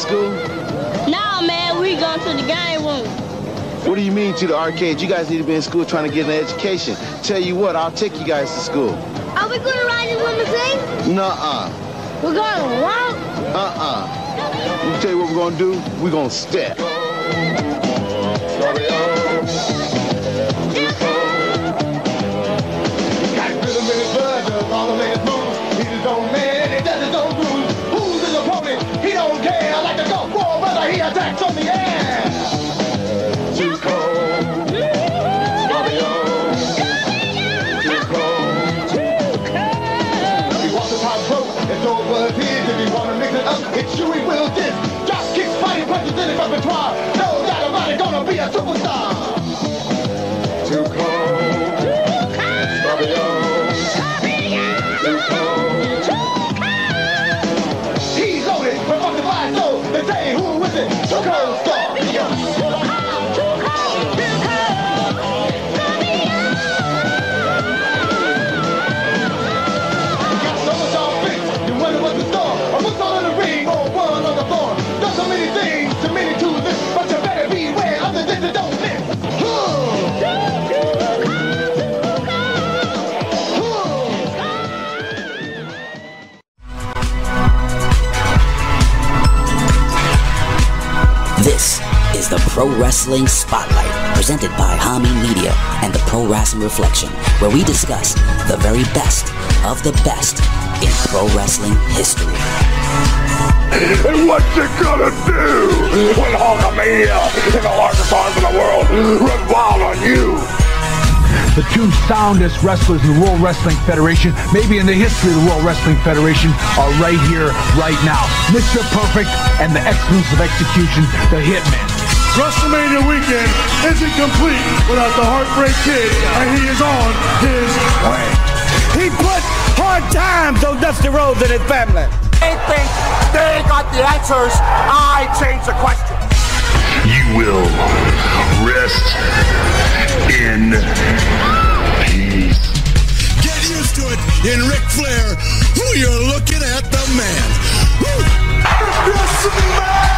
school? 0.00 0.30
Nah, 1.08 1.42
man, 1.42 1.78
we 1.80 1.96
going 1.96 2.20
to 2.20 2.42
the 2.42 2.46
game 2.46 2.84
room. 2.84 3.06
What 3.86 3.94
do 3.96 4.02
you 4.02 4.12
mean 4.12 4.34
to 4.36 4.46
the 4.46 4.56
arcade? 4.56 5.00
You 5.00 5.08
guys 5.08 5.30
need 5.30 5.38
to 5.38 5.44
be 5.44 5.54
in 5.54 5.62
school 5.62 5.84
trying 5.84 6.08
to 6.08 6.14
get 6.14 6.26
an 6.26 6.32
education. 6.32 6.96
Tell 7.22 7.40
you 7.40 7.54
what, 7.54 7.76
I'll 7.76 7.92
take 7.92 8.18
you 8.18 8.26
guys 8.26 8.52
to 8.52 8.60
school. 8.60 8.94
Are 9.36 9.48
we 9.48 9.58
going 9.58 9.78
to 9.78 9.86
ride 9.86 10.08
in 10.08 10.18
limousine? 10.18 11.14
Nuh-uh. 11.14 11.70
We're 12.22 12.34
going 12.34 12.60
to 12.60 12.82
walk. 12.82 13.16
Uh-uh. 13.54 14.20
Let 14.36 14.94
me 14.94 15.00
tell 15.00 15.10
you 15.10 15.18
what 15.18 15.28
we're 15.30 15.36
gonna 15.36 15.58
do. 15.58 16.02
We're 16.02 16.10
gonna 16.10 16.30
step. 16.30 16.78
It's 43.74 43.98
you 43.98 44.04
Chewy 44.06 44.26
Will 44.26 44.48
this. 44.54 44.74
Drop 45.06 45.24
kicks, 45.34 45.54
fighting 45.60 45.86
punches 45.86 46.12
in 46.12 46.28
his 46.28 46.38
repertoire. 46.38 47.19
Pro 92.60 92.68
Wrestling 92.76 93.26
Spotlight, 93.26 93.88
presented 94.14 94.50
by 94.50 94.76
Hami 94.76 95.08
Media 95.26 95.54
and 95.80 95.94
the 95.94 95.98
Pro 96.00 96.26
Wrestling 96.26 96.62
Reflection, 96.62 97.08
where 97.40 97.48
we 97.48 97.64
discuss 97.64 98.12
the 98.52 98.58
very 98.60 98.84
best 98.92 99.32
of 99.64 99.82
the 99.82 99.92
best 100.04 100.44
in 100.84 100.92
pro 101.08 101.24
wrestling 101.32 101.72
history. 101.96 102.36
And 104.04 104.28
what 104.28 104.44
you 104.52 104.68
gonna 104.76 105.08
do 105.24 106.12
when 106.20 106.36
Hulkamania 106.36 107.16
and 107.32 107.64
the 107.64 107.72
largest 107.80 108.12
arms 108.12 108.36
in 108.36 108.42
the 108.44 108.52
world 108.52 108.84
run 109.24 109.40
wild 109.48 109.80
on 109.80 109.96
you? 110.04 110.36
The 111.56 111.64
two 111.72 111.90
soundest 112.12 112.62
wrestlers 112.62 113.02
in 113.04 113.14
the 113.14 113.20
World 113.24 113.40
Wrestling 113.40 113.76
Federation, 113.88 114.34
maybe 114.52 114.76
in 114.76 114.84
the 114.84 114.92
history 114.92 115.32
of 115.32 115.40
the 115.40 115.46
World 115.48 115.64
Wrestling 115.64 115.96
Federation, 116.04 116.50
are 116.76 116.92
right 117.00 117.20
here, 117.32 117.56
right 117.80 117.96
now. 118.04 118.20
Mr. 118.52 118.84
Perfect 118.92 119.32
and 119.64 119.74
the 119.74 119.80
excellence 119.80 120.28
of 120.34 120.44
execution, 120.44 121.08
the 121.32 121.40
Hitman. 121.40 121.89
WrestleMania 122.38 123.02
weekend 123.10 123.50
isn't 123.90 124.14
complete 124.14 124.62
without 124.86 125.10
the 125.18 125.26
Heartbreak 125.26 125.74
Kid, 125.82 126.14
and 126.38 126.46
he 126.54 126.62
is 126.70 126.78
on 126.78 127.10
his 127.42 127.70
way. 128.06 128.26
He 128.94 129.10
put 129.18 129.42
hard 129.74 130.06
times 130.14 130.62
on 130.62 130.78
Dusty 130.78 131.10
Rhodes 131.10 131.42
and 131.42 131.50
his 131.50 131.64
family. 131.66 132.06
They 132.38 132.54
think 132.70 132.86
they 133.34 133.66
got 133.66 133.90
the 133.90 134.06
answers. 134.06 134.54
I 134.62 135.26
change 135.42 135.66
the 135.66 135.74
question. 135.82 136.14
You 137.02 137.34
will 137.34 137.66
rest 138.62 139.10
in 140.30 140.70
peace. 142.06 142.62
Get 143.42 143.58
used 143.66 143.98
to 143.98 144.06
it 144.06 144.20
in 144.46 144.70
Ric 144.70 144.86
Flair. 144.86 145.34
Who 145.74 145.86
you're 145.98 146.24
looking 146.30 146.62
at 146.62 146.86
the 146.94 147.04
man. 147.18 147.70
Get 149.02 150.09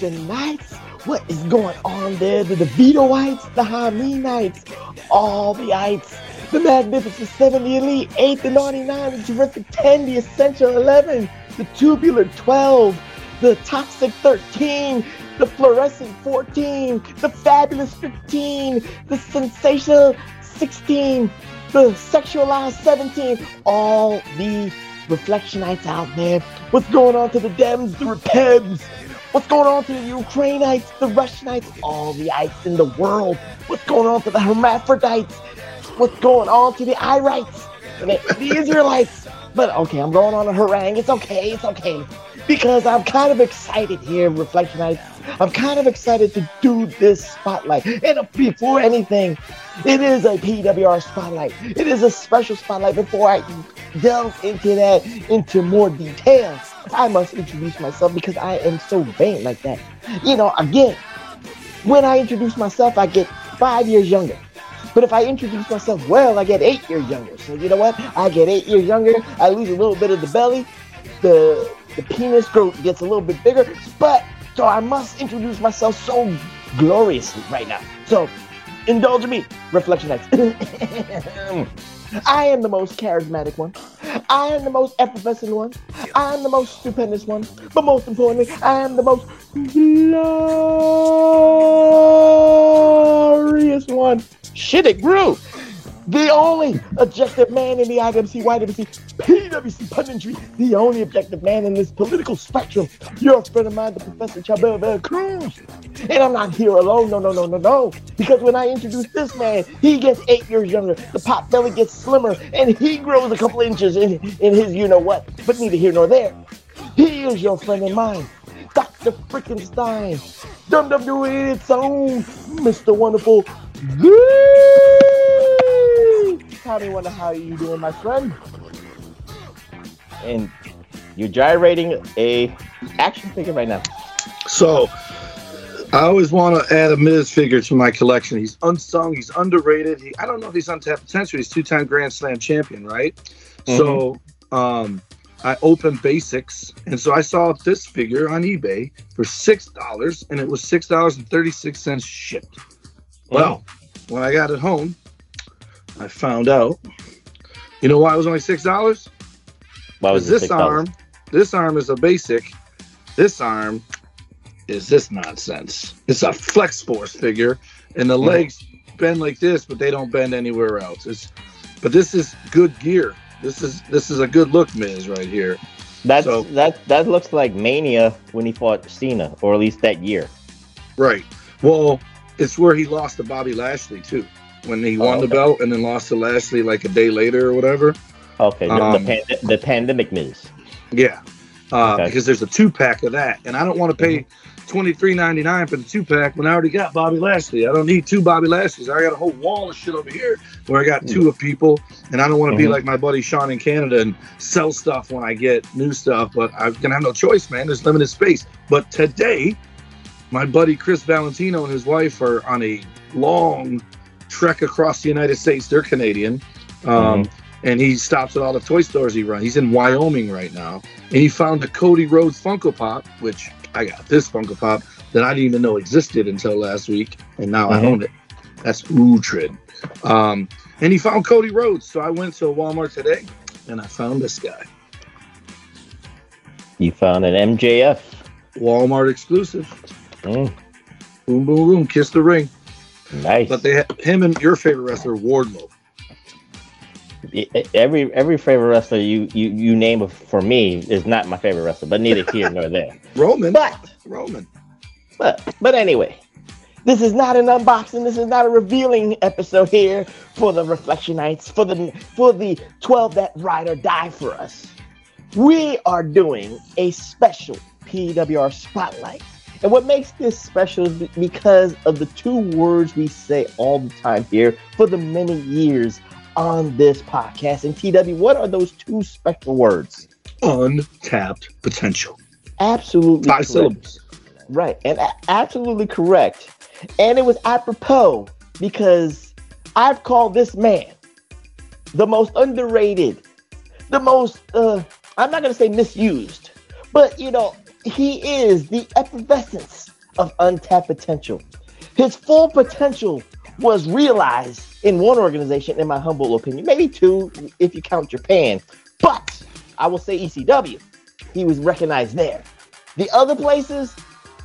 Reflectionites? 0.00 0.72
What 1.06 1.28
is 1.30 1.42
going 1.44 1.76
on 1.84 2.16
there? 2.16 2.44
The 2.44 2.56
DeVitoites, 2.56 3.54
the 3.54 3.62
Haminites, 3.62 4.64
all 5.10 5.54
the 5.54 5.72
ites, 5.72 6.16
the 6.50 6.60
Magnificent 6.60 7.28
7, 7.28 7.64
the 7.64 7.76
Elite 7.76 8.10
8, 8.18 8.42
the 8.42 8.50
Naughty 8.50 8.80
9, 8.80 9.16
the 9.16 9.22
Terrific 9.22 9.64
10, 9.70 10.06
the 10.06 10.16
Essential 10.16 10.76
11, 10.76 11.28
the 11.56 11.64
Tubular 11.76 12.24
12, 12.36 13.00
the 13.40 13.56
Toxic 13.56 14.12
13, 14.14 15.04
the 15.38 15.46
Fluorescent 15.46 16.14
14, 16.22 17.02
the 17.16 17.28
Fabulous 17.28 17.94
15, 17.94 18.82
the 19.06 19.16
Sensational 19.16 20.14
16, 20.42 21.30
the 21.72 21.90
Sexualized 21.90 22.82
17, 22.82 23.46
all 23.64 24.20
the 24.36 24.72
Reflectionites 25.08 25.86
out 25.86 26.14
there. 26.14 26.40
What's 26.70 26.88
going 26.90 27.16
on 27.16 27.30
to 27.30 27.40
the 27.40 27.48
Dems, 27.50 27.98
the 27.98 28.04
Repebs? 28.04 28.82
What's 29.32 29.46
going 29.46 29.66
on 29.66 29.84
to 29.84 29.92
the 29.92 30.00
Ukrainites, 30.00 30.98
the 30.98 31.08
Russianites, 31.08 31.78
all 31.82 32.12
the 32.14 32.32
ites 32.32 32.66
in 32.66 32.76
the 32.76 32.86
world? 32.86 33.36
What's 33.68 33.84
going 33.84 34.08
on 34.08 34.22
to 34.22 34.30
the 34.30 34.40
Hermaphrodites? 34.40 35.34
What's 35.98 36.18
going 36.20 36.48
on 36.48 36.74
to 36.74 36.84
the 36.84 36.94
Irites? 36.94 37.68
The, 38.00 38.34
the 38.38 38.56
Israelites? 38.56 39.28
But 39.54 39.70
okay, 39.76 39.98
I'm 39.98 40.10
going 40.10 40.34
on 40.34 40.48
a 40.48 40.52
harangue. 40.52 40.96
It's 40.96 41.08
okay, 41.08 41.52
it's 41.52 41.64
okay. 41.64 42.04
because 42.46 42.86
I'm 42.86 43.04
kind 43.04 43.30
of 43.30 43.40
excited 43.40 44.00
here, 44.00 44.30
Reflectionites. 44.30 45.00
I'm 45.38 45.50
kind 45.50 45.78
of 45.78 45.86
excited 45.86 46.34
to 46.34 46.50
do 46.60 46.86
this 46.86 47.30
spotlight. 47.30 47.86
And 47.86 48.28
before 48.32 48.80
anything, 48.80 49.36
it 49.84 50.00
is 50.00 50.24
a 50.24 50.36
PWR 50.36 51.02
spotlight. 51.02 51.52
It 51.62 51.86
is 51.86 52.02
a 52.02 52.10
special 52.10 52.56
spotlight. 52.56 52.94
Before 52.94 53.28
I 53.28 53.42
delve 54.00 54.38
into 54.44 54.74
that, 54.74 55.06
into 55.30 55.62
more 55.62 55.90
detail, 55.90 56.58
I 56.92 57.08
must 57.08 57.34
introduce 57.34 57.78
myself 57.80 58.14
because 58.14 58.36
I 58.36 58.56
am 58.58 58.78
so 58.78 59.02
vain 59.02 59.44
like 59.44 59.62
that. 59.62 59.78
You 60.24 60.36
know, 60.36 60.52
again, 60.58 60.96
when 61.84 62.04
I 62.04 62.18
introduce 62.18 62.56
myself, 62.56 62.98
I 62.98 63.06
get 63.06 63.26
five 63.58 63.86
years 63.86 64.10
younger. 64.10 64.36
But 64.94 65.04
if 65.04 65.12
I 65.12 65.24
introduce 65.24 65.70
myself 65.70 66.06
well, 66.08 66.38
I 66.38 66.44
get 66.44 66.62
eight 66.62 66.88
years 66.88 67.08
younger. 67.08 67.36
So 67.38 67.54
you 67.54 67.68
know 67.68 67.76
what? 67.76 67.98
I 68.16 68.28
get 68.28 68.48
eight 68.48 68.66
years 68.66 68.84
younger. 68.84 69.14
I 69.38 69.48
lose 69.50 69.68
a 69.68 69.76
little 69.76 69.94
bit 69.94 70.10
of 70.10 70.20
the 70.20 70.26
belly. 70.28 70.66
The 71.22 71.70
the 71.96 72.02
penis 72.02 72.48
growth 72.48 72.80
gets 72.82 73.00
a 73.00 73.04
little 73.04 73.20
bit 73.20 73.42
bigger. 73.44 73.72
But 73.98 74.24
so 74.60 74.66
I 74.66 74.80
must 74.80 75.22
introduce 75.22 75.58
myself 75.58 75.96
so 76.04 76.36
gloriously 76.76 77.42
right 77.50 77.66
now. 77.66 77.80
So 78.04 78.28
indulge 78.86 79.24
me, 79.26 79.46
Reflectionites. 79.70 80.28
I 82.26 82.44
am 82.44 82.60
the 82.60 82.68
most 82.68 82.98
charismatic 82.98 83.56
one. 83.56 83.72
I 84.28 84.48
am 84.48 84.64
the 84.64 84.70
most 84.70 84.96
effervescent 84.98 85.56
one. 85.56 85.72
I 86.14 86.34
am 86.34 86.42
the 86.42 86.50
most 86.50 86.80
stupendous 86.80 87.26
one. 87.26 87.46
But 87.72 87.84
most 87.84 88.06
importantly, 88.06 88.52
I 88.62 88.80
am 88.80 88.96
the 88.96 89.02
most 89.02 89.26
glorious 89.54 90.26
one. 93.86 94.22
Shit, 94.52 94.84
it 94.84 95.00
grew. 95.00 95.38
The 96.10 96.28
only 96.28 96.80
objective 96.96 97.50
man 97.50 97.78
in 97.78 97.86
the 97.86 97.98
IWC, 97.98 98.42
YWC, 98.42 98.84
PWC 99.18 99.84
punditry, 99.90 100.56
the 100.56 100.74
only 100.74 101.02
objective 101.02 101.40
man 101.44 101.64
in 101.64 101.74
this 101.74 101.92
political 101.92 102.34
spectrum. 102.34 102.88
You're 103.20 103.38
a 103.38 103.44
friend 103.44 103.68
of 103.68 103.74
mine, 103.74 103.94
the 103.94 104.00
Professor 104.00 104.40
Chabel 104.40 105.00
Cruz. 105.02 105.60
And 106.10 106.20
I'm 106.20 106.32
not 106.32 106.52
here 106.52 106.70
alone, 106.70 107.10
no, 107.10 107.20
no, 107.20 107.30
no, 107.30 107.46
no, 107.46 107.58
no. 107.58 107.92
Because 108.16 108.40
when 108.40 108.56
I 108.56 108.66
introduce 108.66 109.06
this 109.12 109.36
man, 109.36 109.62
he 109.80 109.98
gets 109.98 110.20
eight 110.26 110.50
years 110.50 110.72
younger, 110.72 110.94
the 110.94 111.20
pot 111.20 111.48
belly 111.48 111.70
gets 111.70 111.94
slimmer, 111.94 112.34
and 112.54 112.76
he 112.76 112.98
grows 112.98 113.30
a 113.30 113.36
couple 113.36 113.60
inches 113.60 113.96
in, 113.96 114.14
in 114.40 114.52
his 114.52 114.74
you 114.74 114.88
know 114.88 114.98
what. 114.98 115.28
But 115.46 115.60
neither 115.60 115.76
here 115.76 115.92
nor 115.92 116.08
there. 116.08 116.34
He 116.96 117.22
is 117.22 117.40
your 117.40 117.56
friend 117.56 117.84
and 117.84 117.94
mine, 117.94 118.26
Dr. 118.74 119.12
Dum 120.70 121.04
doing 121.04 121.36
its 121.50 121.70
own, 121.70 122.24
Mr. 122.64 122.96
Wonderful. 122.96 123.44
Tommy 126.70 126.88
Wonder, 126.88 127.10
how 127.10 127.26
are 127.26 127.34
you 127.34 127.56
doing, 127.56 127.80
my 127.80 127.90
friend? 127.90 128.32
And 130.22 130.48
you're 131.16 131.26
gyrating 131.26 132.00
a 132.16 132.56
action 133.00 133.28
figure 133.30 133.52
right 133.52 133.66
now. 133.66 133.82
So, 134.46 134.88
I 135.92 136.02
always 136.02 136.30
want 136.30 136.64
to 136.64 136.72
add 136.72 136.92
a 136.92 136.96
Miz 136.96 137.28
figure 137.28 137.60
to 137.60 137.74
my 137.74 137.90
collection. 137.90 138.38
He's 138.38 138.56
unsung, 138.62 139.16
he's 139.16 139.30
underrated. 139.30 140.00
He, 140.00 140.14
I 140.20 140.26
don't 140.26 140.38
know 140.38 140.46
if 140.46 140.54
he's 140.54 140.68
untapped 140.68 141.06
potential. 141.06 141.38
He's 141.38 141.48
two-time 141.48 141.86
Grand 141.86 142.12
Slam 142.12 142.38
champion, 142.38 142.86
right? 142.86 143.18
So, 143.66 144.20
um, 144.52 145.02
I 145.42 145.56
opened 145.62 146.00
basics, 146.02 146.72
and 146.86 147.00
so 147.00 147.12
I 147.12 147.22
saw 147.22 147.52
this 147.52 147.84
figure 147.84 148.30
on 148.30 148.44
eBay 148.44 148.92
for 149.16 149.24
six 149.24 149.66
dollars, 149.66 150.24
and 150.30 150.38
it 150.38 150.46
was 150.46 150.62
six 150.62 150.86
dollars 150.86 151.16
and 151.16 151.28
thirty-six 151.28 151.80
cents 151.80 152.04
shipped. 152.04 152.60
Well, 153.28 153.64
when 154.08 154.22
I 154.22 154.30
got 154.30 154.52
it 154.52 154.60
home, 154.60 154.94
I 156.00 156.08
found 156.08 156.48
out. 156.48 156.78
You 157.82 157.88
know 157.88 157.98
why 157.98 158.14
it 158.14 158.16
was 158.16 158.26
only 158.26 158.40
six 158.40 158.62
dollars? 158.62 159.08
Why 160.00 160.10
was 160.12 160.26
this 160.26 160.48
$6? 160.48 160.58
arm? 160.58 160.86
This 161.30 161.52
arm 161.54 161.76
is 161.76 161.90
a 161.90 161.94
basic. 161.94 162.50
This 163.16 163.40
arm 163.40 163.82
is 164.66 164.88
this 164.88 165.10
nonsense. 165.10 165.94
It's 166.08 166.22
a 166.22 166.32
Flex 166.32 166.80
Force 166.82 167.12
figure, 167.14 167.58
and 167.96 168.08
the 168.08 168.16
Mhm. 168.16 168.26
legs 168.26 168.64
bend 168.96 169.20
like 169.20 169.38
this, 169.40 169.64
but 169.64 169.78
they 169.78 169.90
don't 169.90 170.10
bend 170.10 170.32
anywhere 170.34 170.78
else. 170.78 171.06
It's, 171.06 171.28
but 171.82 171.92
this 171.92 172.14
is 172.14 172.34
good 172.50 172.78
gear. 172.80 173.14
This 173.42 173.62
is 173.62 173.82
this 173.90 174.10
is 174.10 174.20
a 174.20 174.26
good 174.26 174.52
look, 174.52 174.74
Miz, 174.74 175.08
right 175.08 175.26
here. 175.28 175.56
That's 176.04 176.24
So- 176.24 176.42
that 176.54 176.78
that 176.88 177.08
looks 177.08 177.32
like 177.32 177.54
Mania 177.54 178.14
when 178.32 178.46
he 178.46 178.52
fought 178.52 178.88
Cena, 178.90 179.34
or 179.42 179.52
at 179.54 179.60
least 179.60 179.80
that 179.82 180.02
year. 180.02 180.28
Right. 180.96 181.24
Well, 181.62 182.00
it's 182.38 182.58
where 182.58 182.74
he 182.74 182.86
lost 182.86 183.18
to 183.18 183.22
Bobby 183.24 183.52
Lashley 183.54 184.00
too, 184.00 184.26
when 184.66 184.82
he 184.82 184.98
Oh, 184.98 185.04
won 185.06 185.20
the 185.20 185.28
belt 185.28 185.60
and 185.60 185.72
then 185.72 185.82
lost 185.82 186.08
to 186.08 186.16
Lashley 186.16 186.62
like 186.62 186.84
a 186.84 186.88
day 186.88 187.10
later 187.10 187.48
or 187.48 187.52
whatever. 187.54 187.94
Okay, 188.38 188.66
the, 188.68 188.72
Um, 188.74 188.92
the, 189.04 189.06
pand- 189.06 189.40
the 189.48 189.58
pandemic 189.58 190.12
Miz. 190.12 190.48
Yeah, 190.92 191.20
uh, 191.72 191.94
Okay. 191.94 192.04
because 192.06 192.26
there's 192.26 192.42
a 192.42 192.46
two 192.46 192.70
pack 192.70 193.02
of 193.02 193.12
that, 193.12 193.38
and 193.44 193.56
I 193.56 193.64
don't 193.64 193.78
want 193.78 193.90
to 193.90 193.96
pay 193.96 194.26
twenty 194.66 194.92
three 194.92 195.14
ninety 195.14 195.42
nine 195.42 195.66
for 195.66 195.76
the 195.76 195.82
two 195.84 196.04
pack 196.04 196.36
when 196.36 196.46
I 196.46 196.52
already 196.52 196.68
got 196.70 196.92
Bobby 196.92 197.18
Lashley. 197.18 197.66
I 197.66 197.72
don't 197.72 197.86
need 197.86 198.06
two 198.06 198.20
Bobby 198.22 198.46
Lashley's. 198.48 198.88
I 198.88 199.00
got 199.02 199.12
a 199.12 199.16
whole 199.16 199.30
wall 199.32 199.70
of 199.70 199.76
shit 199.76 199.94
over 199.94 200.10
here 200.10 200.38
where 200.66 200.80
I 200.80 200.84
got 200.84 201.06
two 201.06 201.28
of 201.28 201.38
people, 201.38 201.78
and 202.12 202.20
I 202.22 202.28
don't 202.28 202.38
want 202.38 202.52
to 202.52 202.56
be 202.56 202.64
Mhm. 202.64 202.70
like 202.70 202.84
my 202.84 202.96
buddy 202.96 203.20
Sean 203.20 203.50
in 203.50 203.58
Canada 203.58 204.00
and 204.00 204.14
sell 204.38 204.72
stuff 204.72 205.10
when 205.12 205.22
I 205.22 205.34
get 205.34 205.66
new 205.76 205.92
stuff. 205.92 206.32
But 206.34 206.50
I'm 206.58 206.72
gonna 206.74 206.94
have 206.94 207.02
no 207.02 207.12
choice, 207.12 207.50
man. 207.50 207.66
There's 207.66 207.84
limited 207.84 208.08
space. 208.08 208.46
But 208.68 208.90
today, 208.90 209.54
my 210.30 210.44
buddy 210.46 210.76
Chris 210.76 211.02
Valentino 211.02 211.64
and 211.64 211.72
his 211.72 211.84
wife 211.86 212.20
are 212.22 212.44
on 212.46 212.62
a 212.62 212.80
long 213.14 213.82
trek 214.30 214.62
across 214.62 215.02
the 215.02 215.08
United 215.08 215.36
States. 215.36 215.66
They're 215.66 215.82
Canadian. 215.82 216.40
Um, 216.86 217.28
And 217.62 217.78
he 217.78 217.96
stops 217.96 218.36
at 218.36 218.42
all 218.42 218.54
the 218.54 218.60
toy 218.60 218.80
stores 218.80 219.12
he 219.12 219.22
runs. 219.22 219.42
He's 219.42 219.58
in 219.58 219.70
Wyoming 219.70 220.30
right 220.30 220.50
now. 220.54 220.80
And 221.08 221.16
he 221.18 221.28
found 221.28 221.62
a 221.62 221.68
Cody 221.68 222.06
Rhodes 222.06 222.42
Funko 222.42 222.74
Pop, 222.74 223.06
which 223.20 223.50
I 223.74 223.84
got 223.84 224.06
this 224.06 224.30
Funko 224.30 224.58
Pop 224.58 224.82
that 225.12 225.24
I 225.24 225.34
didn't 225.34 225.44
even 225.50 225.60
know 225.60 225.76
existed 225.76 226.26
until 226.26 226.56
last 226.56 226.88
week. 226.88 227.18
And 227.36 227.52
now 227.52 227.70
I 227.70 227.76
Mhm. 227.80 227.84
own 227.84 228.02
it. 228.02 228.10
That's 228.62 228.80
Utrid. 228.82 229.58
Um, 230.04 230.48
and 230.80 230.90
he 230.90 230.98
found 230.98 231.26
Cody 231.26 231.50
Rhodes. 231.50 231.84
So 231.84 232.00
I 232.00 232.08
went 232.08 232.32
to 232.36 232.46
Walmart 232.46 232.94
today 232.94 233.26
and 233.68 233.78
I 233.78 233.84
found 233.86 234.22
this 234.22 234.38
guy. 234.38 234.62
You 236.78 236.92
found 236.92 237.26
an 237.26 237.34
MJF. 237.34 238.00
Walmart 238.56 239.10
exclusive. 239.10 239.66
Mm, 240.22 240.50
Boom, 241.26 241.44
boom, 241.44 241.68
boom. 241.68 241.86
Kiss 241.86 242.08
the 242.08 242.22
ring. 242.22 242.48
Nice. 243.12 243.48
But 243.48 243.62
they 243.62 243.84
him 243.98 244.22
and 244.22 244.40
your 244.40 244.56
favorite 244.56 244.84
wrestler, 244.84 245.16
Wardlow. 245.16 245.68
Every 247.74 248.12
every 248.14 248.38
favorite 248.38 248.68
wrestler 248.68 248.98
you 248.98 249.28
you 249.34 249.50
you 249.50 249.76
name 249.76 250.06
for 250.08 250.40
me 250.40 250.78
is 250.88 251.06
not 251.06 251.28
my 251.28 251.36
favorite 251.36 251.62
wrestler, 251.64 251.88
but 251.88 252.00
neither 252.00 252.30
here 252.32 252.50
nor 252.50 252.68
there. 252.68 252.98
Roman. 253.16 253.52
But 253.52 253.92
Roman. 254.06 254.46
but 255.18 255.54
but 255.60 255.74
anyway, 255.74 256.18
this 256.84 257.02
is 257.02 257.12
not 257.12 257.36
an 257.36 257.46
unboxing. 257.46 258.04
This 258.04 258.16
is 258.16 258.26
not 258.26 258.46
a 258.46 258.48
revealing 258.48 259.16
episode 259.22 259.68
here 259.68 260.04
for 260.34 260.52
the 260.52 260.64
Reflectionites 260.64 261.52
for 261.52 261.64
the 261.64 261.92
for 262.14 262.32
the 262.32 262.58
twelve 262.80 263.14
that 263.16 263.32
ride 263.36 263.68
or 263.68 263.76
die 263.76 264.10
for 264.10 264.32
us. 264.32 264.66
We 265.36 265.78
are 265.86 266.02
doing 266.02 266.58
a 266.76 266.90
special 266.92 267.56
PWR 267.84 268.52
spotlight. 268.52 269.22
And 269.62 269.70
what 269.70 269.84
makes 269.84 270.12
this 270.12 270.38
special 270.38 270.86
is 270.86 271.08
because 271.10 271.76
of 271.84 271.98
the 271.98 272.06
two 272.06 272.38
words 272.56 272.96
we 272.96 273.08
say 273.08 273.46
all 273.58 273.80
the 273.80 273.90
time 274.00 274.24
here 274.24 274.56
for 274.76 274.86
the 274.86 274.96
many 274.96 275.38
years 275.42 276.00
on 276.36 276.76
this 276.76 277.02
podcast. 277.02 277.64
And 277.64 277.76
TW, 277.76 278.18
what 278.18 278.36
are 278.36 278.48
those 278.48 278.72
two 278.72 279.02
special 279.02 279.56
words? 279.56 280.08
Untapped 280.42 281.50
potential. 281.62 282.18
Absolutely 282.58 283.28
Five 283.28 283.36
correct. 283.38 283.48
syllables. 283.50 284.00
Right, 284.48 284.78
and 284.84 284.98
a- 284.98 285.12
absolutely 285.28 285.86
correct. 285.86 286.50
And 286.98 287.18
it 287.18 287.24
was 287.24 287.36
apropos 287.44 288.26
because 288.58 289.34
I've 289.76 290.02
called 290.02 290.34
this 290.34 290.56
man 290.56 290.86
the 291.94 292.06
most 292.06 292.32
underrated, 292.36 293.22
the 293.90 294.00
most, 294.00 294.40
uh, 294.54 294.82
I'm 295.18 295.30
not 295.30 295.42
going 295.42 295.52
to 295.52 295.58
say 295.58 295.68
misused, 295.68 296.50
but 296.92 297.18
you 297.18 297.30
know, 297.30 297.54
he 297.84 298.42
is 298.42 298.68
the 298.68 298.86
effervescence 298.96 299.90
of 300.18 300.32
untapped 300.38 300.86
potential. 300.86 301.40
His 301.96 302.16
full 302.16 302.48
potential 302.48 303.22
was 303.58 303.88
realized 303.88 304.62
in 304.82 304.98
one 304.98 305.18
organization, 305.18 305.78
in 305.78 305.86
my 305.86 305.98
humble 305.98 306.34
opinion, 306.34 306.64
maybe 306.64 306.88
two 306.88 307.30
if 307.58 307.74
you 307.74 307.82
count 307.82 308.10
Japan, 308.10 308.60
but 309.00 309.42
I 309.78 309.86
will 309.86 309.98
say 309.98 310.18
ECW. 310.18 310.80
He 311.34 311.44
was 311.44 311.58
recognized 311.58 312.16
there. 312.16 312.42
The 312.96 313.10
other 313.10 313.36
places, 313.36 313.94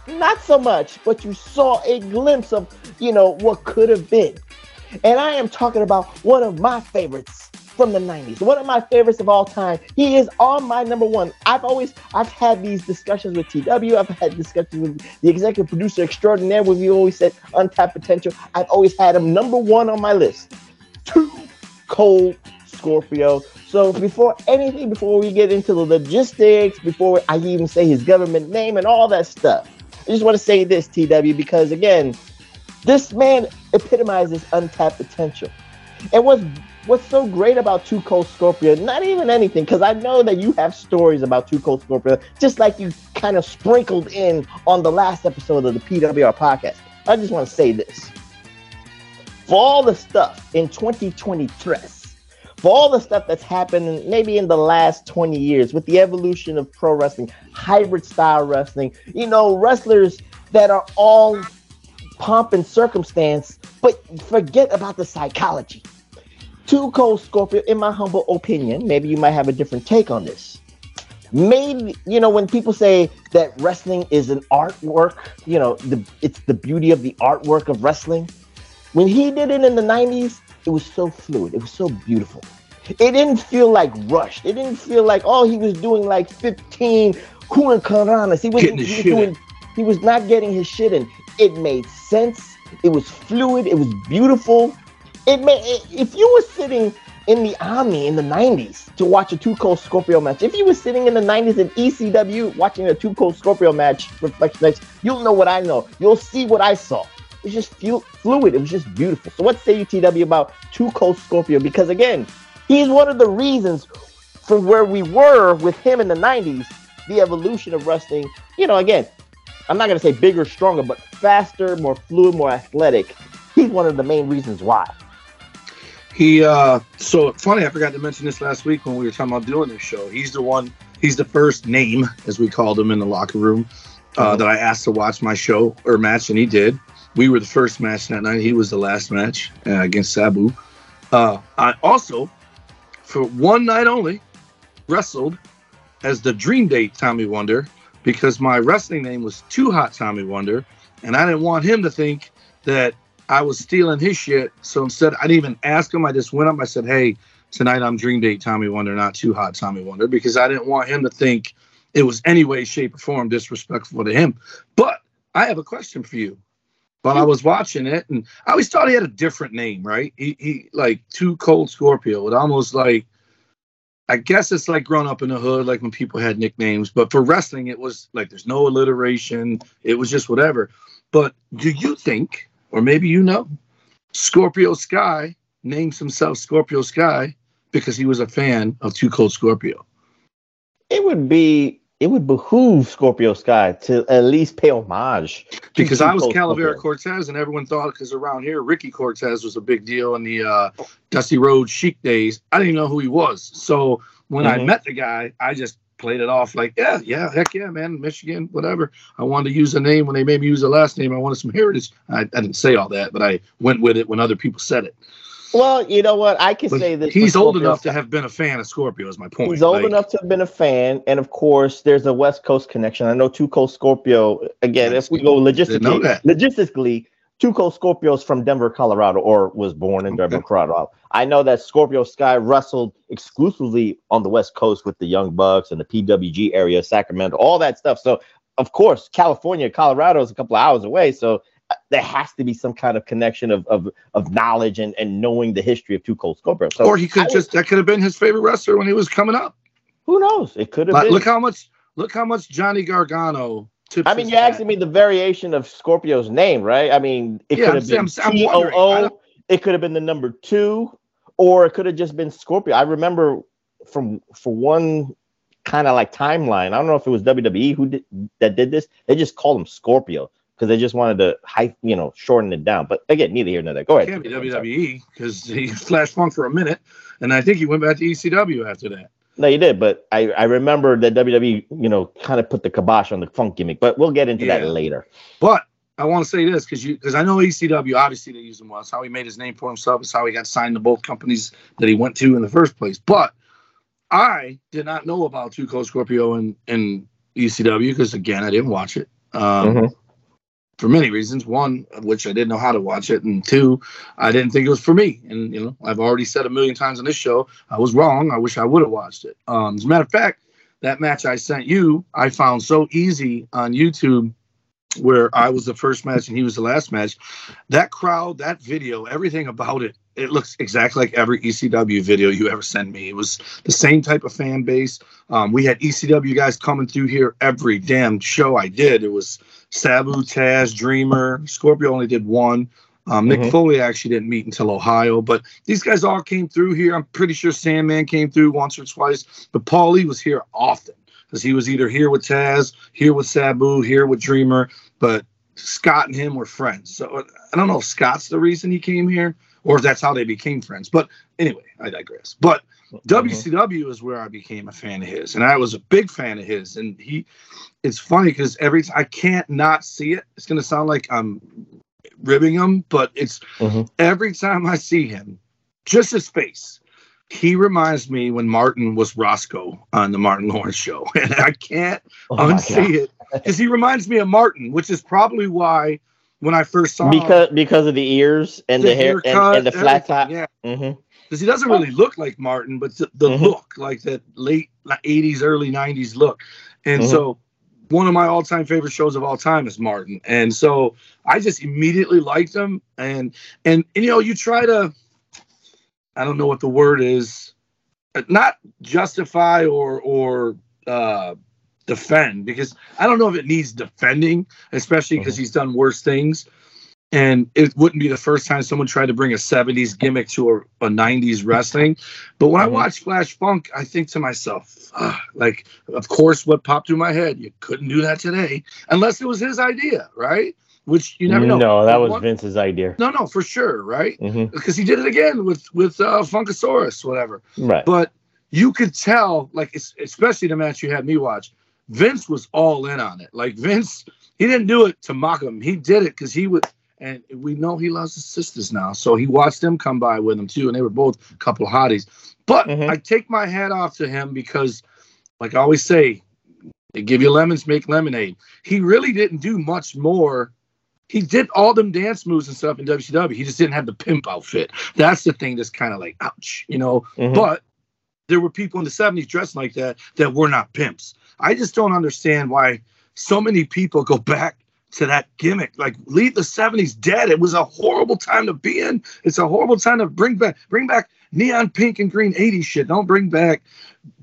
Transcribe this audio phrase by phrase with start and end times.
[0.07, 2.67] not so much, but you saw a glimpse of,
[2.99, 4.35] you know, what could have been.
[5.03, 8.81] And I am talking about one of my favorites from the 90s, one of my
[8.81, 9.79] favorites of all time.
[9.95, 11.33] He is on my number one.
[11.45, 13.95] I've always, I've had these discussions with TW.
[13.95, 18.33] I've had discussions with the executive producer extraordinaire where we always said untapped potential.
[18.53, 20.53] I've always had him number one on my list.
[21.05, 21.31] Two
[21.87, 23.41] cold Scorpio.
[23.67, 28.49] So before anything, before we get into the logistics, before I even say his government
[28.49, 29.69] name and all that stuff,
[30.01, 32.15] I just want to say this, TW, because again,
[32.83, 35.49] this man epitomizes untapped potential.
[36.13, 36.43] And what's
[36.85, 40.51] what's so great about Two Cold Scorpio, not even anything, because I know that you
[40.53, 44.91] have stories about Two Cold Scorpio, just like you kind of sprinkled in on the
[44.91, 46.77] last episode of the PWR podcast.
[47.07, 48.11] I just want to say this.
[49.45, 51.77] For all the stuff in 2023,
[52.57, 56.57] for all the stuff that's happened maybe in the last 20 years with the evolution
[56.57, 60.19] of pro wrestling, hybrid style wrestling, you know, wrestlers
[60.51, 61.39] that are all
[62.17, 65.83] pomp and circumstance, but forget about the psychology.
[66.67, 70.25] Two Cold Scorpio, in my humble opinion, maybe you might have a different take on
[70.25, 70.59] this.
[71.31, 76.39] Maybe you know when people say that wrestling is an artwork, you know, the it's
[76.41, 78.29] the beauty of the artwork of wrestling.
[78.93, 81.53] When he did it in the '90s, it was so fluid.
[81.53, 82.41] It was so beautiful.
[82.87, 84.45] It didn't feel like rushed.
[84.45, 87.13] It didn't feel like oh he was doing like 15
[87.49, 88.41] hurricanranas.
[88.41, 89.37] He was, he was doing.
[89.75, 91.09] He was not getting his shit in.
[91.37, 92.55] It made sense.
[92.83, 93.67] It was fluid.
[93.67, 94.75] It was beautiful.
[95.27, 96.93] It made if you were sitting
[97.27, 100.65] in the Omni in the 90s to watch a Two Cold Scorpio match, if you
[100.65, 105.21] were sitting in the 90s in ECW watching a Two Cold Scorpio match, Reflectionites, you'll
[105.21, 105.87] know what I know.
[105.99, 107.01] You'll see what I saw.
[107.01, 108.53] It was just fluid.
[108.53, 109.31] It was just beautiful.
[109.31, 111.59] So what say you, TW, about Two Cold Scorpio?
[111.59, 112.27] Because again,
[112.67, 113.85] he's one of the reasons
[114.43, 116.67] from where we were with him in the 90s,
[117.07, 118.29] the evolution of wrestling.
[118.59, 119.07] You know, again,
[119.69, 123.15] I'm not going to say bigger, stronger, but faster, more fluid, more athletic.
[123.55, 124.85] He's one of the main reasons why.
[126.15, 129.33] He uh so funny, I forgot to mention this last week when we were talking
[129.35, 130.07] about doing this show.
[130.09, 133.67] He's the one he's the first name, as we called him in the locker room,
[134.17, 134.37] uh, Mhm.
[134.39, 136.79] that I asked to watch my show or match, and he did.
[137.17, 138.39] We were the first match that night.
[138.39, 140.53] He was the last match uh, against Sabu.
[141.11, 142.29] Uh, I also,
[143.03, 144.21] for one night only,
[144.87, 145.37] wrestled
[146.03, 147.67] as the Dream Date Tommy Wonder
[148.03, 150.63] because my wrestling name was Too Hot Tommy Wonder,
[151.03, 152.31] and I didn't want him to think
[152.63, 152.93] that
[153.29, 154.51] I was stealing his shit.
[154.61, 156.05] So instead, I didn't even ask him.
[156.05, 156.57] I just went up.
[156.59, 157.17] I said, "Hey,
[157.51, 160.89] tonight I'm Dream Date Tommy Wonder, not Too Hot Tommy Wonder," because I didn't want
[160.89, 161.53] him to think
[161.93, 164.35] it was any way, shape, or form disrespectful to him.
[164.75, 164.99] But
[165.33, 166.37] I have a question for you.
[167.01, 170.11] While I was watching it, and I always thought he had a different name, right?
[170.17, 172.27] He, he like Too Cold Scorpio.
[172.27, 173.05] It almost like,
[174.09, 176.89] I guess it's like growing up in the hood, like when people had nicknames.
[176.89, 179.59] But for wrestling, it was like there's no alliteration.
[179.83, 180.71] It was just whatever.
[181.11, 183.47] But do you think, or maybe you know,
[184.13, 187.35] Scorpio Sky names himself Scorpio Sky
[187.71, 189.85] because he was a fan of Too Cold Scorpio?
[190.89, 195.47] It would be it would behoove Scorpio Sky to at least pay homage.
[195.75, 196.77] Because I was Calavera.
[196.77, 200.43] Cortez, and everyone thought because around here Ricky Cortez was a big deal in the
[200.43, 200.69] uh,
[201.09, 202.41] Dusty Road Chic days.
[202.51, 203.43] I didn't even know who he was.
[203.53, 204.65] So when I Mhm.
[204.65, 208.49] met the guy, I just played it off like, yeah, yeah, heck yeah, man, Michigan,
[208.51, 208.91] whatever.
[209.17, 211.13] I wanted to use a name when they made me use a last name.
[211.13, 211.91] I wanted some heritage.
[212.09, 214.85] I, I didn't say all that, but I went with it when other people said
[214.85, 214.95] it.
[215.53, 216.39] Well, you know what?
[216.41, 217.13] I can But say this.
[217.13, 219.07] he's old enough to have been a fan of Scorpio.
[219.07, 219.51] Is my point.
[219.51, 222.43] He's old Like, enough to have been a fan, and of course, there's a West
[222.43, 223.07] Coast connection.
[223.07, 224.45] I know Two Cold Scorpio.
[224.63, 227.05] Again, if we go logistically, logistically,
[227.39, 230.89] Two Cold Scorpio's from Denver, Colorado, or was born in Denver, Colorado.
[231.11, 235.69] I know that Scorpio Sky wrestled exclusively on the West Coast with the Young Bucks
[235.69, 237.99] and the PWG area, Sacramento, all that stuff.
[237.99, 238.21] So,
[238.57, 241.11] of course, California, Colorado is a couple of hours away.
[241.11, 244.95] So uh, there has to be some kind of connection of of, of knowledge and,
[244.97, 246.69] and knowing the history of Two Cold Scorpio.
[246.73, 248.87] So or he could I would- just that could have been his favorite wrestler when
[248.87, 249.57] he was coming up.
[250.05, 250.55] who knows?
[250.55, 253.69] It could have Like, look how much look how much Johnny Gargano
[254.05, 256.91] I mean, you're asking me the variation of Scorpio's name, right?
[256.91, 258.73] I mean, it Yeah, could have been I'm T wondering.
[258.73, 259.01] I O O.
[259.01, 259.13] don't-
[259.47, 260.97] It could have been the number two,
[261.37, 262.75] or it could have just been Scorpio.
[262.75, 263.41] I remember
[263.91, 265.15] from for one
[265.65, 266.67] kind of like timeline.
[266.73, 268.03] I don't know if it was WWE who did
[268.39, 268.87] that did this.
[269.07, 272.63] They just called him Scorpio because they just wanted to hype, you know, shorten it
[272.65, 272.87] down.
[272.87, 273.83] But again, neither here nor there.
[273.83, 274.09] Go ahead.
[274.09, 276.79] can't be WWE because he flashed funk for a minute,
[277.21, 279.11] and I think he went back to ECW after that.
[279.37, 282.69] No, you did, but I, I remember that WWE, you know, kind of put the
[282.69, 283.79] kibosh on the funk gimmick.
[283.81, 284.59] But we'll get into Yeah.
[284.59, 285.05] that later.
[285.41, 285.63] But
[285.97, 288.69] I want to say this because you because I know ECW obviously they use him
[288.69, 288.81] well.
[288.81, 290.01] It's how he made his name for himself.
[290.01, 292.77] It's how he got signed to both companies that he went to in the first
[292.77, 292.97] place.
[292.97, 293.33] But
[294.11, 298.69] I did not know about Two Cold Scorpio and and ECW because again I didn't
[298.69, 299.09] watch it.
[299.33, 299.41] Um,
[299.75, 299.91] Mhm.
[300.77, 303.79] For many reasons, one which I didn't know how to watch it, and two,
[304.17, 305.21] I didn't think it was for me.
[305.29, 308.31] And you know, I've already said a million times on this show, I was wrong.
[308.31, 309.37] I wish I would have watched it.
[309.47, 310.43] Um, as a matter of fact,
[310.81, 314.33] that match I sent you, I found so easy on YouTube
[314.99, 317.17] where I was the first match and he was the last match.
[317.69, 322.49] That crowd, that video, everything about it it looks exactly like every ECW video you
[322.49, 323.09] ever send me.
[323.09, 324.99] It was the same type of fan base.
[325.29, 329.03] Um, we had ECW guys coming through here every damn show I did.
[329.03, 329.39] It was
[329.75, 331.41] Sabu, Taz, Dreamer.
[331.45, 332.69] Scorpio only did one.
[333.07, 333.51] Um, Mick Mhm.
[333.51, 336.95] Foley actually didn't meet until Ohio, but these guys all came through here.
[336.95, 340.95] I'm pretty sure Sandman came through once or twice, but Paulie was here often
[341.27, 344.69] because he was either here with Taz, here with Sabu, here with Dreamer.
[344.97, 346.95] But Scott and him were friends.
[346.95, 350.13] So I don't know if Scott's the reason he came here or if that's how
[350.13, 350.89] they became friends.
[350.89, 352.35] But anyway, I digress.
[352.39, 352.63] But
[353.07, 356.39] WCW is where I became a fan of his, and I was a big fan
[356.39, 356.77] of his.
[356.77, 357.25] And he,
[357.83, 360.23] it's funny because every time I can't not see it.
[360.37, 361.41] It's gonna sound like I'm
[362.23, 363.89] ribbing him, but it's Mhm.
[363.99, 365.39] every time I see him,
[365.85, 366.79] just his face.
[367.29, 372.01] He reminds me when Martin was Roscoe on the Martin Lawrence show, and I can't
[372.29, 375.99] Oh unsee it because he reminds me of Martin, which is probably why
[376.39, 379.65] when I first saw him, because because of the ears and the, hair and, and
[379.65, 380.29] the flat top.
[380.29, 380.91] Yeah, hmm
[381.27, 383.41] because he doesn't really look like Martin, but the, the Mhm.
[383.41, 384.69] look, like that late
[385.03, 386.41] '80s, early '90s look.
[386.85, 387.09] And Mhm.
[387.09, 387.37] so,
[387.89, 391.63] one of my all-time favorite shows of all time is Martin, and so I just
[391.63, 392.81] immediately liked him.
[392.97, 394.93] And and, and you know, you try to,
[396.15, 397.53] I don't know what the word is,
[398.15, 401.35] uh, not justify or or uh,
[401.85, 406.47] defend because I don't know if it needs defending, especially because he's done worse things.
[407.15, 410.49] And it wouldn't be the first time someone tried to bring a 70s gimmick to
[410.81, 411.95] a, a 90s wrestling.
[412.39, 412.71] But when I Mhm.
[412.71, 417.13] watch Flash Funk, I think to myself, ah, like, of course, what popped through my
[417.13, 420.57] head, you couldn't do that today unless it was his idea, right?
[420.83, 421.57] Which you never know.
[421.57, 422.95] No, that was one- Vince's idea.
[422.99, 424.19] No, no, for sure, right?
[424.19, 427.85] hmm Because he did it again with with uh, Funkasaurus, whatever Right.
[427.85, 428.11] but
[428.51, 431.53] you could tell, like especially the match you had me watch,
[431.87, 433.29] Vince was all in on it.
[433.31, 434.03] Like Vince,
[434.37, 435.61] he didn't do it to mock him.
[435.61, 436.65] He did it because he would,
[437.05, 440.39] and we know he loves his sisters now, so he watched them come by with
[440.39, 442.07] him too, and they were both a couple of hotties.
[442.47, 442.89] But Mhm.
[442.89, 444.81] I take my hat off to him because,
[445.39, 446.23] like I always say,
[446.93, 448.37] they give you lemons, make lemonade.
[448.63, 450.51] He really didn't do much more.
[451.07, 453.35] He did all them dance moves and stuff in WCW.
[453.35, 454.71] He just didn't have the pimp outfit.
[454.95, 457.05] That's the thing that's kind of like, ouch, you know.
[457.17, 457.35] Mhm.
[457.35, 457.61] But
[458.27, 461.13] there were people in the 70s dressing like that that were not pimps.
[461.39, 462.81] I just don't understand why
[463.13, 464.57] so many people go back
[464.95, 465.73] to that gimmick.
[465.77, 467.29] Like leave the 70s dead.
[467.29, 469.03] It was a horrible time to be in.
[469.23, 472.87] It's a horrible time to bring back bring back neon pink and green 80s shit.
[472.87, 473.61] Don't bring back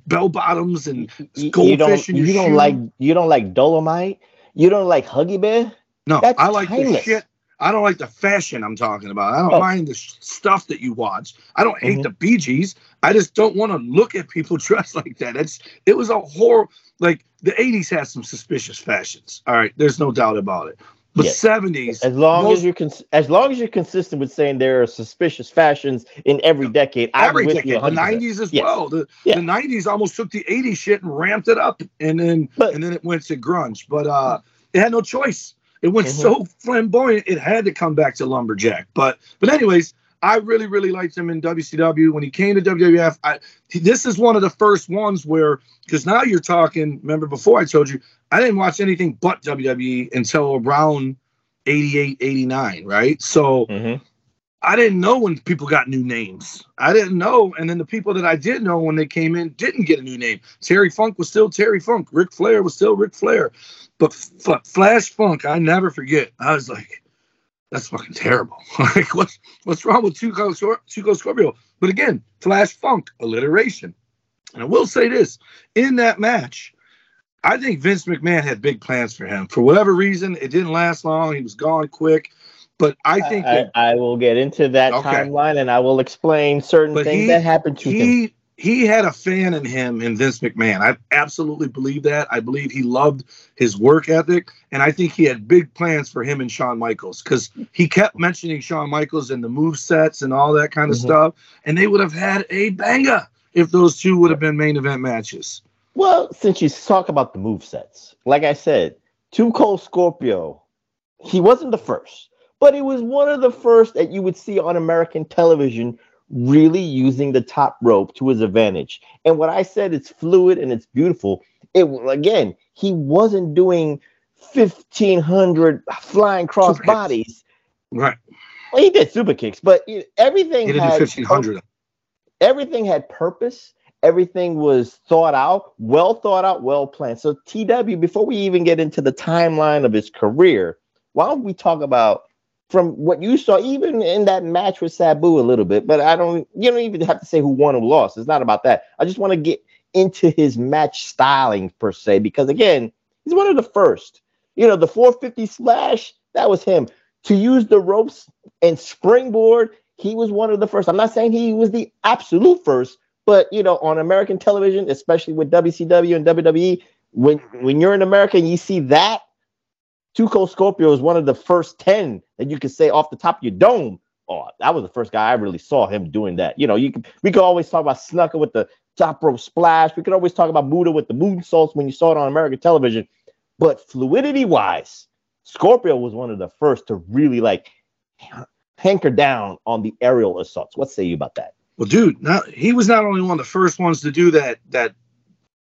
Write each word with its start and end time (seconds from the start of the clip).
bell 0.06 0.28
bottoms 0.28 0.86
and 0.86 1.10
goldfish 1.52 1.62
you 1.62 1.76
don't 1.76 2.08
in 2.08 2.16
your 2.16 2.26
you 2.26 2.32
don't 2.32 2.50
shoe. 2.50 2.54
like 2.56 2.76
you 2.98 3.14
don't 3.14 3.28
like 3.28 3.54
Dolomite. 3.54 4.18
You 4.54 4.68
don't 4.70 4.88
like 4.88 5.06
Huggy 5.06 5.40
Bear. 5.40 5.72
No, 6.06 6.20
That's 6.20 6.38
I 6.38 6.48
like 6.48 6.68
the 6.68 7.00
shit. 7.00 7.24
I 7.60 7.70
don't 7.70 7.84
like 7.84 7.98
the 7.98 8.08
fashion 8.08 8.64
I'm 8.64 8.74
talking 8.74 9.08
about. 9.10 9.34
I 9.34 9.38
don't 9.42 9.54
Oh. 9.54 9.60
mind 9.60 9.86
the 9.86 9.94
sh- 9.94 10.14
stuff 10.18 10.66
that 10.66 10.80
you 10.80 10.94
watch. 10.94 11.34
I 11.54 11.62
don't 11.62 11.78
hate 11.80 11.98
Mhm. 11.98 12.02
the 12.02 12.10
Bee 12.10 12.36
Gees. 12.36 12.74
I 13.04 13.12
just 13.12 13.34
don't 13.34 13.54
want 13.54 13.70
to 13.70 13.78
look 13.78 14.16
at 14.16 14.28
people 14.28 14.56
dressed 14.68 14.96
like 14.96 15.18
that. 15.18 15.36
It's 15.36 15.60
it 15.86 15.96
was 15.96 16.10
a 16.10 16.18
horror. 16.18 16.66
Like 17.02 17.24
the 17.42 17.50
'80s 17.52 17.90
had 17.90 18.06
some 18.06 18.22
suspicious 18.22 18.78
fashions. 18.78 19.42
All 19.46 19.54
right, 19.56 19.72
there's 19.76 19.98
no 19.98 20.12
doubt 20.12 20.38
about 20.38 20.68
it. 20.68 20.78
But 21.14 21.26
Yes. 21.26 21.38
'70s, 21.38 22.02
As 22.02 22.16
long 22.16 22.44
most- 22.44 22.58
as 22.58 22.64
you're 22.64 22.72
cons- 22.72 23.02
as 23.12 23.28
long 23.28 23.52
as 23.52 23.58
you're 23.58 23.68
consistent 23.68 24.20
with 24.20 24.32
saying 24.32 24.58
there 24.58 24.80
are 24.82 24.86
suspicious 24.86 25.50
fashions 25.50 26.06
in 26.24 26.40
every 26.42 26.68
decade, 26.70 27.10
every 27.12 27.44
with 27.44 27.56
decade, 27.56 27.82
the 27.82 27.90
'90s 27.90 28.40
as 28.40 28.50
Yes. 28.52 28.62
well. 28.62 28.88
The 28.88 29.06
Yeah. 29.24 29.34
the 29.34 29.42
'90s 29.42 29.86
almost 29.86 30.16
took 30.16 30.30
the 30.30 30.44
'80s 30.48 30.78
shit 30.78 31.02
and 31.02 31.14
ramped 31.14 31.48
it 31.48 31.58
up, 31.58 31.82
and 32.00 32.18
then 32.20 32.48
But- 32.56 32.72
and 32.74 32.82
then 32.82 32.92
it 32.94 33.04
went 33.04 33.22
to 33.26 33.36
grunge. 33.36 33.86
But 33.88 34.06
uh, 34.06 34.38
it 34.72 34.78
had 34.80 34.92
no 34.92 35.02
choice. 35.02 35.52
It 35.82 35.88
went 35.88 36.06
Mhm. 36.06 36.12
so 36.12 36.46
flamboyant, 36.60 37.24
it 37.26 37.38
had 37.40 37.64
to 37.66 37.72
come 37.72 37.94
back 37.96 38.14
to 38.14 38.24
lumberjack. 38.24 38.86
But 38.94 39.18
but 39.40 39.50
anyways, 39.52 39.92
I 40.22 40.36
really 40.36 40.66
really 40.66 40.90
liked 40.92 41.16
him 41.16 41.30
in 41.30 41.40
WCW 41.40 42.12
when 42.12 42.22
he 42.22 42.30
came 42.30 42.54
to 42.54 42.62
WWF. 42.62 43.18
I, 43.24 43.40
this 43.74 44.06
is 44.06 44.18
one 44.18 44.36
of 44.36 44.42
the 44.42 44.50
first 44.50 44.88
ones 44.88 45.26
where 45.26 45.58
because 45.84 46.06
now 46.06 46.22
you're 46.22 46.40
talking. 46.40 47.00
Remember 47.02 47.26
before 47.26 47.58
I 47.60 47.64
told 47.64 47.90
you 47.90 48.00
I 48.30 48.40
didn't 48.40 48.56
watch 48.56 48.80
anything 48.80 49.14
but 49.20 49.42
WWE 49.42 50.14
until 50.14 50.56
around 50.56 51.16
88, 51.66 52.18
89, 52.20 52.84
right? 52.84 53.20
So. 53.22 53.66
Mhm. 53.66 54.00
I 54.64 54.76
didn't 54.76 55.00
know 55.00 55.18
when 55.18 55.40
people 55.40 55.66
got 55.66 55.88
new 55.88 56.04
names. 56.04 56.62
I 56.78 56.92
didn't 56.92 57.18
know. 57.18 57.52
And 57.58 57.68
then 57.68 57.78
the 57.78 57.84
people 57.84 58.14
that 58.14 58.24
I 58.24 58.36
did 58.36 58.62
know 58.62 58.78
when 58.78 58.94
they 58.94 59.06
came 59.06 59.34
in 59.34 59.48
didn't 59.54 59.86
get 59.86 59.98
a 59.98 60.02
new 60.02 60.16
name. 60.16 60.38
Terry 60.60 60.88
Funk 60.88 61.18
was 61.18 61.28
still 61.28 61.50
Terry 61.50 61.80
Funk. 61.80 62.06
Ric 62.12 62.32
Flair 62.32 62.62
was 62.62 62.76
still 62.76 62.94
Ric 62.94 63.12
Flair. 63.12 63.50
But 63.98 64.12
F- 64.46 64.64
Flash 64.64 65.10
Funk, 65.10 65.44
I 65.44 65.58
never 65.58 65.90
forget. 65.90 66.30
I 66.38 66.54
was 66.54 66.68
like, 66.68 67.01
that's 67.72 67.88
fucking 67.88 68.14
terrible. 68.14 68.58
like, 68.78 69.14
what's 69.14 69.38
what's 69.64 69.84
wrong 69.84 70.02
with 70.04 70.14
Scor- 70.14 70.76
Two 70.86 71.02
Cold 71.02 71.18
Scorpio? 71.18 71.54
But 71.80 71.90
again, 71.90 72.22
Flash 72.40 72.74
Funk, 72.76 73.10
alliteration. 73.20 73.94
And 74.54 74.62
I 74.62 74.66
will 74.66 74.86
say 74.86 75.08
this 75.08 75.38
in 75.74 75.96
that 75.96 76.20
match, 76.20 76.74
I 77.42 77.56
think 77.56 77.80
Vince 77.80 78.04
McMahon 78.04 78.44
had 78.44 78.60
big 78.60 78.80
plans 78.82 79.16
for 79.16 79.26
him. 79.26 79.48
For 79.48 79.62
whatever 79.62 79.94
reason, 79.94 80.36
it 80.40 80.50
didn't 80.50 80.70
last 80.70 81.04
long. 81.04 81.34
He 81.34 81.42
was 81.42 81.54
gone 81.54 81.88
quick. 81.88 82.30
But 82.78 82.96
I 83.04 83.20
think 83.22 83.46
I, 83.46 83.54
that 83.54 83.70
I 83.74 83.94
will 83.94 84.16
get 84.16 84.36
into 84.36 84.68
that 84.68 84.92
Okay. 84.92 85.08
timeline 85.08 85.56
and 85.58 85.70
I 85.70 85.78
will 85.78 86.00
explain 86.00 86.60
certain 86.60 86.94
But 86.94 87.04
things 87.04 87.22
he- 87.22 87.26
that 87.28 87.42
happened 87.42 87.78
to 87.78 87.90
him. 87.90 88.30
He 88.56 88.86
had 88.86 89.04
a 89.04 89.12
fan 89.12 89.54
in 89.54 89.64
him 89.64 90.02
in 90.02 90.16
Vince 90.16 90.40
McMahon. 90.40 90.80
I 90.80 90.96
absolutely 91.10 91.68
believe 91.68 92.02
that. 92.04 92.28
I 92.30 92.40
believe 92.40 92.70
he 92.70 92.82
loved 92.82 93.24
his 93.56 93.76
work 93.76 94.08
ethic, 94.08 94.50
and 94.70 94.82
I 94.82 94.92
think 94.92 95.12
he 95.12 95.24
had 95.24 95.48
big 95.48 95.72
plans 95.74 96.10
for 96.10 96.22
him 96.22 96.40
and 96.40 96.50
Shawn 96.50 96.78
Michaels 96.78 97.22
because 97.22 97.50
he 97.72 97.88
kept 97.88 98.18
mentioning 98.18 98.60
Shawn 98.60 98.90
Michaels 98.90 99.30
and 99.30 99.42
the 99.42 99.48
move 99.48 99.78
sets 99.78 100.22
and 100.22 100.32
all 100.32 100.52
that 100.52 100.70
kind 100.70 100.90
of 100.90 100.96
Mhm. 100.96 101.02
stuff, 101.02 101.34
and 101.64 101.76
they 101.76 101.86
would 101.86 102.00
have 102.00 102.12
had 102.12 102.46
a 102.50 102.70
banger 102.70 103.26
if 103.54 103.70
those 103.70 103.98
two 103.98 104.18
would 104.18 104.30
have 104.30 104.40
been 104.40 104.56
main 104.56 104.76
event 104.76 105.02
matches. 105.02 105.62
Well, 105.94 106.32
since 106.32 106.62
you 106.62 106.68
talk 106.68 107.08
about 107.08 107.32
the 107.32 107.38
move 107.38 107.64
sets, 107.64 108.14
like 108.24 108.44
I 108.44 108.54
said, 108.54 108.96
Too 109.30 109.50
Cold 109.52 109.80
Scorpio, 109.80 110.62
he 111.18 111.40
wasn't 111.40 111.70
the 111.70 111.78
first, 111.78 112.28
but 112.60 112.74
he 112.74 112.82
was 112.82 113.02
one 113.02 113.28
of 113.28 113.40
the 113.40 113.50
first 113.50 113.94
that 113.94 114.10
you 114.10 114.22
would 114.22 114.36
see 114.36 114.58
on 114.58 114.76
American 114.76 115.24
television 115.24 115.98
really 116.32 116.80
using 116.80 117.32
the 117.32 117.40
top 117.42 117.76
rope 117.82 118.14
to 118.16 118.28
his 118.28 118.40
advantage. 118.40 119.00
And 119.24 119.38
what 119.38 119.50
I 119.50 119.62
said, 119.62 119.94
it's 119.94 120.10
fluid 120.10 120.58
and 120.58 120.72
it's 120.72 120.86
beautiful. 120.86 121.42
It 121.74 121.84
again, 122.08 122.56
he 122.74 122.92
wasn't 122.92 123.54
doing 123.54 124.00
1500 124.54 125.82
flying 126.00 126.46
cross 126.46 126.76
Super 126.76 126.86
bodies. 126.86 127.44
Right. 127.92 128.16
Well, 128.72 128.82
he 128.82 128.90
did 128.90 129.12
super 129.12 129.34
kicks, 129.34 129.60
but 129.60 129.82
you- 129.86 130.04
everything 130.16 130.66
He 130.66 130.72
didn't 130.72 130.88
had 130.90 130.98
fifteen 130.98 131.24
hundred. 131.24 131.60
everything 132.40 132.84
had 132.84 133.08
purpose. 133.08 133.74
Everything 134.02 134.56
was 134.56 134.94
thought 135.08 135.34
out, 135.34 135.74
well 135.78 136.14
thought 136.14 136.44
out, 136.44 136.62
well 136.64 136.88
planned. 136.88 137.20
So 137.20 137.36
TW, 137.46 138.00
before 138.00 138.26
we 138.26 138.36
even 138.36 138.64
get 138.64 138.80
into 138.80 139.00
the 139.00 139.12
timeline 139.12 139.84
of 139.84 139.92
his 139.92 140.10
career, 140.10 140.78
why 141.12 141.28
don't 141.28 141.44
we 141.44 141.54
talk 141.54 141.82
about 141.82 142.22
from 142.72 142.88
what 142.96 143.22
you 143.22 143.36
saw, 143.36 143.60
even 143.60 144.00
in 144.02 144.24
that 144.24 144.42
match 144.42 144.80
with 144.80 144.92
Sabu 144.92 145.38
a 145.38 145.42
little 145.42 145.66
bit, 145.66 145.86
but 145.86 146.00
I 146.00 146.16
don't 146.16 146.48
you 146.56 146.70
don't 146.70 146.80
even 146.80 147.02
have 147.02 147.20
to 147.20 147.26
say 147.26 147.40
who 147.40 147.48
won 147.48 147.76
or 147.76 147.82
lost. 147.82 148.16
It's 148.16 148.26
not 148.26 148.42
about 148.42 148.64
that. 148.64 148.84
I 148.98 149.04
just 149.04 149.18
want 149.18 149.32
to 149.32 149.36
get 149.36 149.62
into 149.92 150.30
his 150.30 150.56
match 150.56 151.06
styling 151.06 151.70
per 151.78 151.92
se, 151.92 152.20
because 152.20 152.48
again, 152.48 152.90
he's 153.24 153.34
one 153.34 153.46
of 153.46 153.56
the 153.56 153.62
first. 153.62 154.22
You 154.56 154.66
know, 154.66 154.76
the 154.76 154.88
450 154.88 155.46
splash, 155.46 156.14
that 156.32 156.50
was 156.50 156.64
him. 156.64 156.88
To 157.24 157.34
use 157.34 157.66
the 157.66 157.78
ropes 157.78 158.28
and 158.62 158.78
springboard, 158.78 159.70
he 159.96 160.14
was 160.14 160.32
one 160.32 160.50
of 160.50 160.60
the 160.60 160.66
first. 160.66 160.88
I'm 160.88 160.96
not 160.96 161.12
saying 161.12 161.32
he 161.32 161.52
was 161.52 161.70
the 161.70 161.92
absolute 162.04 162.64
first, 162.64 162.98
but 163.26 163.52
you 163.52 163.62
know, 163.62 163.76
on 163.78 163.98
American 163.98 164.38
television, 164.38 164.90
especially 164.90 165.34
with 165.34 165.50
WCW 165.50 166.16
and 166.16 166.26
WWE, 166.26 166.82
when 167.12 167.38
when 167.60 167.80
you're 167.80 167.94
in 167.94 168.02
America 168.02 168.38
and 168.38 168.48
you 168.48 168.56
see 168.56 168.80
that, 168.80 169.20
Cold 170.16 170.50
Scorpio 170.50 170.92
is 170.92 171.00
one 171.00 171.16
of 171.16 171.26
the 171.26 171.34
first 171.34 171.78
10 171.78 172.22
that 172.38 172.50
you 172.50 172.58
can 172.58 172.70
say 172.70 172.90
off 172.90 173.10
the 173.10 173.16
top 173.16 173.38
of 173.38 173.42
your 173.42 173.52
dome. 173.52 173.98
Oh, 174.28 174.46
that 174.60 174.74
was 174.74 174.82
the 174.82 174.88
first 174.88 175.12
guy 175.12 175.30
I 175.30 175.34
really 175.34 175.58
saw 175.58 175.86
him 175.86 176.10
doing 176.10 176.36
that. 176.36 176.58
You 176.58 176.66
know, 176.66 176.76
you 176.76 176.92
can 176.92 177.04
we 177.22 177.30
could 177.30 177.42
always 177.42 177.68
talk 177.68 177.80
about 177.80 177.96
Snuka 177.96 178.38
with 178.38 178.52
the 178.52 178.68
top 178.96 179.22
rope 179.22 179.40
splash. 179.40 179.90
We 179.96 180.02
could 180.02 180.12
always 180.12 180.32
talk 180.32 180.48
about 180.48 180.68
Muta 180.68 180.90
with 180.90 181.08
the 181.08 181.14
moonsaults 181.14 181.74
when 181.74 181.86
you 181.86 181.92
saw 181.92 182.12
it 182.12 182.18
on 182.18 182.28
American 182.28 182.58
television. 182.58 183.06
But 183.58 183.80
fluidity 183.88 184.44
wise, 184.44 185.06
Scorpio 185.44 185.96
was 185.96 186.14
one 186.14 186.30
of 186.30 186.38
the 186.38 186.48
first 186.48 186.86
to 186.88 186.96
really 187.08 187.40
like 187.40 187.68
hanker 188.78 189.10
down 189.10 189.58
on 189.66 189.82
the 189.82 189.94
aerial 190.00 190.40
assaults. 190.40 190.76
What 190.76 190.90
say 190.90 191.04
you 191.04 191.14
about 191.14 191.34
that? 191.36 191.54
Well, 191.76 191.88
dude, 191.88 192.22
not 192.22 192.48
he 192.48 192.72
was 192.72 192.88
not 192.88 193.04
only 193.04 193.22
one 193.22 193.32
of 193.32 193.38
the 193.38 193.44
first 193.44 193.78
ones 193.78 194.00
to 194.02 194.10
do 194.10 194.30
that 194.32 194.58
that 194.70 194.94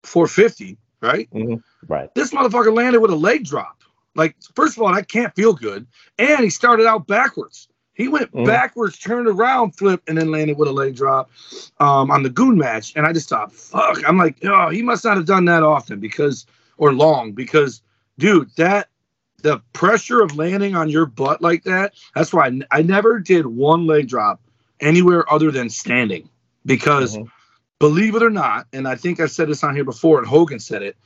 450, 0.04 0.76
right? 1.00 1.28
Mm-hmm. 1.32 1.56
Right. 1.86 2.14
This 2.14 2.32
motherfucker 2.32 2.74
landed 2.74 3.00
with 3.00 3.10
a 3.10 3.16
leg 3.16 3.44
drop. 3.44 3.79
Like, 4.14 4.36
first 4.54 4.76
of 4.76 4.82
all, 4.82 4.92
I 4.92 5.02
can't 5.02 5.34
feel 5.34 5.52
good. 5.52 5.86
And 6.18 6.40
he 6.40 6.50
started 6.50 6.86
out 6.86 7.06
backwards. 7.06 7.68
He 7.94 8.08
went 8.08 8.32
Mhm. 8.32 8.46
backwards, 8.46 8.98
turned 8.98 9.28
around, 9.28 9.72
flipped, 9.76 10.08
and 10.08 10.16
then 10.16 10.30
landed 10.30 10.56
with 10.58 10.68
a 10.68 10.72
leg 10.72 10.96
drop 10.96 11.30
um, 11.80 12.10
on 12.10 12.22
the 12.22 12.30
goon 12.30 12.56
match. 12.56 12.92
And 12.96 13.06
I 13.06 13.12
just 13.12 13.28
thought, 13.28 13.52
fuck. 13.52 14.02
I'm 14.08 14.16
like, 14.16 14.36
oh, 14.44 14.68
he 14.70 14.82
must 14.82 15.04
not 15.04 15.16
have 15.16 15.26
done 15.26 15.44
that 15.46 15.62
often 15.62 16.00
because, 16.00 16.46
or 16.78 16.92
long, 16.92 17.32
because, 17.32 17.82
dude, 18.18 18.50
that 18.56 18.88
the 19.42 19.58
pressure 19.72 20.20
of 20.22 20.36
landing 20.36 20.74
on 20.74 20.88
your 20.90 21.06
butt 21.06 21.40
like 21.40 21.64
that. 21.64 21.94
That's 22.14 22.32
why 22.32 22.44
I, 22.44 22.48
n- 22.48 22.66
I 22.70 22.82
never 22.82 23.18
did 23.18 23.46
one 23.46 23.86
leg 23.86 24.08
drop 24.08 24.40
anywhere 24.80 25.30
other 25.32 25.50
than 25.50 25.70
standing 25.70 26.28
because 26.66 27.16
believe 27.78 28.14
it 28.14 28.22
or 28.22 28.28
not, 28.30 28.66
and 28.74 28.86
I 28.86 28.94
think 28.96 29.18
I 29.20 29.26
said 29.26 29.48
this 29.48 29.64
on 29.64 29.74
here 29.74 29.84
before, 29.84 30.18
and 30.18 30.26
Hogan 30.26 30.58
said 30.58 30.82
it, 30.82 30.96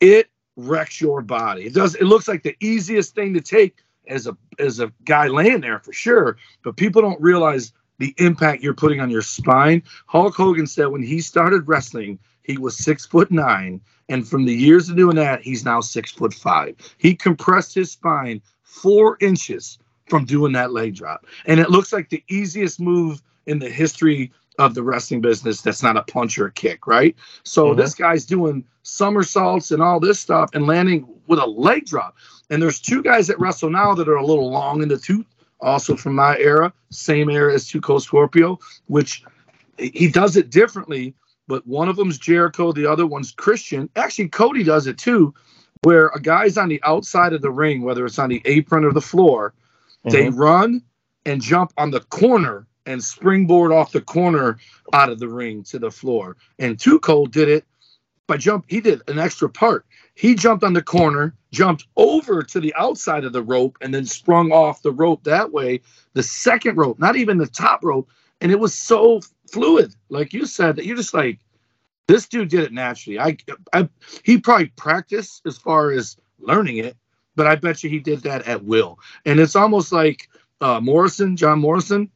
it 0.00 0.30
wrecks 0.56 1.00
your 1.00 1.22
body. 1.22 1.64
It 1.64 1.74
does. 1.74 1.94
It 1.94 2.04
looks 2.04 2.28
like 2.28 2.42
the 2.42 2.56
easiest 2.60 3.14
thing 3.14 3.34
to 3.34 3.40
take 3.40 3.78
as 4.08 4.26
a 4.26 4.36
as 4.58 4.80
a 4.80 4.92
guy 5.04 5.28
laying 5.28 5.60
there 5.60 5.78
for 5.78 5.92
sure, 5.92 6.36
but 6.62 6.76
people 6.76 7.02
don't 7.02 7.20
realize 7.20 7.72
the 7.98 8.14
impact 8.18 8.62
you're 8.62 8.74
putting 8.74 9.00
on 9.00 9.10
your 9.10 9.22
spine. 9.22 9.82
Hulk 10.06 10.34
Hogan 10.34 10.66
said 10.66 10.86
when 10.86 11.02
he 11.02 11.20
started 11.20 11.68
wrestling, 11.68 12.18
he 12.42 12.58
was 12.58 12.76
six 12.76 13.06
foot 13.06 13.30
nine, 13.30 13.80
and 14.08 14.26
from 14.26 14.44
the 14.44 14.54
years 14.54 14.88
of 14.88 14.96
doing 14.96 15.16
that, 15.16 15.42
he's 15.42 15.64
now 15.64 15.80
six 15.80 16.10
foot 16.10 16.34
five. 16.34 16.74
He 16.98 17.14
compressed 17.14 17.74
his 17.74 17.92
spine 17.92 18.42
four 18.62 19.16
inches 19.20 19.78
from 20.08 20.24
doing 20.24 20.52
that 20.52 20.72
leg 20.72 20.96
drop, 20.96 21.26
and 21.46 21.60
it 21.60 21.70
looks 21.70 21.92
like 21.92 22.10
the 22.10 22.24
easiest 22.28 22.80
move 22.80 23.22
in 23.46 23.58
the 23.58 23.70
history 23.70 24.32
of 24.58 24.74
the 24.74 24.82
wrestling 24.82 25.20
business 25.20 25.62
that's 25.62 25.82
not 25.82 25.96
a 25.96 26.02
punch 26.02 26.38
or 26.38 26.46
a 26.46 26.52
kick, 26.52 26.86
right? 26.86 27.16
So 27.44 27.72
Mhm. 27.72 27.76
this 27.78 27.94
guy's 27.94 28.24
doing 28.24 28.64
somersaults 28.82 29.70
and 29.70 29.82
all 29.82 30.00
this 30.00 30.20
stuff 30.20 30.50
and 30.52 30.66
landing 30.66 31.06
with 31.26 31.38
a 31.38 31.46
leg 31.46 31.86
drop. 31.86 32.16
And 32.50 32.60
there's 32.60 32.80
two 32.80 33.02
guys 33.02 33.26
that 33.28 33.38
wrestle 33.38 33.70
now 33.70 33.94
that 33.94 34.08
are 34.08 34.16
a 34.16 34.26
little 34.26 34.50
long 34.50 34.82
in 34.82 34.88
the 34.88 34.98
tooth, 34.98 35.26
also 35.60 35.96
from 35.96 36.14
my 36.14 36.36
era, 36.38 36.72
same 36.90 37.30
era 37.30 37.54
as 37.54 37.72
Cold 37.80 38.02
Scorpio, 38.02 38.58
which 38.86 39.24
he 39.78 40.08
does 40.08 40.36
it 40.36 40.50
differently, 40.50 41.14
but 41.48 41.66
one 41.66 41.88
of 41.88 41.96
them's 41.96 42.18
Jericho, 42.18 42.72
the 42.72 42.86
other 42.86 43.06
one's 43.06 43.32
Christian. 43.32 43.88
Actually, 43.96 44.28
Cody 44.28 44.62
does 44.62 44.86
it 44.86 44.98
too, 44.98 45.32
where 45.82 46.08
a 46.08 46.20
guy's 46.20 46.58
on 46.58 46.68
the 46.68 46.82
outside 46.84 47.32
of 47.32 47.42
the 47.42 47.50
ring, 47.50 47.82
whether 47.82 48.04
it's 48.04 48.18
on 48.18 48.28
the 48.28 48.42
apron 48.44 48.84
or 48.84 48.92
the 48.92 49.00
floor, 49.00 49.54
they 50.04 50.26
Mhm. 50.26 50.38
run 50.38 50.82
and 51.24 51.40
jump 51.40 51.72
on 51.78 51.90
the 51.90 52.00
corner 52.00 52.66
and 52.86 53.02
springboard 53.02 53.72
off 53.72 53.92
the 53.92 54.00
corner 54.00 54.58
out 54.92 55.08
of 55.10 55.18
the 55.18 55.28
ring 55.28 55.62
to 55.64 55.78
the 55.78 55.90
floor. 55.90 56.36
And 56.58 56.78
Two 56.78 57.00
did 57.30 57.48
it 57.48 57.64
by 58.26 58.36
jump. 58.36 58.64
He 58.68 58.80
did 58.80 59.02
an 59.08 59.18
extra 59.18 59.48
part. 59.48 59.86
He 60.14 60.34
jumped 60.34 60.64
on 60.64 60.72
the 60.72 60.82
corner, 60.82 61.34
jumped 61.52 61.86
over 61.96 62.42
to 62.42 62.60
the 62.60 62.74
outside 62.74 63.24
of 63.24 63.32
the 63.32 63.42
rope, 63.42 63.78
and 63.80 63.94
then 63.94 64.04
sprung 64.04 64.52
off 64.52 64.82
the 64.82 64.92
rope 64.92 65.24
that 65.24 65.52
way. 65.52 65.80
The 66.12 66.22
second 66.22 66.76
rope, 66.76 66.98
not 66.98 67.16
even 67.16 67.38
the 67.38 67.46
top 67.46 67.82
rope, 67.82 68.10
and 68.40 68.52
it 68.52 68.58
was 68.58 68.74
so 68.74 69.20
fluid, 69.50 69.94
like 70.08 70.32
you 70.32 70.46
said, 70.46 70.76
that 70.76 70.86
you're 70.86 70.96
just 70.96 71.14
like, 71.14 71.38
this 72.08 72.28
dude 72.28 72.48
did 72.48 72.60
it 72.60 72.72
naturally. 72.72 73.18
I, 73.18 73.36
I 73.72 73.88
he 74.24 74.38
probably 74.38 74.66
practiced 74.76 75.42
as 75.46 75.56
far 75.56 75.92
as 75.92 76.16
learning 76.40 76.78
it, 76.78 76.96
but 77.36 77.46
I 77.46 77.54
bet 77.56 77.82
you 77.82 77.88
he 77.88 78.00
did 78.00 78.22
that 78.22 78.46
at 78.46 78.64
will. 78.64 78.98
And 79.24 79.38
it's 79.38 79.56
almost 79.56 79.92
like 79.92 80.28
uh, 80.60 80.80
Morrison, 80.80 81.36
John 81.36 81.60
Morrison, 81.60 82.10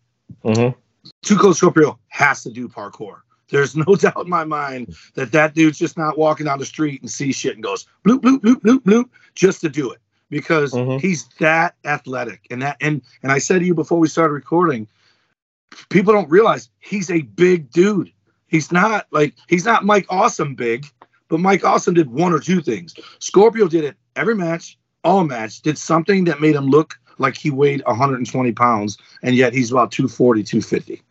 Mm-hmm. 0.45 0.79
Two 1.23 1.37
Cold 1.39 1.57
Scorpio 1.57 1.99
has 2.09 2.43
to 2.43 2.51
do 2.51 2.69
parkour. 2.69 3.21
There's 3.49 3.77
no 3.77 3.85
doubt 3.99 4.25
in 4.25 4.29
my 4.29 4.45
mind 4.45 4.97
that 5.15 5.33
that 5.33 5.55
dude's 5.55 5.79
just 5.79 5.97
not 5.97 6.19
walking 6.19 6.47
down 6.47 6.59
the 6.59 6.67
street 6.67 7.01
and 7.01 7.11
sees 7.11 7.37
shit 7.37 7.55
and 7.55 7.63
goes 7.63 7.87
bloop 8.07 8.21
bloop 8.21 8.41
bloop 8.41 8.61
bloop 8.63 8.81
bloop 8.83 9.05
just 9.35 9.61
to 9.61 9.69
do 9.69 9.91
it 9.93 10.01
because 10.31 10.73
Mhm. 10.73 11.01
he's 11.01 11.29
that 11.39 11.77
athletic 11.85 12.47
and 12.51 12.63
that 12.63 12.77
and 12.81 13.03
and 13.23 13.31
I 13.31 13.39
said 13.39 13.61
to 13.61 13.65
you 13.65 13.75
before 13.75 13.99
we 14.01 14.09
started 14.09 14.35
recording, 14.35 14.89
people 15.91 16.13
don't 16.13 16.29
realize 16.31 16.71
he's 16.81 17.11
a 17.11 17.23
big 17.23 17.71
dude. 17.71 18.13
He's 18.49 18.73
not 18.73 19.07
like 19.13 19.35
he's 19.49 19.65
not 19.65 19.85
Mike 19.85 20.07
Awesome 20.09 20.55
big, 20.57 20.87
but 21.29 21.39
Mike 21.41 21.65
Awesome 21.65 21.95
did 21.95 22.11
one 22.11 22.33
or 22.33 22.41
two 22.41 22.61
things. 22.61 22.95
Scorpio 23.21 23.69
did 23.69 23.85
it 23.85 23.97
every 24.17 24.35
match, 24.35 24.77
all 25.05 25.25
match, 25.25 25.63
did 25.63 25.79
something 25.79 26.25
that 26.25 26.41
made 26.41 26.55
him 26.57 26.67
look 26.67 26.99
like 27.19 27.37
he 27.37 27.51
weighed 27.51 27.83
120 27.87 28.53
pounds, 28.53 28.99
and 29.23 29.35
yet 29.35 29.53
he's 29.53 29.71
about 29.71 29.93
240, 29.93 30.43
250. 30.43 31.03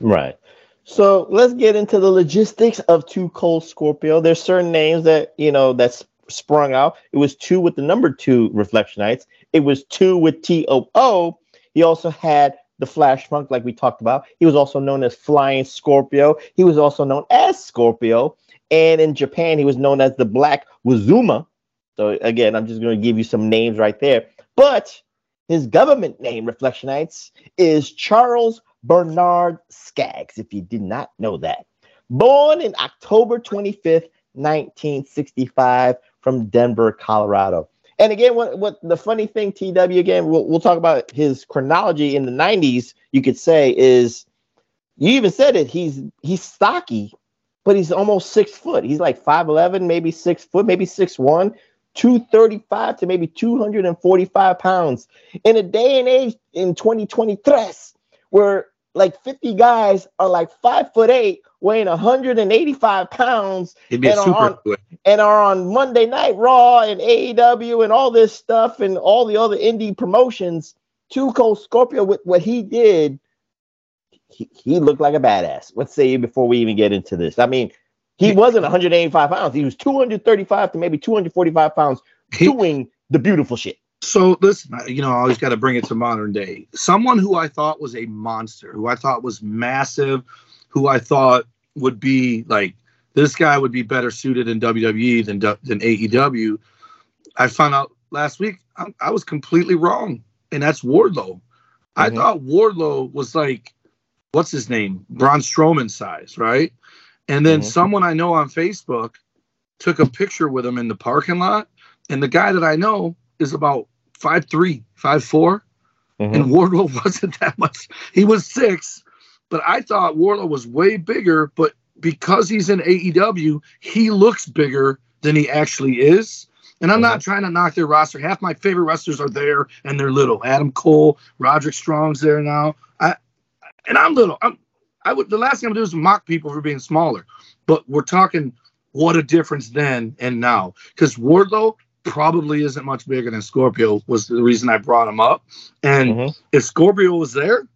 Right. 0.00 0.38
So 0.84 1.26
let's 1.30 1.54
get 1.54 1.76
into 1.76 1.98
the 1.98 2.10
logistics 2.10 2.78
of 2.80 3.06
two 3.06 3.30
cold 3.30 3.64
Scorpio. 3.64 4.20
There's 4.20 4.42
certain 4.42 4.70
names 4.70 5.04
that 5.04 5.34
you 5.38 5.50
know 5.50 5.72
that's 5.72 6.04
sprung 6.28 6.74
out. 6.74 6.96
It 7.12 7.18
was 7.18 7.34
two 7.34 7.60
with 7.60 7.76
the 7.76 7.82
number 7.82 8.10
two 8.10 8.50
Reflectionites. 8.50 9.26
It 9.52 9.60
was 9.60 9.84
two 9.84 10.16
with 10.16 10.42
TOO. 10.42 11.38
He 11.72 11.82
also 11.82 12.10
had 12.10 12.54
the 12.78 12.86
Flash 12.86 13.28
Funk, 13.28 13.50
like 13.50 13.64
we 13.64 13.72
talked 13.72 14.00
about. 14.00 14.24
He 14.38 14.46
was 14.46 14.54
also 14.54 14.80
known 14.80 15.02
as 15.02 15.14
Flying 15.14 15.64
Scorpio. 15.64 16.36
He 16.54 16.64
was 16.64 16.78
also 16.78 17.04
known 17.04 17.24
as 17.30 17.62
Scorpio. 17.62 18.36
And 18.70 19.00
in 19.00 19.14
Japan, 19.14 19.58
he 19.58 19.64
was 19.64 19.76
known 19.76 20.00
as 20.00 20.16
the 20.16 20.24
Black 20.24 20.66
Wazuma. 20.84 21.46
So 21.96 22.18
again, 22.20 22.56
I'm 22.56 22.66
just 22.66 22.80
going 22.80 22.98
to 22.98 23.02
give 23.02 23.16
you 23.16 23.24
some 23.24 23.48
names 23.48 23.78
right 23.78 23.98
there. 24.00 24.26
But 24.56 25.00
his 25.48 25.66
government 25.66 26.20
name, 26.20 26.46
Reflectionites, 26.46 27.30
is 27.58 27.92
Charles 27.92 28.62
Bernard 28.82 29.58
Scaggs, 29.68 30.38
if 30.38 30.52
you 30.52 30.62
did 30.62 30.82
not 30.82 31.10
know 31.18 31.36
that. 31.38 31.66
Born 32.10 32.60
in 32.60 32.74
October 32.78 33.38
25th, 33.38 34.08
1965, 34.34 35.96
from 36.20 36.46
Denver, 36.46 36.92
Colorado. 36.92 37.68
And 37.98 38.12
again, 38.12 38.34
what, 38.34 38.58
what 38.58 38.78
the 38.82 38.96
funny 38.96 39.26
thing, 39.26 39.52
TW, 39.52 39.98
again, 39.98 40.26
we'll, 40.26 40.46
we'll 40.46 40.60
talk 40.60 40.78
about 40.78 41.10
his 41.12 41.44
chronology 41.44 42.16
in 42.16 42.26
the 42.26 42.32
90s, 42.32 42.94
you 43.12 43.22
could 43.22 43.38
say, 43.38 43.74
is 43.76 44.26
you 44.96 45.10
even 45.10 45.30
said 45.30 45.56
it, 45.56 45.68
he's 45.68 46.02
he's 46.22 46.42
stocky, 46.42 47.12
but 47.64 47.76
he's 47.76 47.92
almost 47.92 48.32
six 48.32 48.52
foot. 48.52 48.84
He's 48.84 49.00
like 49.00 49.22
5'11, 49.22 49.82
maybe 49.82 50.10
six 50.10 50.44
foot, 50.44 50.66
maybe 50.66 50.86
6'1. 50.86 51.54
235 51.94 52.98
to 52.98 53.06
maybe 53.06 53.26
245 53.26 54.58
pounds 54.58 55.08
in 55.44 55.56
a 55.56 55.62
day 55.62 55.98
and 55.98 56.08
age 56.08 56.36
in 56.52 56.74
2023 56.74 57.54
where 58.30 58.66
like 58.94 59.20
50 59.22 59.54
guys 59.54 60.06
are 60.18 60.28
like 60.28 60.50
five 60.60 60.92
foot 60.92 61.10
eight 61.10 61.42
weighing 61.60 61.86
185 61.86 63.10
pounds 63.10 63.74
and 63.90 64.06
are 64.06 64.34
on, 64.34 64.58
and 65.04 65.20
are 65.20 65.42
on 65.42 65.72
monday 65.72 66.06
night 66.06 66.36
raw 66.36 66.80
and 66.80 67.00
aew 67.00 67.84
and 67.84 67.92
all 67.92 68.10
this 68.10 68.32
stuff 68.32 68.80
and 68.80 68.98
all 68.98 69.24
the 69.24 69.36
other 69.36 69.56
indie 69.56 69.96
promotions 69.96 70.74
two 71.10 71.32
cold 71.32 71.60
scorpio 71.60 72.04
with 72.04 72.20
what 72.24 72.42
he 72.42 72.62
did 72.62 73.18
he, 74.34 74.50
he 74.52 74.80
looked 74.80 75.00
like 75.00 75.14
a 75.14 75.20
badass. 75.20 75.72
Let's 75.74 75.94
say 75.94 76.16
before 76.16 76.48
we 76.48 76.58
even 76.58 76.76
get 76.76 76.92
into 76.92 77.16
this? 77.16 77.38
I 77.38 77.46
mean 77.46 77.70
he 78.16 78.32
wasn't 78.32 78.62
185 78.62 79.30
pounds. 79.30 79.54
He 79.54 79.64
was 79.64 79.74
235 79.76 80.72
to 80.72 80.78
maybe 80.78 80.98
245 80.98 81.74
pounds 81.74 82.00
doing 82.32 82.88
the 83.10 83.18
beautiful 83.18 83.56
shit. 83.56 83.78
So 84.02 84.36
listen, 84.40 84.78
you 84.86 85.02
know, 85.02 85.10
I 85.10 85.16
always 85.16 85.38
got 85.38 85.48
to 85.48 85.56
bring 85.56 85.76
it 85.76 85.84
to 85.84 85.94
modern 85.94 86.32
day. 86.32 86.68
Someone 86.74 87.18
who 87.18 87.36
I 87.36 87.48
thought 87.48 87.80
was 87.80 87.96
a 87.96 88.04
monster, 88.06 88.72
who 88.72 88.86
I 88.86 88.96
thought 88.96 89.22
was 89.22 89.42
massive, 89.42 90.22
who 90.68 90.88
I 90.88 90.98
thought 90.98 91.44
would 91.74 91.98
be 91.98 92.44
like 92.46 92.74
this 93.14 93.34
guy 93.34 93.56
would 93.56 93.72
be 93.72 93.82
better 93.82 94.10
suited 94.10 94.48
in 94.48 94.60
WWE 94.60 95.24
than 95.24 95.38
than 95.38 95.80
AEW. 95.80 96.58
I 97.36 97.48
found 97.48 97.74
out 97.74 97.92
last 98.10 98.38
week 98.38 98.56
I, 98.76 98.86
I 99.00 99.10
was 99.10 99.24
completely 99.24 99.74
wrong, 99.74 100.22
and 100.52 100.62
that's 100.62 100.82
Wardlow. 100.82 101.40
I 101.96 102.08
mm-hmm. 102.08 102.16
thought 102.16 102.40
Wardlow 102.40 103.12
was 103.12 103.34
like, 103.34 103.72
what's 104.32 104.50
his 104.50 104.68
name? 104.68 105.06
Braun 105.08 105.40
Strowman 105.40 105.90
size, 105.90 106.36
right? 106.36 106.72
And 107.28 107.44
then 107.44 107.60
Mhm. 107.60 107.64
someone 107.64 108.02
I 108.02 108.12
know 108.12 108.34
on 108.34 108.48
Facebook 108.48 109.14
took 109.78 109.98
a 109.98 110.06
picture 110.06 110.48
with 110.48 110.66
him 110.66 110.78
in 110.78 110.88
the 110.88 110.94
parking 110.96 111.38
lot. 111.38 111.68
And 112.10 112.22
the 112.22 112.28
guy 112.28 112.52
that 112.52 112.64
I 112.64 112.76
know 112.76 113.16
is 113.38 113.52
about 113.52 113.88
five 114.18 114.46
three, 114.50 114.84
five 114.94 115.24
four, 115.24 115.64
Mhm. 116.20 116.34
And 116.34 116.44
Wardlow 116.46 116.94
wasn't 117.04 117.38
that 117.40 117.58
much. 117.58 117.88
He 118.12 118.24
was 118.24 118.46
six, 118.46 119.02
but 119.50 119.62
I 119.66 119.80
thought 119.80 120.16
Wardlow 120.16 120.48
was 120.48 120.66
way 120.66 120.96
bigger. 120.96 121.50
But 121.56 121.72
because 122.00 122.48
he's 122.48 122.68
in 122.70 122.80
AEW, 122.82 123.60
he 123.80 124.10
looks 124.10 124.46
bigger 124.46 125.00
than 125.22 125.36
he 125.36 125.50
actually 125.50 126.00
is. 126.00 126.46
And 126.80 126.92
I'm 126.92 127.00
not 127.00 127.20
trying 127.20 127.42
to 127.42 127.50
knock 127.50 127.74
their 127.74 127.86
roster. 127.86 128.18
Half 128.18 128.42
my 128.42 128.54
favorite 128.54 128.84
wrestlers 128.84 129.20
are 129.20 129.28
there, 129.28 129.68
and 129.84 129.98
they're 129.98 130.12
little. 130.12 130.40
Adam 130.44 130.70
Cole, 130.72 131.18
Roderick 131.38 131.74
Strong's 131.74 132.20
there 132.20 132.42
now. 132.42 132.76
I 133.00 133.16
and 133.88 133.96
I'm 133.98 134.14
little. 134.14 134.38
I'm 134.42 134.58
I 135.04 135.12
would 135.12 135.30
the 135.30 135.38
last 135.38 135.60
thing 135.60 135.68
I'm 135.68 135.72
gonna 135.74 135.80
do 135.80 135.88
is 135.88 135.94
mock 135.94 136.26
people 136.26 136.52
for 136.52 136.60
being 136.60 136.78
smaller. 136.78 137.26
But 137.66 137.88
we're 137.88 138.02
talking 138.02 138.52
what 138.92 139.16
a 139.16 139.22
difference 139.22 139.70
then 139.70 140.16
and 140.20 140.40
now. 140.40 140.74
Because 140.94 141.16
Wardlow 141.16 141.74
probably 142.04 142.62
isn't 142.64 142.84
much 142.84 143.08
bigger 143.08 143.30
than 143.30 143.42
Scorpio 143.42 144.02
was 144.06 144.26
the 144.28 144.42
reason 144.42 144.68
I 144.68 144.78
brought 144.78 145.08
him 145.08 145.20
up. 145.20 145.42
And 145.82 146.10
Mm-hmm. 146.10 146.28
if 146.52 146.64
Scorpio 146.64 147.12
was 147.16 147.32
there, 147.32 147.66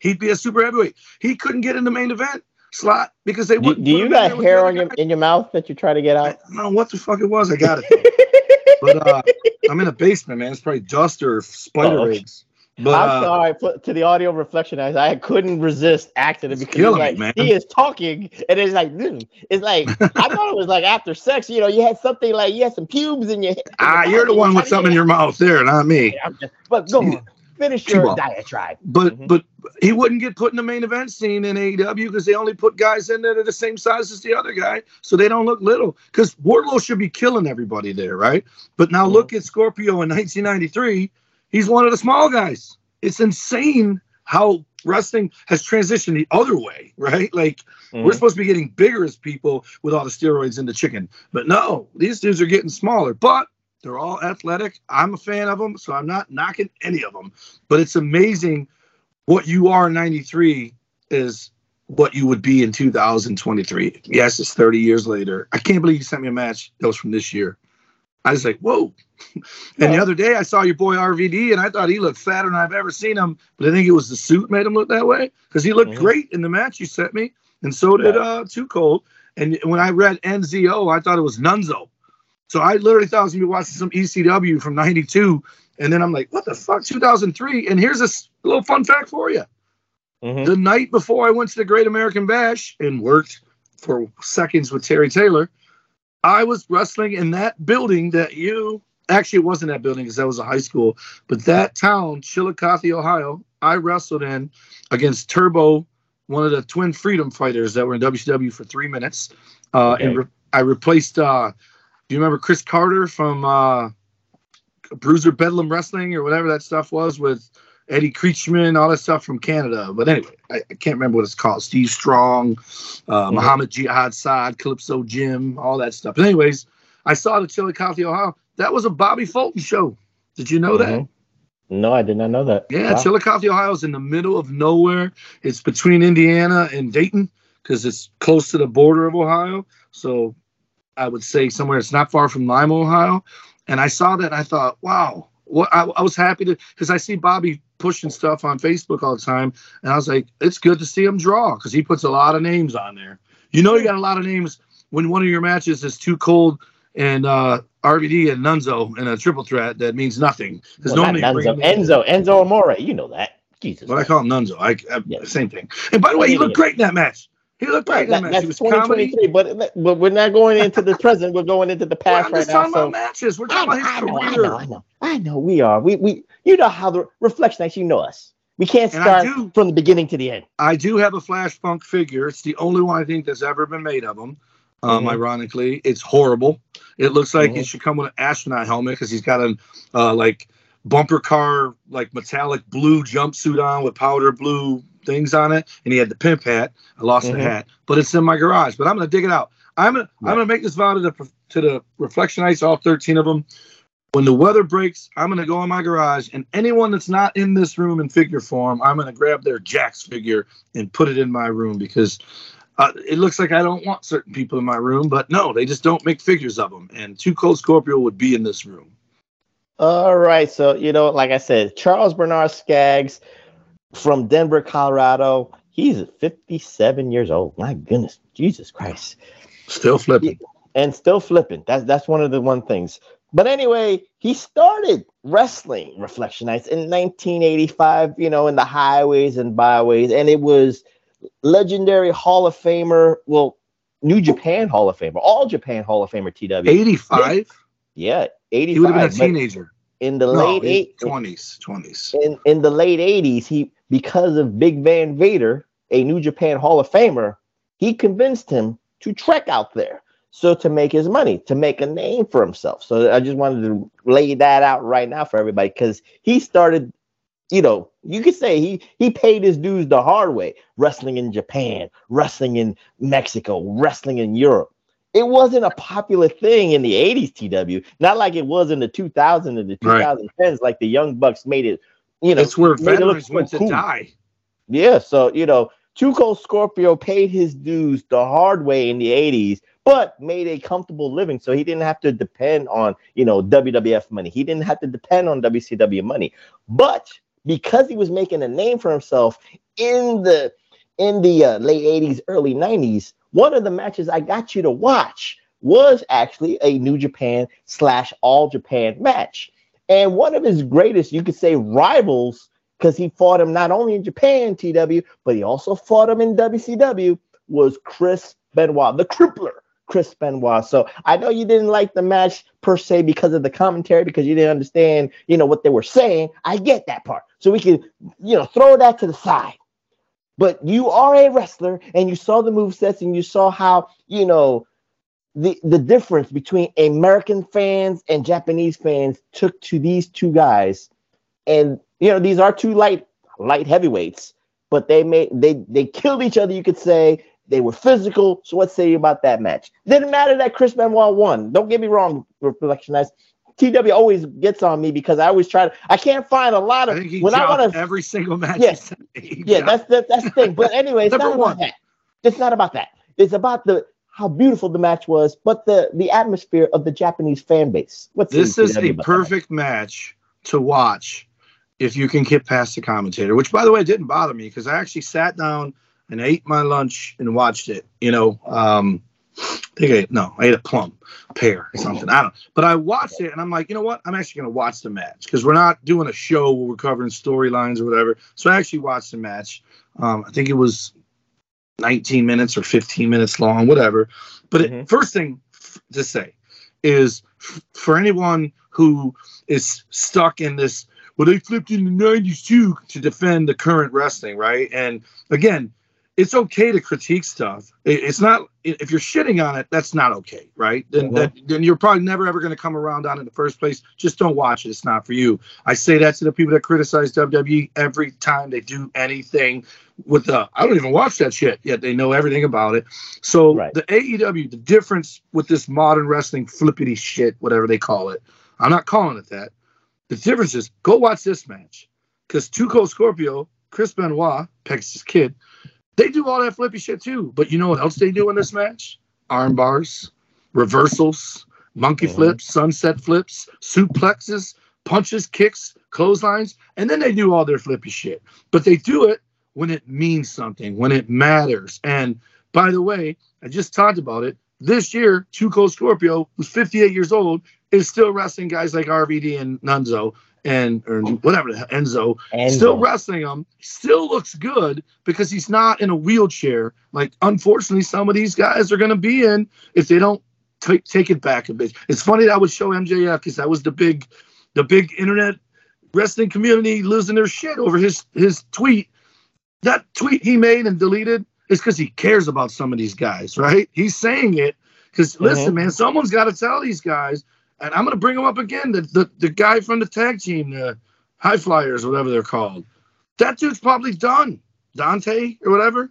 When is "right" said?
38.18-38.44, 46.96-47.32, 172.32-172.46, 220.16-220.50, 264.84-265.08, 279.82-280.08, 404.36-404.68, 410.56-410.84, 423.54-423.72, 483.36-483.68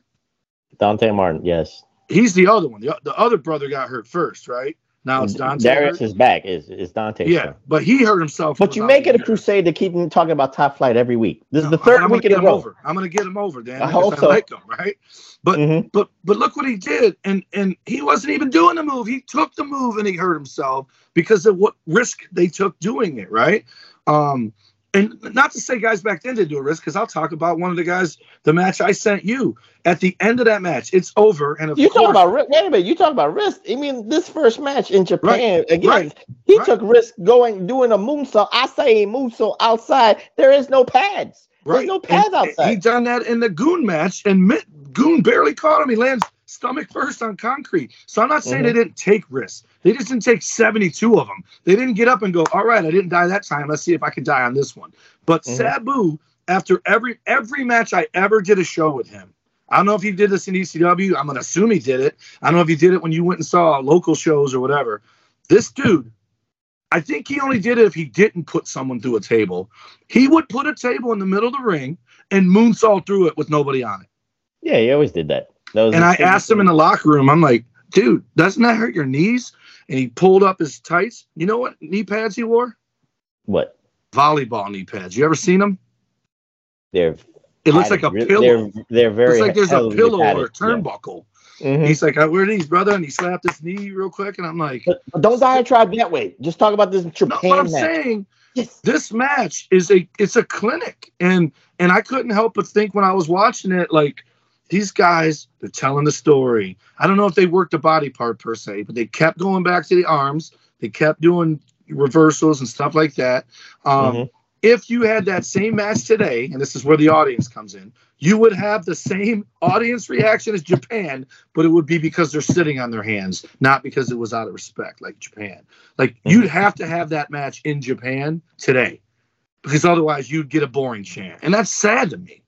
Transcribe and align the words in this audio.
Dante 0.80 1.12
Martin, 1.12 1.43
yes. 1.43 1.84
He's 2.08 2.34
the 2.36 2.47
other 2.47 2.67
one. 2.67 2.82
The, 2.82 2.97
the 3.04 3.15
other 3.15 3.38
brother 3.38 3.67
got 3.67 3.89
hurt 3.89 4.08
first, 4.08 4.47
right? 4.47 4.78
Now 5.06 5.24
it's 5.24 5.36
Dante. 5.36 5.63
Darius 5.63 6.00
hurt. 6.00 6.06
is 6.06 6.13
back. 6.13 6.46
Is 6.46 6.68
is 6.70 6.91
Dante? 6.91 7.30
Yeah, 7.30 7.54
but 7.68 7.84
he 7.84 8.04
hurt 8.04 8.20
himself. 8.20 8.58
But 8.58 8.76
you 8.76 8.84
make 8.84 9.06
it 9.06 9.15
a 9.15 9.20
crusade 9.24 9.65
to 9.65 9.72
keep 9.72 9.94
him 9.94 10.10
talking 10.10 10.32
about 10.32 10.52
top 10.52 10.78
flight 10.78 10.98
every 10.98 11.15
week. 11.15 11.44
This 11.52 11.63
is 11.63 11.70
the 11.70 11.78
No, 11.78 11.84
third 11.84 12.02
I'm 12.02 12.10
week 12.10 12.26
in 12.26 12.34
a 12.34 12.41
row. 12.41 12.56
over. 12.56 12.76
I'm 12.84 12.96
gonna 12.96 13.08
get 13.08 13.22
him 13.22 13.38
over, 13.38 13.62
Dan. 13.62 13.84
I 13.84 13.91
hope 13.91 14.15
so. 14.18 14.28
like 14.28 14.50
him, 14.50 14.58
right? 14.68 14.97
But 15.43 15.60
Mhm. 15.60 15.91
but 15.91 16.10
but 16.24 16.38
look 16.38 16.58
what 16.58 16.66
he 16.68 16.76
did, 16.76 17.18
and 17.24 17.43
and 17.53 17.76
he 17.86 18.01
wasn't 18.01 18.34
even 18.34 18.49
doing 18.49 18.78
the 18.78 18.84
move. 18.84 19.06
He 19.06 19.22
took 19.22 19.53
the 19.53 19.64
move 19.64 19.97
and 19.97 20.08
he 20.08 20.16
hurt 20.16 20.34
himself 20.34 20.88
because 21.14 21.45
of 21.45 21.58
what 21.58 21.76
risk 21.86 22.24
they 22.32 22.47
took 22.47 22.78
doing 22.80 23.20
it, 23.20 23.32
right? 23.32 23.64
Um, 24.08 24.53
and 24.96 25.34
not 25.36 25.52
to 25.52 25.60
say 25.62 25.80
guys 25.80 26.02
back 26.02 26.24
then 26.24 26.36
didn't 26.36 26.50
do 26.50 26.58
a 26.58 26.62
risk, 26.62 26.82
because 26.82 26.96
I'll 26.96 27.06
talk 27.08 27.32
about 27.32 27.60
one 27.60 27.70
of 27.72 27.78
the 27.78 27.84
guys, 27.84 28.18
the 28.43 28.54
match 28.54 28.82
I 28.82 28.91
sent 28.93 29.24
you. 29.26 29.56
At 29.86 30.00
the 30.00 30.16
end 30.20 30.39
of 30.39 30.48
that 30.48 30.64
match, 30.64 30.91
it's 30.93 31.14
over, 31.16 31.54
and 31.54 31.70
of 31.70 31.78
You 31.78 31.89
talk 31.89 32.10
about 32.10 32.32
ri- 32.34 32.46
wait 32.50 32.66
a 32.66 32.70
minute. 32.72 32.86
You 32.88 32.96
talk 32.96 33.12
about 33.12 33.36
risk. 33.36 33.62
I 33.70 33.76
mean, 33.76 34.10
this 34.10 34.28
first 34.28 34.60
match 34.60 34.89
in 34.89 35.06
Japan 35.06 35.60
Right, 35.60 35.72
again, 35.72 35.89
right, 35.89 36.26
he 36.46 36.58
right. 36.58 36.66
took 36.66 36.82
risk 36.82 37.14
going 37.24 37.68
doing 37.68 37.91
a 37.91 37.98
moonsault. 37.98 38.48
I 38.52 38.66
say 38.68 39.04
a 39.04 39.08
moonsault 39.08 39.58
outside. 39.60 40.24
There 40.38 40.52
is 40.52 40.70
no 40.70 40.84
pads. 40.86 41.48
There's 41.66 41.86
no 41.86 42.00
pads 42.00 42.30
And- 42.34 42.54
and 42.58 42.70
He 42.72 42.76
done 42.78 43.04
that 43.06 43.24
in 43.24 43.39
the 43.39 43.50
Goon 43.50 43.86
match, 43.86 44.24
and 44.26 44.52
Goon 44.93 45.22
barely 45.22 45.54
caught 45.54 45.82
him. 45.82 45.89
He 45.89 45.96
lands 45.96 46.24
stomach 46.46 46.88
first 46.91 47.22
on 47.22 47.38
concrete. 47.38 47.91
So 48.06 48.22
I'm 48.22 48.30
not 48.30 48.43
saying 48.43 48.64
Mhm. 48.64 48.68
they 48.68 48.74
didn't 48.74 48.96
take 48.96 49.24
risks. 49.30 49.64
They 49.82 49.93
just 49.93 50.08
didn't 50.10 50.24
take 50.24 50.41
72 50.41 51.20
of 51.20 51.28
them. 51.28 51.43
They 51.64 51.76
didn't 51.76 51.96
get 51.96 52.08
up 52.08 52.22
and 52.22 52.34
go, 52.34 52.46
all 52.54 52.66
right, 52.66 52.86
I 52.86 52.91
didn't 52.91 53.10
die 53.10 53.28
that 53.28 53.46
time. 53.46 53.68
Let's 53.68 53.82
see 53.82 53.93
if 53.93 54.04
I 54.04 54.10
can 54.10 54.24
die 54.24 54.43
on 54.43 54.54
this 54.54 54.76
one. 54.76 54.93
But 55.26 55.43
Mhm. 55.43 55.58
Sabu, 55.58 56.20
after 56.48 56.82
every 56.86 57.18
every 57.26 57.64
match 57.64 57.93
I 57.93 58.08
ever 58.14 58.41
did 58.41 58.60
a 58.60 58.64
show 58.64 58.91
with 58.91 59.10
him, 59.10 59.34
I 59.70 59.78
don't 59.78 59.88
know 59.88 59.96
if 59.96 60.04
he 60.04 60.12
did 60.12 60.30
this 60.30 60.48
in 60.48 60.56
ECW. 60.56 61.16
I'm 61.16 61.26
gonna 61.26 61.39
assume 61.39 61.72
he 61.72 61.80
did 61.80 62.00
it. 62.00 62.16
I 62.41 62.48
don't 62.48 62.56
know 62.56 62.62
if 62.62 62.68
he 62.68 62.76
did 62.76 62.93
it 62.93 63.02
when 63.02 63.12
you 63.12 63.24
went 63.24 63.39
and 63.39 63.46
saw 63.46 63.80
local 63.80 64.14
shows 64.14 64.54
or 64.54 64.60
whatever. 64.60 65.02
This 65.50 65.72
dude, 65.72 66.12
I 66.91 67.02
think 67.02 67.28
he 67.28 67.39
only 67.39 67.60
did 67.60 67.80
it 67.80 67.86
if 67.86 67.96
he 67.96 68.06
didn't 68.06 68.46
put 68.46 68.68
someone 68.68 69.00
through 69.02 69.16
a 69.16 69.22
table. 69.22 69.72
He 70.08 70.28
would 70.28 70.48
put 70.50 70.68
a 70.68 70.76
table 70.76 71.12
in 71.14 71.20
the 71.20 71.26
middle 71.26 71.48
of 71.48 71.54
the 71.54 71.64
ring 71.64 71.98
and 72.30 72.46
moonsault 72.46 73.08
through 73.08 73.28
it 73.28 73.38
with 73.38 73.50
nobody 73.50 73.84
on 73.84 74.02
it. 74.02 74.08
Yeah, 74.62 74.78
he 74.78 74.91
always 74.91 75.12
did 75.12 75.28
that. 75.30 75.50
And 75.76 76.03
I 76.03 76.15
asked 76.15 76.49
him 76.49 76.59
in 76.59 76.65
the 76.65 76.73
locker 76.73 77.09
room, 77.09 77.30
I'm 77.30 77.41
like, 77.41 77.65
dude, 77.91 78.23
doesn't 78.36 78.61
that 78.63 78.76
hurt 78.78 78.95
your 78.95 79.05
knees? 79.05 79.51
And 79.89 79.99
he 79.99 80.07
pulled 80.07 80.43
up 80.43 80.59
his 80.59 80.80
tights. 80.80 81.28
You 81.36 81.45
know 81.45 81.57
what 81.57 81.76
knee 81.82 82.03
pads 82.03 82.36
he 82.36 82.43
wore? 82.43 82.76
What? 83.45 83.78
Volleyball 84.11 84.69
knee 84.71 84.84
pads. 84.86 85.15
You 85.15 85.26
ever 85.26 85.36
seen 85.36 85.59
them? 85.59 85.78
They're 86.93 87.15
It 87.65 87.73
looks 87.73 87.89
like 87.91 88.03
a 88.03 88.09
padded. 88.11 88.28
pillow. 88.28 88.71
They're, 88.73 88.84
they're 88.89 89.11
very 89.11 89.34
It's 89.34 89.41
like 89.41 89.53
there's 89.55 89.71
a 89.71 89.89
pillow 89.89 90.19
or 90.19 90.23
a 90.23 90.34
padded, 90.34 90.51
yeah. 90.59 90.67
turnbuckle. 90.67 91.26
Mhm. 91.59 91.88
He's 91.88 92.01
like, 92.01 92.17
I 92.17 92.26
wear 92.26 92.45
these, 92.45 92.65
brother. 92.67 92.93
And 92.93 93.03
he 93.03 93.11
slapped 93.11 93.47
his 93.47 93.61
knee 93.63 93.91
real 93.91 94.09
quick. 94.09 94.38
And 94.38 94.47
I'm 94.47 94.57
like, 94.57 94.84
But, 94.86 95.01
but 95.11 95.21
don't 95.21 95.39
diatribe 95.39 95.93
that 95.95 96.11
way. 96.11 96.36
Just 96.41 96.59
talk 96.59 96.73
about 96.73 96.91
this 96.91 97.03
no, 97.05 97.11
Japan 97.11 97.49
what 97.49 97.59
I'm 97.59 97.71
match. 97.71 97.82
saying, 97.82 98.26
this 98.84 99.11
match 99.13 99.67
is 99.71 99.91
a 99.91 100.07
it's 100.19 100.36
a 100.36 100.43
clinic. 100.43 101.11
And 101.19 101.51
and 101.80 101.91
I 101.91 102.01
couldn't 102.01 102.32
help 102.32 102.53
but 102.55 102.67
think 102.67 102.93
when 102.95 103.05
I 103.05 103.13
was 103.13 103.28
watching 103.30 103.71
it, 103.71 103.91
like 103.91 104.23
these 104.70 104.91
guys, 104.91 105.47
they're 105.59 105.70
telling 105.70 106.05
the 106.05 106.11
story. 106.11 106.78
I 106.97 107.07
don't 107.07 107.18
know 107.18 107.28
if 107.28 107.36
they 107.36 107.45
worked 107.45 107.74
a 107.74 107.80
body 107.80 108.09
part 108.09 108.39
per 108.39 108.55
se, 108.55 108.84
but 108.84 108.95
they 108.95 109.05
kept 109.05 109.38
going 109.38 109.63
back 109.63 109.88
to 109.88 109.95
the 109.95 110.05
arms. 110.05 110.51
They 110.80 110.89
kept 110.89 111.22
doing 111.22 111.59
reversals 111.89 112.59
and 112.59 112.68
stuff 112.68 112.95
like 112.95 113.16
that. 113.16 113.45
Um, 113.86 114.16
Mhm. 114.16 114.30
If 114.61 114.89
you 114.89 115.03
had 115.03 115.26
that 115.26 115.45
same 115.45 115.76
match 115.76 116.05
today, 116.05 116.49
and 116.51 116.59
this 116.59 116.76
is 116.76 116.84
where 116.84 116.97
the 116.97 117.09
audience 117.09 117.47
comes 117.47 117.76
in, 117.76 117.93
you 118.18 118.36
would 118.39 118.53
have 118.53 118.84
the 118.86 118.95
same 118.95 119.45
audience 119.61 120.09
reaction 120.09 120.55
as 120.55 120.63
Japan, 120.63 121.28
but 121.53 121.66
it 121.66 121.68
would 121.68 121.86
be 121.86 121.99
because 121.99 122.32
they're 122.32 122.41
sitting 122.41 122.80
on 122.80 122.89
their 122.89 123.03
hands, 123.03 123.45
not 123.59 123.84
because 123.84 124.09
it 124.09 124.18
was 124.18 124.34
out 124.34 124.47
of 124.47 124.53
respect, 124.53 125.01
like 125.03 125.20
Japan. 125.20 125.61
Like 125.99 126.16
you'd 126.26 126.47
have 126.47 126.74
to 126.76 126.88
have 126.88 127.09
that 127.09 127.30
match 127.30 127.61
in 127.63 127.80
Japan 127.80 128.41
today, 128.57 129.01
because 129.61 129.86
otherwise 129.86 130.32
you'd 130.32 130.49
get 130.49 130.63
a 130.63 130.68
boring 130.68 131.03
chant, 131.03 131.41
and 131.43 131.53
that's 131.53 131.70
sad 131.70 132.09
to 132.09 132.18
me. 132.18 132.41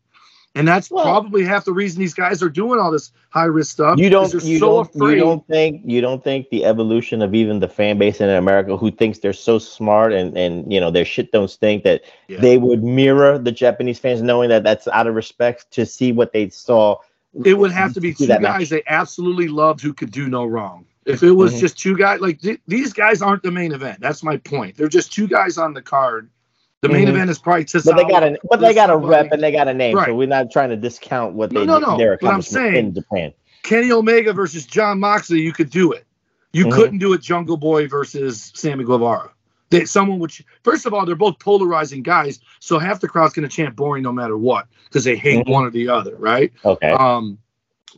And 0.58 0.68
that's 0.68 0.90
Well- 0.90 1.04
probably 1.04 1.44
half 1.44 1.66
the 1.66 1.74
reason 1.74 2.00
these 2.00 2.14
guys 2.14 2.42
are 2.42 2.50
doing 2.50 2.80
all 2.80 2.92
this 2.92 3.12
high 3.30 3.46
risk 3.46 3.72
stuff. 3.74 4.00
You 4.00 4.10
don't. 4.10 4.34
You 4.34 4.58
so 4.60 4.84
don't. 4.92 5.10
You 5.12 5.16
don't 5.20 5.48
think. 5.48 5.82
You 5.86 6.02
don't 6.02 6.24
think 6.24 6.50
the 6.50 6.66
evolution 6.66 7.22
of 7.22 7.36
even 7.36 7.60
the 7.60 7.68
fan 7.68 7.98
base 7.98 8.20
in 8.22 8.30
America, 8.30 8.76
who 8.76 8.90
thinks 8.90 9.20
they're 9.20 9.34
so 9.34 9.60
smart 9.60 10.14
and 10.14 10.38
and 10.38 10.72
you 10.72 10.80
know 10.80 10.90
their 10.90 11.06
shit 11.06 11.32
don't 11.32 11.50
stink, 11.50 11.84
that 11.84 12.02
Yeah. 12.28 12.40
they 12.40 12.58
would 12.58 12.84
mirror 12.84 13.38
the 13.38 13.52
Japanese 13.52 14.00
fans, 14.00 14.22
knowing 14.22 14.50
that 14.50 14.64
that's 14.64 14.88
out 14.88 15.06
of 15.08 15.16
respect 15.16 15.70
to 15.72 15.86
see 15.86 16.12
what 16.12 16.34
they 16.34 16.50
saw. 16.50 16.98
It 17.46 17.58
would 17.60 17.72
have 17.72 17.94
to 17.94 18.02
be 18.02 18.14
two 18.14 18.26
guys 18.28 18.42
match. 18.42 18.70
they 18.70 18.82
absolutely 18.88 19.48
loved 19.48 19.82
who 19.82 19.94
could 19.94 20.12
do 20.12 20.28
no 20.28 20.46
wrong. 20.46 20.86
If 21.06 21.24
it 21.24 21.32
was 21.32 21.54
Mhm. 21.54 21.60
just 21.60 21.78
two 21.78 21.96
guys, 21.96 22.20
like 22.20 22.42
th- 22.42 22.60
these 22.68 22.92
guys 22.94 23.22
aren't 23.22 23.44
the 23.44 23.52
main 23.52 23.72
event. 23.72 24.00
That's 24.02 24.24
my 24.24 24.38
point. 24.38 24.76
They're 24.76 24.88
just 24.90 25.14
two 25.14 25.28
guys 25.28 25.58
on 25.58 25.74
the 25.74 25.82
card. 25.82 26.30
The 26.82 26.90
main 26.90 27.08
Mhm. 27.08 27.10
event 27.10 27.30
is 27.32 27.40
probably 27.40 27.64
But 27.64 27.96
they 27.96 28.04
got 28.06 28.24
a. 28.24 28.38
But 28.50 28.60
they 28.62 28.74
got 28.74 28.90
a 28.92 28.98
rep 28.98 29.32
and 29.32 29.42
they 29.42 29.52
got 29.52 29.68
a 29.68 29.74
name, 29.74 29.96
Right. 29.96 30.08
so 30.08 30.16
we're 30.16 30.28
not 30.28 30.52
trying 30.52 30.70
to 30.70 30.76
discount 30.76 31.34
what 31.34 31.52
No, 31.52 31.62
they 31.62 31.66
no, 31.66 31.80
no, 31.80 31.98
their 31.98 32.18
but 32.22 32.32
I'm 32.34 32.42
saying- 32.44 32.76
in 32.76 32.94
Japan. 32.94 33.34
Kenny 33.64 33.92
Omega 33.92 34.32
versus 34.32 34.66
John 34.66 35.00
Moxley. 35.00 35.42
You 35.42 35.54
could 35.54 35.70
do 35.72 35.92
it. 35.92 36.06
You 36.54 36.66
Mhm. 36.68 36.72
couldn't 36.72 36.98
do 37.00 37.14
it. 37.14 37.22
Jungle 37.22 37.58
Boy 37.58 37.88
versus 37.88 38.52
Sammy 38.56 38.84
Guevara. 38.84 39.32
They, 39.70 39.86
someone 39.86 40.20
which 40.20 40.44
First 40.64 40.86
of 40.86 40.94
all, 40.94 41.06
they're 41.06 41.16
both 41.16 41.40
polarizing 41.40 42.04
guys, 42.04 42.40
so 42.60 42.78
half 42.80 43.00
the 43.02 43.08
crowd's 43.08 43.34
going 43.34 43.48
to 43.48 43.54
chant 43.54 43.76
boring 43.76 44.04
no 44.04 44.12
matter 44.14 44.38
what 44.38 44.68
because 44.86 45.04
they 45.04 45.16
hate 45.16 45.46
Mhm. 45.46 45.50
one 45.52 45.66
or 45.66 45.70
the 45.72 45.90
other, 45.90 46.16
right? 46.18 46.54
Okay. 46.64 46.90
Um, 46.92 47.38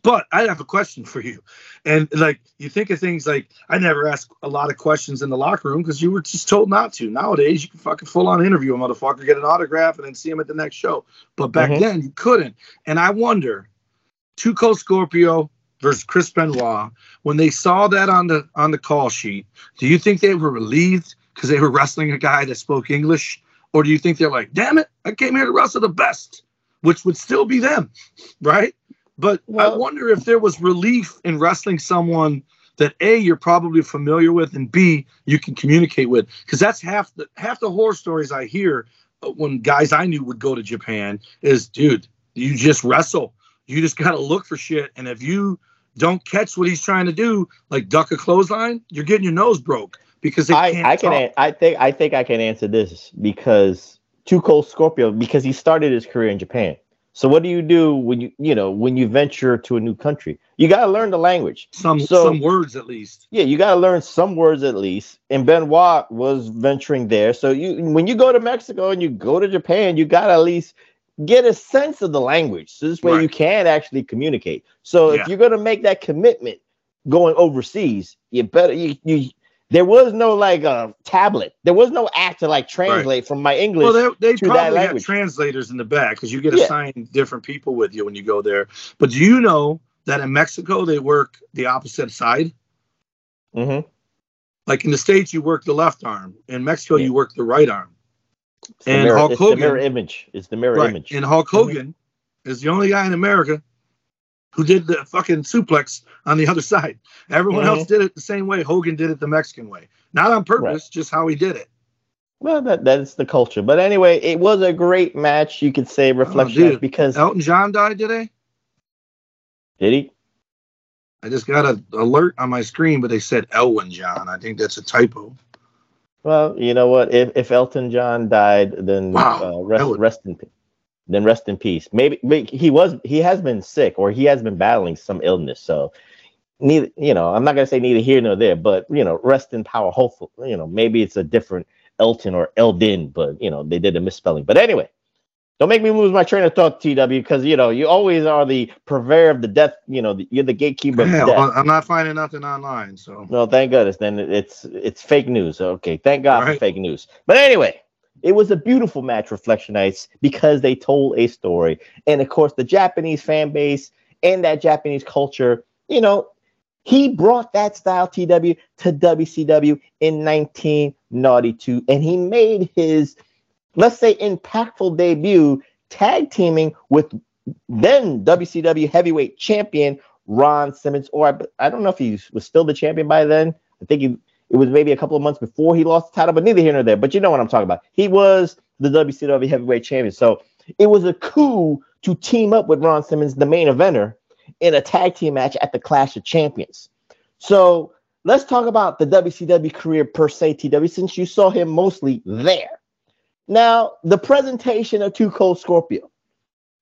but 0.03 0.25
I 0.31 0.43
have 0.43 0.59
a 0.59 0.65
question 0.65 1.05
for 1.05 1.21
you. 1.21 1.41
And 1.85 2.07
like 2.13 2.39
you 2.57 2.69
think 2.69 2.89
of 2.89 2.99
things 2.99 3.25
like 3.27 3.49
I 3.69 3.77
never 3.77 4.07
ask 4.07 4.29
a 4.43 4.47
lot 4.49 4.69
of 4.69 4.77
questions 4.77 5.21
in 5.21 5.29
the 5.29 5.37
locker 5.37 5.69
room 5.69 5.81
because 5.81 6.01
you 6.01 6.11
were 6.11 6.21
just 6.21 6.47
told 6.47 6.69
not 6.69 6.93
to. 6.93 7.09
Nowadays 7.09 7.63
you 7.63 7.69
can 7.69 7.79
fucking 7.79 8.07
full 8.07 8.27
on 8.27 8.45
interview 8.45 8.75
a 8.75 8.77
motherfucker, 8.77 9.25
get 9.25 9.37
an 9.37 9.45
autograph, 9.45 9.97
and 9.97 10.05
then 10.05 10.15
see 10.15 10.29
him 10.29 10.39
at 10.39 10.47
the 10.47 10.53
next 10.53 10.75
show. 10.75 11.05
But 11.35 11.47
back 11.47 11.69
Mhm. 11.71 11.79
then 11.79 12.01
you 12.01 12.11
couldn't. 12.15 12.55
And 12.85 12.99
I 12.99 13.09
wonder, 13.11 13.69
Two 14.35 14.53
Cold 14.53 14.79
Scorpio 14.79 15.49
versus 15.81 16.03
Chris 16.03 16.29
Benoit, 16.29 16.91
when 17.23 17.37
they 17.37 17.49
saw 17.49 17.87
that 17.87 18.09
on 18.09 18.27
the 18.27 18.47
on 18.55 18.71
the 18.71 18.77
call 18.77 19.09
sheet, 19.09 19.45
do 19.77 19.87
you 19.87 19.97
think 19.97 20.21
they 20.21 20.35
were 20.35 20.51
relieved 20.51 21.15
because 21.35 21.49
they 21.49 21.59
were 21.59 21.71
wrestling 21.71 22.11
a 22.11 22.17
guy 22.17 22.45
that 22.45 22.55
spoke 22.55 22.89
English? 22.89 23.41
Or 23.73 23.83
do 23.83 23.89
you 23.89 23.97
think 23.99 24.17
they're 24.17 24.31
like, 24.31 24.51
damn 24.53 24.77
it, 24.79 24.87
I 25.05 25.11
came 25.11 25.35
here 25.35 25.45
to 25.45 25.51
wrestle 25.51 25.81
the 25.81 25.89
best, 25.89 26.41
which 26.81 27.05
would 27.05 27.15
still 27.17 27.45
be 27.45 27.59
them, 27.59 27.91
right? 28.41 28.73
But 29.19 29.41
I 29.59 29.67
wonder 29.67 30.07
if 30.07 30.23
there 30.23 30.39
was 30.39 30.61
relief 30.61 31.19
in 31.25 31.39
wrestling 31.39 31.77
someone 31.77 32.41
that 32.77 32.95
A, 33.01 33.17
you're 33.17 33.35
probably 33.35 33.81
familiar 33.81 34.31
with, 34.31 34.55
and 34.55 34.71
B, 34.71 35.05
you 35.25 35.37
can 35.37 35.55
communicate 35.55 36.09
with. 36.09 36.27
Because 36.45 36.59
that's 36.59 36.81
half 36.81 37.13
the 37.15 37.27
half 37.35 37.59
the 37.59 37.69
horror 37.69 37.93
stories 37.93 38.31
I 38.31 38.45
hear 38.45 38.87
uh, 39.21 39.31
when 39.31 39.59
guys 39.59 39.91
I 39.91 40.05
knew 40.05 40.23
would 40.23 40.39
go 40.39 40.55
to 40.55 40.63
Japan 40.63 41.19
is, 41.41 41.67
dude, 41.67 42.07
you 42.33 42.55
just 42.55 42.85
wrestle. 42.85 43.33
You 43.67 43.81
just 43.81 43.97
gotta 43.97 44.17
look 44.17 44.45
for 44.45 44.55
shit. 44.55 44.91
And 44.95 45.05
if 45.05 45.21
you 45.21 45.59
don't 45.97 46.23
catch 46.25 46.57
what 46.57 46.69
he's 46.69 46.81
trying 46.81 47.05
to 47.07 47.11
do, 47.11 47.49
like 47.69 47.89
duck 47.89 48.13
a 48.13 48.17
clothesline, 48.17 48.81
you're 48.89 49.03
getting 49.03 49.25
your 49.25 49.33
nose 49.33 49.59
broke 49.59 49.99
because 50.21 50.47
they 50.47 50.53
I, 50.53 50.71
can't 50.71 50.87
I 50.87 50.95
can 50.95 51.11
talk. 51.11 51.21
an- 51.21 51.33
I 51.35 51.51
think 51.51 51.77
I 51.77 51.91
think 51.91 52.13
I 52.13 52.23
can 52.23 52.39
answer 52.39 52.69
this 52.69 53.11
because 53.21 53.99
Two 54.23 54.39
Cold 54.39 54.65
Scorpio 54.65 55.11
because 55.11 55.43
he 55.43 55.51
started 55.51 55.91
his 55.91 56.05
career 56.05 56.29
in 56.29 56.39
Japan. 56.39 56.77
So 57.13 57.27
what 57.27 57.43
do 57.43 57.49
you 57.49 57.61
do 57.61 57.95
when 57.95 58.21
you 58.21 58.31
you 58.37 58.55
know 58.55 58.71
when 58.71 58.95
you 58.95 59.07
venture 59.07 59.57
to 59.57 59.77
a 59.77 59.79
new 59.79 59.95
country? 59.95 60.39
You 60.57 60.67
got 60.67 60.85
to 60.85 60.91
learn 60.91 61.09
the 61.11 61.17
language. 61.17 61.67
some 61.71 61.99
So- 61.99 62.25
some 62.25 62.39
words 62.39 62.75
at 62.75 62.85
least. 62.87 63.27
Yeah, 63.31 63.43
you 63.43 63.57
got 63.57 63.73
to 63.73 63.79
learn 63.79 64.01
some 64.01 64.35
words 64.35 64.63
at 64.63 64.75
least. 64.75 65.19
And 65.29 65.45
Benoit 65.45 66.09
was 66.11 66.47
venturing 66.49 67.07
there. 67.07 67.33
So 67.33 67.51
you 67.51 67.83
when 67.83 68.07
you 68.07 68.15
go 68.15 68.31
to 68.31 68.39
Mexico 68.39 68.91
and 68.91 69.01
you 69.01 69.09
go 69.09 69.39
to 69.39 69.47
Japan, 69.47 69.97
you 69.97 70.05
got 70.05 70.27
to 70.27 70.33
at 70.33 70.43
least 70.43 70.75
get 71.25 71.43
a 71.45 71.53
sense 71.53 72.01
of 72.01 72.11
the 72.13 72.21
language. 72.21 72.71
So 72.71 72.87
this 72.87 73.01
way 73.03 73.13
Right. 73.13 73.21
you 73.23 73.29
can 73.29 73.67
actually 73.67 74.03
communicate. 74.03 74.63
So 74.83 75.11
Yeah. 75.11 75.21
if 75.21 75.27
you're 75.27 75.37
going 75.37 75.51
to 75.51 75.57
make 75.57 75.83
that 75.83 75.99
commitment 76.01 76.59
going 77.09 77.35
overseas, 77.35 78.15
you 78.31 78.43
better 78.43 78.73
you 78.73 78.95
you 79.03 79.29
there 79.71 79.85
was 79.85 80.13
no 80.13 80.33
like 80.35 80.63
uh, 80.63 80.89
tablet. 81.03 81.53
There 81.63 81.73
was 81.73 81.91
no 81.91 82.09
app 82.15 82.39
to 82.39 82.47
like 82.47 82.67
translate 82.67 83.27
from 83.27 83.41
my 83.41 83.55
English 83.57 83.83
Well, 83.83 83.93
they, 84.19 84.31
they 84.31 84.35
to 84.37 84.45
that 84.47 84.51
probably 84.51 84.63
have 84.63 84.73
language. 84.87 85.03
translators 85.05 85.69
in 85.71 85.77
the 85.77 85.85
back 85.85 86.15
because 86.15 86.33
you 86.33 86.41
get 86.41 86.55
Yeah. 86.57 86.63
assigned 86.65 87.11
different 87.11 87.43
people 87.43 87.75
with 87.75 87.93
you 87.93 88.03
when 88.05 88.15
you 88.15 88.23
go 88.23 88.41
there. 88.41 88.67
But 88.97 89.11
do 89.11 89.17
you 89.17 89.39
know 89.41 89.79
that 90.05 90.21
in 90.21 90.31
Mexico 90.33 90.85
they 90.85 90.99
work 90.99 91.37
the 91.53 91.67
opposite 91.67 92.11
side? 92.11 92.51
Mhm. 93.55 93.85
Like 94.65 94.85
in 94.85 94.91
the 94.91 94.97
states, 94.97 95.33
you 95.33 95.41
work 95.41 95.63
the 95.65 95.73
left 95.73 96.03
arm. 96.03 96.35
In 96.47 96.63
Mexico, 96.63 96.95
Yeah. 96.95 97.05
you 97.05 97.13
work 97.13 97.33
the 97.35 97.43
right 97.43 97.69
arm. 97.69 97.89
It's 98.69 98.87
And 98.87 99.03
mirror, 99.03 99.17
Hulk 99.17 99.31
it's 99.31 99.39
the 99.39 99.45
Hogan- 99.45 99.59
mirror 99.59 99.77
image. 99.77 100.27
It's 100.33 100.47
the 100.47 100.57
mirror 100.57 100.75
Right. 100.77 100.89
image. 100.89 101.11
And 101.11 101.23
Hulk 101.25 101.47
Hogan 101.49 101.95
is 102.45 102.61
the 102.61 102.69
only 102.69 102.89
guy 102.89 103.05
in 103.05 103.13
America 103.13 103.61
who 104.51 104.63
did 104.63 104.87
the 104.87 105.05
fucking 105.05 105.43
suplex 105.43 106.01
on 106.25 106.37
the 106.37 106.47
other 106.51 106.61
side. 106.61 106.99
Everyone 107.29 107.63
Mhm. 107.63 107.67
else 107.67 107.87
did 107.87 108.01
it 108.01 108.15
the 108.15 108.21
same 108.21 108.47
way. 108.47 108.63
Hogan 108.63 108.95
did 108.95 109.09
it 109.11 109.19
the 109.19 109.27
Mexican 109.27 109.69
way. 109.69 109.87
Not 110.13 110.31
on 110.31 110.43
purpose, 110.43 110.89
just 110.89 111.11
how 111.11 111.27
he 111.27 111.35
did 111.35 111.55
it. 111.55 111.69
Well, 112.41 112.61
that 112.63 112.83
that's 112.85 113.15
the 113.15 113.25
culture. 113.25 113.61
But 113.61 113.79
anyway, 113.79 114.17
it 114.19 114.39
was 114.39 114.61
a 114.61 114.71
great 114.73 115.15
match. 115.15 115.61
You 115.61 115.73
could 115.73 115.87
say 115.89 116.11
reflection 116.13 116.63
Oh, 116.63 116.77
because 116.77 117.17
Elton 117.17 117.41
John 117.41 117.71
died 117.71 117.97
today. 117.99 118.29
did 119.79 119.93
he? 119.93 120.11
I 121.21 121.27
just 121.29 121.45
got 121.47 121.65
an 121.65 121.85
alert 121.91 122.35
on 122.37 122.49
my 122.49 122.61
screen, 122.61 123.01
but 123.01 123.09
they 123.09 123.19
said 123.19 123.45
Elwin 123.51 123.91
John. 123.91 124.29
I 124.29 124.37
think 124.37 124.57
that's 124.57 124.77
a 124.77 124.81
typo. 124.81 125.35
Well, 126.23 126.55
you 126.57 126.73
know 126.73 126.87
what? 126.87 127.13
If 127.13 127.31
if 127.35 127.51
Elton 127.51 127.91
John 127.91 128.29
died, 128.29 128.73
then 128.77 129.11
Wow, 129.11 129.41
uh, 129.43 129.61
rest 129.63 129.97
rest 129.99 130.21
in 130.25 130.35
peace. 130.35 130.49
Then 131.09 131.23
rest 131.23 131.49
in 131.49 131.57
peace. 131.57 131.89
Maybe, 131.91 132.19
maybe 132.23 132.55
he 132.55 132.69
was 132.69 132.95
he 133.03 133.19
has 133.19 133.41
been 133.41 133.61
sick 133.61 133.95
or 133.97 134.11
he 134.11 134.25
has 134.25 134.43
been 134.43 134.57
battling 134.57 134.95
some 134.95 135.21
illness. 135.23 135.59
So 135.59 135.91
neither 136.59 136.89
you 136.97 137.13
know 137.13 137.33
I'm 137.33 137.43
not 137.43 137.55
gonna 137.55 137.67
say 137.67 137.79
neither 137.79 137.99
here 137.99 138.21
nor 138.21 138.35
there, 138.35 138.55
but 138.55 138.85
you 138.89 139.03
know 139.03 139.19
rest 139.23 139.53
in 139.53 139.63
power. 139.63 139.91
Hopefully, 139.91 140.51
you 140.51 140.57
know 140.57 140.67
maybe 140.67 141.01
it's 141.01 141.17
a 141.17 141.23
different 141.23 141.67
Elton 141.99 142.35
or 142.35 142.51
Eldin, 142.57 143.11
but 143.11 143.41
you 143.41 143.49
know 143.51 143.63
they 143.63 143.79
did 143.79 143.95
a 143.95 144.01
misspelling. 144.01 144.43
But 144.43 144.57
anyway, 144.57 144.89
don't 145.59 145.69
make 145.69 145.81
me 145.81 145.91
lose 145.91 146.11
my 146.11 146.23
train 146.23 146.43
of 146.43 146.55
thought, 146.55 146.79
TW, 146.79 147.07
because 147.07 147.43
you 147.43 147.57
know 147.57 147.69
you 147.69 147.87
always 147.87 148.25
are 148.25 148.45
the 148.45 148.71
purveyor 148.85 149.31
of 149.31 149.41
the 149.41 149.47
death. 149.47 149.73
You 149.87 150.01
know 150.01 150.17
you're 150.29 150.45
the 150.45 150.53
gatekeeper 150.53 151.03
of 151.03 151.09
Yeah, 151.09 151.25
death. 151.25 151.51
I'm 151.55 151.67
not 151.67 151.85
finding 151.85 152.15
nothing 152.15 152.45
online, 152.45 152.95
so 152.97 153.25
No, 153.29 153.45
thank 153.45 153.71
goodness. 153.71 153.97
Then 153.97 154.19
it's 154.19 154.65
it's 154.65 155.01
fake 155.01 155.27
news. 155.27 155.59
Okay, 155.59 155.97
thank 155.97 156.23
God 156.23 156.45
for 156.45 156.53
fake 156.59 156.77
news. 156.77 157.07
But 157.25 157.37
anyway, 157.37 157.81
it 158.23 158.33
was 158.33 158.51
a 158.51 158.55
beautiful 158.55 159.01
match, 159.01 159.29
Reflectionites, 159.29 160.07
because 160.21 160.61
they 160.61 160.75
told 160.75 161.17
a 161.17 161.27
story, 161.27 161.79
and 162.07 162.21
of 162.21 162.29
course, 162.29 162.53
the 162.53 162.63
Japanese 162.63 163.21
fan 163.21 163.51
base 163.51 163.91
and 164.23 164.43
that 164.43 164.61
Japanese 164.61 165.03
culture 165.03 165.63
you 165.89 165.99
know, 165.99 166.29
he 166.83 167.09
brought 167.09 167.51
that 167.53 167.75
style 167.75 168.07
TW 168.07 168.55
to 168.77 168.93
WCW 168.93 169.79
in 169.99 170.23
1992, 170.23 171.83
and 171.89 172.03
he 172.03 172.15
made 172.15 172.69
his, 172.73 173.17
let's 173.75 173.97
say, 173.99 174.15
impactful 174.15 174.95
debut 174.95 175.61
tag 175.89 176.31
teaming 176.31 176.73
with 176.89 177.11
then 177.67 178.23
WCW 178.23 178.89
heavyweight 178.89 179.37
champion 179.37 179.99
Ron 180.27 180.73
Simmons, 180.73 181.09
or 181.11 181.27
I, 181.27 181.65
I 181.65 181.69
don't 181.69 181.83
know 181.83 181.89
if 181.89 181.97
he 181.97 182.19
was 182.31 182.45
still 182.45 182.63
the 182.63 182.73
champion 182.73 183.07
by 183.07 183.25
then. 183.25 183.53
I 183.81 183.85
think 183.85 184.01
he, 184.01 184.17
it 184.49 184.57
was 184.57 184.69
maybe 184.69 184.91
a 184.91 184.97
couple 184.97 185.15
of 185.15 185.23
months 185.23 185.39
before 185.39 185.75
he 185.75 185.83
lost 185.83 186.11
the 186.11 186.15
title, 186.15 186.33
but 186.33 186.43
neither 186.43 186.61
here 186.61 186.73
nor 186.73 186.83
there. 186.83 186.97
But 186.97 187.13
you 187.13 187.19
know 187.19 187.29
what 187.29 187.39
I'm 187.39 187.47
talking 187.47 187.63
about. 187.63 187.81
He 187.91 188.07
was 188.07 188.57
the 188.79 188.89
WCW 188.89 189.47
heavyweight 189.47 189.83
champion. 189.83 190.11
So 190.11 190.41
it 190.77 190.87
was 190.87 191.03
a 191.03 191.13
coup 191.13 191.79
to 192.01 192.15
team 192.15 192.53
up 192.53 192.67
with 192.67 192.83
Ron 192.83 193.03
Simmons, 193.03 193.35
the 193.35 193.45
main 193.45 193.67
eventer, 193.67 194.15
in 194.59 194.73
a 194.73 194.81
tag 194.81 195.15
team 195.15 195.35
match 195.35 195.55
at 195.61 195.71
the 195.71 195.79
Clash 195.79 196.15
of 196.15 196.23
Champions. 196.23 196.89
So 197.37 197.93
let's 198.23 198.43
talk 198.43 198.65
about 198.65 198.99
the 198.99 199.05
WCW 199.05 199.73
career 199.73 200.05
per 200.05 200.29
se, 200.29 200.55
TW, 200.55 200.87
since 200.87 201.17
you 201.17 201.25
saw 201.25 201.49
him 201.49 201.69
mostly 201.69 202.21
there. 202.25 202.79
Now, 203.47 203.93
the 204.03 204.17
presentation 204.17 205.01
of 205.01 205.13
Two 205.13 205.31
Cold 205.31 205.59
Scorpio. 205.59 206.09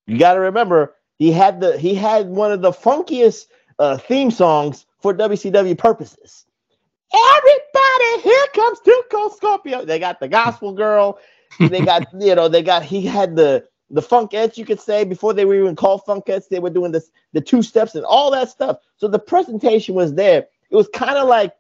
You 0.06 0.18
got 0.18 0.34
to 0.34 0.40
remember 0.40 0.96
he 1.18 1.32
had 1.32 1.60
the 1.60 1.78
he 1.78 1.94
had 1.96 2.28
one 2.28 2.52
of 2.52 2.62
the 2.62 2.72
funkiest 2.72 3.48
uh, 3.80 3.98
theme 3.98 4.32
songs 4.32 4.86
for 5.00 5.14
WCW 5.14 5.78
purposes. 5.78 6.47
Everybody, 7.14 8.22
here 8.24 8.46
comes 8.54 8.80
Cold 9.10 9.36
Scorpio. 9.36 9.86
They 9.86 10.00
got 10.00 10.20
the 10.20 10.28
Gospel 10.28 10.74
Girl. 10.74 11.20
They 11.60 11.82
got 11.82 12.08
you 12.20 12.36
know 12.36 12.48
they 12.48 12.62
got 12.62 12.84
he 12.84 13.02
had 13.02 13.36
the 13.36 13.68
the 13.90 14.02
funkettes 14.02 14.58
you 14.58 14.66
could 14.66 14.82
say 14.82 15.06
before 15.06 15.34
they 15.34 15.46
were 15.46 15.56
even 15.56 15.76
called 15.76 16.02
funkettes. 16.08 16.50
They 16.50 16.60
were 16.60 16.70
doing 16.70 16.92
this 16.92 17.10
the 17.34 17.42
two 17.42 17.62
steps 17.64 17.96
and 17.96 18.06
all 18.06 18.32
that 18.32 18.50
stuff. 18.50 18.78
So 18.98 19.08
the 19.08 19.20
presentation 19.20 19.96
was 19.96 20.14
there. 20.16 20.48
It 20.70 20.76
was 20.76 20.90
kind 20.94 21.18
of 21.18 21.28
like 21.28 21.54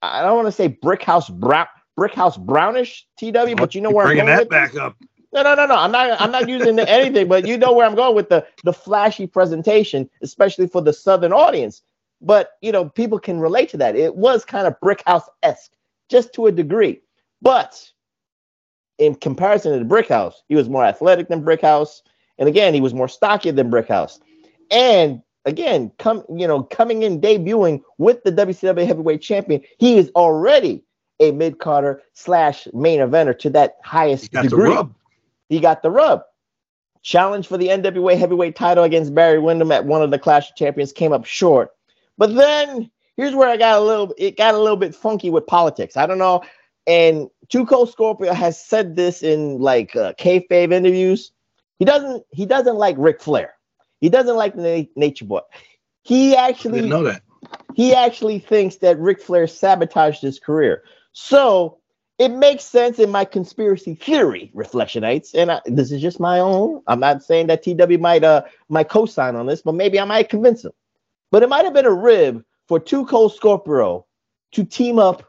I 0.00 0.22
don't 0.22 0.36
want 0.36 0.48
to 0.48 0.52
say 0.52 0.68
brick 0.68 1.02
house 1.02 1.28
brown 1.28 1.66
brick 1.96 2.14
house 2.14 2.36
brownish 2.36 3.06
TW, 3.18 3.56
but 3.56 3.74
you 3.74 3.80
know 3.80 3.90
where 3.90 4.06
bringing 4.06 4.22
I'm 4.22 4.26
going 4.26 4.38
that 4.38 4.48
back 4.48 4.72
this? 4.72 4.80
up. 4.80 4.96
No, 5.32 5.42
no, 5.42 5.54
no, 5.54 5.66
no. 5.66 5.76
I'm 5.76 5.92
not. 5.92 6.20
I'm 6.20 6.30
not 6.30 6.48
using 6.48 6.78
anything, 6.78 7.26
but 7.26 7.46
you 7.46 7.56
know 7.56 7.72
where 7.72 7.86
I'm 7.86 7.94
going 7.94 8.14
with 8.14 8.28
the 8.28 8.46
the 8.64 8.72
flashy 8.72 9.26
presentation, 9.26 10.08
especially 10.20 10.66
for 10.66 10.82
the 10.82 10.92
southern 10.92 11.32
audience. 11.32 11.82
But 12.22 12.52
you 12.62 12.72
know, 12.72 12.88
people 12.88 13.18
can 13.18 13.40
relate 13.40 13.68
to 13.70 13.76
that. 13.78 13.96
It 13.96 14.16
was 14.16 14.44
kind 14.44 14.66
of 14.66 14.78
brick 14.80 15.02
house 15.06 15.28
esque, 15.42 15.72
just 16.08 16.32
to 16.34 16.46
a 16.46 16.52
degree. 16.52 17.00
But 17.42 17.90
in 18.98 19.16
comparison 19.16 19.72
to 19.72 19.78
the 19.78 19.84
brick 19.84 20.08
house, 20.08 20.42
he 20.48 20.54
was 20.54 20.68
more 20.68 20.84
athletic 20.84 21.28
than 21.28 21.42
brick 21.42 21.60
house, 21.60 22.02
and 22.38 22.48
again, 22.48 22.74
he 22.74 22.80
was 22.80 22.94
more 22.94 23.08
stocky 23.08 23.50
than 23.50 23.70
brick 23.70 23.88
house. 23.88 24.20
And 24.70 25.22
again, 25.44 25.90
come 25.98 26.24
you 26.28 26.46
know, 26.46 26.62
coming 26.62 27.02
in 27.02 27.20
debuting 27.20 27.82
with 27.98 28.22
the 28.22 28.32
WCW 28.32 28.86
heavyweight 28.86 29.20
champion, 29.20 29.60
he 29.78 29.98
is 29.98 30.10
already 30.14 30.84
a 31.20 31.32
mid 31.32 31.58
carder 31.58 32.02
slash 32.14 32.68
main 32.72 33.00
eventer 33.00 33.38
to 33.40 33.50
that 33.50 33.76
highest 33.84 34.30
Got 34.32 34.44
the 34.44 34.50
degree. 34.50 34.70
rub. 34.70 34.94
He 35.48 35.60
got 35.60 35.82
the 35.82 35.90
rub. 35.90 36.22
Challenge 37.02 37.46
for 37.46 37.58
the 37.58 37.68
NWA 37.68 38.16
heavyweight 38.16 38.54
title 38.54 38.84
against 38.84 39.14
Barry 39.14 39.38
Windham 39.38 39.72
at 39.72 39.84
one 39.84 40.02
of 40.02 40.10
the 40.10 40.18
Clash 40.18 40.50
of 40.50 40.56
Champions 40.56 40.92
came 40.92 41.12
up 41.12 41.24
short. 41.24 41.70
But 42.18 42.34
then 42.34 42.90
here's 43.16 43.34
where 43.34 43.48
I 43.48 43.56
got 43.56 43.78
a 43.78 43.84
little 43.84 44.14
it 44.18 44.36
got 44.36 44.54
a 44.54 44.58
little 44.58 44.76
bit 44.76 44.94
funky 44.94 45.30
with 45.30 45.46
politics. 45.46 45.96
I 45.96 46.06
don't 46.06 46.18
know. 46.18 46.42
And 46.86 47.28
Cold 47.68 47.90
Scorpio 47.90 48.32
has 48.32 48.62
said 48.62 48.96
this 48.96 49.22
in 49.22 49.60
like 49.60 49.94
uh, 49.94 50.14
kayfabe 50.14 50.72
interviews. 50.72 51.32
He 51.78 51.84
doesn't 51.84 52.24
he 52.30 52.46
doesn't 52.46 52.76
like 52.76 52.96
Ric 52.98 53.20
Flair. 53.20 53.54
He 54.00 54.08
doesn't 54.08 54.36
like 54.36 54.54
the 54.56 54.62
Na- 54.62 54.88
Nature 54.96 55.26
Boy. 55.26 55.40
He 56.02 56.34
actually 56.34 56.88
know 56.88 57.04
that. 57.04 57.22
he 57.74 57.94
actually 57.94 58.38
thinks 58.40 58.76
that 58.76 58.98
Ric 58.98 59.20
Flair 59.20 59.46
sabotaged 59.46 60.22
his 60.22 60.40
career. 60.40 60.82
So 61.12 61.78
it 62.18 62.28
makes 62.30 62.64
sense 62.64 62.98
in 62.98 63.10
my 63.10 63.24
conspiracy 63.24 63.94
theory, 63.94 64.50
Reflectionites, 64.54 65.34
and 65.34 65.52
I, 65.52 65.60
this 65.66 65.92
is 65.92 66.02
just 66.02 66.20
my 66.20 66.38
own. 66.40 66.82
I'm 66.86 67.00
not 67.00 67.22
saying 67.22 67.46
that 67.48 67.62
TW 67.62 67.98
might 67.98 68.24
uh 68.24 68.42
might 68.68 68.88
co-sign 68.88 69.36
on 69.36 69.46
this, 69.46 69.62
but 69.62 69.74
maybe 69.74 70.00
I 70.00 70.04
might 70.04 70.28
convince 70.28 70.64
him. 70.64 70.72
But 71.32 71.42
it 71.42 71.48
might 71.48 71.64
have 71.64 71.74
been 71.74 71.86
a 71.86 71.92
rib 71.92 72.44
for 72.68 72.78
Two 72.78 73.04
Cold 73.06 73.34
Scorpio 73.34 74.06
to 74.52 74.64
team 74.64 75.00
up 75.00 75.28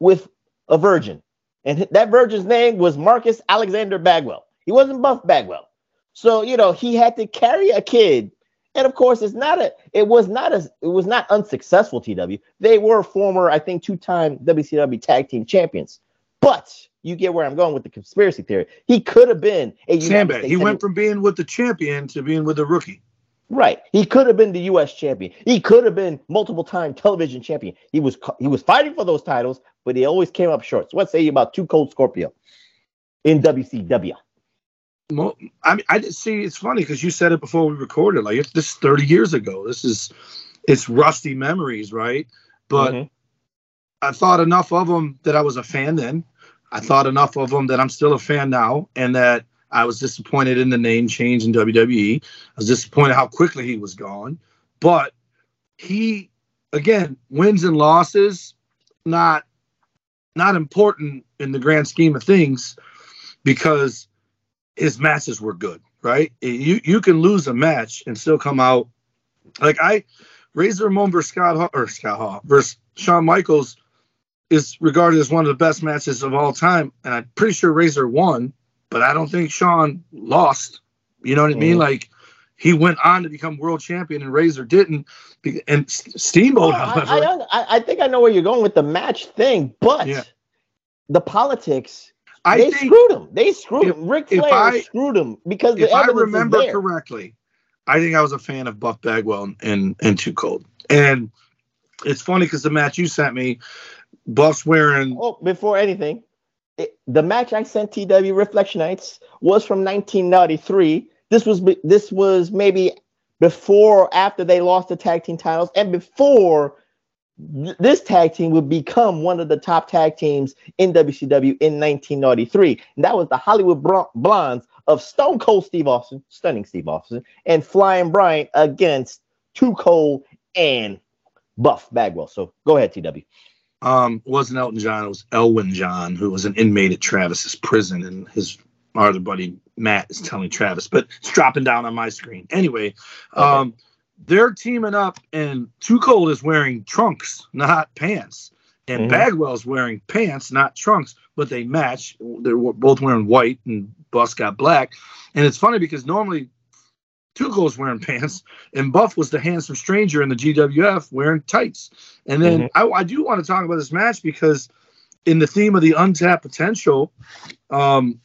with 0.00 0.28
a 0.68 0.78
virgin, 0.78 1.22
and 1.64 1.86
that 1.90 2.10
virgin's 2.10 2.46
name 2.46 2.78
was 2.78 2.96
Marcus 2.96 3.42
Alexander 3.50 3.98
Bagwell. 3.98 4.46
He 4.64 4.72
wasn't 4.72 5.02
Buff 5.02 5.26
Bagwell, 5.26 5.68
so 6.14 6.40
you 6.40 6.56
know 6.56 6.72
he 6.72 6.94
had 6.94 7.16
to 7.16 7.26
carry 7.26 7.68
a 7.68 7.82
kid 7.82 8.30
and 8.78 8.86
of 8.86 8.94
course, 8.94 9.22
it's 9.22 9.34
not 9.34 9.60
a. 9.60 9.74
It 9.92 10.06
was 10.06 10.28
not 10.28 10.52
as. 10.52 10.70
It 10.82 10.86
was 10.86 11.04
not 11.04 11.28
unsuccessful. 11.30 12.00
TW. 12.00 12.38
They 12.60 12.78
were 12.78 13.02
former, 13.02 13.50
I 13.50 13.58
think, 13.58 13.82
two-time 13.82 14.38
WCW 14.38 15.02
Tag 15.02 15.28
Team 15.28 15.44
Champions. 15.44 15.98
But 16.40 16.72
you 17.02 17.16
get 17.16 17.34
where 17.34 17.44
I'm 17.44 17.56
going 17.56 17.74
with 17.74 17.82
the 17.82 17.88
conspiracy 17.88 18.42
theory. 18.42 18.66
He 18.86 19.00
could 19.00 19.26
have 19.26 19.40
been 19.40 19.74
a 19.88 19.98
Sandbag. 19.98 20.44
He 20.44 20.56
went 20.56 20.80
from 20.80 20.94
being 20.94 21.22
with 21.22 21.36
the 21.36 21.42
champion 21.42 22.06
to 22.08 22.22
being 22.22 22.44
with 22.44 22.56
the 22.56 22.66
rookie. 22.66 23.02
Right. 23.50 23.80
He 23.92 24.04
could 24.04 24.26
have 24.26 24.36
been 24.36 24.52
the 24.52 24.60
U.S. 24.62 24.94
champion. 24.94 25.32
He 25.44 25.60
could 25.60 25.84
have 25.84 25.94
been 25.94 26.20
multiple-time 26.28 26.94
television 26.94 27.42
champion. 27.42 27.74
He 27.92 28.00
was. 28.00 28.16
He 28.38 28.46
was 28.46 28.62
fighting 28.62 28.94
for 28.94 29.04
those 29.04 29.22
titles, 29.22 29.60
but 29.84 29.96
he 29.96 30.04
always 30.04 30.30
came 30.30 30.50
up 30.50 30.62
short. 30.62 30.90
So 30.90 30.96
what 30.96 31.10
say 31.10 31.20
you 31.20 31.30
about 31.30 31.54
Two 31.54 31.66
Cold 31.66 31.90
Scorpio 31.90 32.32
in 33.24 33.40
WCW? 33.40 34.14
Mo- 35.10 35.36
I 35.64 35.76
mean, 35.76 35.84
I 35.88 35.98
just 35.98 36.20
see. 36.22 36.42
It's 36.42 36.58
funny 36.58 36.82
because 36.82 37.02
you 37.02 37.10
said 37.10 37.32
it 37.32 37.40
before 37.40 37.66
we 37.66 37.76
recorded. 37.76 38.24
Like 38.24 38.36
it's 38.36 38.52
this 38.52 38.74
30 38.74 39.06
years 39.06 39.34
ago. 39.34 39.66
This 39.66 39.84
is 39.84 40.12
it's 40.66 40.88
rusty 40.88 41.34
memories, 41.34 41.92
right? 41.92 42.26
But 42.68 42.92
Mhm. 42.92 43.10
I 44.02 44.12
thought 44.12 44.40
enough 44.40 44.72
of 44.72 44.86
them 44.86 45.18
that 45.22 45.34
I 45.34 45.40
was 45.40 45.56
a 45.56 45.62
fan 45.62 45.96
then. 45.96 46.24
I 46.70 46.80
thought 46.80 47.06
enough 47.06 47.36
of 47.36 47.48
them 47.50 47.68
that 47.68 47.80
I'm 47.80 47.88
still 47.88 48.12
a 48.12 48.18
fan 48.18 48.50
now, 48.50 48.88
and 48.94 49.16
that 49.16 49.46
I 49.70 49.84
was 49.84 50.00
disappointed 50.00 50.58
in 50.58 50.70
the 50.70 50.78
name 50.78 51.08
change 51.08 51.44
in 51.44 51.52
WWE. 51.52 52.22
I 52.22 52.52
was 52.56 52.66
disappointed 52.66 53.14
how 53.14 53.26
quickly 53.26 53.66
he 53.66 53.76
was 53.76 53.94
gone. 53.94 54.38
But 54.80 55.12
he, 55.76 56.30
again, 56.72 57.16
wins 57.30 57.64
and 57.64 57.76
losses, 57.76 58.54
not 59.04 59.44
not 60.34 60.54
important 60.54 61.24
in 61.40 61.50
the 61.52 61.58
grand 61.58 61.88
scheme 61.88 62.14
of 62.14 62.22
things, 62.22 62.76
because 63.42 64.08
his 64.76 65.00
matches 65.00 65.40
were 65.40 65.54
good, 65.54 65.82
right? 66.02 66.32
You 66.40 66.80
you 66.84 67.00
can 67.00 67.20
lose 67.20 67.46
a 67.48 67.54
match 67.54 68.02
and 68.06 68.16
still 68.16 68.38
come 68.38 68.60
out 68.60 68.88
like 69.60 69.78
I 69.80 70.04
Razor 70.54 70.84
Ramon 70.84 71.10
versus 71.10 71.30
Scott 71.30 71.56
Hall, 71.56 71.70
or 71.72 71.88
Scott 71.88 72.18
Hall 72.18 72.40
versus 72.44 72.76
Shawn 72.96 73.24
Michaels 73.24 73.76
is 74.50 74.76
regarded 74.80 75.20
as 75.20 75.30
one 75.30 75.44
of 75.44 75.48
the 75.48 75.64
best 75.64 75.82
matches 75.82 76.22
of 76.22 76.34
all 76.34 76.52
time, 76.52 76.92
and 77.04 77.14
I'm 77.14 77.30
pretty 77.34 77.52
sure 77.52 77.72
Razor 77.72 78.08
won, 78.08 78.52
but 78.90 79.02
I 79.02 79.12
don't 79.12 79.28
think 79.30 79.50
Sean 79.50 80.02
lost. 80.12 80.80
You 81.22 81.34
know 81.36 81.42
what 81.42 81.52
I 81.52 81.56
mean? 81.56 81.76
Mhm. 81.76 81.80
Like 81.80 82.08
he 82.56 82.72
went 82.72 82.98
on 83.04 83.22
to 83.22 83.28
become 83.28 83.56
world 83.58 83.80
champion, 83.80 84.22
and 84.22 84.32
Razor 84.32 84.64
didn't. 84.64 85.06
And 85.68 85.88
Steamboat, 85.90 86.72
Well, 86.72 86.86
however, 86.88 87.06
I, 87.10 87.18
I, 87.18 87.60
I, 87.62 87.66
I 87.76 87.80
think 87.80 88.00
I 88.00 88.06
know 88.06 88.20
where 88.20 88.30
you're 88.30 88.42
going 88.42 88.62
with 88.62 88.74
the 88.74 88.82
match 88.82 89.26
thing, 89.26 89.74
but 89.80 90.06
Yeah. 90.08 90.22
the 91.08 91.20
politics 91.20 92.12
I 92.44 92.56
they 92.58 92.70
think 92.70 92.86
screwed 92.92 93.10
him. 93.12 93.28
They 93.32 93.52
screwed 93.52 93.88
if- 93.88 93.96
him. 93.96 94.08
Ric 94.08 94.28
if 94.32 94.40
Flair 94.40 94.52
I- 94.54 94.80
screwed 94.80 95.16
him 95.16 95.38
because 95.46 95.76
the 95.76 95.84
if 95.84 95.92
I 95.94 96.06
remember 96.06 96.70
correctly, 96.70 97.34
I 97.86 98.00
think 98.00 98.14
I 98.14 98.20
was 98.22 98.32
a 98.32 98.38
fan 98.38 98.66
of 98.66 98.78
Buff 98.80 99.00
Bagwell 99.02 99.44
and 99.44 99.56
and, 99.62 99.96
and 100.02 100.18
Too 100.18 100.32
Cold. 100.32 100.64
And 100.90 101.30
it's 102.04 102.22
funny 102.22 102.46
because 102.46 102.62
the 102.62 102.70
match 102.70 102.96
you 102.98 103.06
sent 103.06 103.34
me, 103.34 103.58
Buff's 104.26 104.64
wearing 104.66 105.16
Oh, 105.20 105.38
before 105.42 105.76
anything, 105.76 106.22
the 107.06 107.22
match 107.22 107.52
I 107.52 107.62
sent 107.62 107.92
TW 107.92 108.32
Reflectionites 108.34 109.18
was 109.40 109.64
from 109.64 109.84
1993. 109.84 111.08
This 111.30 111.44
was 111.44 111.62
this 111.84 112.10
was 112.12 112.50
maybe 112.50 112.92
before 113.40 114.04
or 114.04 114.14
after 114.14 114.44
they 114.44 114.60
lost 114.60 114.88
the 114.88 114.96
tag 114.96 115.24
team 115.24 115.36
titles, 115.36 115.70
and 115.76 115.92
before 115.92 116.76
th- 117.64 117.76
this 117.78 118.02
tag 118.02 118.32
team 118.34 118.50
would 118.52 118.68
become 118.68 119.22
one 119.22 119.40
of 119.40 119.48
the 119.48 119.56
top 119.56 119.88
tag 119.88 120.16
teams 120.16 120.54
in 120.78 120.92
WCW 120.92 121.56
in 121.60 121.78
1993. 121.78 122.80
And 122.96 123.04
that 123.04 123.16
was 123.16 123.28
the 123.28 123.36
Hollywood 123.36 123.82
Blondes 124.14 124.66
of 124.86 125.02
Stone 125.02 125.38
Cold 125.38 125.66
Steve 125.66 125.86
Austin, 125.86 126.22
stunning 126.28 126.64
Steve 126.64 126.88
Austin, 126.88 127.22
and 127.46 127.64
Flying 127.64 128.10
Brian 128.10 128.48
against 128.54 129.20
Too 129.54 129.74
Cold 129.74 130.24
and 130.54 130.98
Buff 131.58 131.88
Bagwell. 131.92 132.28
So 132.28 132.52
go 132.66 132.76
ahead, 132.76 132.92
TW. 132.92 133.24
Um 133.82 134.22
wasn't 134.24 134.58
Elton 134.58 134.78
John, 134.78 135.04
it 135.04 135.08
was 135.08 135.24
Elwin 135.32 135.72
John, 135.72 136.16
who 136.16 136.30
was 136.30 136.44
an 136.44 136.54
inmate 136.54 136.92
at 136.92 137.00
Travis's 137.00 137.54
prison, 137.54 138.04
and 138.04 138.28
his 138.30 138.58
other 138.94 139.20
buddy 139.20 139.56
Matt 139.76 140.10
is 140.10 140.20
telling 140.20 140.50
Travis, 140.50 140.88
but 140.88 141.06
it's 141.20 141.30
dropping 141.30 141.64
down 141.64 141.86
on 141.86 141.94
my 141.94 142.08
screen. 142.08 142.46
Anyway, 142.50 142.94
um 143.34 143.74
they're 144.26 144.50
teaming 144.50 144.94
up 144.94 145.20
and 145.32 145.68
Too 145.78 146.00
Cold 146.00 146.30
is 146.30 146.42
wearing 146.42 146.82
trunks, 146.84 147.46
not 147.52 147.94
pants. 147.94 148.50
And 148.88 149.02
Mhm. 149.02 149.10
Bagwell's 149.10 149.64
wearing 149.64 150.00
pants, 150.08 150.50
not 150.50 150.74
trunks, 150.74 151.14
but 151.36 151.48
they 151.50 151.62
match. 151.62 152.16
They're 152.40 152.56
both 152.56 153.00
wearing 153.00 153.26
white 153.26 153.60
and 153.64 153.92
Bus 154.10 154.34
got 154.34 154.56
black. 154.56 154.92
And 155.34 155.46
it's 155.46 155.58
funny 155.58 155.78
because 155.78 156.04
normally 156.04 156.48
Two 157.34 157.50
Cold's 157.50 157.78
wearing 157.78 158.00
pants, 158.00 158.42
and 158.74 158.92
Buff 158.92 159.16
was 159.16 159.30
the 159.30 159.38
handsome 159.38 159.76
stranger 159.76 160.22
in 160.22 160.28
the 160.28 160.34
GWF 160.34 161.12
wearing 161.12 161.42
tights. 161.42 161.90
And 162.26 162.42
then 162.42 162.62
Mhm. 162.62 162.68
I, 162.74 162.88
I 162.88 163.04
do 163.04 163.22
want 163.24 163.44
to 163.44 163.46
talk 163.46 163.64
about 163.64 163.76
this 163.76 163.92
match 163.92 164.22
because, 164.22 164.68
in 165.24 165.38
the 165.38 165.46
theme 165.46 165.76
of 165.76 165.82
the 165.82 165.92
untapped 165.92 166.42
potential, 166.42 167.12
um, 167.70 168.20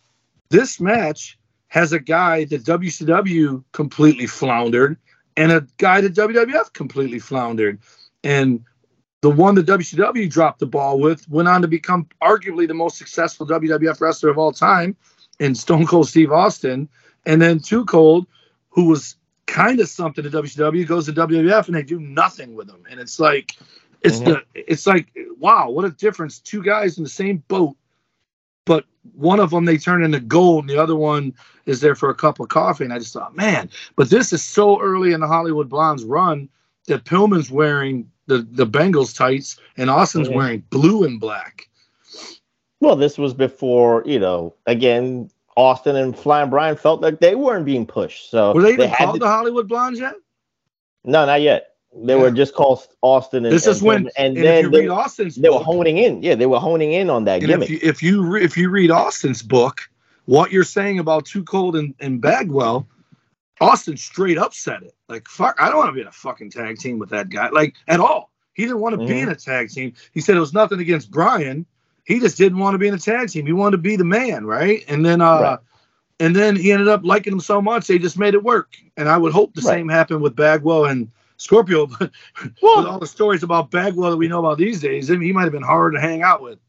this 0.50 0.80
match 0.80 1.38
has 1.68 1.92
a 1.92 2.00
guy 2.00 2.46
that 2.46 2.64
WCW 2.64 3.64
completely 3.72 4.28
floundered 4.28 4.98
and 5.36 5.52
a 5.52 5.66
guy 5.78 6.02
that 6.02 6.14
WWF 6.14 6.72
completely 6.74 7.20
floundered. 7.20 7.80
And 8.24 8.64
the 9.22 9.30
one 9.30 9.56
that 9.56 9.66
WCW 9.66 10.30
dropped 10.30 10.60
the 10.60 10.68
ball 10.68 11.00
with 11.00 11.28
went 11.30 11.48
on 11.48 11.62
to 11.62 11.68
become 11.68 12.08
arguably 12.22 12.68
the 12.68 12.74
most 12.74 12.98
successful 12.98 13.48
WWF 13.48 14.02
wrestler 14.02 14.30
of 14.30 14.38
all 14.38 14.52
time 14.52 14.96
in 15.40 15.56
Stone 15.56 15.88
Cold 15.88 16.08
Steve 16.08 16.32
Austin. 16.32 16.90
And 17.26 17.42
then 17.42 17.60
Too 17.60 17.86
Cold, 17.86 18.28
who 18.74 18.86
was 18.86 19.16
kind 19.46 19.80
of 19.80 19.88
something 19.88 20.24
to 20.24 20.30
WCW, 20.30 20.86
goes 20.88 21.06
to 21.06 21.14
WWF 21.14 21.68
and 21.68 21.76
they 21.76 21.84
do 21.84 22.00
nothing 22.00 22.56
with 22.56 22.70
him. 22.70 22.84
And 22.90 23.00
it's 23.00 23.20
like, 23.20 23.56
it's 24.02 24.20
Mhm. 24.20 24.26
the, 24.26 24.44
it's 24.56 24.88
like, 24.88 25.08
wow, 25.40 25.70
what 25.70 25.86
a 25.86 25.92
difference! 25.92 26.40
Two 26.40 26.62
guys 26.64 26.98
in 26.98 27.04
the 27.04 27.10
same 27.10 27.44
boat, 27.48 27.76
but 28.66 28.86
one 29.14 29.40
of 29.40 29.52
them 29.52 29.66
they 29.66 29.78
turn 29.78 30.04
into 30.04 30.20
gold, 30.20 30.64
and 30.64 30.70
the 30.70 30.82
other 30.82 30.96
one 30.96 31.34
is 31.66 31.80
there 31.80 31.96
for 31.96 32.10
a 32.10 32.16
cup 32.16 32.40
of 32.40 32.50
coffee. 32.50 32.84
And 32.84 32.94
I 32.94 33.00
just 33.00 33.14
thought, 33.14 33.36
man, 33.36 33.70
but 33.96 34.10
this 34.10 34.34
is 34.34 34.44
so 34.44 34.82
early 34.82 35.14
in 35.14 35.22
the 35.22 35.28
Hollywood 35.28 35.70
Blondes 35.70 36.04
run 36.04 36.50
that 36.88 37.06
Pillman's 37.06 37.52
wearing 37.52 38.10
the 38.26 38.48
the 38.52 38.66
Bengals 38.66 39.16
tights 39.16 39.58
and 39.78 39.90
Austin's 39.90 40.30
Mhm. 40.30 40.36
wearing 40.36 40.64
blue 40.70 41.04
and 41.04 41.20
black. 41.20 41.70
Well, 42.82 42.96
this 42.98 43.18
was 43.18 43.34
before, 43.34 44.04
you 44.06 44.20
know, 44.20 44.54
again, 44.66 45.30
Austin 45.56 45.96
and 45.96 46.18
Flying 46.18 46.50
Brian 46.50 46.76
felt 46.76 47.02
like 47.02 47.20
they 47.20 47.36
weren't 47.36 47.66
being 47.66 47.86
pushed. 47.86 48.30
So 48.30 48.54
Were 48.54 48.62
they 48.62 48.74
even 48.74 48.90
had 48.90 49.06
called 49.06 49.16
to- 49.16 49.20
the 49.20 49.28
Hollywood 49.28 49.68
Blondes 49.68 50.00
yet? 50.00 50.16
No, 51.04 51.26
not 51.26 51.42
yet. 51.42 51.70
They 51.96 52.16
were 52.16 52.32
just 52.32 52.56
called 52.56 52.88
Austin 53.04 53.46
and 53.46 53.54
This 53.54 53.68
is 53.68 53.78
and 53.80 53.88
when, 53.88 53.98
and, 53.98 54.12
and, 54.18 54.38
if 54.38 54.44
then 54.44 54.64
you 54.64 54.70
they, 54.72 54.80
read 54.82 54.90
Austin's 54.90 55.36
they 55.36 55.50
were 55.50 55.60
honing 55.60 56.00
in. 56.00 56.24
Yeah, 56.24 56.34
they 56.34 56.48
were 56.48 56.60
honing 56.60 56.92
in 56.94 57.10
on 57.12 57.26
that 57.26 57.42
gimmick. 57.42 57.70
if 57.70 57.70
you 57.70 57.80
if 57.90 58.02
you 58.02 58.24
re, 58.24 58.44
if 58.44 58.58
you 58.58 58.70
read 58.72 58.90
Austin's 58.90 59.44
book, 59.44 59.82
what 60.26 60.52
you're 60.52 60.64
saying 60.64 60.98
about 60.98 61.26
Too 61.26 61.44
Cold 61.44 61.76
and, 61.76 61.94
and 62.00 62.20
Bagwell, 62.20 62.88
Austin 63.62 63.96
straight 63.98 64.40
up 64.40 64.56
said 64.56 64.82
it. 64.82 64.96
Like 65.08 65.28
fuck, 65.28 65.56
I 65.62 65.68
don't 65.70 65.78
want 65.78 65.90
to 65.90 65.94
be 65.94 66.02
in 66.02 66.08
a 66.08 66.12
fucking 66.12 66.50
tag 66.50 66.80
team 66.80 66.98
with 66.98 67.10
that 67.12 67.30
guy, 67.30 67.50
like 67.50 67.76
at 67.88 68.00
all. 68.00 68.32
He 68.56 68.64
didn't 68.64 68.80
want 68.80 68.94
to 69.00 69.06
be 69.06 69.14
Mhm. 69.14 69.24
in 69.24 69.30
a 69.30 69.36
tag 69.36 69.70
team. 69.70 69.94
He 70.14 70.20
said 70.22 70.36
it 70.36 70.40
was 70.40 70.54
nothing 70.54 70.80
against 70.80 71.12
Brian. 71.12 71.66
He 72.04 72.20
just 72.20 72.38
didn't 72.38 72.60
want 72.60 72.74
to 72.74 72.78
be 72.78 72.88
in 72.88 72.94
a 72.94 73.00
tag 73.00 73.30
team. 73.30 73.46
He 73.46 73.54
wanted 73.54 73.78
to 73.78 73.82
be 73.84 73.96
the 73.96 74.04
man, 74.04 74.46
right? 74.46 74.84
And 74.88 75.06
then 75.06 75.22
uh 75.22 75.40
Right. 75.42 75.60
and 76.20 76.36
then 76.36 76.56
he 76.56 76.72
ended 76.72 76.88
up 76.88 77.02
liking 77.04 77.34
him 77.34 77.40
so 77.40 77.62
much 77.62 77.88
they 77.88 77.98
just 77.98 78.18
made 78.20 78.34
it 78.34 78.44
work. 78.44 78.76
And 78.98 79.10
I 79.10 79.18
would 79.18 79.34
hope 79.34 79.54
the 79.56 79.62
Right. 79.62 79.78
same 79.78 79.90
happened 79.90 80.22
with 80.22 80.36
Bagwell 80.36 80.86
and 80.86 81.10
Scorpio, 81.38 81.88
but 81.88 82.12
with 82.62 82.86
all 82.86 83.00
the 83.00 83.08
stories 83.08 83.44
about 83.44 83.72
Bagwell 83.72 84.12
that 84.12 84.18
we 84.18 84.28
know 84.28 84.40
about 84.40 84.58
these 84.58 84.82
days, 84.82 85.10
I 85.10 85.14
mean, 85.16 85.24
he 85.24 85.34
might 85.34 85.44
have 85.44 85.52
been 85.52 85.64
hard 85.64 85.94
to 85.94 86.00
hang 86.00 86.22
out 86.22 86.42
with. 86.42 86.60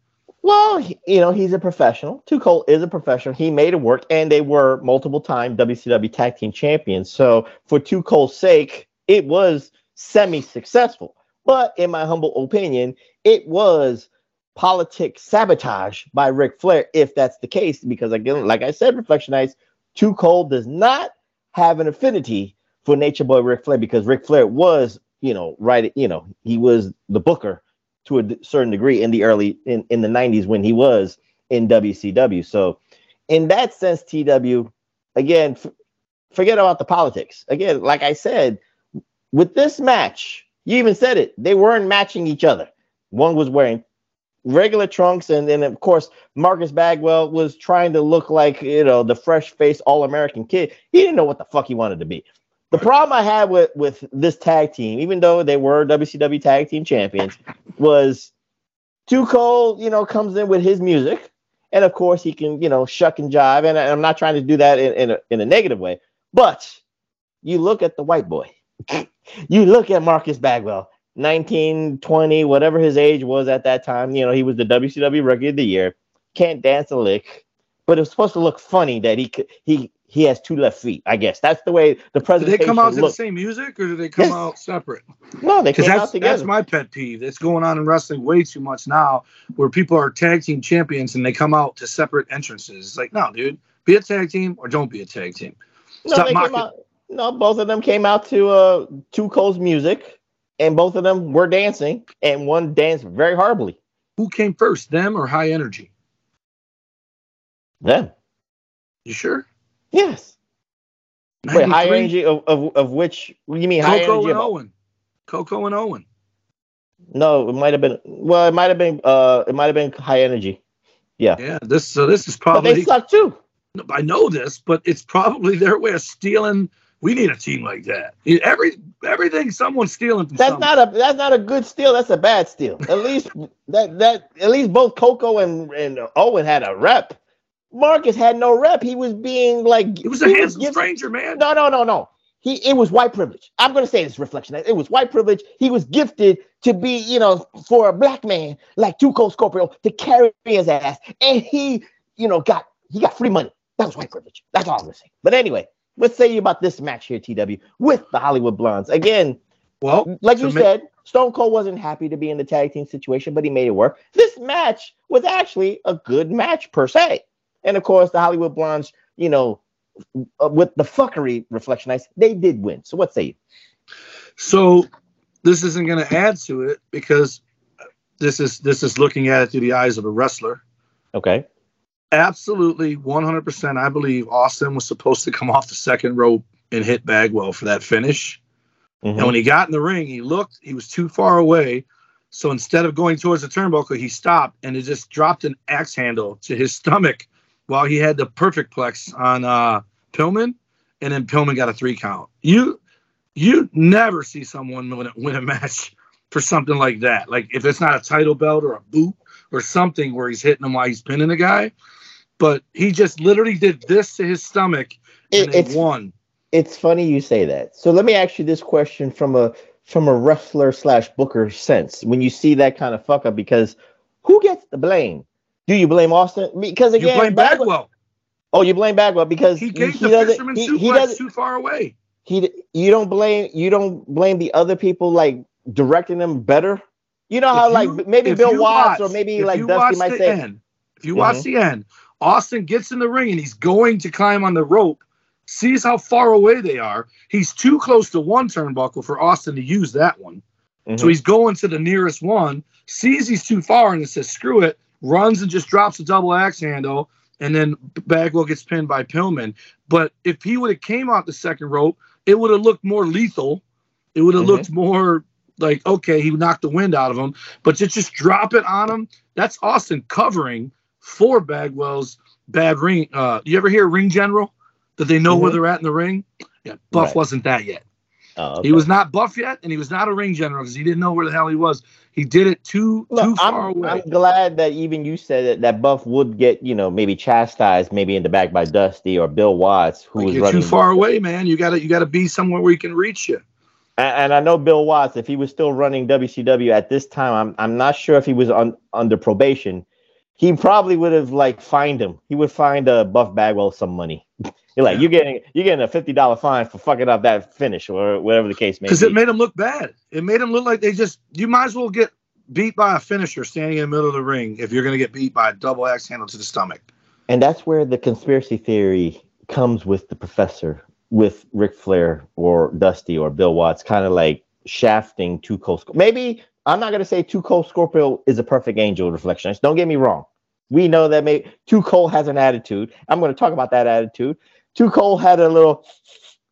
Well, 0.42 0.78
he- 0.78 0.98
you 1.06 1.20
know, 1.20 1.32
he's 1.32 1.52
a 1.52 1.58
professional. 1.58 2.22
Too 2.26 2.38
Cold 2.40 2.64
is 2.68 2.82
a 2.82 2.86
professional. 2.88 3.34
He 3.34 3.50
made 3.50 3.72
it 3.74 3.80
work, 3.80 4.04
and 4.10 4.30
they 4.30 4.40
were 4.40 4.80
multiple 4.82 5.20
time 5.20 5.56
WCW 5.56 6.08
Tag 6.12 6.36
Team 6.36 6.52
Champions. 6.52 7.10
So, 7.10 7.46
for 7.66 7.78
Too 7.78 8.02
Cold's 8.02 8.36
sake, 8.36 8.88
it 9.08 9.24
was 9.26 9.70
semi 9.94 10.40
successful. 10.40 11.14
But 11.46 11.72
in 11.78 11.90
my 11.90 12.04
humble 12.04 12.34
opinion, 12.42 12.94
it 13.24 13.46
was 13.46 14.08
politic 14.54 15.18
sabotage 15.18 16.04
by 16.14 16.28
Ric 16.28 16.60
Flair, 16.60 16.86
if 16.94 17.14
that's 17.14 17.38
the 17.38 17.48
case. 17.48 17.80
Because 17.84 18.12
again, 18.12 18.46
like 18.46 18.62
I 18.62 18.70
said, 18.70 18.96
Reflectionites, 18.96 19.54
Too 19.94 20.14
Cold 20.14 20.50
does 20.50 20.66
not 20.66 21.10
have 21.52 21.80
an 21.80 21.88
affinity 21.88 22.56
for 22.84 22.96
Nature 22.96 23.24
Boy 23.24 23.40
Ric 23.40 23.64
Flair 23.64 23.78
because 23.78 24.06
Ric 24.06 24.26
Flair 24.26 24.46
was, 24.46 25.00
you 25.20 25.34
know, 25.34 25.56
right, 25.58 25.92
you 25.96 26.08
know, 26.08 26.26
he 26.42 26.58
was 26.58 26.92
the 27.08 27.20
booker 27.20 27.62
to 28.06 28.18
a 28.18 28.24
certain 28.42 28.70
degree 28.70 29.02
in 29.02 29.10
the 29.10 29.24
early 29.24 29.58
in, 29.66 29.84
in 29.90 30.02
the 30.02 30.08
90s 30.08 30.46
when 30.46 30.62
he 30.62 30.72
was 30.72 31.18
in 31.50 31.68
WCW. 31.68 32.44
So 32.44 32.78
in 33.28 33.48
that 33.48 33.72
sense, 33.72 34.02
TW, 34.02 34.70
again, 35.16 35.52
f- 35.52 35.72
forget 36.32 36.58
about 36.58 36.78
the 36.78 36.84
politics. 36.84 37.44
Again, 37.48 37.80
like 37.80 38.02
I 38.02 38.12
said, 38.12 38.58
with 39.32 39.54
this 39.54 39.80
match, 39.80 40.46
you 40.64 40.76
even 40.78 40.94
said 40.94 41.16
it, 41.18 41.34
they 41.38 41.54
weren't 41.54 41.86
matching 41.86 42.26
each 42.26 42.44
other. 42.44 42.68
One 43.10 43.34
was 43.34 43.48
wearing 43.48 43.84
regular 44.44 44.86
trunks, 44.86 45.30
and 45.30 45.48
then 45.48 45.62
of 45.62 45.80
course 45.80 46.08
Marcus 46.34 46.70
Bagwell 46.72 47.30
was 47.30 47.56
trying 47.56 47.92
to 47.94 48.00
look 48.00 48.30
like 48.30 48.62
you 48.62 48.84
know 48.84 49.02
the 49.02 49.16
fresh 49.16 49.50
faced 49.50 49.80
all 49.86 50.04
American 50.04 50.44
kid. 50.44 50.72
He 50.92 51.00
didn't 51.00 51.16
know 51.16 51.24
what 51.24 51.38
the 51.38 51.44
fuck 51.46 51.66
he 51.66 51.74
wanted 51.74 51.98
to 52.00 52.04
be. 52.04 52.24
The 52.70 52.78
problem 52.78 53.12
I 53.16 53.22
had 53.22 53.50
with 53.50 53.70
with 53.74 54.04
this 54.12 54.36
tag 54.36 54.72
team, 54.72 55.00
even 55.00 55.20
though 55.20 55.42
they 55.42 55.56
were 55.56 55.86
WCW 55.86 56.40
tag 56.40 56.68
team 56.68 56.84
champions, 56.84 57.38
was 57.78 58.32
Too 59.06 59.26
Cold, 59.26 59.80
you 59.80 59.90
know, 59.90 60.04
comes 60.06 60.36
in 60.36 60.48
with 60.48 60.62
his 60.62 60.80
music, 60.80 61.30
and 61.72 61.84
of 61.84 61.92
course 61.92 62.22
he 62.22 62.32
can, 62.32 62.60
you 62.62 62.68
know, 62.68 62.86
shuck 62.86 63.18
and 63.18 63.32
jive. 63.32 63.64
And 63.64 63.78
I- 63.78 63.90
I'm 63.90 64.00
not 64.00 64.18
trying 64.18 64.34
to 64.34 64.40
do 64.40 64.56
that 64.56 64.78
in, 64.78 64.92
in, 64.94 65.10
a, 65.12 65.18
in 65.30 65.40
a 65.40 65.46
negative 65.46 65.78
way, 65.78 66.00
but 66.32 66.68
you 67.42 67.58
look 67.58 67.82
at 67.82 67.96
the 67.96 68.02
white 68.02 68.28
boy, 68.28 68.50
you 69.48 69.66
look 69.66 69.90
at 69.90 70.02
Marcus 70.02 70.38
Bagwell, 70.38 70.90
19, 71.16 71.98
20, 71.98 72.44
whatever 72.44 72.78
his 72.78 72.96
age 72.96 73.24
was 73.24 73.48
at 73.48 73.64
that 73.64 73.84
time. 73.84 74.14
You 74.14 74.26
know, 74.26 74.32
he 74.32 74.42
was 74.42 74.56
the 74.56 74.64
WCW 74.64 75.24
Rookie 75.24 75.48
of 75.48 75.56
the 75.56 75.64
Year, 75.64 75.94
can't 76.34 76.60
dance 76.62 76.90
a 76.90 76.96
lick, 76.96 77.44
but 77.86 77.98
it 77.98 78.02
was 78.02 78.10
supposed 78.10 78.32
to 78.34 78.40
look 78.40 78.58
funny 78.58 79.00
that 79.00 79.18
he 79.18 79.32
he 79.64 79.90
he 80.06 80.22
has 80.24 80.40
two 80.40 80.56
left 80.56 80.78
feet. 80.80 81.02
I 81.06 81.16
guess 81.16 81.40
that's 81.40 81.60
the 81.64 81.72
way 81.72 81.94
the 82.12 82.20
Did 82.20 82.24
presentation 82.24 82.58
they 82.60 82.64
come 82.66 82.78
out 82.78 82.94
to 82.94 83.00
the 83.00 83.10
same 83.10 83.34
music 83.34 83.78
or 83.80 83.88
did 83.88 83.98
they 83.98 84.08
come 84.08 84.26
Yes. 84.26 84.32
out 84.32 84.58
separate? 84.58 85.02
No, 85.42 85.62
they 85.62 85.72
came 85.72 85.86
that's, 85.86 86.02
out 86.02 86.12
together. 86.12 86.36
that's 86.36 86.46
my 86.46 86.62
pet 86.62 86.90
peeve. 86.92 87.20
That's 87.20 87.38
going 87.38 87.64
on 87.64 87.78
in 87.78 87.84
wrestling 87.84 88.22
way 88.22 88.44
too 88.44 88.60
much 88.60 88.86
now, 88.86 89.24
where 89.56 89.68
people 89.68 89.96
are 89.96 90.10
tag 90.10 90.42
team 90.42 90.60
champions 90.60 91.14
and 91.16 91.26
they 91.26 91.32
come 91.32 91.52
out 91.54 91.76
to 91.76 91.86
separate 91.86 92.26
entrances. 92.30 92.86
It's 92.86 92.96
like, 92.96 93.12
no, 93.12 93.32
dude, 93.32 93.58
be 93.84 93.96
a 93.96 94.00
tag 94.00 94.30
team 94.30 94.54
or 94.58 94.68
don't 94.68 94.90
be 94.90 95.02
a 95.02 95.06
tag 95.06 95.34
team. 95.34 95.56
No, 96.04 96.12
Stop 96.12 96.26
they 96.28 96.32
mocking. 96.32 96.50
came 96.50 96.60
out. 96.60 96.74
No, 97.08 97.32
both 97.32 97.58
of 97.58 97.66
them 97.66 97.80
came 97.80 98.06
out 98.06 98.24
to 98.26 98.48
uh 98.48 98.86
Two 99.12 99.28
Cold's 99.30 99.58
music, 99.58 100.20
and 100.58 100.76
both 100.76 100.94
of 100.96 101.04
them 101.04 101.32
were 101.32 101.46
dancing, 101.46 102.04
and 102.22 102.46
one 102.46 102.74
danced 102.74 103.04
very 103.04 103.34
horribly. 103.34 103.76
Who 104.16 104.28
came 104.28 104.54
first, 104.54 104.90
them 104.90 105.16
or 105.16 105.26
High 105.26 105.50
Energy? 105.50 105.90
Them, 107.80 108.10
You 109.04 109.12
sure? 109.12 109.46
yes. 109.90 110.36
Wait, 111.52 111.68
high 111.68 111.86
energy 111.88 112.24
of, 112.24 112.42
of 112.46 112.74
of 112.74 112.90
which? 112.92 113.34
You 113.46 113.68
mean 113.68 113.82
high 113.82 113.98
Koko 114.00 114.12
energy? 114.14 114.30
and 114.30 114.38
of- 114.38 114.44
Owen. 114.46 114.72
Koko 115.26 115.66
and 115.66 115.74
Owen. 115.74 116.06
no, 117.12 117.48
it 117.50 117.52
might 117.52 117.74
have 117.74 117.82
been. 117.82 117.98
Well, 118.04 118.48
it 118.48 118.54
might 118.54 118.68
have 118.70 118.78
been. 118.78 119.00
Uh, 119.04 119.44
it 119.46 119.54
might 119.54 119.66
have 119.66 119.74
been 119.74 119.92
high 119.92 120.22
energy. 120.22 120.62
Yeah, 121.18 121.36
Yeah, 121.38 121.58
this 121.60 121.86
so 121.86 122.06
this 122.06 122.26
is 122.28 122.36
but 122.36 122.42
probably 122.42 122.72
they 122.74 122.82
suck 122.84 123.08
too. 123.10 123.36
I 123.90 124.00
know 124.00 124.30
this, 124.30 124.58
but 124.58 124.80
it's 124.86 125.02
probably 125.02 125.56
their 125.56 125.78
way 125.78 125.92
of 125.92 126.00
stealing. 126.00 126.70
We 127.04 127.14
need 127.14 127.30
a 127.30 127.36
team 127.36 127.62
like 127.62 127.84
that. 127.84 128.14
Every 128.42 128.72
everything 129.04 129.50
someone's 129.50 129.92
stealing 129.92 130.26
from 130.26 130.38
That's 130.38 130.52
someone. 130.52 130.76
not 130.76 130.88
a 130.88 130.98
that's 130.98 131.18
not 131.18 131.32
a 131.34 131.38
good 131.38 131.66
steal. 131.66 131.92
That's 131.92 132.08
a 132.08 132.16
bad 132.16 132.48
steal. 132.48 132.78
At 132.88 132.98
least 133.08 133.28
that 133.68 133.98
that 133.98 134.30
at 134.40 134.48
least 134.50 134.72
both 134.72 134.94
Koko 134.96 135.36
and 135.38 135.70
and 135.72 136.00
Owen 136.16 136.46
had 136.46 136.66
a 136.66 136.74
rep. 136.74 137.12
Marcus 137.72 138.16
had 138.16 138.36
no 138.36 138.58
rep. 138.58 138.82
He 138.82 138.94
was 138.96 139.12
being 139.12 139.64
like 139.64 140.00
It 140.02 140.08
was 140.08 140.22
a 140.22 140.28
handsome 140.28 140.60
given- 140.60 140.72
stranger, 140.72 141.10
man. 141.10 141.36
No, 141.38 141.52
no, 141.52 141.68
no, 141.68 141.84
no. 141.84 142.08
He 142.40 142.54
it 142.66 142.74
was 142.76 142.90
white 142.90 143.12
privilege. 143.12 143.52
I'm 143.58 143.74
gonna 143.74 143.86
say 143.86 144.02
this 144.04 144.18
reflection. 144.18 144.54
It 144.54 144.74
was 144.76 144.88
white 144.88 145.10
privilege. 145.10 145.42
He 145.58 145.70
was 145.70 145.84
gifted 145.84 146.38
to 146.62 146.72
be, 146.72 146.96
you 146.96 147.18
know, 147.18 147.44
for 147.68 147.90
a 147.90 147.92
black 147.92 148.24
man 148.24 148.56
like 148.76 148.98
Two 148.98 149.12
Cold 149.12 149.32
Scorpio 149.34 149.70
to 149.82 149.90
carry 149.90 150.32
his 150.46 150.68
ass, 150.68 150.96
and 151.20 151.42
he, 151.42 151.84
you 152.16 152.28
know, 152.28 152.40
got 152.40 152.64
he 152.90 153.00
got 153.00 153.16
free 153.18 153.28
money. 153.30 153.50
That 153.76 153.86
was 153.86 153.96
white 153.96 154.10
privilege. 154.10 154.42
That's 154.52 154.68
all 154.68 154.76
I'm 154.78 154.86
gonna 154.86 154.94
say. 154.94 155.10
But 155.22 155.34
anyway, 155.34 155.66
let's 155.96 156.16
say 156.16 156.36
about 156.36 156.60
this 156.60 156.80
match 156.80 157.06
here, 157.06 157.18
TW, 157.18 157.60
with 157.78 158.04
the 158.10 158.18
Hollywood 158.18 158.56
Blondes. 158.56 158.88
Again, 158.90 159.38
Well, 159.80 160.18
like 160.22 160.38
you 160.38 160.50
ma- 160.50 160.60
said, 160.60 160.82
Stone 161.04 161.32
Cold 161.32 161.52
wasn't 161.52 161.78
happy 161.78 162.08
to 162.08 162.16
be 162.16 162.30
in 162.30 162.38
the 162.38 162.44
tag 162.44 162.72
team 162.72 162.86
situation, 162.86 163.34
but 163.34 163.44
he 163.44 163.50
made 163.50 163.66
it 163.66 163.72
work. 163.74 163.98
This 164.12 164.38
match 164.38 164.94
was 165.08 165.24
actually 165.24 165.80
a 165.84 165.94
good 165.94 166.30
match 166.30 166.72
per 166.72 166.88
se. 166.88 167.24
And 167.62 167.76
of 167.76 167.82
course, 167.82 168.10
the 168.10 168.20
Hollywood 168.20 168.54
Blondes, 168.54 168.92
you 169.16 169.28
know, 169.28 169.60
uh, 170.42 170.48
with 170.48 170.74
the 170.76 170.84
fuckery 170.84 171.46
Reflectionites, 171.52 172.04
they 172.16 172.34
did 172.34 172.62
win. 172.62 172.84
So 172.84 172.96
what 172.96 173.12
say 173.14 173.22
you? 173.22 173.34
So 174.36 174.86
this 175.42 175.62
isn't 175.62 175.86
going 175.86 176.04
to 176.04 176.16
add 176.16 176.36
to 176.42 176.62
it 176.62 176.78
because 176.90 177.40
this 178.18 178.40
is 178.40 178.58
this 178.60 178.82
is 178.82 178.98
looking 178.98 179.28
at 179.28 179.42
it 179.42 179.50
through 179.50 179.60
the 179.60 179.74
eyes 179.74 179.98
of 179.98 180.04
a 180.04 180.10
wrestler. 180.10 180.62
Okay. 181.14 181.46
Absolutely, 182.14 182.96
100%. 182.96 183.76
I 183.76 183.88
believe 183.88 184.28
Austin 184.28 184.74
was 184.74 184.84
supposed 184.84 185.24
to 185.24 185.32
come 185.32 185.50
off 185.50 185.68
the 185.68 185.74
second 185.74 186.16
rope 186.16 186.44
and 186.70 186.84
hit 186.84 187.04
Bagwell 187.04 187.52
for 187.52 187.64
that 187.66 187.82
finish. 187.82 188.40
Mhm. 189.04 189.16
And 189.16 189.26
when 189.26 189.34
he 189.34 189.42
got 189.42 189.68
in 189.68 189.72
the 189.72 189.80
ring, 189.80 190.06
he 190.06 190.20
looked, 190.20 190.58
he 190.62 190.74
was 190.74 190.88
too 190.88 191.08
far 191.08 191.38
away. 191.38 191.84
So 192.30 192.50
instead 192.50 192.84
of 192.86 192.94
going 192.94 193.16
towards 193.16 193.42
the 193.42 193.48
turnbuckle, 193.48 193.98
he 193.98 194.08
stopped 194.08 194.56
and 194.64 194.76
it 194.76 194.82
just 194.82 195.10
dropped 195.10 195.44
an 195.44 195.56
axe 195.68 195.94
handle 195.94 196.36
to 196.42 196.56
his 196.56 196.74
stomach 196.74 197.26
while 197.66 197.84
he 197.84 197.96
had 197.96 198.16
the 198.16 198.26
perfect 198.26 198.74
plex 198.74 199.12
on 199.18 199.44
uh, 199.44 199.80
Pillman. 200.12 200.54
and 201.00 201.12
then 201.12 201.26
Pillman 201.26 201.56
got 201.56 201.68
a 201.68 201.72
three 201.72 201.96
count. 201.96 202.28
You 202.42 202.80
you 203.34 203.68
never 203.72 204.22
see 204.22 204.44
someone 204.44 204.88
win 204.96 205.08
a, 205.08 205.12
win 205.16 205.34
a 205.34 205.42
match 205.42 205.94
for 206.30 206.40
something 206.40 206.76
like 206.76 207.00
that. 207.00 207.28
Like 207.28 207.48
if 207.52 207.64
it's 207.64 207.80
not 207.80 207.96
a 207.96 208.00
title 208.00 208.34
belt 208.36 208.62
or 208.64 208.74
a 208.74 208.80
boot 208.80 209.14
or 209.52 209.60
something 209.60 210.14
where 210.14 210.28
he's 210.28 210.42
hitting 210.42 210.64
him 210.64 210.72
while 210.72 210.86
he's 210.86 211.02
pinning 211.02 211.30
a 211.30 211.36
guy, 211.36 211.72
but 212.38 212.62
he 212.72 212.92
just 212.92 213.20
literally 213.20 213.54
did 213.54 213.82
this 213.88 214.16
to 214.16 214.26
his 214.26 214.42
stomach 214.42 214.94
and 215.32 215.48
It- 215.48 215.54
it's- 215.54 215.74
won. 215.74 216.12
It's 216.52 216.76
funny 216.76 217.04
you 217.04 217.20
say 217.20 217.44
that. 217.46 217.74
So 217.74 217.90
let 217.90 218.04
me 218.04 218.14
ask 218.14 218.38
you 218.38 218.44
this 218.44 218.62
question 218.62 219.10
from 219.10 219.34
a 219.34 219.52
from 219.82 220.08
a 220.08 220.14
wrestler 220.14 220.72
slash 220.72 221.10
booker 221.10 221.50
sense. 221.50 222.02
When 222.04 222.22
you 222.22 222.30
see 222.30 222.54
that 222.54 222.78
kind 222.78 222.94
of 222.94 223.04
fuck 223.04 223.26
up, 223.26 223.36
because 223.36 223.76
who 224.22 224.40
gets 224.40 224.64
the 224.70 224.78
blame? 224.78 225.24
Do 225.66 225.74
you 225.74 225.86
blame 225.88 226.10
Austin? 226.12 226.48
Because 226.58 226.94
again, 226.94 227.08
You 227.16 227.20
blame 227.20 227.34
Bagwell. 227.34 227.90
Oh, 228.54 228.62
you 228.62 228.72
blame 228.72 228.94
Bagwell 228.96 229.24
because 229.26 229.58
He 229.58 229.68
gave 229.70 229.94
he 229.94 229.98
the 230.08 230.26
fisherman 230.26 230.56
he- 230.56 230.78
he 230.78 230.92
doesn't- 230.92 231.18
too 231.18 231.28
far 231.28 231.56
away. 231.56 231.96
he 232.22 232.50
you 232.72 232.90
don't 232.90 233.10
blame 233.10 233.50
you 233.52 233.68
don't 233.68 234.06
blame 234.06 234.38
the 234.38 234.54
other 234.54 234.76
people 234.76 235.10
like 235.12 235.44
directing 235.72 236.18
them 236.18 236.40
better. 236.40 236.80
You 237.28 237.40
know 237.40 237.52
how 237.52 237.66
If 237.68 237.74
like 237.74 238.06
maybe 238.06 238.32
Bill 238.34 238.52
you 238.52 238.62
Watts 238.62 239.00
or 239.00 239.08
maybe 239.08 239.42
like 239.44 239.66
Dusty 239.66 239.96
might 239.96 240.16
say, 240.18 240.30
end, 240.40 240.60
if 240.96 241.04
you 241.04 241.16
watch 241.16 241.36
Mhm. 241.36 241.42
the 241.42 241.56
end, 241.56 241.84
Austin 242.24 242.64
gets 242.64 242.90
in 242.90 242.98
the 242.98 243.08
ring 243.08 243.30
and 243.30 243.38
he's 243.38 243.52
going 243.52 243.98
to 243.98 244.10
climb 244.10 244.44
on 244.44 244.54
the 244.54 244.64
rope, 244.64 245.04
sees 245.46 245.84
how 245.84 245.98
far 245.98 246.32
away 246.32 246.62
they 246.62 246.78
are. 246.78 247.06
He's 247.28 247.52
too 247.52 247.78
close 247.78 248.08
to 248.10 248.20
one 248.20 248.48
turnbuckle 248.48 249.04
for 249.04 249.20
Austin 249.20 249.54
to 249.56 249.62
use 249.62 249.92
that 249.92 250.18
one. 250.18 250.42
So 250.96 251.06
Mhm. 251.06 251.08
he's 251.10 251.20
going 251.20 251.54
to 251.56 251.68
the 251.68 251.78
nearest 251.78 252.22
one, 252.22 252.64
sees 252.86 253.28
he's 253.28 253.46
too 253.46 253.60
far 253.60 253.92
and 253.92 254.00
he 254.00 254.06
says, 254.06 254.30
screw 254.30 254.62
it, 254.62 254.78
runs 255.02 255.42
and 255.42 255.50
just 255.50 255.68
drops 255.68 255.98
a 256.00 256.04
double 256.04 256.32
axe 256.32 256.60
handle, 256.60 257.10
and 257.40 257.54
then 257.54 257.76
Bagwell 258.06 258.46
gets 258.46 258.62
pinned 258.62 258.88
by 258.88 259.02
Pillman. 259.02 259.54
But 259.88 260.12
if 260.24 260.42
he 260.42 260.56
would 260.56 260.70
have 260.70 260.80
came 260.80 261.10
out 261.10 261.26
the 261.26 261.32
second 261.32 261.68
rope, 261.68 261.98
it 262.24 262.38
would 262.38 262.50
have 262.50 262.62
looked 262.62 262.84
more 262.84 263.06
lethal. 263.06 263.62
It 264.14 264.22
would 264.22 264.34
have 264.34 264.44
Mhm. 264.44 264.48
looked 264.48 264.70
more 264.70 265.24
like, 265.58 265.86
okay, 265.86 266.22
he 266.22 266.30
knocked 266.30 266.62
the 266.62 266.70
wind 266.70 266.94
out 266.94 267.10
of 267.10 267.18
him. 267.18 267.34
But 267.62 267.76
to 267.76 267.86
just 267.86 268.14
drop 268.14 268.54
it 268.54 268.64
on 268.64 268.90
him, 268.90 269.08
that's 269.34 269.58
Austin 269.62 270.04
covering 270.08 270.70
for 271.04 271.38
Bagwell's 271.40 272.16
bad 272.48 272.78
ring. 272.78 273.08
Uh, 273.12 273.40
you 273.44 273.56
ever 273.58 273.68
hear 273.68 273.86
ring 273.86 274.08
general? 274.08 274.52
That 274.96 275.06
they 275.06 275.18
know 275.18 275.36
where 275.36 275.50
Mhm. 275.50 275.54
they're 275.54 275.66
at 275.66 275.80
in 275.80 275.84
the 275.84 275.92
ring? 275.92 276.24
Yeah, 276.64 276.74
Buff 276.92 277.08
Right. 277.08 277.16
wasn't 277.16 277.44
that 277.44 277.64
yet. 277.64 277.82
oh, 278.36 278.62
He 278.62 278.72
was 278.72 278.86
not 278.88 279.12
buff 279.12 279.36
yet, 279.36 279.58
and 279.62 279.70
he 279.70 279.76
was 279.78 279.90
not 279.90 280.08
a 280.08 280.12
ring 280.14 280.34
general 280.34 280.62
because 280.64 280.74
he 280.74 280.82
didn't 280.82 281.00
know 281.00 281.12
where 281.12 281.26
the 281.26 281.32
hell 281.32 281.46
he 281.48 281.56
was. 281.56 281.82
He 282.12 282.24
did 282.24 282.46
it 282.46 282.62
too 282.64 283.06
Look, 283.10 283.24
too 283.24 283.36
far 283.36 283.68
I'm, 283.70 283.76
away. 283.76 283.88
I'm 283.88 284.08
glad 284.08 284.56
that 284.56 284.72
even 284.72 285.04
you 285.04 285.16
said 285.16 285.44
that, 285.46 285.60
that 285.62 285.82
Buff 285.82 286.06
would 286.06 286.38
get, 286.38 286.62
you 286.62 286.74
know, 286.74 286.90
maybe 286.90 287.14
chastised 287.16 287.92
maybe 287.92 288.16
in 288.16 288.22
the 288.22 288.28
back 288.28 288.52
by 288.52 288.64
Dusty 288.64 289.18
or 289.18 289.28
Bill 289.28 289.56
Watts, 289.56 290.04
who 290.04 290.20
Like, 290.20 290.26
was 290.26 290.34
you're 290.36 290.44
running. 290.44 290.62
too 290.62 290.66
far 290.66 290.90
away, 290.90 291.18
man. 291.18 291.46
You 291.46 291.56
gotta 291.56 291.80
you 291.82 291.88
gotta 291.88 292.06
be 292.06 292.26
somewhere 292.28 292.60
where 292.62 292.70
he 292.70 292.76
can 292.78 292.94
reach 292.94 293.28
you. 293.28 293.40
And, 293.98 294.16
and 294.16 294.34
I 294.34 294.40
know 294.40 294.58
Bill 294.58 294.84
Watts, 294.84 295.16
if 295.16 295.26
he 295.26 295.36
was 295.36 295.50
still 295.50 295.72
running 295.72 296.06
WCW 296.08 296.70
at 296.72 296.88
this 296.88 297.06
time, 297.06 297.34
I'm 297.34 297.54
I'm 297.58 297.76
not 297.76 297.94
sure 297.96 298.16
if 298.16 298.24
he 298.26 298.32
was 298.32 298.48
on 298.50 298.76
under 298.92 299.16
probation. 299.16 299.84
He 300.36 300.52
probably 300.54 300.96
would 300.96 301.12
have 301.12 301.30
like 301.30 301.60
fined 301.60 302.00
him. 302.00 302.18
He 302.28 302.34
would 302.34 302.50
find 302.50 302.88
uh, 302.88 303.04
Buff 303.04 303.34
Bagwell 303.34 303.70
some 303.70 303.90
money. 303.90 304.26
You're 304.76 304.84
like, 304.84 304.96
Yeah. 304.96 305.00
you're 305.02 305.10
getting 305.10 305.40
you're 305.54 305.64
getting 305.64 305.84
a 305.84 305.88
fifty 305.88 306.12
dollar 306.12 306.34
fine 306.36 306.66
for 306.66 306.78
fucking 306.78 307.08
up 307.08 307.22
that 307.22 307.54
finish 307.54 307.88
or 307.88 308.20
whatever 308.20 308.48
the 308.48 308.54
case 308.54 308.80
may 308.80 308.86
be. 308.86 308.88
Because 308.88 309.02
it 309.04 309.12
made 309.12 309.28
him 309.28 309.36
look 309.36 309.54
bad. 309.54 309.94
It 310.10 310.24
made 310.24 310.40
him 310.40 310.50
look 310.50 310.64
like 310.64 310.80
they 310.80 310.90
just 310.92 311.20
you 311.32 311.46
might 311.46 311.66
as 311.66 311.76
well 311.76 311.88
get 311.90 312.10
beat 312.52 312.74
by 312.74 312.96
a 312.96 313.00
finisher 313.00 313.44
standing 313.44 313.78
in 313.78 313.82
the 313.82 313.86
middle 313.96 314.08
of 314.08 314.14
the 314.14 314.22
ring 314.22 314.56
if 314.58 314.72
you're 314.72 314.82
gonna 314.82 314.98
get 314.98 315.12
beat 315.12 315.32
by 315.32 315.50
a 315.50 315.52
double 315.52 315.86
axe 315.86 316.08
handle 316.08 316.26
to 316.26 316.36
the 316.36 316.42
stomach. 316.42 316.80
And 317.28 317.40
that's 317.40 317.64
where 317.64 317.84
the 317.84 317.96
conspiracy 317.96 318.56
theory 318.56 319.22
comes 319.48 319.86
with 319.86 320.08
the 320.08 320.16
professor, 320.16 320.84
with 321.10 321.46
Ric 321.52 321.74
Flair 321.76 322.26
or 322.34 322.72
Dusty 322.76 323.16
or 323.16 323.30
Bill 323.30 323.54
Watts, 323.54 323.84
kind 323.84 324.04
of 324.04 324.10
like 324.12 324.42
shafting 324.66 325.38
Two 325.38 325.56
Cold 325.56 325.82
Scorpio. 325.82 325.98
Maybe 325.98 326.42
I'm 326.66 326.80
not 326.80 326.92
gonna 326.92 327.04
say 327.04 327.22
Two 327.22 327.42
Cold 327.42 327.66
Scorpio 327.68 328.22
is 328.26 328.38
a 328.38 328.44
perfect 328.44 328.78
angel 328.78 329.12
reflection. 329.12 329.54
Don't 329.62 329.76
get 329.76 329.88
me 329.88 329.96
wrong. 329.96 330.24
We 330.70 330.88
know 330.88 331.08
that 331.08 331.24
maybe 331.24 331.50
Two 331.66 331.82
Cold 331.82 332.10
has 332.12 332.28
an 332.28 332.38
attitude. 332.38 332.92
I'm 333.08 333.20
gonna 333.20 333.34
talk 333.34 333.52
about 333.52 333.70
that 333.72 333.86
attitude. 333.86 334.36
Two 334.74 334.90
Cold 334.90 335.20
had 335.20 335.40
a 335.40 335.48
little, 335.48 335.84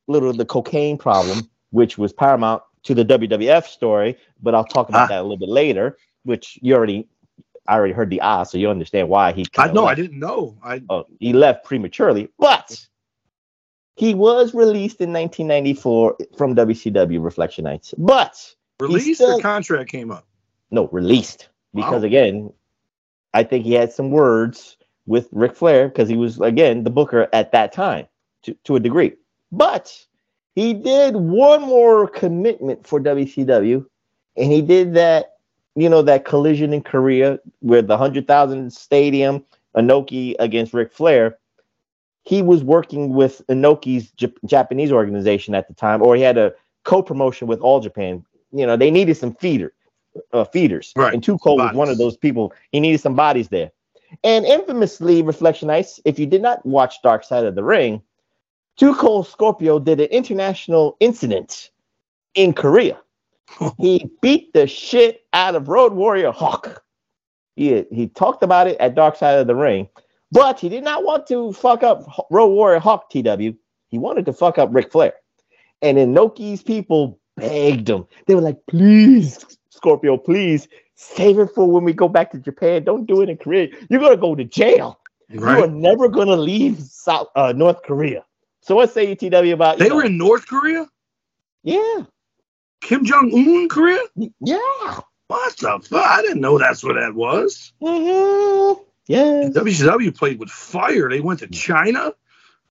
little 0.09 0.33
the 0.33 0.45
cocaine 0.45 0.99
problem, 0.99 1.49
which 1.71 1.97
was 1.99 2.13
paramount 2.13 2.63
to 2.85 2.95
the 2.95 3.05
WWF 3.05 3.65
story. 3.67 4.17
But 4.43 4.55
I'll 4.55 4.65
talk 4.65 4.89
about 4.89 5.05
Ah. 5.05 5.07
that 5.09 5.21
a 5.21 5.23
little 5.23 5.39
bit 5.39 5.49
later. 5.49 5.97
Which 6.25 6.59
you 6.63 6.75
already, 6.75 7.09
I 7.67 7.75
already 7.75 7.95
heard 7.95 8.11
the 8.11 8.21
ah, 8.21 8.43
so 8.45 8.59
you 8.59 8.69
understand 8.71 9.09
why 9.09 9.33
he. 9.33 9.47
I 9.57 9.73
know 9.73 9.87
I 9.87 9.95
didn't 9.95 10.19
know. 10.19 10.57
I 10.63 10.83
oh, 10.91 11.07
he 11.21 11.33
left 11.33 11.65
prematurely, 11.65 12.29
but 12.39 12.79
he 13.97 14.15
was 14.15 14.55
released 14.55 15.01
in 15.01 15.13
1994 15.13 16.17
from 16.37 16.55
WCW 16.55 17.19
Reflectionites. 17.21 17.93
But 17.99 18.55
released 18.83 19.21
still- 19.21 19.39
or 19.39 19.41
contract 19.41 19.91
came 19.91 20.11
up. 20.11 20.25
no, 20.71 20.89
released 20.89 21.49
because 21.75 22.03
Wow. 22.03 22.07
again, 22.07 22.53
I 23.35 23.43
think 23.45 23.65
he 23.65 23.73
had 23.73 23.93
some 23.93 24.11
words 24.11 24.77
with 25.07 25.29
Ric 25.33 25.55
Flair 25.55 25.89
because 25.89 26.09
he 26.09 26.17
was 26.17 26.41
again 26.41 26.85
the 26.85 26.91
booker 26.91 27.29
at 27.33 27.53
that 27.53 27.73
time 27.73 28.07
to, 28.43 28.55
to 28.65 28.77
a 28.77 28.81
degree. 28.81 29.13
But 29.51 29.95
he 30.55 30.75
did 30.75 31.17
one 31.17 31.63
more 31.63 32.07
commitment 32.09 32.87
for 32.87 33.01
WCW, 33.01 33.85
and 34.37 34.53
he 34.53 34.61
did 34.63 34.95
that, 34.95 35.37
you 35.75 35.89
know, 35.89 36.03
that 36.03 36.25
collision 36.25 36.73
in 36.73 36.83
Korea 36.83 37.39
where 37.61 37.83
the 37.83 37.97
hundred 37.97 38.27
thousand 38.27 38.73
stadium, 38.73 39.45
Inoki 39.77 40.35
against 40.39 40.75
Ric 40.75 40.93
Flair. 40.93 41.39
He 42.25 42.41
was 42.41 42.63
working 42.63 43.15
with 43.15 43.43
Inoki's 43.49 44.13
Jap- 44.13 44.37
Japanese 44.47 44.93
organization 44.93 45.55
at 45.57 45.67
the 45.67 45.75
time, 45.75 46.03
or 46.03 46.15
he 46.15 46.23
had 46.23 46.39
a 46.39 46.53
co-promotion 46.85 47.49
with 47.49 47.61
All 47.61 47.81
Japan. 47.81 48.25
You 48.53 48.67
know, 48.67 48.77
they 48.77 48.91
needed 48.91 49.17
some 49.17 49.35
feeder, 49.35 49.73
uh, 50.33 50.45
feeders, 50.45 50.93
Right, 50.97 51.15
and 51.15 51.23
Too 51.23 51.39
Cold 51.39 51.61
was 51.61 51.75
one 51.75 51.89
of 51.89 51.99
those 51.99 52.17
people. 52.17 52.53
He 52.71 52.81
needed 52.81 53.01
some 53.01 53.15
bodies 53.15 53.49
there. 53.49 53.71
And 54.23 54.45
infamously, 54.45 55.23
Reflectionites, 55.23 56.01
if 56.05 56.19
you 56.19 56.27
did 56.27 56.43
not 56.43 56.65
watch 56.67 57.03
Dark 57.03 57.25
Side 57.25 57.45
of 57.45 57.55
the 57.55 57.65
Ring, 57.65 58.03
Two 58.77 58.95
Cold 58.95 59.27
Scorpio 59.27 59.79
did 59.79 60.01
an 60.01 60.07
international 60.07 60.97
incident 61.01 61.71
in 62.35 62.53
Korea. 62.53 62.99
he 63.79 64.11
beat 64.21 64.53
the 64.53 64.67
shit 64.67 65.25
out 65.33 65.55
of 65.55 65.69
Road 65.69 65.93
Warrior 65.93 66.33
Hawk. 66.33 66.83
He, 67.57 67.85
he 67.91 68.09
talked 68.09 68.43
about 68.43 68.67
it 68.67 68.79
at 68.81 68.95
Dark 68.95 69.17
Side 69.17 69.39
of 69.39 69.47
the 69.47 69.55
Ring, 69.55 69.89
but 70.31 70.59
he 70.59 70.69
did 70.69 70.85
not 70.85 71.05
want 71.05 71.27
to 71.29 71.53
fuck 71.53 71.83
up 71.83 72.07
Road 72.31 72.49
Warrior 72.49 72.79
Hawk 72.81 73.11
TW. 73.11 73.55
He 73.89 73.99
wanted 73.99 74.25
to 74.27 74.33
fuck 74.33 74.57
up 74.59 74.71
Ric 74.73 74.91
Flair. 74.91 75.13
And 75.83 75.99
then 75.99 76.15
Noki's 76.15 76.63
people 76.63 77.21
begged 77.37 77.89
him. 77.89 78.07
They 78.27 78.35
were 78.35 78.41
like, 78.41 78.59
please, 78.69 79.45
Scorpio, 79.71 80.17
please 80.17 80.69
save 80.95 81.39
it 81.39 81.51
for 81.55 81.67
when 81.71 81.85
we 81.85 81.93
go 81.93 82.09
back 82.09 82.31
to 82.33 82.39
Japan. 82.39 82.85
Don't 82.85 83.07
do 83.07 83.23
it 83.23 83.29
in 83.29 83.37
Korea. 83.37 83.69
You're 83.91 84.01
going 84.01 84.13
to 84.13 84.17
go 84.21 84.35
to 84.35 84.45
jail. 84.45 84.99
You 85.29 85.43
are 85.45 85.67
never 85.67 86.09
going 86.09 86.29
to 86.29 86.37
leave 86.37 86.79
South 86.81 87.29
uh, 87.35 87.53
North 87.57 87.83
Korea. 87.83 88.25
So 88.61 88.75
what 88.77 88.93
say 88.93 89.09
you, 89.09 89.15
TW, 89.17 89.53
about 89.55 89.79
They 89.79 89.89
know- 89.89 89.97
were 89.97 90.05
in 90.05 90.19
North 90.19 90.47
Korea? 90.47 90.87
Yeah. 91.65 92.05
Kim 92.81 93.05
Jong 93.05 93.33
Un 93.33 93.69
Korea? 93.69 94.01
Yeah. 94.41 94.59
What 95.29 95.57
the 95.57 95.81
fuck? 95.89 96.05
I 96.07 96.21
didn't 96.23 96.41
know 96.41 96.59
that's 96.59 96.85
where 96.85 96.95
that 97.01 97.15
was. 97.15 97.73
hmm 97.81 98.73
Yeah. 99.07 99.49
WCW 99.55 100.15
played 100.17 100.39
with 100.39 100.51
fire. 100.51 101.09
They 101.09 101.21
went 101.21 101.39
to 101.41 101.47
China, 101.49 102.13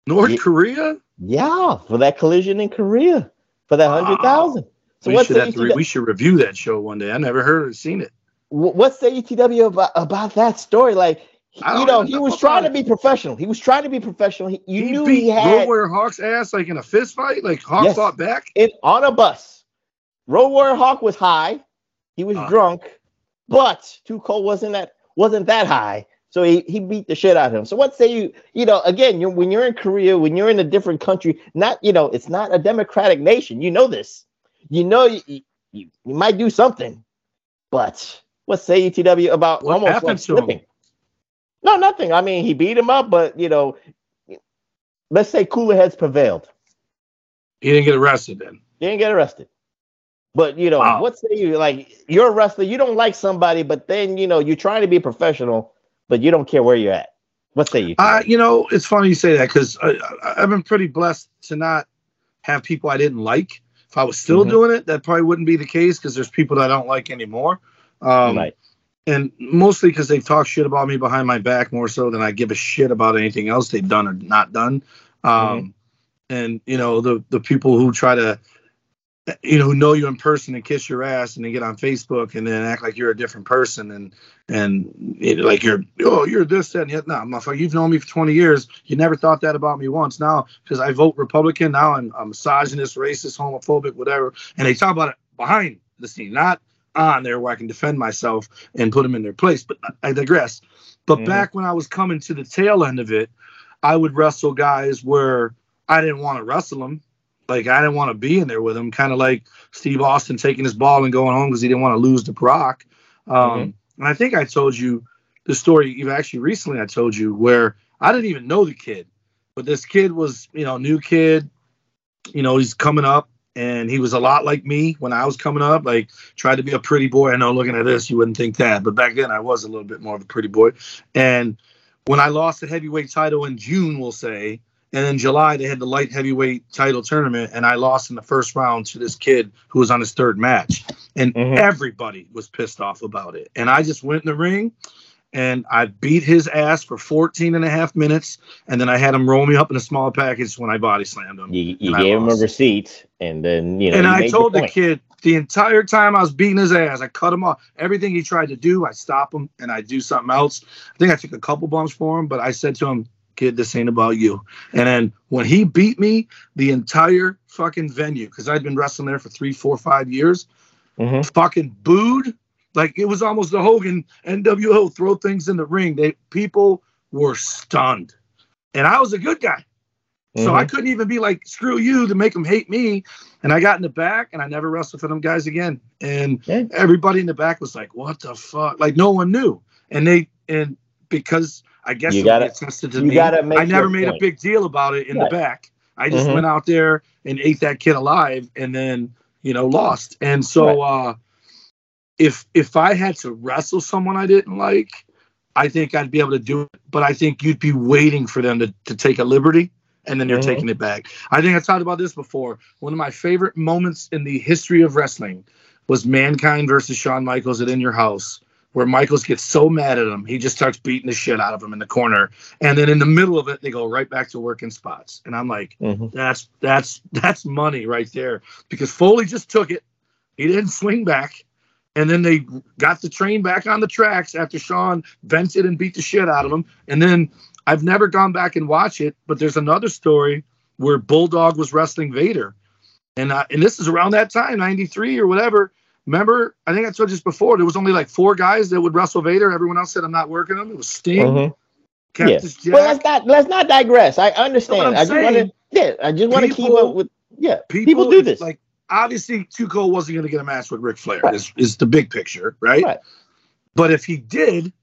North 0.05 0.31
Yeah. 0.31 0.37
Korea. 0.37 0.97
Yeah. 1.17 1.77
For 1.87 1.97
that 1.97 2.17
collision 2.19 2.59
in 2.61 2.69
Korea. 2.69 3.31
For 3.71 3.77
that 3.77 3.87
Wow. 3.87 4.01
100,000. 4.01 4.65
So 4.99 5.11
we 5.11 5.23
should 5.23 5.53
to 5.53 5.63
re- 5.63 5.71
we 5.73 5.85
should 5.85 6.05
review 6.05 6.37
that 6.39 6.57
show 6.57 6.81
one 6.81 6.97
day. 6.97 7.09
I 7.13 7.17
never 7.17 7.41
heard 7.41 7.69
or 7.69 7.73
seen 7.73 8.01
it. 8.01 8.11
What's 8.49 8.97
the 8.97 9.09
say 9.09 9.21
ETW 9.21 9.67
about, 9.67 9.91
about 9.95 10.33
that 10.35 10.59
story? 10.59 10.93
Like, 10.93 11.21
you 11.55 11.85
know, 11.85 12.01
he 12.01 12.15
know 12.15 12.21
was 12.21 12.37
trying 12.37 12.63
to 12.63 12.69
be 12.69 12.83
professional. 12.83 13.37
He 13.37 13.45
was 13.45 13.59
trying 13.59 13.83
to 13.83 13.89
be 13.89 14.01
professional. 14.01 14.49
He, 14.49 14.61
you 14.67 14.83
he 14.83 14.91
knew 14.91 15.05
beat 15.05 15.21
he 15.21 15.29
Road 15.29 15.39
had 15.39 15.67
Warrior 15.67 15.87
Hawk's 15.87 16.19
ass 16.19 16.51
like 16.51 16.67
in 16.67 16.75
a 16.79 16.83
fist 16.83 17.15
fight. 17.15 17.45
Like 17.45 17.63
Hawk 17.63 17.85
Yes. 17.85 17.95
fought 17.95 18.17
back. 18.17 18.47
it 18.55 18.73
on 18.83 19.05
a 19.05 19.11
bus. 19.11 19.63
Road 20.27 20.49
Warrior 20.49 20.75
Hawk 20.75 21.01
was 21.01 21.15
high. 21.15 21.61
He 22.17 22.25
was 22.25 22.35
Uh. 22.35 22.49
drunk, 22.49 22.99
but 23.47 23.97
Too 24.03 24.19
Cold 24.19 24.43
wasn't 24.43 24.73
that 24.73 24.95
wasn't 25.15 25.45
that 25.45 25.65
high. 25.65 26.07
So 26.31 26.43
he, 26.43 26.61
he 26.67 26.81
beat 26.81 27.07
the 27.07 27.15
shit 27.15 27.37
out 27.37 27.47
of 27.49 27.55
him. 27.55 27.65
So 27.65 27.77
what 27.77 27.95
say 27.95 28.07
you, 28.13 28.33
you 28.53 28.65
know, 28.67 28.81
again, 28.83 29.21
you're, 29.21 29.31
when 29.31 29.51
you're 29.51 29.67
in 29.67 29.75
Korea, 29.75 30.17
when 30.17 30.37
you're 30.37 30.51
in 30.51 30.59
a 30.59 30.65
different 30.65 31.01
country, 31.01 31.41
not, 31.55 31.83
you 31.83 31.93
know, 31.93 32.07
it's 32.07 32.29
not 32.29 32.55
a 32.55 32.59
democratic 32.59 33.19
nation. 33.21 33.61
You 33.63 33.71
know 33.71 33.87
this. 33.87 34.25
You 34.69 34.85
know 34.85 35.07
you, 35.07 35.21
you, 35.27 35.41
you 35.73 36.15
might 36.15 36.37
do 36.39 36.51
something. 36.51 37.03
But 37.71 38.21
what 38.45 38.61
say 38.61 38.89
ETW 38.91 39.33
about 39.33 39.63
What 39.63 39.67
almost 39.67 40.03
like 40.03 40.19
to 40.27 40.37
him? 40.39 40.49
slipping? 40.49 40.61
No, 41.63 41.77
nothing. 41.77 42.13
I 42.13 42.21
mean, 42.21 42.45
he 42.45 42.53
beat 42.53 42.77
him 42.77 42.89
up, 42.89 43.09
but 43.09 43.39
you 43.39 43.49
know, 43.49 43.77
let's 45.11 45.29
say 45.29 45.45
cooler 45.45 45.75
heads 45.75 45.95
prevailed. 45.95 46.49
He 47.61 47.71
didn't 47.71 47.85
get 47.85 47.95
arrested 47.95 48.39
then. 48.39 48.61
He 48.79 48.87
didn't 48.87 48.99
get 48.99 49.11
arrested. 49.11 49.49
But 50.35 50.57
you 50.57 50.69
know, 50.69 50.83
Wow. 50.83 50.97
what 50.97 51.17
say 51.19 51.29
you 51.31 51.57
like 51.57 51.89
you're 52.07 52.29
a 52.29 52.31
wrestler, 52.31 52.63
you 52.65 52.77
don't 52.77 52.95
like 52.95 53.15
somebody, 53.15 53.63
but 53.63 53.87
then 53.87 54.17
you 54.17 54.27
know, 54.27 54.39
you're 54.39 54.55
trying 54.55 54.81
to 54.81 54.87
be 54.87 54.99
professional, 54.99 55.73
but 56.11 56.21
you 56.21 56.29
don't 56.29 56.45
care 56.45 56.61
where 56.61 56.75
you're 56.75 56.91
at. 56.91 57.13
What 57.53 57.69
say 57.69 57.79
you? 57.79 57.95
Uh, 57.97 58.21
you 58.25 58.37
know, 58.37 58.67
it's 58.69 58.85
funny 58.85 59.07
you 59.07 59.15
say 59.15 59.37
that 59.37 59.47
because 59.47 59.77
I've 59.81 60.49
been 60.49 60.61
pretty 60.61 60.87
blessed 60.87 61.29
to 61.43 61.55
not 61.55 61.87
have 62.41 62.63
people 62.63 62.89
I 62.89 62.97
didn't 62.97 63.19
like. 63.19 63.61
If 63.87 63.97
I 63.97 64.03
was 64.03 64.17
still 64.17 64.43
Mhm. 64.43 64.49
doing 64.49 64.71
it, 64.71 64.85
that 64.87 65.03
probably 65.03 65.21
wouldn't 65.21 65.47
be 65.47 65.55
the 65.55 65.65
case 65.65 65.97
because 65.97 66.13
there's 66.13 66.29
people 66.29 66.57
that 66.57 66.65
I 66.65 66.67
don't 66.67 66.87
like 66.87 67.09
anymore. 67.09 67.61
Um, 68.01 68.37
right. 68.37 68.53
and 69.07 69.31
mostly 69.39 69.89
because 69.89 70.09
they 70.09 70.19
talk 70.19 70.47
shit 70.47 70.65
about 70.65 70.89
me 70.89 70.97
behind 70.97 71.27
my 71.27 71.37
back 71.37 71.71
more 71.71 71.87
so 71.87 72.09
than 72.09 72.21
I 72.21 72.31
give 72.31 72.51
a 72.51 72.55
shit 72.55 72.91
about 72.91 73.17
anything 73.17 73.47
else 73.47 73.69
they've 73.69 73.87
done 73.87 74.05
or 74.05 74.13
not 74.13 74.51
done. 74.51 74.83
Um, 75.23 75.73
And 76.29 76.59
you 76.65 76.77
know 76.77 76.99
the 76.99 77.23
the 77.29 77.39
people 77.39 77.77
who 77.77 77.93
try 77.93 78.15
to, 78.15 78.37
you 79.43 79.59
know, 79.59 79.65
who 79.65 79.75
know 79.75 79.93
you 79.93 80.07
in 80.07 80.15
person 80.15 80.55
and 80.55 80.65
kiss 80.65 80.89
your 80.89 81.03
ass 81.03 81.35
and 81.35 81.45
then 81.45 81.51
get 81.51 81.61
on 81.61 81.77
Facebook 81.77 82.33
and 82.35 82.47
then 82.47 82.63
act 82.63 82.81
like 82.81 82.97
you're 82.97 83.11
a 83.11 83.17
different 83.17 83.45
person 83.45 83.91
and 83.91 84.13
and 84.49 84.93
know, 85.35 85.43
like 85.43 85.63
you're 85.63 85.83
oh 86.03 86.25
you're 86.25 86.43
this 86.43 86.71
that 86.71 86.81
and 86.83 86.91
yet 86.91 87.07
no 87.07 87.15
motherfucker 87.15 87.57
you've 87.57 87.73
known 87.73 87.91
me 87.91 87.99
for 87.99 88.07
20 88.07 88.33
years 88.33 88.67
you 88.85 88.95
never 88.95 89.15
thought 89.15 89.41
that 89.41 89.55
about 89.55 89.77
me 89.77 89.87
once 89.87 90.19
now 90.19 90.47
because 90.63 90.79
I 90.79 90.91
vote 90.91 91.15
Republican 91.17 91.73
now 91.73 91.93
I'm, 91.93 92.11
I'm 92.17 92.29
misogynist 92.29 92.95
racist 92.97 93.37
homophobic 93.37 93.93
whatever 93.93 94.33
and 94.57 94.65
they 94.65 94.73
talk 94.73 94.91
about 94.91 95.09
it 95.09 95.15
behind 95.37 95.79
the 95.99 96.07
scene 96.07 96.33
not 96.33 96.59
on 96.95 97.23
there 97.23 97.39
where 97.39 97.53
I 97.53 97.55
can 97.55 97.67
defend 97.67 97.97
myself 97.97 98.47
and 98.75 98.91
put 98.91 99.03
them 99.03 99.15
in 99.15 99.23
their 99.23 99.33
place. 99.33 99.63
But 99.63 99.77
I 100.03 100.13
digress. 100.13 100.61
But 101.05 101.19
Mhm. 101.19 101.25
back 101.25 101.55
when 101.55 101.65
I 101.65 101.73
was 101.73 101.87
coming 101.87 102.19
to 102.21 102.33
the 102.33 102.43
tail 102.43 102.83
end 102.83 102.99
of 102.99 103.11
it, 103.11 103.29
I 103.83 103.95
would 103.95 104.15
wrestle 104.15 104.53
guys 104.53 105.03
where 105.03 105.53
I 105.87 106.01
didn't 106.01 106.19
want 106.19 106.37
to 106.37 106.43
wrestle 106.43 106.79
them. 106.79 107.01
Like 107.51 107.67
I 107.67 107.81
didn't 107.81 107.95
want 107.95 108.09
to 108.09 108.13
be 108.15 108.39
in 108.39 108.47
there 108.47 108.61
with 108.61 108.77
him, 108.77 108.91
Kind 108.91 109.11
of 109.11 109.19
like 109.19 109.43
Steve 109.71 110.01
Austin 110.01 110.37
taking 110.37 110.63
his 110.63 110.73
ball 110.73 111.03
and 111.03 111.13
going 111.13 111.35
home 111.35 111.49
because 111.49 111.61
he 111.61 111.67
didn't 111.67 111.81
want 111.81 111.93
to 111.93 111.97
lose 111.97 112.23
to 112.23 112.33
Brock. 112.33 112.85
Um, 113.27 113.59
And 113.97 114.07
I 114.07 114.13
think 114.13 114.33
I 114.33 114.45
told 114.45 114.77
you 114.77 115.03
the 115.45 115.55
story 115.55 115.91
even 115.93 116.13
actually 116.13 116.39
recently. 116.39 116.79
I 116.81 116.85
told 116.85 117.15
you 117.15 117.35
where 117.35 117.75
I 117.99 118.11
didn't 118.11 118.29
even 118.31 118.47
know 118.47 118.65
the 118.65 118.73
kid, 118.73 119.07
but 119.55 119.65
this 119.65 119.85
kid 119.85 120.11
was 120.11 120.47
you 120.53 120.65
know 120.65 120.77
new 120.77 120.99
kid. 120.99 121.49
You 122.33 122.41
know 122.41 122.57
he's 122.57 122.73
coming 122.73 123.05
up 123.05 123.29
and 123.55 123.89
he 123.89 123.99
was 123.99 124.13
a 124.13 124.19
lot 124.19 124.45
like 124.45 124.63
me 124.65 124.95
when 124.99 125.13
I 125.13 125.25
was 125.25 125.37
coming 125.37 125.63
up. 125.63 125.85
Like 125.85 126.09
tried 126.35 126.55
to 126.55 126.63
be 126.63 126.71
a 126.71 126.79
pretty 126.79 127.07
boy. 127.07 127.31
I 127.31 127.35
know 127.35 127.51
looking 127.51 127.75
at 127.75 127.83
this, 127.85 128.09
you 128.09 128.17
wouldn't 128.17 128.37
think 128.37 128.57
that, 128.57 128.83
but 128.83 128.95
back 128.95 129.15
then 129.15 129.31
I 129.31 129.39
was 129.39 129.63
a 129.63 129.67
little 129.67 129.83
bit 129.83 130.01
more 130.01 130.15
of 130.15 130.21
a 130.21 130.25
pretty 130.25 130.47
boy. 130.47 130.71
And 131.13 131.57
when 132.05 132.19
I 132.19 132.29
lost 132.29 132.61
the 132.61 132.67
heavyweight 132.67 133.11
title 133.11 133.45
in 133.45 133.57
June, 133.57 133.99
we'll 133.99 134.11
say, 134.11 134.61
and 134.93 135.05
in 135.05 135.17
July 135.17 135.57
they 135.57 135.65
had 135.65 135.79
the 135.79 135.87
light 135.87 136.11
heavyweight 136.11 136.71
title 136.71 137.01
tournament, 137.01 137.51
and 137.53 137.65
I 137.65 137.75
lost 137.75 138.09
in 138.09 138.15
the 138.15 138.21
first 138.21 138.55
round 138.55 138.85
to 138.87 138.99
this 138.99 139.15
kid 139.15 139.51
who 139.67 139.79
was 139.79 139.91
on 139.91 139.99
his 139.99 140.13
third 140.13 140.37
match, 140.37 140.85
and 141.15 141.33
mm-hmm. 141.33 141.57
everybody 141.57 142.27
was 142.33 142.49
pissed 142.49 142.81
off 142.81 143.01
about 143.01 143.35
it. 143.35 143.49
And 143.55 143.69
I 143.69 143.83
just 143.83 144.03
went 144.03 144.23
in 144.23 144.27
the 144.27 144.35
ring. 144.35 144.71
And 145.33 145.65
I 145.71 145.85
beat 145.85 146.23
his 146.23 146.49
ass 146.49 146.83
for 146.83 146.97
14 146.97 147.55
and 147.55 147.63
a 147.63 147.69
half 147.69 147.95
minutes. 147.95 148.37
And 148.67 148.81
then 148.81 148.89
I 148.89 148.97
had 148.97 149.13
him 149.15 149.29
roll 149.29 149.45
me 149.45 149.55
up 149.55 149.71
in 149.71 149.77
a 149.77 149.79
small 149.79 150.11
package 150.11 150.59
when 150.59 150.69
I 150.69 150.77
body 150.77 151.05
slammed 151.05 151.39
him. 151.39 151.53
You, 151.53 151.77
you 151.79 151.95
gave 151.95 152.17
him 152.17 152.27
a 152.27 152.35
receipt, 152.35 153.05
and 153.21 153.45
then 153.45 153.79
you 153.79 153.91
know. 153.91 153.97
and 153.99 154.05
you 154.05 154.11
I 154.11 154.27
told 154.27 154.51
the 154.51 154.67
kid 154.67 154.99
the 155.21 155.35
entire 155.35 155.83
time 155.83 156.15
I 156.15 156.21
was 156.21 156.33
beating 156.33 156.57
his 156.57 156.73
ass, 156.73 157.01
I 157.01 157.07
cut 157.07 157.33
him 157.33 157.43
off. 157.43 157.61
Everything 157.77 158.13
he 158.13 158.23
tried 158.23 158.49
to 158.49 158.55
do, 158.55 158.85
I 158.85 158.91
stop 158.91 159.33
him 159.33 159.49
and 159.59 159.71
I 159.71 159.81
do 159.81 160.01
something 160.01 160.31
else. 160.31 160.63
I 160.93 160.97
think 160.97 161.11
I 161.11 161.15
took 161.15 161.33
a 161.33 161.39
couple 161.39 161.67
bumps 161.67 161.93
for 161.93 162.19
him, 162.19 162.27
but 162.27 162.39
I 162.39 162.51
said 162.51 162.75
to 162.77 162.87
him, 162.87 163.07
"Kid, 163.41 163.57
this 163.57 163.75
ain't 163.75 163.89
about 163.89 164.17
you." 164.17 164.41
And 164.71 164.87
then 164.87 165.13
when 165.29 165.45
he 165.45 165.63
beat 165.63 165.99
me, 165.99 166.27
the 166.55 166.69
entire 166.71 167.39
fucking 167.47 167.91
venue, 167.91 168.27
because 168.27 168.47
I'd 168.47 168.63
been 168.63 168.75
wrestling 168.75 169.07
there 169.07 169.19
for 169.19 169.29
three, 169.29 169.51
four, 169.53 169.77
five 169.77 170.11
years, 170.11 170.47
Mm-hmm. 170.99 171.21
fucking 171.33 171.75
booed. 171.81 172.35
Like 172.75 172.99
it 172.99 173.05
was 173.05 173.23
almost 173.23 173.51
the 173.51 173.61
Hogan 173.61 174.05
NWO 174.27 174.93
throw 174.93 175.15
things 175.15 175.49
in 175.49 175.57
the 175.57 175.65
ring. 175.65 175.95
They 175.95 176.13
people 176.29 176.83
were 177.11 177.35
stunned, 177.35 178.13
and 178.75 178.85
I 178.85 178.99
was 178.99 179.13
a 179.13 179.17
good 179.17 179.41
guy. 179.41 179.65
So 180.37 180.55
I 180.55 180.63
Mhm. 180.63 180.69
couldn't 180.69 180.87
even 180.87 181.07
be 181.07 181.19
like, 181.19 181.45
screw 181.45 181.77
you 181.77 182.07
to 182.07 182.15
make 182.15 182.33
them 182.33 182.45
hate 182.45 182.69
me. 182.69 183.03
And 183.43 183.51
I 183.51 183.59
got 183.59 183.75
in 183.77 183.81
the 183.81 183.89
back 183.89 184.29
and 184.33 184.41
I 184.41 184.47
never 184.47 184.69
wrestled 184.69 185.01
for 185.01 185.07
them 185.09 185.19
guys 185.19 185.47
again. 185.47 185.81
And 185.99 186.39
everybody 186.71 187.19
in 187.19 187.25
the 187.25 187.33
back 187.33 187.59
was 187.59 187.75
like, 187.75 187.93
what 187.95 188.21
the 188.21 188.35
fuck? 188.35 188.79
Like 188.79 188.95
no 188.95 189.11
one 189.11 189.31
knew. 189.31 189.61
And 189.89 190.07
they, 190.07 190.29
and 190.47 190.77
because 191.09 191.63
I 191.83 191.93
guess 191.95 192.13
You 192.13 192.23
gotta- 192.23 192.49
to 192.49 192.87
you 192.99 193.05
me, 193.05 193.13
gotta 193.15 193.43
make 193.43 193.59
I 193.59 193.65
never 193.65 193.89
made 193.89 194.07
a 194.07 194.13
big 194.19 194.39
deal 194.39 194.65
about 194.65 194.93
it 194.93 195.07
in 195.07 195.17
Right. 195.17 195.29
the 195.29 195.35
back. 195.35 195.71
I 195.97 196.09
just 196.09 196.27
Mhm. 196.27 196.35
went 196.35 196.45
out 196.45 196.65
there 196.65 197.01
and 197.25 197.39
ate 197.39 197.59
that 197.61 197.79
kid 197.79 197.95
alive 197.95 198.49
and 198.55 198.73
then, 198.73 199.13
you 199.41 199.53
know, 199.53 199.67
lost. 199.67 200.17
And 200.21 200.45
so, 200.45 200.81
uh, 200.81 201.15
if, 202.17 202.45
if 202.53 202.75
I 202.75 202.93
had 202.93 203.15
to 203.17 203.31
wrestle 203.31 203.81
someone 203.81 204.15
I 204.17 204.27
didn't 204.27 204.57
like, 204.57 204.91
I 205.55 205.67
think 205.67 205.95
I'd 205.95 206.11
be 206.11 206.19
able 206.19 206.31
to 206.31 206.39
do 206.39 206.61
it, 206.61 206.69
but 206.89 207.03
I 207.03 207.13
think 207.13 207.43
you'd 207.43 207.59
be 207.59 207.73
waiting 207.73 208.27
for 208.27 208.41
them 208.41 208.59
to, 208.59 208.73
to 208.85 208.95
take 208.95 209.19
a 209.19 209.23
liberty 209.23 209.71
and 210.05 210.19
then 210.19 210.27
they're 210.27 210.37
Mhm. 210.39 210.43
taking 210.45 210.69
it 210.69 210.77
back. 210.77 211.07
I 211.31 211.41
think 211.41 211.55
I 211.55 211.59
talked 211.59 211.81
about 211.81 211.97
this 211.97 212.13
before. 212.13 212.57
One 212.79 212.93
of 212.93 212.97
my 212.97 213.09
favorite 213.11 213.57
moments 213.57 214.07
in 214.11 214.23
the 214.23 214.39
history 214.39 214.81
of 214.81 214.95
wrestling 214.95 215.43
was 215.87 216.05
Mankind 216.05 216.67
versus 216.69 216.95
Shawn 216.97 217.25
Michaels 217.25 217.59
at 217.61 217.69
In 217.69 217.81
Your 217.81 217.91
House, 217.91 218.39
where 218.73 218.85
Michaels 218.85 219.23
gets 219.23 219.43
so 219.43 219.69
mad 219.69 219.99
at 219.99 220.07
him, 220.07 220.25
he 220.25 220.37
just 220.37 220.55
starts 220.55 220.77
beating 220.79 221.09
the 221.09 221.15
shit 221.15 221.39
out 221.41 221.53
of 221.53 221.61
him 221.61 221.73
in 221.73 221.79
the 221.79 221.85
corner. 221.85 222.29
And 222.61 222.77
then 222.77 222.89
in 222.89 222.99
the 222.99 223.05
middle 223.05 223.37
of 223.37 223.47
it, 223.49 223.61
they 223.61 223.69
go 223.69 223.85
right 223.85 224.09
back 224.09 224.29
to 224.29 224.39
working 224.39 224.71
spots. 224.71 225.21
And 225.25 225.35
I'm 225.35 225.47
like, 225.47 225.75
Mhm. 225.81 226.11
that's 226.11 226.47
that's 226.61 227.01
that's 227.11 227.45
money 227.45 227.85
right 227.85 228.09
there. 228.13 228.41
Because 228.69 228.91
Foley 228.91 229.25
just 229.25 229.49
took 229.49 229.71
it. 229.71 229.83
He 230.37 230.47
didn't 230.47 230.69
swing 230.69 231.03
back. 231.03 231.45
And 231.95 232.09
then 232.09 232.21
they 232.21 232.45
got 232.79 233.01
the 233.01 233.09
train 233.09 233.41
back 233.41 233.67
on 233.67 233.81
the 233.81 233.87
tracks 233.87 234.33
after 234.33 234.57
Sean 234.57 235.03
vented 235.23 235.65
and 235.65 235.77
beat 235.77 235.93
the 235.95 236.01
shit 236.01 236.29
out 236.29 236.45
of 236.45 236.51
him. 236.51 236.63
And 236.87 237.01
then 237.01 237.29
I've 237.67 237.83
never 237.83 238.07
gone 238.07 238.31
back 238.31 238.55
and 238.55 238.67
watched 238.69 239.01
it, 239.01 239.15
but 239.27 239.39
there's 239.39 239.57
another 239.57 239.89
story 239.89 240.45
where 240.77 240.97
Bulldog 240.97 241.57
was 241.57 241.73
wrestling 241.73 242.13
Vader. 242.13 242.55
And 243.17 243.33
uh, 243.33 243.43
and 243.51 243.61
this 243.61 243.81
is 243.81 243.89
around 243.89 244.11
that 244.11 244.29
time, 244.29 244.59
93 244.59 245.19
or 245.19 245.27
whatever. 245.27 245.73
Remember, 246.07 246.55
I 246.65 246.73
think 246.73 246.87
I 246.87 246.91
told 246.91 247.09
you 247.09 247.15
this 247.15 247.21
before. 247.23 247.57
There 247.57 247.65
was 247.65 247.75
only 247.75 247.91
like 247.91 248.09
four 248.09 248.33
guys 248.35 248.69
that 248.71 248.81
would 248.81 248.93
wrestle 248.95 249.21
Vader. 249.21 249.51
Everyone 249.51 249.77
else 249.77 249.91
said, 249.91 250.03
I'm 250.03 250.11
not 250.11 250.29
working 250.29 250.55
them. 250.55 250.71
It 250.71 250.77
was 250.77 250.87
Sting, 250.89 251.25
Mhm. 251.27 251.53
Yeah. 252.19 252.39
Jack. 252.39 252.73
Well, 252.73 252.83
let's 252.83 253.03
not 253.05 253.25
let's 253.27 253.47
not 253.47 253.67
digress. 253.69 254.17
I 254.17 254.29
understand. 254.31 254.81
I'm 254.87 254.93
I 254.95 255.05
just 255.05 255.11
want 255.11 255.35
to 255.37 255.51
yeah. 255.71 255.93
I 256.03 256.11
just 256.11 256.29
want 256.31 256.45
to 256.45 256.53
keep 256.53 256.71
up 256.71 256.93
with 256.95 257.09
yeah. 257.37 257.59
People, 257.69 258.09
do 258.09 258.21
this. 258.21 258.41
Like 258.41 258.59
obviously, 258.89 259.45
Two 259.45 259.67
Cold 259.67 259.93
wasn't 259.93 260.15
going 260.15 260.25
to 260.25 260.31
get 260.31 260.41
a 260.41 260.43
match 260.43 260.71
with 260.71 260.81
Ric 260.81 260.97
Flair. 260.97 261.21
Is, 261.33 261.53
is 261.55 261.77
the 261.77 261.85
big 261.85 262.09
picture, 262.09 262.57
right? 262.59 262.83
Right. 262.83 262.97
But 263.75 263.91
if 263.91 264.03
he 264.03 264.17
did, 264.17 264.73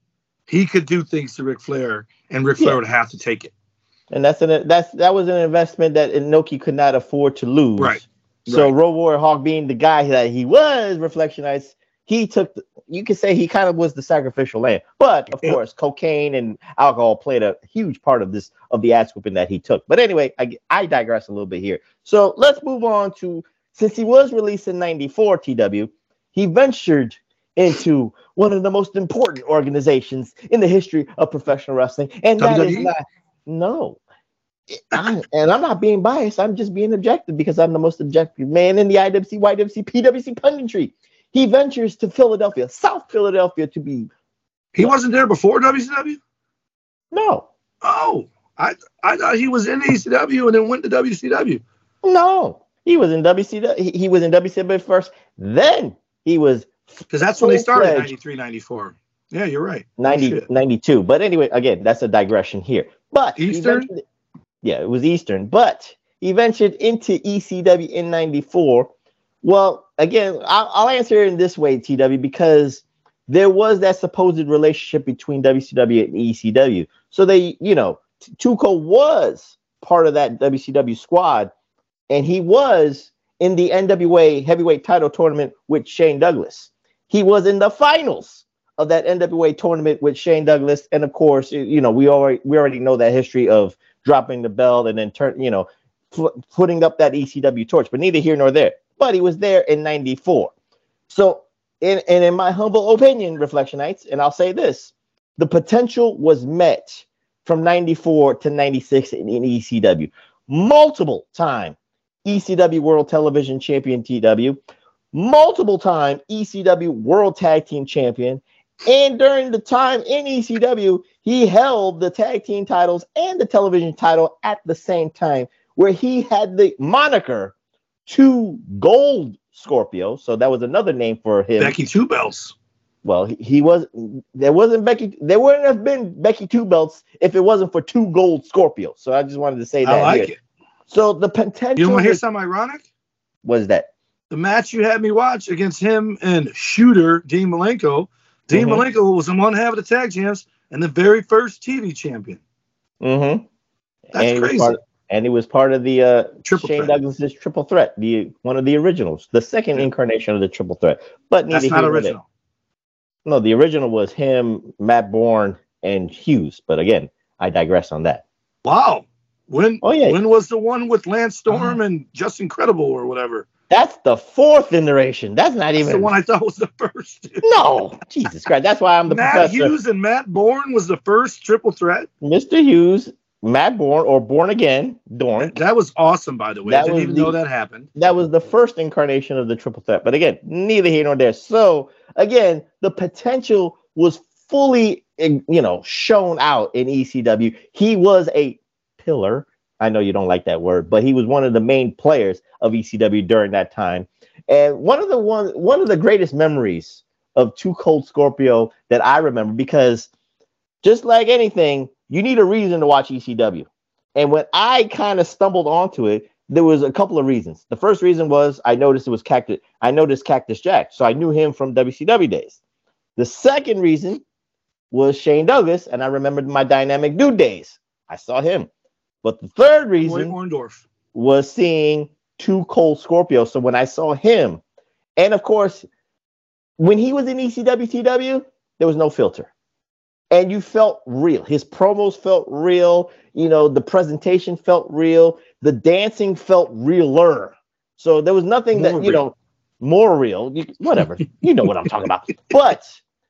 he 0.47 0.65
could 0.65 0.87
do 0.87 1.03
things 1.03 1.35
to 1.35 1.43
Ric 1.43 1.61
Flair, 1.61 2.07
and 2.31 2.43
Ric 2.45 2.57
Flair 2.57 2.69
Yeah. 2.71 2.75
would 2.77 2.87
have 2.87 3.09
to 3.11 3.19
take 3.19 3.43
it. 3.45 3.53
and 4.11 4.25
that's 4.25 4.41
an 4.41 4.67
that's 4.67 4.91
that 4.93 5.13
was 5.13 5.27
an 5.27 5.35
investment 5.37 5.93
that 5.93 6.11
Inoki 6.13 6.59
could 6.59 6.73
not 6.73 6.95
afford 6.95 7.35
to 7.37 7.45
lose. 7.45 7.79
Right. 7.79 8.05
So 8.49 8.65
Right. 8.65 8.73
Road 8.73 8.91
Warrior 8.91 9.19
Hawk 9.19 9.43
being 9.43 9.67
the 9.67 9.73
guy 9.73 10.07
that 10.07 10.31
he 10.31 10.45
was, 10.45 10.97
Reflection 10.97 11.43
Reflectionites, 11.43 11.75
he 12.05 12.27
took. 12.27 12.53
The, 12.55 12.63
you 12.87 13.03
could 13.03 13.17
say 13.17 13.35
he 13.35 13.47
kind 13.47 13.69
of 13.69 13.75
was 13.75 13.93
the 13.93 14.01
sacrificial 14.01 14.61
lamb. 14.61 14.81
But 14.97 15.31
of 15.33 15.41
course, 15.41 15.73
cocaine 15.73 16.33
and 16.33 16.57
alcohol 16.77 17.17
played 17.17 17.43
a 17.43 17.55
huge 17.71 18.01
part 18.01 18.23
of 18.23 18.31
this 18.31 18.51
of 18.71 18.81
the 18.81 18.93
ass 18.93 19.13
whooping 19.13 19.35
that 19.35 19.49
he 19.49 19.59
took. 19.59 19.83
But 19.87 19.99
anyway, 19.99 20.33
I, 20.39 20.57
I 20.71 20.87
digress 20.87 21.27
a 21.27 21.31
little 21.31 21.45
bit 21.45 21.61
here. 21.61 21.79
So 22.03 22.33
let's 22.37 22.63
move 22.63 22.83
on 22.83 23.13
to 23.15 23.43
since 23.73 23.95
he 23.95 24.03
was 24.03 24.33
released 24.33 24.67
in 24.67 24.79
'94, 24.79 25.37
TW, 25.37 25.89
he 26.31 26.45
ventured 26.47 27.15
into 27.55 28.13
one 28.35 28.53
of 28.53 28.63
the 28.63 28.71
most 28.71 28.95
important 28.95 29.45
organizations 29.45 30.33
in 30.49 30.61
the 30.61 30.67
history 30.67 31.07
of 31.17 31.29
professional 31.29 31.77
wrestling, 31.77 32.09
and 32.23 32.39
that 32.39 32.59
is 32.59 32.77
not 32.77 33.05
no. 33.45 33.99
I, 34.91 35.21
and 35.33 35.51
I'm 35.51 35.61
not 35.61 35.81
being 35.81 36.01
biased. 36.01 36.39
I'm 36.39 36.55
just 36.55 36.73
being 36.73 36.93
objective 36.93 37.37
because 37.37 37.57
I'm 37.59 37.73
the 37.73 37.79
most 37.79 37.99
objective 38.01 38.47
man 38.47 38.77
in 38.77 38.87
the 38.87 38.95
IWC, 38.95 39.39
YWC, 39.39 39.83
PWC 39.85 40.35
punditry. 40.35 40.93
He 41.31 41.45
ventures 41.45 41.95
to 41.97 42.09
Philadelphia, 42.09 42.69
South 42.69 43.11
Philadelphia, 43.11 43.67
to 43.67 43.79
be 43.79 44.09
He 44.73 44.85
wasn't 44.85 45.13
there 45.13 45.27
before 45.27 45.59
WCW. 45.59 46.17
no, 47.11 47.49
Oh, 47.81 48.27
I 48.57 48.75
I 49.03 49.15
thought 49.17 49.35
he 49.37 49.47
was 49.47 49.67
in 49.67 49.81
ECW 49.81 50.45
and 50.47 50.55
then 50.55 50.67
went 50.67 50.83
to 50.83 50.89
WCW. 50.89 51.61
no. 52.03 52.65
He 52.85 52.97
was 52.97 53.11
in 53.11 53.21
WCW. 53.23 53.77
He, 53.77 53.91
he 53.91 54.09
was 54.09 54.23
in 54.23 54.31
WCW 54.31 54.81
first. 54.81 55.11
Then 55.37 55.95
he 56.25 56.37
was 56.39 56.65
Because 56.97 57.19
that's 57.21 57.39
when 57.41 57.51
they 57.51 57.57
started 57.59 57.85
Full-fledged. 57.87 58.09
93, 58.11 58.35
94. 58.35 58.95
Yeah, 59.31 59.45
you're 59.45 59.61
right. 59.61 59.85
90, 59.99 60.29
Shit. 60.29 60.49
92. 60.49 61.03
But 61.03 61.21
anyway, 61.21 61.49
again, 61.51 61.83
that's 61.83 62.01
a 62.01 62.07
digression 62.07 62.61
here. 62.61 62.85
But 63.11 63.39
Eastern? 63.39 63.81
ventured- 63.81 64.05
yeah, 64.61 64.81
it 64.81 64.89
was 64.89 65.05
Eastern. 65.05 65.47
But 65.47 65.95
he 66.21 66.31
ventured 66.31 66.73
into 66.75 67.19
ECW 67.19 67.89
in 67.89 68.09
94. 68.09 68.89
Well, 69.41 69.87
again, 69.97 70.37
I'll, 70.45 70.69
I'll 70.73 70.89
answer 70.89 71.23
in 71.23 71.37
this 71.37 71.57
way, 71.57 71.79
TW, 71.79 72.21
because 72.21 72.83
there 73.27 73.49
was 73.49 73.79
that 73.79 73.97
supposed 73.97 74.47
relationship 74.47 75.05
between 75.05 75.43
WCW 75.43 76.05
and 76.05 76.15
ECW. 76.15 76.87
So 77.09 77.25
they, 77.25 77.57
you 77.61 77.75
know, 77.75 77.99
Two 78.37 78.57
Cold 78.57 78.83
was 78.83 79.57
part 79.81 80.07
of 80.07 80.13
that 80.13 80.39
WCW 80.39 80.97
squad, 80.97 81.51
and 82.09 82.25
he 82.25 82.41
was 82.41 83.11
in 83.39 83.55
the 83.55 83.69
NWA 83.69 84.45
heavyweight 84.45 84.83
title 84.83 85.09
tournament 85.09 85.53
with 85.69 85.87
Shane 85.87 86.19
Douglas. 86.19 86.69
He 87.07 87.23
was 87.23 87.45
in 87.45 87.59
the 87.59 87.69
finals 87.69 88.45
of 88.79 88.87
that 88.87 89.05
NWA 89.05 89.55
tournament 89.55 90.01
with 90.01 90.17
Shane 90.17 90.45
Douglas, 90.45 90.87
and 90.93 91.03
of 91.03 91.11
course, 91.11 91.51
you- 91.51 91.81
know, 91.81 91.91
we 91.91 92.07
already 92.07 92.39
we 92.45 92.57
already 92.57 92.79
know 92.79 92.95
that 92.95 93.11
history 93.11 93.47
of 93.47 93.77
dropping 94.03 94.41
the 94.41 94.49
belt 94.49 94.87
and 94.87 94.97
then 94.97 95.11
turn, 95.11 95.39
you 95.39 95.51
know, 95.51 95.67
putting 96.49 96.83
up 96.83 96.97
that 96.97 97.13
ECW 97.13 97.67
torch. 97.67 97.91
But 97.91 97.99
neither 97.99 98.19
here 98.19 98.37
nor 98.37 98.49
there. 98.51 98.73
But 98.97 99.13
he 99.13 99.21
was 99.21 99.37
there 99.37 99.61
in 99.61 99.83
'94. 99.83 100.51
So, 101.09 101.41
in 101.81 102.01
and 102.07 102.23
in 102.23 102.33
my 102.33 102.51
humble 102.51 102.91
opinion, 102.91 103.37
Reflectionites, 103.37 104.07
and 104.09 104.21
I'll 104.21 104.31
say 104.31 104.53
this: 104.53 104.93
the 105.37 105.47
potential 105.47 106.17
was 106.17 106.45
met 106.45 107.05
from 107.45 107.61
'94 107.63 108.35
to 108.35 108.49
'96 108.49 109.11
in, 109.11 109.27
in 109.27 109.43
ECW. 109.43 110.09
Multiple 110.47 111.27
time 111.33 111.75
ECW 112.25 112.79
World 112.79 113.09
Television 113.09 113.59
Champion 113.59 114.03
TW, 114.03 114.57
multiple 115.11 115.79
time 115.79 116.21
ECW 116.31 116.89
World 116.89 117.35
Tag 117.35 117.65
Team 117.65 117.85
Champion, 117.85 118.41
and 118.87 119.19
during 119.19 119.51
the 119.51 119.59
time 119.59 120.01
in 120.01 120.25
ECW, 120.25 121.03
he 121.21 121.45
held 121.45 121.99
the 121.99 122.09
tag 122.09 122.45
team 122.45 122.65
titles 122.65 123.05
and 123.15 123.39
the 123.39 123.45
television 123.45 123.95
title 123.95 124.37
at 124.43 124.59
the 124.65 124.75
same 124.75 125.09
time, 125.09 125.47
where 125.75 125.91
he 125.91 126.21
had 126.21 126.57
the 126.57 126.75
moniker 126.79 127.55
Two 128.05 128.59
Gold 128.79 129.37
Scorpio. 129.51 130.15
So 130.15 130.35
that 130.35 130.49
was 130.49 130.63
another 130.63 130.93
name 130.93 131.19
for 131.21 131.43
him. 131.43 131.61
Becky 131.61 131.85
Two 131.85 132.07
Belts. 132.07 132.55
Well, 133.03 133.25
he, 133.25 133.35
he 133.35 133.61
was 133.61 133.85
there 134.33 134.53
wasn't 134.53 134.85
Becky. 134.85 135.17
There 135.21 135.39
wouldn't 135.39 135.65
have 135.65 135.83
been 135.83 136.19
Becky 136.21 136.47
Two 136.47 136.65
Belts 136.65 137.03
if 137.21 137.35
it 137.35 137.41
wasn't 137.41 137.71
for 137.71 137.81
Two 137.81 138.11
Gold 138.11 138.45
Scorpio. 138.45 138.93
So 138.97 139.13
I 139.13 139.23
just 139.23 139.37
wanted 139.37 139.57
to 139.57 139.65
say 139.65 139.85
that. 139.85 139.93
I 139.93 140.01
like 140.01 140.25
here. 140.25 140.35
it. 140.35 140.65
So 140.87 141.13
the 141.13 141.29
potential 141.29 141.79
You 141.79 141.89
want 141.89 141.99
to 141.99 142.03
hear 142.09 142.15
something 142.15 142.41
ironic? 142.41 142.91
was 143.43 143.67
that 143.67 143.93
The 144.29 144.37
match 144.37 144.73
you 144.73 144.83
had 144.83 145.01
me 145.01 145.11
watch 145.11 145.47
against 145.49 145.79
him 145.79 146.17
and 146.21 146.53
Shooter 146.55 147.19
Dean 147.19 147.49
Malenko. 147.49 148.07
Dean 148.49 148.67
Mhm. 148.67 148.77
Malenko 148.93 149.15
was 149.15 149.29
in 149.29 149.37
one 149.37 149.53
half 149.53 149.69
of 149.69 149.75
the 149.77 149.83
tag 149.83 150.11
champs 150.11 150.45
and 150.71 150.83
the 150.83 150.87
very 150.87 151.21
first 151.21 151.63
TV 151.63 151.93
champion. 151.95 152.39
Mm-hmm. 153.01 153.45
That's 154.11 154.15
and 154.25 154.35
he 154.35 154.39
crazy. 154.41 154.57
Was 154.57 154.61
part, 154.67 154.79
and 155.09 155.25
he 155.25 155.29
was 155.29 155.45
part 155.47 155.71
of 155.73 155.83
the 155.83 156.01
uh, 156.03 156.23
Triple 156.43 156.67
Shane 156.67 156.77
threat. 156.83 156.87
Douglas's 156.89 157.33
triple 157.33 157.63
threat, 157.63 157.93
the 157.97 158.31
one 158.41 158.57
of 158.57 158.65
the 158.65 158.75
originals, 158.75 159.29
the 159.31 159.41
second 159.41 159.79
incarnation 159.79 160.35
of 160.35 160.41
the 160.41 160.47
triple 160.47 160.75
threat. 160.75 160.99
But 161.29 161.47
That's 161.49 161.69
not 161.69 161.85
original. 161.85 162.27
No, 163.25 163.39
the 163.39 163.53
original 163.53 163.89
was 163.89 164.11
him, 164.11 164.73
Matt 164.79 165.11
Bourne, 165.11 165.57
and 165.83 166.09
Hughes. 166.09 166.61
But 166.65 166.79
again, 166.79 167.09
I 167.39 167.49
digress 167.49 167.91
on 167.91 168.03
that. 168.03 168.25
Wow. 168.65 169.05
When 169.45 169.79
Oh, 169.83 169.91
yeah. 169.91 170.11
when 170.11 170.27
was 170.29 170.47
the 170.47 170.57
one 170.57 170.87
with 170.89 171.07
Lance 171.07 171.37
Storm 171.37 171.81
and 171.81 172.05
Justin 172.13 172.49
Credible 172.49 172.85
or 172.85 173.05
whatever? 173.07 173.47
That's 173.69 173.97
the 174.03 174.17
fourth 174.17 174.73
iteration. 174.73 175.35
That's 175.35 175.53
not 175.55 175.73
That's 175.73 175.77
even 175.79 175.93
the 175.93 175.99
one 175.99 176.13
I 176.15 176.21
thought 176.21 176.41
was 176.43 176.55
the 176.55 176.67
first. 176.77 177.27
No, 177.43 177.99
Jesus 178.09 178.43
Christ. 178.43 178.63
That's 178.63 178.81
why 178.81 178.97
I'm 178.97 179.09
the 179.09 179.15
Matt 179.15 179.33
professor. 179.33 179.53
Hughes 179.53 179.85
and 179.85 180.01
Matt 180.01 180.27
Bourne 180.27 180.73
was 180.73 180.87
the 180.87 180.97
first 180.97 181.43
triple 181.43 181.71
threat. 181.71 182.07
Mr. 182.21 182.61
Hughes, 182.63 183.11
Matt 183.43 183.77
Bourne, 183.77 184.05
or 184.05 184.19
Born 184.19 184.49
Again, 184.49 184.99
Dorn. 185.17 185.51
That 185.55 185.75
was 185.75 185.93
awesome, 185.97 186.37
by 186.37 186.53
the 186.53 186.63
way. 186.63 186.71
That 186.71 186.83
I 186.83 186.87
didn't 186.87 187.01
even 187.01 187.15
the- 187.15 187.21
know 187.21 187.31
that 187.31 187.47
happened. 187.47 187.89
That 187.95 188.15
was 188.15 188.29
the 188.29 188.41
first 188.41 188.77
incarnation 188.77 189.37
of 189.37 189.47
the 189.47 189.55
triple 189.55 189.83
threat. 189.83 190.03
But 190.03 190.13
again, 190.13 190.39
neither 190.43 190.89
here 190.89 191.03
nor 191.03 191.15
there. 191.15 191.33
So 191.33 191.91
again, 192.15 192.63
the 192.81 192.91
potential 192.91 193.77
was 193.95 194.19
fully, 194.49 195.05
you 195.17 195.43
know, 195.61 195.81
shown 195.85 196.39
out 196.39 196.71
in 196.73 196.87
ECW. 196.87 197.55
He 197.73 197.95
was 197.95 198.29
a 198.33 198.59
pillar. 198.97 199.45
I 199.79 199.89
know 199.89 199.99
you 199.99 200.13
don't 200.13 200.27
like 200.27 200.45
that 200.45 200.61
word, 200.61 200.89
but 200.89 201.03
he 201.03 201.13
was 201.13 201.25
one 201.25 201.43
of 201.43 201.53
the 201.53 201.61
main 201.61 201.95
players 201.95 202.41
of 202.61 202.73
ECW 202.73 203.27
during 203.27 203.51
that 203.51 203.71
time. 203.71 204.07
And 204.47 204.79
one 204.79 204.99
of 204.99 205.09
the 205.09 205.17
one 205.17 205.49
one 205.49 205.81
of 205.81 205.87
the 205.87 205.97
greatest 205.97 206.33
memories 206.33 207.03
of 207.35 207.55
Two 207.55 207.73
Cold 207.75 208.07
Scorpio 208.07 208.71
that 208.89 209.05
I 209.05 209.19
remember 209.19 209.53
because 209.53 210.09
just 210.83 211.05
like 211.05 211.27
anything, 211.27 211.89
you 212.09 212.23
need 212.23 212.39
a 212.39 212.43
reason 212.43 212.79
to 212.79 212.87
watch 212.87 213.09
ECW. 213.09 213.65
And 214.15 214.31
when 214.31 214.45
I 214.53 214.85
kind 214.85 215.19
of 215.19 215.27
stumbled 215.27 215.67
onto 215.67 216.07
it, 216.07 216.29
there 216.49 216.63
was 216.63 216.81
a 216.81 216.91
couple 216.91 217.19
of 217.19 217.25
reasons. 217.25 217.65
The 217.69 217.75
first 217.77 218.01
reason 218.01 218.27
was 218.27 218.59
I 218.65 218.75
noticed 218.75 219.07
it 219.07 219.11
was 219.11 219.21
Cactus. 219.21 219.59
I 219.81 219.91
noticed 219.91 220.25
Cactus 220.25 220.59
Jack, 220.59 220.89
so 220.91 221.05
I 221.05 221.13
knew 221.13 221.29
him 221.29 221.53
from 221.53 221.75
WCW 221.75 222.29
days. 222.29 222.59
The 223.17 223.25
second 223.25 223.81
reason 223.81 224.25
was 224.91 225.15
Shane 225.15 225.45
Douglas, 225.45 225.85
and 225.87 226.03
I 226.03 226.07
remembered 226.07 226.47
my 226.47 226.63
Dynamic 226.63 227.17
Dude 227.17 227.37
days. 227.37 227.79
I 228.09 228.15
saw 228.15 228.41
him. 228.41 228.69
But 229.23 229.41
the 229.41 229.47
third 229.49 229.89
reason 229.89 230.31
was 231.13 231.51
seeing 231.51 232.09
two 232.37 232.65
cold 232.65 232.99
Scorpio. 232.99 233.45
So 233.45 233.59
when 233.59 233.75
I 233.75 233.85
saw 233.85 234.13
him, 234.13 234.61
and 235.17 235.33
of 235.33 235.43
course, 235.43 235.85
when 236.77 236.97
he 236.97 237.11
was 237.11 237.27
in 237.27 237.37
ECW 237.37 237.89
TW, 237.89 238.45
there 238.79 238.87
was 238.87 238.95
no 238.95 239.09
filter. 239.09 239.53
And 240.31 240.51
you 240.51 240.61
felt 240.61 241.01
real. 241.05 241.43
His 241.43 241.65
promos 241.65 242.15
felt 242.15 242.45
real. 242.49 243.11
You 243.33 243.49
know, 243.49 243.67
the 243.67 243.81
presentation 243.81 244.55
felt 244.55 244.87
real. 244.89 245.39
The 245.61 245.71
dancing 245.71 246.35
felt 246.35 246.69
realer. 246.71 247.53
So 247.97 248.21
there 248.21 248.33
was 248.33 248.45
nothing 248.45 248.83
that, 248.83 248.93
More 248.93 249.03
you 249.03 249.11
know, 249.11 249.35
more 249.79 250.17
real. 250.17 250.51
You, 250.55 250.65
whatever. 250.77 251.17
you 251.41 251.53
know 251.53 251.63
what 251.63 251.77
I'm 251.77 251.85
talking 251.85 252.05
about. 252.05 252.29
But 252.49 252.85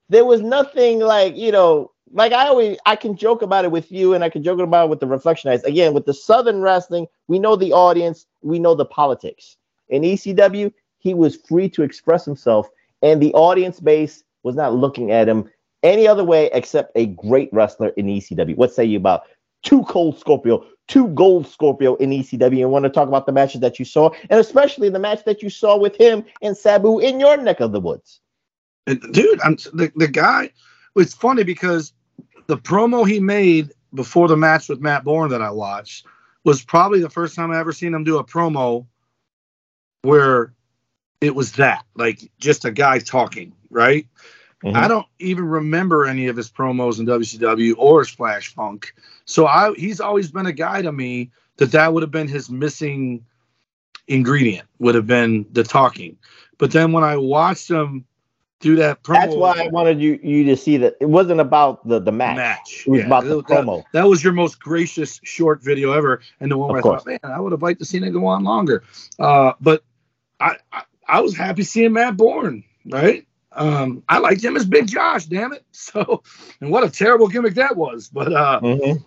there 0.10 0.26
was 0.26 0.42
nothing 0.42 1.00
like, 1.00 1.36
you 1.36 1.52
know, 1.52 1.92
like 2.14 2.32
I 2.32 2.48
always 2.48 2.78
I 2.86 2.96
can 2.96 3.16
joke 3.16 3.42
about 3.42 3.66
it 3.66 3.72
with 3.72 3.92
you 3.92 4.14
and 4.14 4.24
I 4.24 4.30
can 4.30 4.44
joke 4.44 4.60
about 4.60 4.86
it 4.86 4.90
with 4.90 5.00
the 5.00 5.06
reflectionites. 5.06 5.64
Again, 5.64 5.94
with 5.94 6.06
the 6.06 6.14
Southern 6.14 6.62
wrestling, 6.62 7.08
we 7.28 7.40
know 7.40 7.56
the 7.56 7.74
audience, 7.74 8.26
we 8.42 8.60
know 8.60 8.76
the 8.76 8.86
politics. 8.86 9.58
In 9.90 10.04
ECW, 10.04 10.72
he 11.00 11.14
was 11.14 11.36
free 11.36 11.70
to 11.70 11.84
express 11.84 12.26
himself, 12.26 12.70
and 13.02 13.22
the 13.22 13.34
audience 13.34 13.80
base 13.80 14.24
was 14.44 14.56
not 14.56 14.76
looking 14.76 15.12
at 15.12 15.28
him 15.28 15.50
any 15.84 16.08
other 16.08 16.24
way 16.24 16.50
except 16.54 16.92
a 16.96 17.08
great 17.08 17.50
wrestler 17.54 17.90
in 17.90 18.08
ECW. 18.08 18.56
What 18.56 18.74
say 18.74 18.84
you 18.86 18.98
about 18.98 19.24
two 19.64 19.84
cold 19.84 20.20
Scorpio, 20.20 20.66
two 20.88 21.08
gold 21.10 21.48
Scorpio 21.48 21.96
in 21.96 22.10
ECW? 22.10 22.62
And 22.62 22.72
want 22.72 22.84
to 22.84 22.90
talk 22.90 23.08
about 23.08 23.26
the 23.26 23.32
matches 23.32 23.62
that 23.62 23.80
you 23.80 23.86
saw, 23.86 24.10
and 24.30 24.40
especially 24.40 24.90
the 24.90 25.00
match 25.00 25.24
that 25.26 25.42
you 25.42 25.50
saw 25.50 25.78
with 25.78 25.96
him 25.96 26.26
and 26.42 26.56
Sabu 26.56 27.00
in 27.00 27.20
your 27.20 27.38
neck 27.38 27.60
of 27.60 27.72
the 27.72 27.80
woods. 27.80 28.20
Dude, 28.86 29.40
I'm 29.42 29.56
the, 29.74 29.92
the 29.96 30.08
guy. 30.08 30.52
It's 30.96 31.14
funny 31.14 31.44
because 31.44 31.94
the 32.50 32.58
promo 32.58 33.08
he 33.08 33.20
made 33.20 33.74
before 33.94 34.28
the 34.28 34.36
match 34.36 34.70
with 34.70 34.82
Matt 34.82 35.04
Bourne 35.04 35.30
that 35.30 35.42
I 35.42 35.52
watched 35.52 36.08
was 36.44 36.64
probably 36.64 37.00
the 37.00 37.10
first 37.10 37.36
time 37.36 37.52
I 37.52 37.60
ever 37.60 37.72
seen 37.72 37.94
him 37.94 38.04
do 38.04 38.18
a 38.18 38.24
promo 38.24 38.88
where 40.02 40.52
it 41.22 41.36
was 41.36 41.52
that 41.54 41.86
like 41.96 42.32
just 42.40 42.66
a 42.66 42.72
guy 42.72 42.98
talking, 42.98 43.54
right? 43.70 44.08
Mm-hmm. 44.64 44.76
I 44.76 44.88
don't 44.88 45.06
even 45.20 45.46
remember 45.46 46.08
any 46.08 46.26
of 46.26 46.36
his 46.36 46.50
promos 46.50 47.00
in 47.00 47.06
WCW 47.06 47.76
or 47.78 48.04
Flash 48.04 48.52
Funk. 48.56 48.96
So 49.26 49.46
I 49.46 49.72
he's 49.76 50.02
always 50.02 50.32
been 50.32 50.48
a 50.48 50.52
guy 50.52 50.82
to 50.82 50.92
me 50.92 51.30
that 51.58 51.72
that 51.74 51.94
would 51.94 52.02
have 52.02 52.12
been 52.12 52.28
his 52.28 52.50
missing 52.50 53.24
ingredient 54.08 54.68
would 54.80 54.96
have 54.96 55.06
been 55.06 55.46
the 55.52 55.64
talking. 55.64 56.18
But 56.58 56.72
then 56.72 56.94
when 56.94 57.04
I 57.04 57.16
watched 57.16 57.70
him 57.70 58.06
do 58.60 58.76
that 58.76 59.02
promo, 59.04 59.14
That's 59.22 59.36
why 59.36 59.52
I 59.66 59.68
wanted 59.70 60.02
you 60.02 60.20
you 60.22 60.44
to 60.46 60.58
see 60.58 60.78
that 60.78 60.96
it 61.00 61.08
wasn't 61.10 61.40
about 61.40 61.88
the 61.88 62.00
the 62.00 62.12
match. 62.12 62.36
match. 62.38 62.84
It 62.86 62.90
was 62.90 63.00
Yeah, 63.02 63.06
about 63.08 63.24
the 63.24 63.38
that- 63.38 63.46
promo. 63.66 63.84
That 63.94 64.08
was 64.08 64.24
your 64.24 64.34
most 64.34 64.60
gracious 64.62 65.20
short 65.24 65.64
video 65.64 65.92
ever, 65.94 66.22
and 66.40 66.52
the 66.52 66.58
one 66.58 66.70
where 66.72 66.80
Of 66.80 66.86
I 66.86 66.90
thought, 66.98 67.06
man, 67.06 67.20
I 67.24 67.40
would 67.40 67.52
have 67.54 67.62
liked 67.62 67.80
to 67.80 67.86
see 67.86 67.98
it 67.98 68.10
go 68.12 68.26
on 68.26 68.44
longer. 68.44 68.84
Uh, 69.18 69.54
but 69.62 69.84
I, 70.40 70.58
I 70.74 70.84
I 71.08 71.22
was 71.22 71.36
happy 71.36 71.64
seeing 71.64 71.94
Matt 71.94 72.18
Bourne, 72.18 72.64
right? 72.86 73.26
Um, 73.54 74.04
I 74.08 74.20
liked 74.20 74.44
him 74.44 74.56
as 74.58 74.66
Big 74.66 74.88
Josh, 74.88 75.26
damn 75.26 75.54
it. 75.54 75.66
So, 75.72 76.22
and 76.62 76.70
what 76.70 76.84
a 76.84 76.90
terrible 76.90 77.28
gimmick 77.30 77.56
that 77.56 77.76
was. 77.78 78.10
But 78.10 78.32
uh, 78.34 78.60
Mhm. 78.62 79.04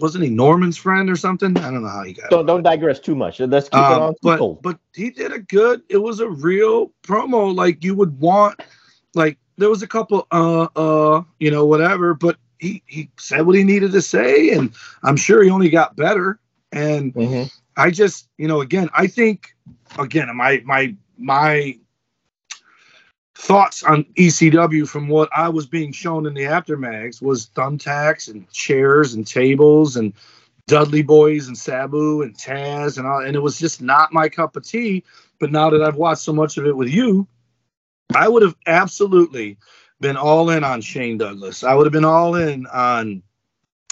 Wasn't 0.00 0.24
he 0.24 0.30
Norman's 0.30 0.76
friend 0.76 1.10
or 1.10 1.16
something? 1.16 1.56
I 1.58 1.70
don't 1.70 1.82
know 1.82 1.88
how 1.88 2.02
he 2.04 2.12
got. 2.12 2.30
Don't 2.30 2.46
don't 2.46 2.62
digress 2.62 2.98
too 3.00 3.14
much. 3.14 3.40
Let's 3.40 3.68
keep 3.68 3.90
it 3.90 3.96
Um, 3.96 3.98
on 3.98 4.14
but 4.22 4.38
but 4.62 4.78
he 4.94 5.10
did 5.10 5.32
a 5.32 5.38
good. 5.40 5.82
It 5.88 5.98
was 5.98 6.20
a 6.20 6.28
real 6.28 6.92
promo, 7.02 7.54
like 7.54 7.84
you 7.84 7.94
would 7.94 8.18
want. 8.20 8.60
Like 9.14 9.38
there 9.56 9.68
was 9.68 9.82
a 9.82 9.86
couple, 9.86 10.26
uh, 10.30 10.68
uh, 10.76 11.22
you 11.38 11.50
know, 11.50 11.66
whatever. 11.66 12.14
But 12.14 12.36
he 12.58 12.82
he 12.86 13.10
said 13.18 13.46
what 13.46 13.56
he 13.56 13.64
needed 13.64 13.92
to 13.92 14.02
say, 14.02 14.50
and 14.50 14.72
I'm 15.02 15.16
sure 15.16 15.42
he 15.42 15.50
only 15.50 15.70
got 15.70 15.96
better. 15.96 16.38
And 16.72 17.14
Mhm. 17.14 17.50
I 17.76 17.90
just, 17.90 18.28
you 18.38 18.48
know, 18.48 18.60
again, 18.60 18.88
I 18.94 19.06
think, 19.06 19.54
again, 19.98 20.34
my 20.36 20.62
my 20.64 20.94
my 21.18 21.78
thoughts 23.42 23.82
on 23.82 24.04
ECW 24.16 24.88
from 24.88 25.08
what 25.08 25.28
I 25.36 25.48
was 25.48 25.66
being 25.66 25.90
shown 25.90 26.26
in 26.26 26.34
the 26.34 26.42
aftermaths 26.44 27.20
was 27.20 27.48
thumbtacks 27.48 28.30
and 28.30 28.48
chairs 28.52 29.14
and 29.14 29.26
tables 29.26 29.96
and 29.96 30.12
Dudley 30.68 31.02
Boys 31.02 31.48
and 31.48 31.58
Sabu 31.58 32.22
and 32.22 32.36
Taz 32.38 32.98
and 32.98 33.06
all, 33.06 33.18
and 33.20 33.34
it 33.34 33.40
was 33.40 33.58
just 33.58 33.82
not 33.82 34.12
my 34.12 34.28
cup 34.28 34.54
of 34.54 34.64
tea. 34.64 35.02
But 35.40 35.50
now 35.50 35.70
that 35.70 35.82
I've 35.82 35.96
watched 35.96 36.22
so 36.22 36.32
much 36.32 36.56
of 36.56 36.66
it 36.66 36.76
with 36.76 36.88
you, 36.88 37.26
I 38.14 38.28
would 38.28 38.42
have 38.44 38.54
absolutely 38.68 39.58
been 40.00 40.16
all 40.16 40.50
in 40.50 40.62
on 40.62 40.80
Shane 40.80 41.18
Douglas. 41.18 41.64
I 41.64 41.74
would 41.74 41.86
have 41.86 41.92
been 41.92 42.04
all 42.04 42.36
in 42.36 42.66
on 42.66 43.24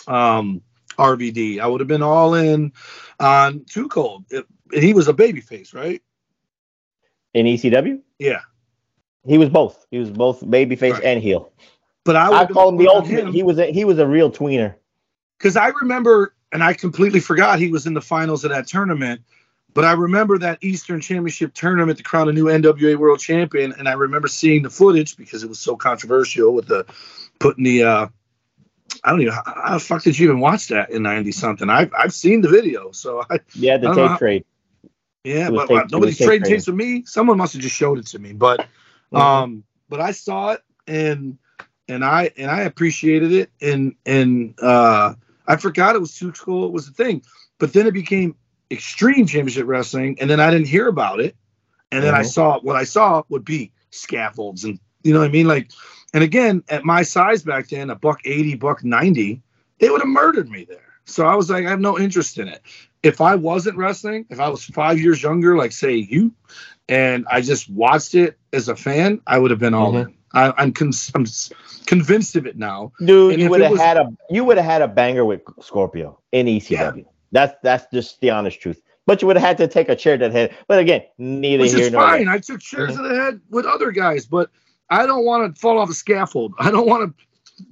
um, 0.07 0.63
RVD. 0.97 1.59
I 1.59 1.67
would 1.67 1.81
have 1.81 1.89
been 1.89 2.03
all 2.05 2.35
in 2.35 2.73
on 3.19 3.65
Two 3.65 3.89
Cold. 3.89 4.27
It- 4.31 4.47
and 4.73 4.85
he 4.85 4.95
was 4.95 5.09
a 5.09 5.13
babyface, 5.13 5.75
right? 5.75 6.01
In 7.35 7.47
ECW? 7.47 8.01
Yeah. 8.21 8.43
He 9.27 9.39
was 9.39 9.49
both. 9.49 9.87
He 9.91 9.99
was 9.99 10.11
both 10.11 10.41
babyface 10.41 10.93
Right. 10.95 11.05
and 11.05 11.23
heel. 11.23 11.53
But 12.05 12.17
I 12.17 12.31
I 12.43 12.47
call 12.47 12.71
him 12.71 12.77
the 12.79 12.89
ultimate. 12.89 13.33
He 13.35 13.43
was 13.43 13.59
a 13.59 13.67
he 13.73 13.85
was 13.85 13.99
a 13.99 14.07
real 14.07 14.31
tweener. 14.31 14.75
because 15.39 15.57
I 15.57 15.69
remember, 15.69 16.35
and 16.53 16.63
I 16.65 16.73
completely 16.75 17.21
forgot 17.21 17.59
he 17.59 17.71
was 17.71 17.87
in 17.87 17.95
the 17.95 18.01
finals 18.01 18.45
of 18.45 18.51
that 18.51 18.67
tournament. 18.67 19.21
But 19.73 19.85
I 19.85 19.93
remember 19.93 20.37
that 20.39 20.59
Eastern 20.63 21.01
Championship 21.01 21.55
tournament 21.55 21.99
to 21.99 22.03
crown 22.05 22.29
a 22.29 22.33
new 22.33 22.47
NWA 22.47 22.97
World 22.97 23.21
Champion, 23.21 23.73
and 23.79 23.89
I 23.89 23.93
remember 23.93 24.27
seeing 24.27 24.63
the 24.63 24.71
footage 24.71 25.17
because 25.17 25.45
it 25.45 25.49
was 25.49 25.61
so 25.61 25.77
controversial 25.77 26.53
with 26.55 26.67
the 26.67 26.87
putting 27.39 27.65
the. 27.65 27.83
uh 27.85 28.07
I 29.05 29.11
don't 29.11 29.21
even 29.21 29.33
how, 29.33 29.43
how 29.45 29.75
the 29.75 29.81
fuck 29.81 30.03
did 30.03 30.19
you 30.19 30.27
even 30.29 30.41
watch 30.41 30.67
that 30.69 30.91
in 30.91 31.03
ninety 31.05 31.31
something? 31.33 31.71
I've 31.71 31.93
I've 31.97 32.13
seen 32.15 32.41
the 32.41 32.49
video, 32.49 32.91
so 32.93 33.23
I 33.31 33.39
Yeah, 33.55 33.77
the 33.77 33.93
tape 33.95 34.09
how- 34.09 34.17
trade. 34.17 34.45
yeah, 35.25 35.51
but 35.51 35.69
tape- 35.69 35.91
nobody's 35.93 36.19
trading 36.19 36.49
tapes 36.49 36.67
with 36.67 36.75
me. 36.77 37.05
Someone 37.05 37.37
must 37.39 37.53
have 37.53 37.63
just 37.63 37.77
showed 37.77 37.99
it 37.99 38.07
to 38.09 38.19
me, 38.19 38.33
but. 38.33 38.67
Um, 39.13 39.65
but 39.89 40.01
I 40.01 40.13
saw 40.13 40.51
it 40.53 40.63
and 40.87 41.39
and 41.89 42.05
I 42.05 42.31
and 42.37 42.51
I 42.51 42.61
appreciated 42.63 43.33
it 43.33 43.51
and 43.61 43.95
and 44.07 44.55
uh, 44.63 45.15
I 45.47 45.57
forgot 45.57 45.95
it 45.97 46.01
was 46.01 46.17
too 46.17 46.33
cool. 46.33 46.67
It 46.67 46.73
was 46.73 46.89
a 46.89 46.93
thing, 46.93 47.23
but 47.59 47.73
then 47.73 47.87
it 47.87 47.95
became 47.95 48.35
Extreme 48.71 49.27
Championship 49.27 49.67
Wrestling, 49.67 50.17
and 50.21 50.31
then 50.31 50.41
I 50.41 50.51
didn't 50.51 50.69
hear 50.69 50.89
about 50.89 51.21
it, 51.21 51.37
and 51.93 52.03
then 52.05 52.15
I 52.15 52.23
Mhm. 52.23 52.33
saw 52.33 52.61
what 52.61 52.77
I 52.77 52.85
saw 52.85 53.23
would 53.29 53.45
be 53.45 53.73
scaffolds 53.91 54.65
and 54.65 54.79
you 55.03 55.13
know 55.13 55.21
what 55.21 55.29
I 55.29 55.33
mean, 55.33 55.47
like. 55.49 55.71
And 56.13 56.25
again, 56.25 56.63
at 56.69 56.85
my 56.85 57.03
size 57.03 57.43
back 57.43 57.69
then, 57.69 57.91
a 57.91 57.95
buck 57.95 58.21
eighty, 58.25 58.55
buck 58.55 58.83
ninety, 58.85 59.43
they 59.79 59.91
would 59.91 60.01
have 60.01 60.09
murdered 60.09 60.49
me 60.51 60.65
there. 60.65 60.95
So 61.05 61.27
I 61.27 61.35
was 61.35 61.51
like, 61.51 61.67
I 61.67 61.71
have 61.71 61.81
no 61.81 61.99
interest 61.99 62.39
in 62.39 62.49
it. 62.49 62.63
If 63.03 63.21
I 63.21 63.35
wasn't 63.35 63.77
wrestling, 63.77 64.27
if 64.31 64.41
I 64.41 64.49
was 64.49 64.65
five 64.65 64.99
years 64.99 65.23
younger, 65.23 65.57
like 65.57 65.73
say 65.73 65.95
you, 65.97 66.33
and 66.91 67.25
I 67.31 67.41
just 67.41 67.71
watched 67.71 68.15
it 68.15 68.37
as 68.53 68.69
a 68.69 68.77
fan, 68.77 69.21
I 69.27 69.39
would 69.39 69.51
have 69.51 69.61
been 69.61 69.75
all 69.75 69.93
Mhm. 69.93 70.09
in. 70.09 70.15
I, 70.33 70.53
I'm, 70.59 70.73
con- 70.73 70.93
I'm 71.15 71.25
convinced 71.87 72.37
of 72.37 72.47
it 72.47 72.57
now. 72.57 72.93
Dude, 73.05 73.33
And 73.35 73.43
you 73.43 73.51
would 73.51 73.61
have 73.63 73.73
was- 73.73 73.81
had 73.81 73.97
a 73.97 74.09
you 74.31 74.45
would 74.45 74.57
have 74.59 74.67
had 74.67 74.83
a 74.83 74.89
banger 74.89 75.25
with 75.25 75.41
Scorpio 75.61 76.21
in 76.33 76.47
ECW. 76.47 77.05
That's 77.33 77.55
that's 77.63 77.87
just 77.93 78.21
the 78.21 78.31
honest 78.31 78.61
truth. 78.61 78.81
But 79.07 79.23
you 79.23 79.27
would 79.29 79.37
have 79.37 79.47
had 79.47 79.57
to 79.59 79.67
take 79.67 79.89
a 79.89 79.97
chair 79.97 80.17
to 80.19 80.27
the 80.29 80.33
head. 80.33 80.55
But 80.69 80.79
again, 80.79 81.03
neither 81.19 81.63
Which 81.63 81.73
here 81.75 81.91
nor 81.91 82.03
fine. 82.03 82.27
there. 82.27 82.35
I 82.35 82.39
took 82.39 82.61
chairs 82.61 82.95
to 82.97 83.03
the 83.03 83.15
head 83.15 83.41
with 83.51 83.67
other 83.67 83.91
guys, 83.93 84.27
but 84.27 84.51
I 84.91 85.07
don't 85.07 85.25
want 85.25 85.55
to 85.55 85.61
fall 85.61 85.79
off 85.79 85.91
a 85.91 85.95
scaffold. 85.95 86.53
I 86.59 86.71
don't 86.71 86.87
want 86.87 87.15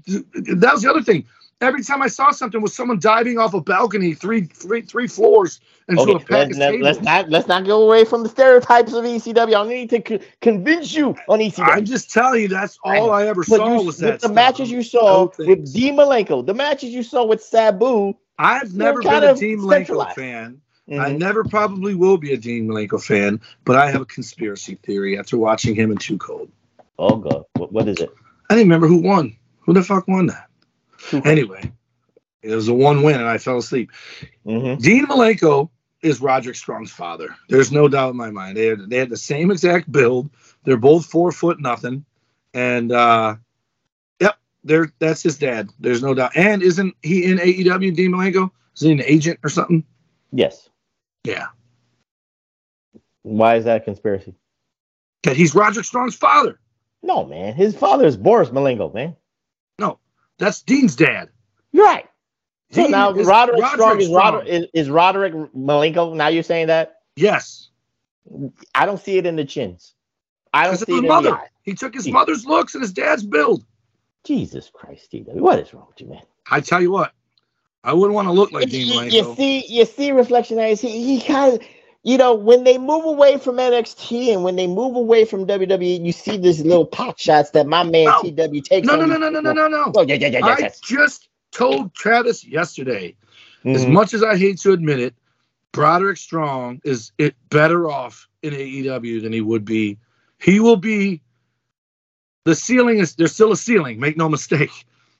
to. 0.07 0.25
That 0.57 0.73
was 0.73 0.83
the 0.83 0.91
other 0.91 1.03
thing. 1.03 1.27
Every 1.61 1.83
time 1.83 2.03
I 2.03 2.07
saw 2.07 2.31
something 2.31 2.61
was 2.63 2.73
someone 2.73 3.01
diving 3.01 3.39
off 3.39 3.53
a 3.53 3.61
balcony, 3.61 4.15
three, 4.15 4.43
three, 4.43 4.83
three 4.83 5.09
floors, 5.09 5.61
into 5.89 6.03
Okay, 6.03 6.13
a 6.13 6.21
pack 6.21 6.51
of 6.53 6.57
let, 6.59 6.81
Let's 6.81 7.01
not 7.01 7.31
let's 7.31 7.49
not 7.49 7.65
go 7.67 7.83
away 7.83 8.05
from 8.05 8.23
the 8.23 8.29
stereotypes 8.29 8.93
of 8.93 9.05
ECW. 9.05 9.65
I 9.65 9.69
need 9.69 9.91
to 9.91 10.01
co- 10.01 10.19
convince 10.41 10.95
you 10.95 11.17
on 11.29 11.41
ECW. 11.41 11.65
I'm 11.69 11.85
just 11.85 12.13
telling 12.13 12.43
you, 12.43 12.49
that's 12.49 12.79
all 12.85 13.11
I 13.11 13.27
ever 13.27 13.43
saw 13.43 13.73
you- 13.81 13.87
was 13.87 13.87
with 13.87 13.99
that. 13.99 14.13
the 14.21 14.27
stuff. 14.29 14.35
matches 14.35 14.71
you 14.71 14.83
saw 14.83 15.27
things. 15.29 15.49
with 15.49 15.75
Dean 15.75 15.97
Malenko, 15.97 16.47
the 16.47 16.55
matches 16.55 16.91
you 16.91 17.03
saw 17.03 17.25
with 17.25 17.43
Sabu. 17.43 18.15
I've 18.39 18.75
never 18.75 19.03
been 19.03 19.25
a 19.25 19.35
Dean 19.35 19.59
Malenko 19.59 20.13
fan. 20.15 20.61
I 20.91 21.11
Mhm. 21.11 21.19
never 21.19 21.43
probably 21.45 21.95
will 21.95 22.19
be 22.19 22.33
a 22.33 22.37
Dean 22.37 22.69
Malenko 22.69 23.03
fan, 23.03 23.41
but 23.65 23.77
I 23.77 23.91
have 23.91 24.01
a 24.03 24.07
conspiracy 24.07 24.77
theory 24.87 25.19
after 25.19 25.37
watching 25.37 25.75
him 25.75 25.91
in 25.91 25.97
Two 25.99 26.19
Cold. 26.19 26.51
Oh 27.01 27.17
god, 27.17 27.45
what, 27.57 27.73
what 27.73 27.89
is 27.89 27.99
it? 27.99 28.11
I 28.49 28.55
didn't 28.55 28.69
remember 28.69 28.87
who 28.87 29.03
won. 29.03 29.37
Who 29.61 29.73
the 29.75 29.83
fuck 29.83 30.07
won 30.07 30.27
that? 30.27 30.48
Anyway, 31.25 31.73
it 32.43 32.55
was 32.55 32.69
a 32.69 32.75
one 32.75 33.03
win, 33.03 33.17
and 33.17 33.29
I 33.29 33.39
fell 33.39 33.59
asleep. 33.59 33.91
Mhm. 34.47 34.81
Dean 34.81 35.07
Malenko 35.07 35.71
is 36.03 36.21
Roderick 36.21 36.57
Strong's 36.57 36.91
father. 36.91 37.35
There's 37.49 37.73
no 37.73 37.89
doubt 37.89 38.11
in 38.11 38.17
my 38.17 38.31
mind. 38.31 38.57
They 38.57 38.67
had, 38.67 38.89
they 38.91 38.97
had 38.99 39.11
the 39.11 39.17
same 39.17 39.51
exact 39.51 39.91
build. 39.91 40.31
They're 40.65 40.77
both 40.77 41.07
four 41.07 41.33
foot 41.33 41.61
nothing, 41.61 42.05
and 42.55 42.93
uh, 42.93 43.37
yep, 44.21 44.37
they're 44.65 44.93
that's 44.99 45.23
his 45.23 45.39
dad. 45.39 45.71
There's 45.81 46.03
no 46.03 46.15
doubt. 46.15 46.33
And 46.37 46.63
isn't 46.63 46.95
he 47.03 47.25
in 47.25 47.39
AEW? 47.39 47.95
Dean 47.95 48.13
Malenko 48.13 48.51
is 48.75 48.81
he 48.83 48.93
an 48.93 49.03
agent 49.03 49.41
or 49.43 49.51
something? 49.51 49.85
Yes. 50.33 50.69
Yeah, 51.25 51.49
Why 53.23 53.57
is 53.57 53.65
that 53.65 53.83
a 53.83 53.85
conspiracy? 53.85 54.35
that 55.25 55.37
he's 55.37 55.55
Roderick 55.55 55.85
Strong's 55.85 56.15
father. 56.15 56.59
No, 57.03 57.25
man. 57.25 57.55
His 57.55 57.75
father 57.77 58.07
is 58.07 58.17
Boris 58.17 58.51
Malenko, 58.51 58.95
man. 58.95 59.17
That's 60.39 60.63
Dean's 60.63 60.97
dad. 60.97 61.29
You're 61.73 61.85
right. 61.85 62.09
So 62.71 62.83
Dean 62.83 62.91
now 62.91 63.13
is 63.13 63.27
Roderick, 63.27 63.65
Strong 63.67 63.79
Roderick 63.79 64.03
is. 64.03 64.11
Roderick 64.11 64.49
is, 64.49 64.67
is 64.75 64.91
Roderick 64.91 65.35
Malenko. 65.55 66.15
Now 66.15 66.29
you're 66.29 66.43
saying 66.43 66.69
that? 66.69 67.01
Yes, 67.17 67.71
I 68.75 68.87
don't 68.87 69.01
see 69.01 69.17
it 69.19 69.27
in 69.27 69.37
the 69.37 69.45
chins. 69.45 69.95
I 70.53 70.67
don't 70.67 70.77
see 70.77 70.83
it 70.83 70.89
his 70.89 70.97
in 70.99 71.03
the 71.03 71.09
mother. 71.09 71.41
He 71.63 71.75
took 71.75 71.95
his 71.95 72.07
Yeah. 72.07 72.15
mother's 72.15 72.47
looks 72.47 72.75
and 72.75 72.83
his 72.83 72.93
dad's 72.93 73.25
build. 73.25 73.65
Jesus 74.25 74.71
Christ, 74.73 75.11
TW. 75.11 75.41
What 75.41 75.59
is 75.59 75.73
wrong 75.73 75.87
with 75.89 76.01
you, 76.01 76.09
man? 76.09 76.23
I 76.51 76.61
tell 76.61 76.81
you 76.81 76.91
what, 76.91 77.13
I 77.85 77.93
wouldn't 77.93 78.15
want 78.15 78.29
to 78.29 78.33
look 78.33 78.53
like 78.53 78.69
Dean 78.69 78.89
Malenko. 78.89 79.13
you 79.13 79.35
see, 79.37 79.67
you 79.67 79.85
see, 79.85 80.11
Reflectionites. 80.11 80.81
He, 80.81 81.19
he 81.19 81.21
kind 81.21 81.55
of, 81.55 81.67
you 82.09 82.17
know, 82.17 82.33
when 82.33 82.65
they 82.65 82.79
move 82.79 83.05
away 83.05 83.37
from 83.37 83.57
NXT 83.57 84.33
and 84.33 84.43
when 84.43 84.57
they 84.57 84.67
move 84.67 84.97
away 84.97 85.27
from 85.27 85.47
WWE, 85.47 86.07
you 86.07 86.13
see 86.13 86.39
these 86.39 86.65
little 86.65 86.87
pot 86.87 87.21
shots 87.21 87.51
that 87.51 87.67
my 87.67 87.83
man 87.83 88.07
No. 88.07 88.23
TW 88.23 88.63
takes. 88.63 88.87
No, 88.87 88.97
no, 88.97 89.05
no, 89.05 89.19
no, 89.19 89.29
no, 89.29 89.41
no, 89.41 89.53
no, 89.53 89.69
no. 89.69 89.93
Oh, 89.95 90.01
yeah, 90.01 90.15
yeah, 90.15 90.29
yeah, 90.29 90.47
I 90.47 90.59
yes, 90.59 90.81
just 90.81 91.29
told 91.53 91.93
Travis 91.93 92.47
yesterday, 92.47 93.15
as 93.67 93.85
Mhm. 93.85 93.93
much 93.93 94.15
as 94.15 94.23
I 94.23 94.39
hate 94.39 94.59
to 94.61 94.73
admit 94.73 95.01
it, 95.01 95.15
Roderick 95.77 96.17
Strong 96.17 96.81
is 96.83 97.13
it 97.19 97.35
better 97.51 97.91
off 97.91 98.27
in 98.43 98.55
AEW 98.55 99.21
than 99.21 99.35
he 99.35 99.43
would 99.43 99.67
be. 99.67 99.99
He 100.39 100.61
will 100.61 100.77
be. 100.77 101.21
The 102.47 102.55
ceiling 102.55 103.01
is 103.01 103.17
there's 103.17 103.35
still 103.35 103.53
a 103.53 103.57
ceiling, 103.57 104.01
make 104.01 104.17
no 104.17 104.31
mistake, 104.31 104.71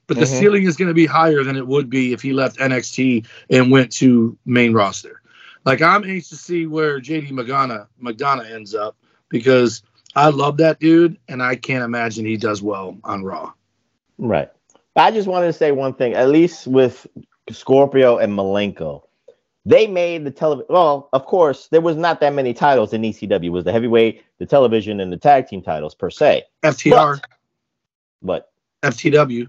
but 0.07 0.17
the 0.17 0.25
Mhm. 0.25 0.39
ceiling 0.39 0.63
is 0.63 0.75
going 0.75 0.87
to 0.87 0.95
be 0.95 1.05
higher 1.05 1.43
than 1.43 1.55
it 1.55 1.67
would 1.67 1.87
be 1.87 2.13
if 2.13 2.21
he 2.23 2.33
left 2.33 2.57
NXT 2.57 3.27
and 3.51 3.69
went 3.69 3.91
to 3.97 4.35
main 4.43 4.73
roster. 4.73 5.18
Like 5.65 5.81
I'm 5.81 6.03
anxious 6.03 6.29
to 6.29 6.35
see 6.35 6.65
where 6.65 6.99
JD 6.99 7.31
Magana 7.31 7.87
McDonagh 8.01 8.51
ends 8.51 8.73
up 8.73 8.95
because 9.29 9.83
I 10.15 10.29
love 10.29 10.57
that 10.57 10.79
dude 10.79 11.17
and 11.27 11.43
I 11.43 11.55
can't 11.55 11.83
imagine 11.83 12.25
he 12.25 12.37
does 12.37 12.61
well 12.61 12.97
on 13.03 13.23
Raw. 13.23 13.53
Right. 14.17 14.49
I 14.95 15.11
just 15.11 15.27
wanted 15.27 15.47
to 15.47 15.53
say 15.53 15.71
one 15.71 15.93
thing. 15.93 16.13
At 16.13 16.29
least 16.29 16.67
with 16.67 17.07
Scorpio 17.49 18.17
and 18.17 18.33
Malenko, 18.33 19.03
they 19.65 19.87
made 19.87 20.25
the 20.25 20.31
television. 20.31 20.67
Well, 20.69 21.09
of 21.13 21.25
course, 21.25 21.67
there 21.67 21.79
was 21.81 21.95
not 21.95 22.19
that 22.21 22.33
many 22.33 22.53
titles 22.53 22.91
in 22.91 23.01
ECW. 23.03 23.45
It 23.45 23.49
was 23.49 23.65
the 23.65 23.71
heavyweight, 23.71 24.23
the 24.39 24.45
television, 24.45 24.99
and 24.99 25.11
the 25.11 25.17
tag 25.17 25.47
team 25.47 25.61
titles 25.61 25.95
per 25.95 26.09
se. 26.09 26.43
FTR, 26.63 27.21
But 28.21 28.51
FTW. 28.83 29.47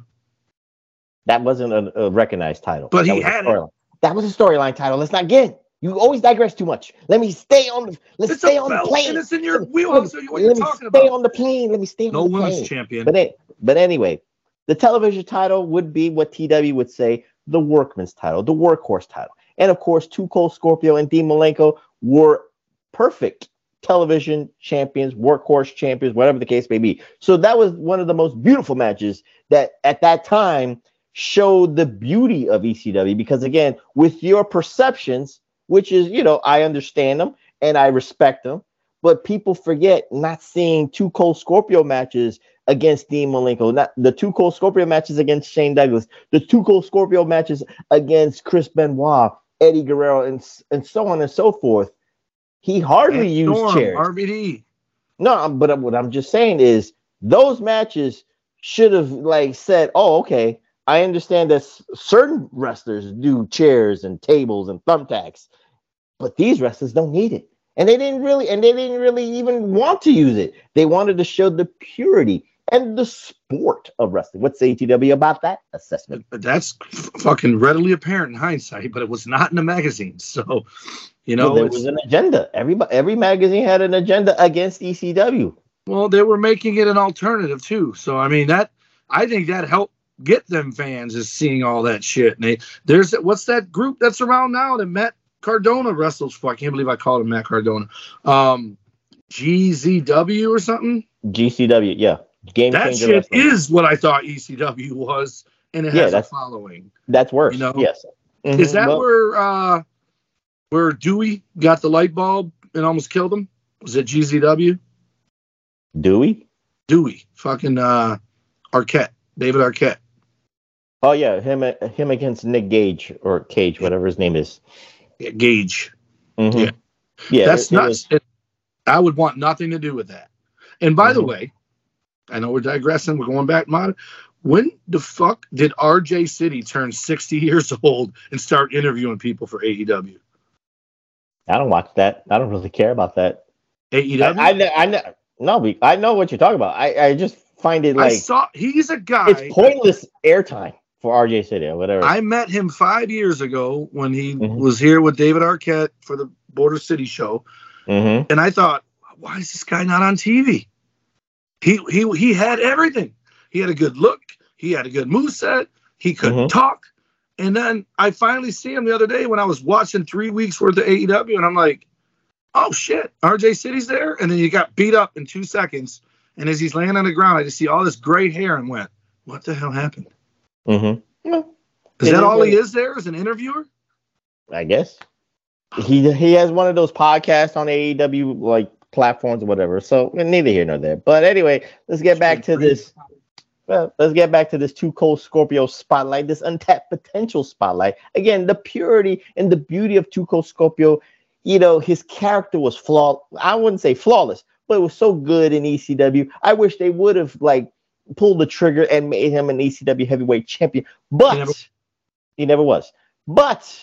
that 1.27 1.43
wasn't 1.43 1.73
a, 1.73 2.01
a 2.07 2.11
recognized 2.11 2.63
title. 2.63 2.89
But 2.91 3.07
That 3.07 3.15
he 3.15 3.21
had 3.21 3.47
it. 3.47 3.71
That 4.03 4.15
was 4.15 4.25
a 4.25 4.37
storyline 4.37 4.77
title. 4.77 4.99
Let's 4.99 5.13
not 5.13 5.27
get. 5.29 5.61
You 5.83 5.99
always 5.99 6.21
digress 6.21 6.55
too 6.55 6.67
much. 6.67 6.93
Let 7.09 7.21
me 7.21 7.33
stay 7.33 7.69
on 7.71 7.87
the. 7.87 7.99
Let's 8.19 8.33
It's 8.33 8.43
stay 8.43 8.59
on 8.59 8.71
the 8.71 8.81
plane. 8.85 9.11
and 9.11 9.19
it's 9.19 9.33
in 9.33 9.43
your 9.43 9.61
Let 9.61 9.69
me- 9.69 9.73
wheelhouse. 9.73 10.13
let 10.15 10.23
me- 10.25 10.29
What 10.29 10.43
let 10.43 10.57
me 10.59 10.67
stay 10.77 10.87
about? 10.87 11.11
on 11.11 11.23
the 11.23 11.31
plane. 11.31 11.71
Let 11.71 11.81
me 11.81 11.87
stay 11.87 12.09
on 12.09 12.13
No 12.13 12.25
the 12.29 12.35
women's 12.35 12.57
plane. 12.57 12.65
champion. 12.67 13.05
But 13.07 13.17
it, 13.17 13.41
but 13.63 13.77
anyway, 13.79 14.21
the 14.67 14.75
television 14.75 15.25
title 15.25 15.67
would 15.67 15.93
be 15.93 16.11
what 16.11 16.33
TW 16.33 16.75
would 16.75 16.91
say 16.91 17.25
the 17.47 17.61
workman's 17.61 18.13
title, 18.13 18.43
the 18.43 18.53
workhorse 18.55 19.09
title. 19.09 19.35
And 19.57 19.71
of 19.71 19.81
course, 19.81 20.07
Two 20.07 20.29
Cold 20.29 20.53
Scorpio 20.53 20.97
and 20.97 21.09
Dean 21.09 21.27
Malenko 21.29 21.79
were 22.03 22.45
perfect 22.93 23.49
television 23.83 24.51
champions, 24.61 25.15
workhorse 25.15 25.75
champions, 25.75 26.15
whatever 26.15 26.39
the 26.39 26.45
case 26.47 26.69
may 26.69 26.77
be. 26.79 27.01
So 27.21 27.39
that 27.39 27.57
was 27.57 27.73
one 27.73 27.99
of 28.01 28.07
the 28.07 28.15
most 28.15 28.43
beautiful 28.43 28.75
matches 28.75 29.23
that 29.49 29.73
at 29.85 30.03
that 30.03 30.25
time 30.25 30.83
showed 31.13 31.75
the 31.77 31.87
beauty 31.87 32.49
of 32.51 32.63
ECW 32.63 33.17
because 33.17 33.43
again, 33.43 33.77
with 33.95 34.23
your 34.23 34.45
perceptions, 34.45 35.41
which 35.71 35.93
is, 35.93 36.09
you 36.09 36.25
know, 36.25 36.41
I 36.45 36.63
understand 36.63 37.21
them 37.21 37.37
and 37.63 37.79
I 37.79 37.87
respect 37.87 38.43
them, 38.43 38.61
but 39.03 39.23
people 39.23 39.55
forget 39.55 40.09
not 40.11 40.43
seeing 40.43 40.89
two 40.91 41.11
Cold 41.11 41.39
Scorpio 41.39 41.85
matches 41.85 42.41
against 42.67 43.09
Dean 43.09 43.31
Malenko, 43.31 43.73
not 43.73 43.93
the 43.97 44.11
two 44.11 44.33
Cold 44.33 44.57
Scorpio 44.57 44.85
matches 44.85 45.19
against 45.19 45.49
Shane 45.49 45.77
Douglas, 45.77 46.09
the 46.33 46.41
two 46.41 46.65
Cold 46.65 46.85
Scorpio 46.85 47.25
matches 47.25 47.63
against 47.93 48.43
Chris 48.43 48.67
Benoit, 48.67 49.31
Eddie 49.61 49.85
Guerrero, 49.85 50.25
and 50.25 50.45
and 50.73 50.85
so 50.85 51.07
on 51.07 51.23
and 51.23 51.31
so 51.31 51.53
forth. 51.53 51.93
He 52.59 52.81
hardly 52.81 53.29
And 53.29 53.35
used 53.35 53.57
Storm, 53.59 53.75
chairs. 53.75 53.97
RVD. 53.97 54.65
No, 55.21 55.49
but 55.51 55.79
what 55.79 55.95
I'm 55.95 56.11
just 56.11 56.33
saying 56.33 56.59
is 56.59 56.93
those 57.23 57.61
matches 57.61 58.25
should 58.61 58.93
have 58.93 59.13
like 59.13 59.55
said, 59.55 59.93
"Oh, 59.95 60.19
okay, 60.19 60.59
I 60.89 61.05
understand 61.05 61.53
that 61.53 61.63
certain 61.95 62.49
wrestlers 62.51 63.13
do 63.13 63.47
chairs 63.47 64.03
and 64.03 64.21
tables 64.21 64.69
and 64.69 64.85
thumbtacks, 64.85 65.47
but 66.21 66.37
these 66.37 66.61
wrestlers 66.61 66.93
don't 66.93 67.13
need 67.13 67.33
it." 67.33 67.49
And 67.77 67.89
they 67.89 67.97
didn't 67.97 68.23
really, 68.23 68.49
and 68.49 68.63
they 68.63 68.73
didn't 68.73 69.01
really 69.01 69.25
even 69.25 69.73
want 69.73 70.03
to 70.03 70.13
use 70.13 70.37
it. 70.37 70.55
They 70.75 70.87
wanted 70.87 71.19
to 71.19 71.25
show 71.25 71.51
the 71.51 71.65
purity 71.65 72.45
and 72.71 72.97
the 72.97 73.07
sport 73.07 73.91
of 73.99 74.13
wrestling. 74.13 74.43
What's 74.43 74.61
ATW 74.61 75.13
about 75.13 75.43
that 75.43 75.61
assessment? 75.73 76.25
But 76.31 76.43
that's 76.43 76.75
f- 76.93 77.11
fucking 77.21 77.59
readily 77.59 77.93
apparent 77.93 78.33
in 78.35 78.39
hindsight, 78.39 78.93
but 78.93 79.03
it 79.03 79.09
was 79.09 79.27
not 79.27 79.51
in 79.51 79.57
the 79.57 79.63
magazine. 79.63 80.19
So, 80.31 80.65
you 81.25 81.35
know, 81.37 81.47
Well, 81.47 81.55
there 81.55 81.67
was 81.67 81.87
an 81.87 81.97
agenda. 82.05 82.49
Every 82.55 82.77
every 82.91 83.17
magazine 83.17 83.65
had 83.65 83.81
an 83.81 83.95
agenda 83.95 84.41
against 84.43 84.81
ECW. 84.81 85.57
Well, 85.87 86.09
they 86.09 86.23
were 86.23 86.37
making 86.37 86.77
it 86.77 86.87
an 86.87 86.99
alternative 86.99 87.63
too. 87.63 87.95
So 87.95 88.19
I 88.19 88.29
mean 88.29 88.47
that 88.49 88.71
I 89.09 89.27
think 89.27 89.49
that 89.49 89.69
helped 89.69 89.95
get 90.23 90.47
them 90.47 90.71
fans 90.71 91.15
is 91.15 91.31
seeing 91.31 91.65
all 91.65 91.83
that 91.83 92.05
shit. 92.05 92.35
And 92.35 92.45
they 92.45 92.59
there's 92.85 93.13
what's 93.13 93.47
that 93.47 93.73
group 93.73 93.99
that's 94.01 94.21
around 94.21 94.53
now 94.53 94.77
that 94.77 94.87
Matt 94.87 95.15
Cardona 95.41 95.93
wrestles 95.93 96.35
for? 96.35 96.53
I 96.53 96.57
can't 96.57 96.73
believe 96.73 96.89
I 96.89 96.97
called 96.97 97.23
him 97.23 97.29
Matt 97.31 97.45
Cardona. 97.47 97.89
Um 98.25 98.77
GZW 99.31 100.51
or 100.55 100.59
something. 100.59 101.05
GCW, 101.27 101.95
yeah. 101.97 102.19
Game 102.55 102.73
That 102.73 102.97
shit 102.97 103.09
wrestling. 103.11 103.41
is 103.41 103.71
what 103.71 103.85
I 103.85 103.95
thought 103.97 104.25
ECW 104.25 104.93
was, 104.93 105.45
and 105.75 105.87
it 105.87 105.95
Yeah, 105.95 106.03
has 106.05 106.15
a 106.15 106.23
following. 106.23 106.91
That's 107.09 107.33
worse. 107.33 107.55
You 107.55 107.61
know? 107.61 107.75
yes. 107.77 108.05
Is 108.45 108.71
Mhm, 108.71 108.73
that 108.73 108.89
well, 108.89 108.99
where 108.99 109.37
uh 109.37 109.83
where 110.71 110.93
Dewey 110.93 111.43
got 111.59 111.83
the 111.83 111.91
light 111.91 112.15
bulb 112.15 112.53
and 112.75 112.85
almost 112.85 113.11
killed 113.11 113.33
him? 113.33 113.49
Was 113.83 113.97
it 113.97 114.07
GZW? 114.07 114.79
Dewey? 116.01 116.47
Dewey, 116.89 117.25
fucking 117.35 117.79
uh 117.79 118.19
Arquette, 118.73 119.11
David 119.39 119.61
Arquette. 119.61 119.97
Oh 121.03 121.13
yeah, 121.13 121.41
him 121.41 121.63
him 121.63 122.11
against 122.11 122.45
Nick 122.45 122.69
Gage 122.69 123.13
or 123.23 123.41
Cage, 123.41 123.81
whatever 123.81 124.07
his 124.07 124.19
name 124.19 124.37
is. 124.37 124.61
Gage. 125.21 125.93
Mhm. 126.39 126.55
Yeah. 126.59 126.71
Yeah, 127.31 127.47
That's 127.47 127.71
it- 127.71 127.77
it 127.77 127.83
was- 127.83 128.07
It- 128.11 128.23
I 128.87 128.99
would 128.99 129.17
want 129.17 129.37
nothing 129.37 129.71
to 129.71 129.79
do 129.79 129.95
with 129.95 130.09
that. 130.09 130.31
And 130.81 130.97
by 130.97 131.13
the 131.13 131.23
Mhm. 131.23 131.29
way, 131.29 131.53
I 132.31 132.41
know 132.41 132.51
we're 132.51 132.61
digressing. 132.61 133.19
We're 133.19 133.27
going 133.27 133.47
back. 133.47 133.69
Mod. 133.69 133.95
When 134.43 134.71
the 134.89 135.01
fuck 135.01 135.45
did 135.53 135.73
RJ 135.77 136.25
City 136.27 136.63
turn 136.63 136.93
60 136.93 137.37
years 137.39 137.73
old 137.83 138.13
and 138.31 138.41
start 138.41 138.73
interviewing 138.75 139.19
people 139.19 139.47
for 139.47 139.63
AEW? 139.63 140.19
I 141.47 141.59
don't 141.59 141.69
watch 141.69 141.91
that. 141.97 142.23
I 142.31 142.39
don't 142.39 142.49
really 142.49 142.71
care 142.71 142.91
about 142.91 143.17
that. 143.17 143.45
AEW? 143.93 144.23
I, 144.39 144.49
I, 144.49 144.53
kn- 144.55 144.73
I, 144.75 144.87
kn- 144.87 145.15
no, 145.41 145.75
I 145.83 145.97
know 145.97 146.15
what 146.15 146.31
you're 146.31 146.39
talking 146.39 146.55
about. 146.55 146.77
I, 146.77 147.09
I 147.09 147.15
just 147.15 147.37
find 147.59 147.85
it 147.85 147.97
I 147.97 148.05
like 148.09 148.13
saw 148.13 148.47
he's 148.55 148.89
a 148.89 148.97
guy. 148.99 149.31
it's 149.31 149.55
pointless 149.55 150.07
airtime 150.25 150.73
for 151.01 151.15
RJ 151.27 151.47
City 151.47 151.67
or 151.67 151.77
whatever. 151.77 152.05
I 152.05 152.21
met 152.21 152.49
him 152.51 152.69
five 152.69 153.11
years 153.11 153.41
ago 153.41 153.89
when 153.93 154.13
he 154.13 154.35
Mhm. 154.35 154.57
was 154.57 154.79
here 154.79 155.01
with 155.01 155.17
David 155.17 155.43
Arquette 155.43 155.91
for 156.01 156.17
the 156.17 156.31
Border 156.53 156.79
City 156.79 157.05
show, 157.05 157.45
Mhm. 157.89 158.27
and 158.31 158.41
I 158.41 158.51
thought, 158.51 158.85
why 159.17 159.39
is 159.39 159.53
this 159.53 159.65
guy 159.65 159.85
not 159.85 160.03
on 160.03 160.17
TV? 160.17 160.69
He 161.61 161.79
he 161.89 162.11
he 162.17 162.33
had 162.33 162.61
everything. 162.61 163.15
He 163.51 163.59
had 163.61 163.71
a 163.71 163.75
good 163.75 163.97
look. 163.97 164.21
He 164.57 164.73
had 164.73 164.87
a 164.87 164.91
good 164.91 165.09
moveset. 165.09 165.67
He 165.99 166.15
could 166.15 166.33
Mhm. 166.33 166.49
talk. 166.49 166.87
And 167.39 167.57
then 167.57 167.87
I 167.99 168.11
finally 168.11 168.51
see 168.51 168.75
him 168.75 168.85
the 168.85 168.95
other 168.95 169.07
day 169.07 169.27
when 169.27 169.39
I 169.39 169.45
was 169.45 169.63
watching 169.63 170.05
three 170.05 170.31
weeks 170.31 170.61
worth 170.61 170.77
of 170.77 170.85
AEW, 170.87 171.37
and 171.37 171.45
I'm 171.45 171.55
like, 171.55 171.87
oh 172.55 172.73
shit, 172.73 173.13
RJ 173.23 173.55
City's 173.55 173.87
there. 173.87 174.15
And 174.21 174.31
then 174.31 174.39
he 174.39 174.49
got 174.51 174.77
beat 174.77 174.95
up 174.95 175.17
in 175.17 175.25
two 175.25 175.45
seconds. 175.45 176.03
And 176.37 176.49
as 176.49 176.61
he's 176.61 176.75
laying 176.75 176.97
on 176.97 177.05
the 177.05 177.13
ground, 177.13 177.39
I 177.39 177.45
just 177.45 177.57
see 177.57 177.69
all 177.69 177.85
this 177.85 177.97
gray 177.97 178.31
hair 178.31 178.57
and 178.57 178.69
went, 178.69 178.91
what 179.25 179.45
the 179.45 179.55
hell 179.55 179.71
happened? 179.71 180.07
Mhm. 180.69 181.03
Is 181.25 182.11
that 182.11 182.25
all 182.25 182.41
he 182.43 182.55
is 182.55 182.73
there 182.73 182.97
as 182.97 183.07
an 183.07 183.15
interviewer? 183.15 183.67
I 184.53 184.65
guess 184.65 184.99
he 185.85 186.13
he 186.13 186.33
has 186.33 186.51
one 186.51 186.67
of 186.67 186.75
those 186.75 186.93
podcasts 186.93 187.57
on 187.57 187.69
AEW 187.69 188.41
like 188.41 188.71
platforms 188.91 189.43
or 189.43 189.47
whatever. 189.47 189.81
So 189.81 190.11
neither 190.15 190.51
here 190.51 190.65
nor 190.65 190.79
there. 190.79 190.97
But 190.97 191.25
anyway, 191.25 191.65
let's 191.89 192.03
get 192.03 192.19
back 192.19 192.43
to 192.45 192.57
this. 192.57 192.93
Well, 193.67 193.95
let's 194.01 194.15
get 194.15 194.33
back 194.33 194.51
to 194.51 194.59
this 194.59 194.73
Two 194.73 194.91
Cold 194.93 195.21
Scorpio 195.21 195.67
spotlight, 195.67 196.27
this 196.27 196.43
untapped 196.43 196.91
potential 196.91 197.45
spotlight. 197.45 197.95
Again, 198.17 198.47
the 198.49 198.57
purity 198.57 199.23
and 199.37 199.53
the 199.53 199.57
beauty 199.57 199.97
of 199.97 200.11
Two 200.11 200.27
Cold 200.27 200.47
Scorpio. 200.47 201.01
You 201.45 201.59
know, 201.59 201.79
his 201.79 202.03
character 202.03 202.59
was 202.59 202.77
flawed. 202.77 203.19
I 203.41 203.55
wouldn't 203.55 203.81
say 203.81 203.95
flawless, 203.95 204.43
but 204.67 204.75
it 204.75 204.81
was 204.81 204.93
so 204.93 205.15
good 205.15 205.53
in 205.53 205.63
ECW. 205.63 206.29
I 206.43 206.53
wish 206.53 206.77
they 206.77 206.91
would 206.91 207.17
have 207.17 207.41
like 207.41 207.73
pulled 208.17 208.39
the 208.39 208.47
trigger 208.47 208.87
and 208.91 209.11
made 209.11 209.31
him 209.31 209.51
an 209.51 209.59
ECW 209.59 210.07
heavyweight 210.07 210.47
champion. 210.47 210.85
But 211.11 211.33
He 211.33 211.39
never- 211.39 211.53
he 212.37 212.47
never 212.47 212.63
was. 212.63 212.93
But 213.27 213.79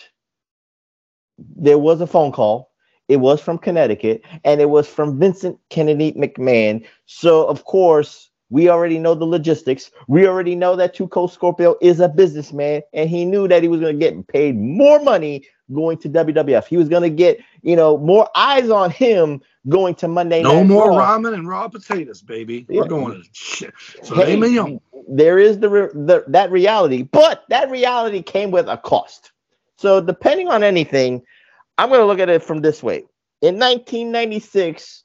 there 1.38 1.78
was 1.78 2.00
a 2.00 2.06
phone 2.06 2.32
call. 2.32 2.70
It 3.08 3.18
was 3.18 3.40
from 3.40 3.58
Connecticut, 3.58 4.22
and 4.44 4.60
it 4.60 4.68
was 4.68 4.86
from 4.86 5.18
Vincent 5.18 5.58
Kennedy 5.70 6.12
McMahon. 6.12 6.84
So, 7.06 7.46
of 7.46 7.64
course, 7.64 8.30
we 8.50 8.68
already 8.68 8.98
know 8.98 9.14
the 9.14 9.24
logistics. 9.24 9.90
We 10.08 10.26
already 10.26 10.54
know 10.54 10.76
that 10.76 10.94
Two 10.94 11.08
Scorpio 11.30 11.76
is 11.80 12.00
a 12.00 12.08
businessman, 12.08 12.82
and 12.92 13.08
he 13.08 13.24
knew 13.24 13.48
that 13.48 13.62
he 13.62 13.68
was 13.68 13.80
going 13.80 13.98
to 13.98 14.04
get 14.04 14.26
paid 14.28 14.56
more 14.56 15.00
money 15.02 15.46
going 15.72 15.98
to 15.98 16.08
WWF. 16.08 16.66
He 16.66 16.76
was 16.76 16.88
going 16.88 17.02
to 17.02 17.10
get, 17.10 17.40
you 17.62 17.76
know, 17.76 17.98
more 17.98 18.28
eyes 18.34 18.70
on 18.70 18.90
him 18.90 19.40
going 19.68 19.94
to 19.96 20.08
Monday 20.08 20.42
No 20.42 20.58
Night 20.58 20.68
more 20.68 20.90
Raw. 20.90 21.18
ramen 21.18 21.34
and 21.34 21.48
raw 21.48 21.68
potatoes, 21.68 22.22
baby. 22.22 22.66
Yeah. 22.68 22.82
We're 22.82 22.88
going 22.88 23.22
to 23.22 23.28
shit. 23.32 23.74
So 24.02 24.14
Hey, 24.14 24.80
there 25.08 25.38
is 25.38 25.58
the, 25.58 25.68
re- 25.68 25.90
the 25.92 26.24
that 26.28 26.50
reality, 26.50 27.02
but 27.02 27.44
that 27.48 27.70
reality 27.70 28.22
came 28.22 28.50
with 28.50 28.68
a 28.68 28.76
cost. 28.76 29.32
So 29.76 30.00
depending 30.00 30.48
on 30.48 30.62
anything, 30.62 31.22
I'm 31.76 31.88
going 31.88 32.00
to 32.00 32.06
look 32.06 32.18
at 32.18 32.28
it 32.28 32.42
from 32.42 32.60
this 32.60 32.82
way. 32.82 33.04
In 33.40 33.54
1996, 33.58 35.04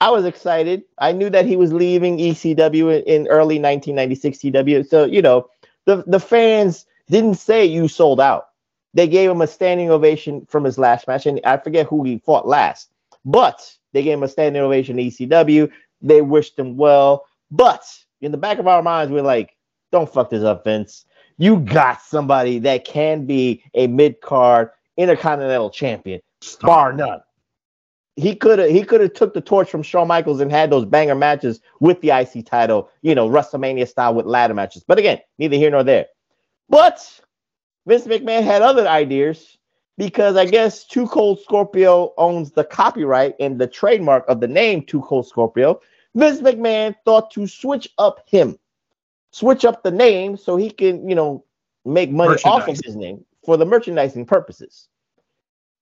I 0.00 0.10
was 0.10 0.24
excited. 0.24 0.82
I 0.98 1.12
knew 1.12 1.30
that 1.30 1.46
he 1.46 1.56
was 1.56 1.72
leaving 1.72 2.18
ECW 2.18 2.98
in, 2.98 3.02
in 3.04 3.28
early 3.28 3.58
1996 3.58 4.38
CW. 4.38 4.88
So 4.88 5.04
you 5.04 5.22
know, 5.22 5.48
the 5.86 6.04
the 6.06 6.20
fans 6.20 6.86
didn't 7.08 7.34
say 7.34 7.64
you 7.64 7.88
sold 7.88 8.20
out. 8.20 8.49
They 8.94 9.06
gave 9.06 9.30
him 9.30 9.40
a 9.40 9.46
standing 9.46 9.90
ovation 9.90 10.46
from 10.46 10.64
his 10.64 10.78
last 10.78 11.06
match, 11.06 11.26
and 11.26 11.40
I 11.44 11.56
forget 11.58 11.86
who 11.86 12.02
he 12.02 12.18
fought 12.18 12.46
last, 12.46 12.90
but 13.24 13.76
they 13.92 14.02
gave 14.02 14.14
him 14.14 14.22
a 14.22 14.28
standing 14.28 14.62
ovation 14.62 14.98
in 14.98 15.08
ECW. 15.08 15.70
They 16.02 16.22
wished 16.22 16.58
him 16.58 16.76
well, 16.76 17.26
but 17.50 17.84
in 18.20 18.32
the 18.32 18.38
back 18.38 18.58
of 18.58 18.66
our 18.66 18.82
minds, 18.82 19.12
we're 19.12 19.22
like, 19.22 19.56
don't 19.92 20.12
fuck 20.12 20.30
this 20.30 20.44
up, 20.44 20.64
Vince. 20.64 21.04
You 21.38 21.58
got 21.60 22.02
somebody 22.02 22.58
that 22.60 22.84
can 22.84 23.26
be 23.26 23.62
a 23.74 23.86
mid 23.86 24.20
card 24.20 24.70
intercontinental 24.96 25.70
champion, 25.70 26.20
bar 26.60 26.92
none. 26.92 27.20
He 28.16 28.34
could 28.34 28.58
have 28.58 28.70
he 28.70 28.82
could 28.82 29.00
have 29.00 29.14
took 29.14 29.32
the 29.32 29.40
torch 29.40 29.70
from 29.70 29.82
Shawn 29.82 30.08
Michaels 30.08 30.40
and 30.40 30.50
had 30.50 30.70
those 30.70 30.84
banger 30.84 31.14
matches 31.14 31.60
with 31.80 32.00
the 32.02 32.10
IC 32.10 32.44
title, 32.44 32.90
you 33.02 33.14
know, 33.14 33.28
WrestleMania 33.28 33.88
style 33.88 34.14
with 34.14 34.26
ladder 34.26 34.52
matches. 34.52 34.84
But 34.86 34.98
again, 34.98 35.18
neither 35.38 35.56
here 35.56 35.70
nor 35.70 35.82
there. 35.82 36.06
But 36.68 37.20
Vince 37.86 38.06
McMahon 38.06 38.44
had 38.44 38.62
other 38.62 38.86
ideas 38.86 39.58
because 39.96 40.36
I 40.36 40.46
guess 40.46 40.84
Two 40.84 41.06
Cold 41.06 41.40
Scorpio 41.40 42.12
owns 42.16 42.52
the 42.52 42.64
copyright 42.64 43.34
and 43.40 43.58
the 43.58 43.66
trademark 43.66 44.24
of 44.28 44.40
the 44.40 44.48
name 44.48 44.82
Two 44.82 45.02
Cold 45.02 45.26
Scorpio. 45.26 45.80
Vince 46.14 46.40
McMahon 46.40 46.94
thought 47.04 47.30
to 47.32 47.46
switch 47.46 47.88
up 47.98 48.22
him, 48.26 48.58
switch 49.30 49.64
up 49.64 49.82
the 49.82 49.90
name 49.90 50.36
so 50.36 50.56
he 50.56 50.70
can, 50.70 51.08
you 51.08 51.14
know, 51.14 51.44
make 51.84 52.10
money 52.10 52.40
off 52.44 52.68
of 52.68 52.78
his 52.82 52.96
name 52.96 53.24
for 53.44 53.56
the 53.56 53.64
merchandising 53.64 54.26
purposes. 54.26 54.88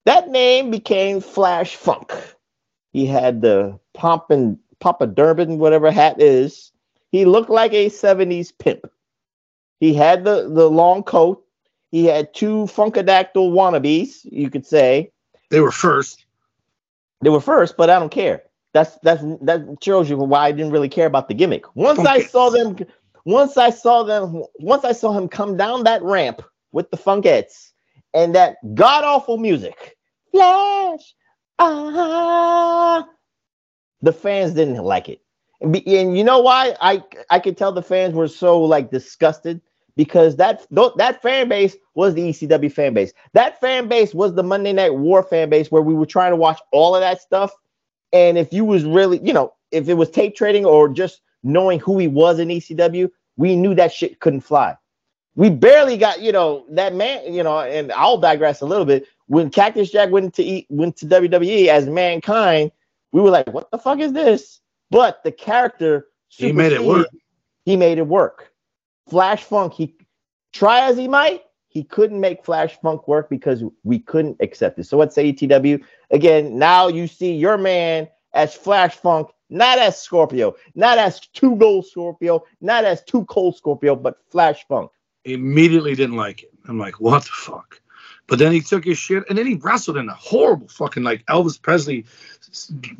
That 0.04 0.28
name 0.28 0.70
became 0.70 1.20
Flash 1.20 1.76
Funk. 1.76 2.12
He 2.92 3.06
had 3.06 3.40
the 3.40 3.78
pomp 3.94 4.30
and 4.30 4.58
Papa 4.80 5.06
Durbin, 5.06 5.58
whatever 5.58 5.90
hat 5.90 6.20
is. 6.20 6.72
He 7.10 7.24
looked 7.24 7.50
like 7.50 7.72
a 7.72 7.90
70s 7.90 8.52
pimp. 8.58 8.90
He 9.80 9.94
had 9.94 10.24
the, 10.24 10.48
the 10.48 10.68
long 10.68 11.02
coat. 11.02 11.44
He 11.90 12.04
had 12.04 12.34
two 12.34 12.64
Funkadactyl 12.66 13.52
wannabes, 13.52 14.20
you 14.24 14.50
could 14.50 14.66
say. 14.66 15.10
They 15.50 15.60
were 15.60 15.72
first. 15.72 16.26
They 17.22 17.30
were 17.30 17.40
first, 17.40 17.76
but 17.76 17.90
I 17.90 17.98
don't 17.98 18.10
care. 18.10 18.42
That's 18.74 18.98
that's 19.02 19.22
that 19.42 19.78
shows 19.82 20.10
you 20.10 20.18
why 20.18 20.46
I 20.46 20.52
didn't 20.52 20.72
really 20.72 20.90
care 20.90 21.06
about 21.06 21.28
the 21.28 21.34
gimmick. 21.34 21.64
Once 21.74 22.00
I 22.00 22.20
saw 22.20 22.50
them, 22.50 22.76
once 23.24 23.56
I 23.56 23.70
saw 23.70 24.02
them, 24.02 24.44
once 24.60 24.84
I 24.84 24.92
saw 24.92 25.12
him 25.12 25.28
come 25.28 25.56
down 25.56 25.84
that 25.84 26.02
ramp 26.02 26.42
with 26.72 26.90
the 26.90 26.98
Funkettes 26.98 27.72
and 28.12 28.34
that 28.34 28.56
god 28.74 29.04
awful 29.04 29.38
music, 29.38 29.96
Flash, 30.30 31.14
ah, 31.58 33.08
the 34.02 34.12
fans 34.12 34.52
didn't 34.52 34.84
like 34.84 35.08
it. 35.08 35.22
And, 35.60 35.72
be, 35.72 35.98
and 35.98 36.16
you 36.16 36.22
know 36.22 36.40
why? 36.40 36.76
I 36.80 37.02
I 37.30 37.40
could 37.40 37.56
tell 37.56 37.72
the 37.72 37.82
fans 37.82 38.14
were 38.14 38.28
so 38.28 38.60
like 38.62 38.90
disgusted 38.90 39.62
because 39.98 40.36
that 40.36 40.64
that 40.70 41.20
fan 41.20 41.48
base 41.48 41.76
was 41.96 42.14
the 42.14 42.30
ECW 42.30 42.72
fan 42.72 42.94
base. 42.94 43.12
That 43.32 43.60
fan 43.60 43.88
base 43.88 44.14
was 44.14 44.32
the 44.32 44.44
Monday 44.44 44.72
Night 44.72 44.94
War 44.94 45.24
fan 45.24 45.50
base 45.50 45.72
where 45.72 45.82
we 45.82 45.92
were 45.92 46.06
trying 46.06 46.30
to 46.30 46.36
watch 46.36 46.60
all 46.72 46.94
of 46.94 47.00
that 47.00 47.20
stuff. 47.20 47.52
And 48.12 48.38
if 48.38 48.52
you 48.52 48.64
was 48.64 48.84
really, 48.84 49.18
you 49.22 49.32
know, 49.32 49.54
if 49.72 49.88
it 49.88 49.94
was 49.94 50.08
tape 50.08 50.36
trading 50.36 50.64
or 50.64 50.88
just 50.88 51.20
knowing 51.42 51.80
who 51.80 51.98
he 51.98 52.06
was 52.06 52.38
in 52.38 52.46
ECW, 52.46 53.10
we 53.36 53.56
knew 53.56 53.74
that 53.74 53.92
shit 53.92 54.20
couldn't 54.20 54.42
fly. 54.42 54.76
We 55.34 55.50
barely 55.50 55.96
got, 55.96 56.20
you 56.20 56.30
know, 56.30 56.64
that 56.70 56.94
man, 56.94 57.34
you 57.34 57.42
know, 57.42 57.58
and 57.58 57.90
I'll 57.92 58.18
digress 58.18 58.60
a 58.60 58.66
little 58.66 58.84
bit. 58.86 59.04
When 59.26 59.50
Cactus 59.50 59.90
Jack 59.90 60.10
went 60.10 60.32
to 60.34 60.44
e, 60.44 60.66
went 60.70 60.96
to 60.98 61.06
WWE 61.06 61.66
as 61.66 61.88
mankind, 61.88 62.70
we 63.10 63.20
were 63.20 63.30
like, 63.30 63.52
what 63.52 63.68
the 63.72 63.78
fuck 63.78 63.98
is 63.98 64.12
this? 64.12 64.60
But 64.92 65.24
the 65.24 65.32
character 65.32 66.06
He 66.28 66.52
made 66.52 66.72
it 66.72 66.84
work. 66.84 67.08
He 67.64 67.76
made 67.76 67.98
it 67.98 68.06
work. 68.06 68.52
Flash 69.08 69.44
Funk, 69.44 69.72
he 69.72 69.94
try 70.52 70.88
as 70.88 70.96
he 70.96 71.08
might, 71.08 71.42
he 71.68 71.84
couldn't 71.84 72.20
make 72.20 72.44
Flash 72.44 72.78
Funk 72.80 73.06
work 73.08 73.28
because 73.28 73.62
we 73.84 73.98
couldn't 73.98 74.36
accept 74.40 74.78
it. 74.78 74.84
So 74.84 74.96
what's 74.96 75.16
AETW? 75.16 75.82
Again, 76.10 76.58
now 76.58 76.88
you 76.88 77.06
see 77.06 77.34
your 77.34 77.58
man 77.58 78.08
as 78.32 78.54
Flash 78.54 78.96
Funk 78.96 79.30
not 79.50 79.78
as 79.78 80.00
Scorpio, 80.00 80.54
not 80.74 80.98
as 80.98 81.20
Two 81.20 81.56
Gold 81.56 81.86
Scorpio, 81.86 82.44
not 82.60 82.84
as 82.84 83.02
Two 83.04 83.24
Cold 83.26 83.56
Scorpio, 83.56 83.96
but 83.96 84.18
Flash 84.30 84.66
Funk. 84.68 84.90
Immediately 85.24 85.94
didn't 85.94 86.16
like 86.16 86.42
it. 86.42 86.50
I'm 86.68 86.78
like, 86.78 87.00
what 87.00 87.22
the 87.22 87.30
fuck? 87.32 87.80
But 88.28 88.38
then 88.38 88.52
he 88.52 88.60
took 88.60 88.84
his 88.84 88.98
shit 88.98 89.24
and 89.28 89.36
then 89.36 89.46
he 89.46 89.54
wrestled 89.54 89.96
in 89.96 90.08
a 90.08 90.14
horrible 90.14 90.68
fucking 90.68 91.02
like 91.02 91.24
Elvis 91.26 91.60
Presley 91.60 92.04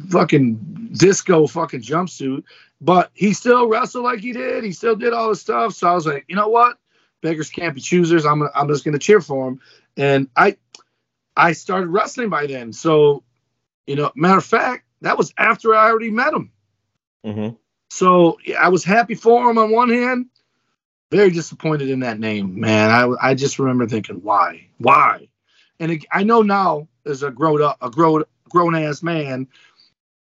fucking 0.09 0.91
disco 0.93 1.47
fucking 1.47 1.83
jumpsuit. 1.83 2.45
But 2.81 3.11
he 3.13 3.35
still 3.35 3.69
wrestled 3.69 4.05
like 4.05 4.21
he 4.21 4.33
did. 4.33 4.65
He 4.65 4.73
still 4.73 4.97
did 4.97 5.13
all 5.13 5.29
the 5.29 5.37
stuff. 5.37 5.75
So 5.75 5.87
I 5.87 5.95
was 5.95 6.07
like, 6.07 6.25
you 6.29 6.35
know 6.35 6.49
what? 6.49 6.79
Beggars 7.21 7.51
can't 7.51 7.75
be 7.75 7.81
choosers. 7.81 8.25
I'm 8.25 8.49
I'm 8.55 8.69
just 8.69 8.85
gonna 8.85 8.99
cheer 8.99 9.21
for 9.21 9.49
him. 9.49 9.61
And 9.99 10.29
I 10.35 10.57
I 11.37 11.53
started 11.53 11.89
wrestling 11.89 12.31
by 12.31 12.47
then. 12.47 12.73
So, 12.73 13.23
you 13.87 13.97
know, 13.97 14.11
matter 14.17 14.39
of 14.39 14.45
fact, 14.45 14.85
that 15.03 15.19
was 15.19 15.35
after 15.37 15.75
I 15.75 15.91
already 15.91 16.11
met 16.11 16.33
him. 16.33 16.53
Mm-hmm. 17.27 17.57
So 17.91 18.39
yeah, 18.47 18.63
I 18.63 18.69
was 18.69 18.83
happy 18.83 19.15
for 19.15 19.51
him 19.51 19.59
on 19.59 19.73
one 19.73 19.91
hand, 19.91 20.27
very 21.11 21.31
disappointed 21.31 21.89
in 21.91 22.01
that 22.01 22.19
name, 22.19 22.61
man. 22.61 22.91
I 22.91 23.31
I 23.31 23.35
just 23.35 23.59
remember 23.59 23.87
thinking, 23.87 24.23
why, 24.23 24.69
why? 24.79 25.29
And 25.81 25.93
it, 25.93 26.05
I 26.13 26.23
know 26.23 26.43
now 26.43 26.89
as 27.07 27.23
a 27.23 27.31
grown 27.31 27.63
up, 27.63 27.79
a 27.81 27.91
grown 27.91 28.25
grown 28.49 28.75
ass 28.75 29.03
man, 29.03 29.49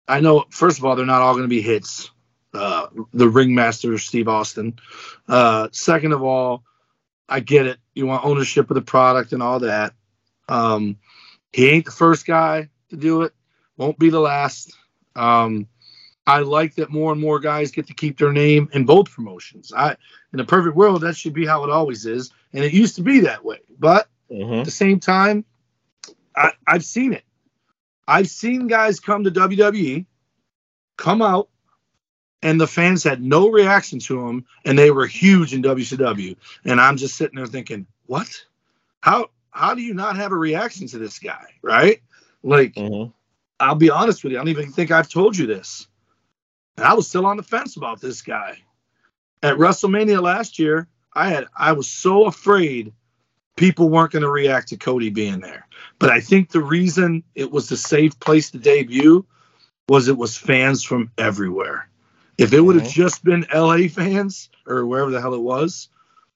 I 0.08 0.20
know 0.20 0.46
first 0.50 0.78
of 0.78 0.86
all 0.86 0.96
they're 0.96 1.06
not 1.06 1.22
all 1.22 1.34
going 1.34 1.44
to 1.44 1.50
be 1.50 1.62
hits. 1.62 2.12
Uh, 2.54 2.88
the 3.14 3.28
ringmaster 3.28 3.98
Steve 3.98 4.30
Austin. 4.30 4.80
Uh, 5.28 5.68
second 5.74 6.14
of 6.14 6.24
all, 6.24 6.64
I 7.28 7.42
get 7.42 7.66
it. 7.66 7.80
You 7.94 8.06
want 8.08 8.24
ownership 8.24 8.70
of 8.72 8.76
the 8.76 8.82
product 8.82 9.34
and 9.34 9.44
all 9.44 9.60
that. 9.60 9.94
Um, 10.48 10.98
he 11.52 11.70
ain't 11.70 11.84
the 11.84 11.92
first 11.92 12.26
guy 12.26 12.70
to 12.90 12.96
do 12.96 13.24
it. 13.24 13.34
Won't 13.78 14.00
be 14.00 14.10
the 14.10 14.22
last. 14.22 14.74
Um, 15.18 15.68
I 16.28 16.40
like 16.40 16.76
that 16.76 16.90
more 16.90 17.12
and 17.12 17.22
more 17.22 17.40
guys 17.40 17.72
get 17.72 17.88
to 17.88 17.94
keep 17.94 18.18
their 18.18 18.32
name 18.32 18.70
in 18.74 18.86
both 18.86 19.12
promotions. 19.12 19.72
I, 19.76 19.96
in 20.34 20.40
a 20.40 20.46
perfect 20.46 20.76
world, 20.76 21.02
that 21.02 21.16
should 21.16 21.34
be 21.34 21.46
how 21.46 21.64
it 21.64 21.70
always 21.70 22.06
is, 22.06 22.32
and 22.54 22.64
it 22.64 22.74
used 22.74 22.96
to 22.96 23.02
be 23.04 23.20
that 23.22 23.44
way. 23.44 23.60
But 23.80 24.08
Mm-hmm. 24.32 24.54
at 24.60 24.66
the 24.66 24.72
same 24.72 25.00
time, 25.00 25.46
I, 26.36 26.52
I've 26.66 26.84
seen 26.84 27.14
it. 27.14 27.24
I've 28.08 28.28
seen 28.28 28.66
guys 28.68 29.00
come 29.00 29.24
to 29.24 29.32
WWE, 29.32 30.06
come 30.98 31.22
out, 31.22 31.50
and 32.42 32.60
the 32.60 32.66
fans 32.68 33.04
had 33.04 33.22
no 33.22 33.50
reaction 33.50 34.00
to 34.00 34.26
them, 34.26 34.46
and 34.66 34.78
they 34.78 34.90
were 34.90 35.06
huge 35.06 35.54
in 35.54 35.62
WCW. 35.62 36.36
And 36.66 36.82
I'm 36.82 36.98
just 36.98 37.18
sitting 37.18 37.36
there 37.36 37.46
thinking, 37.46 37.86
what? 38.08 38.46
How 39.02 39.30
how 39.52 39.76
do 39.76 39.82
you 39.84 39.94
not 39.94 40.16
have 40.18 40.32
a 40.32 40.38
reaction 40.38 40.88
to 40.88 40.98
this 40.98 41.20
guy, 41.20 41.46
right? 41.62 42.02
Like, 42.44 42.74
Mm-hmm. 42.74 43.12
I'll 43.60 43.76
be 43.76 43.90
honest 43.92 44.24
with 44.24 44.34
you, 44.34 44.40
I 44.40 44.42
don't 44.42 44.50
even 44.50 44.72
think 44.72 44.90
I've 44.92 45.08
told 45.10 45.38
you 45.38 45.46
this. 45.48 45.88
And 46.78 46.86
I 46.86 46.94
was 46.94 47.08
still 47.08 47.26
on 47.26 47.38
the 47.38 47.44
fence 47.44 47.78
about 47.78 48.02
this 48.02 48.22
guy. 48.22 48.58
At 49.44 49.56
WrestleMania 49.58 50.22
last 50.22 50.60
year, 50.60 50.88
I 51.14 51.30
had 51.30 51.46
I 51.58 51.72
was 51.74 51.88
so 51.88 52.26
afraid 52.26 52.94
people 53.56 53.90
weren't 53.90 54.12
going 54.12 54.24
to 54.24 54.30
react 54.30 54.70
to 54.70 54.78
Cody 54.78 55.10
being 55.10 55.40
there. 55.40 55.68
But 56.00 56.10
I 56.10 56.20
think 56.20 56.50
the 56.52 56.62
reason 56.62 57.24
it 57.36 57.52
was 57.52 57.70
the 57.70 57.78
safe 57.78 58.20
place 58.20 58.52
to 58.52 58.58
debut 58.58 59.26
was 59.88 60.08
it 60.08 60.18
was 60.18 60.38
fans 60.38 60.84
from 60.84 61.12
everywhere. 61.18 61.88
If 62.38 62.52
it 62.52 62.60
would 62.60 62.76
have 62.76 62.86
Mhm. 62.88 62.92
just 62.94 63.24
been 63.24 63.46
LA 63.54 63.88
fans 63.88 64.50
or 64.68 64.86
wherever 64.86 65.12
the 65.12 65.22
hell 65.22 65.36
it 65.36 65.42
was, 65.42 65.88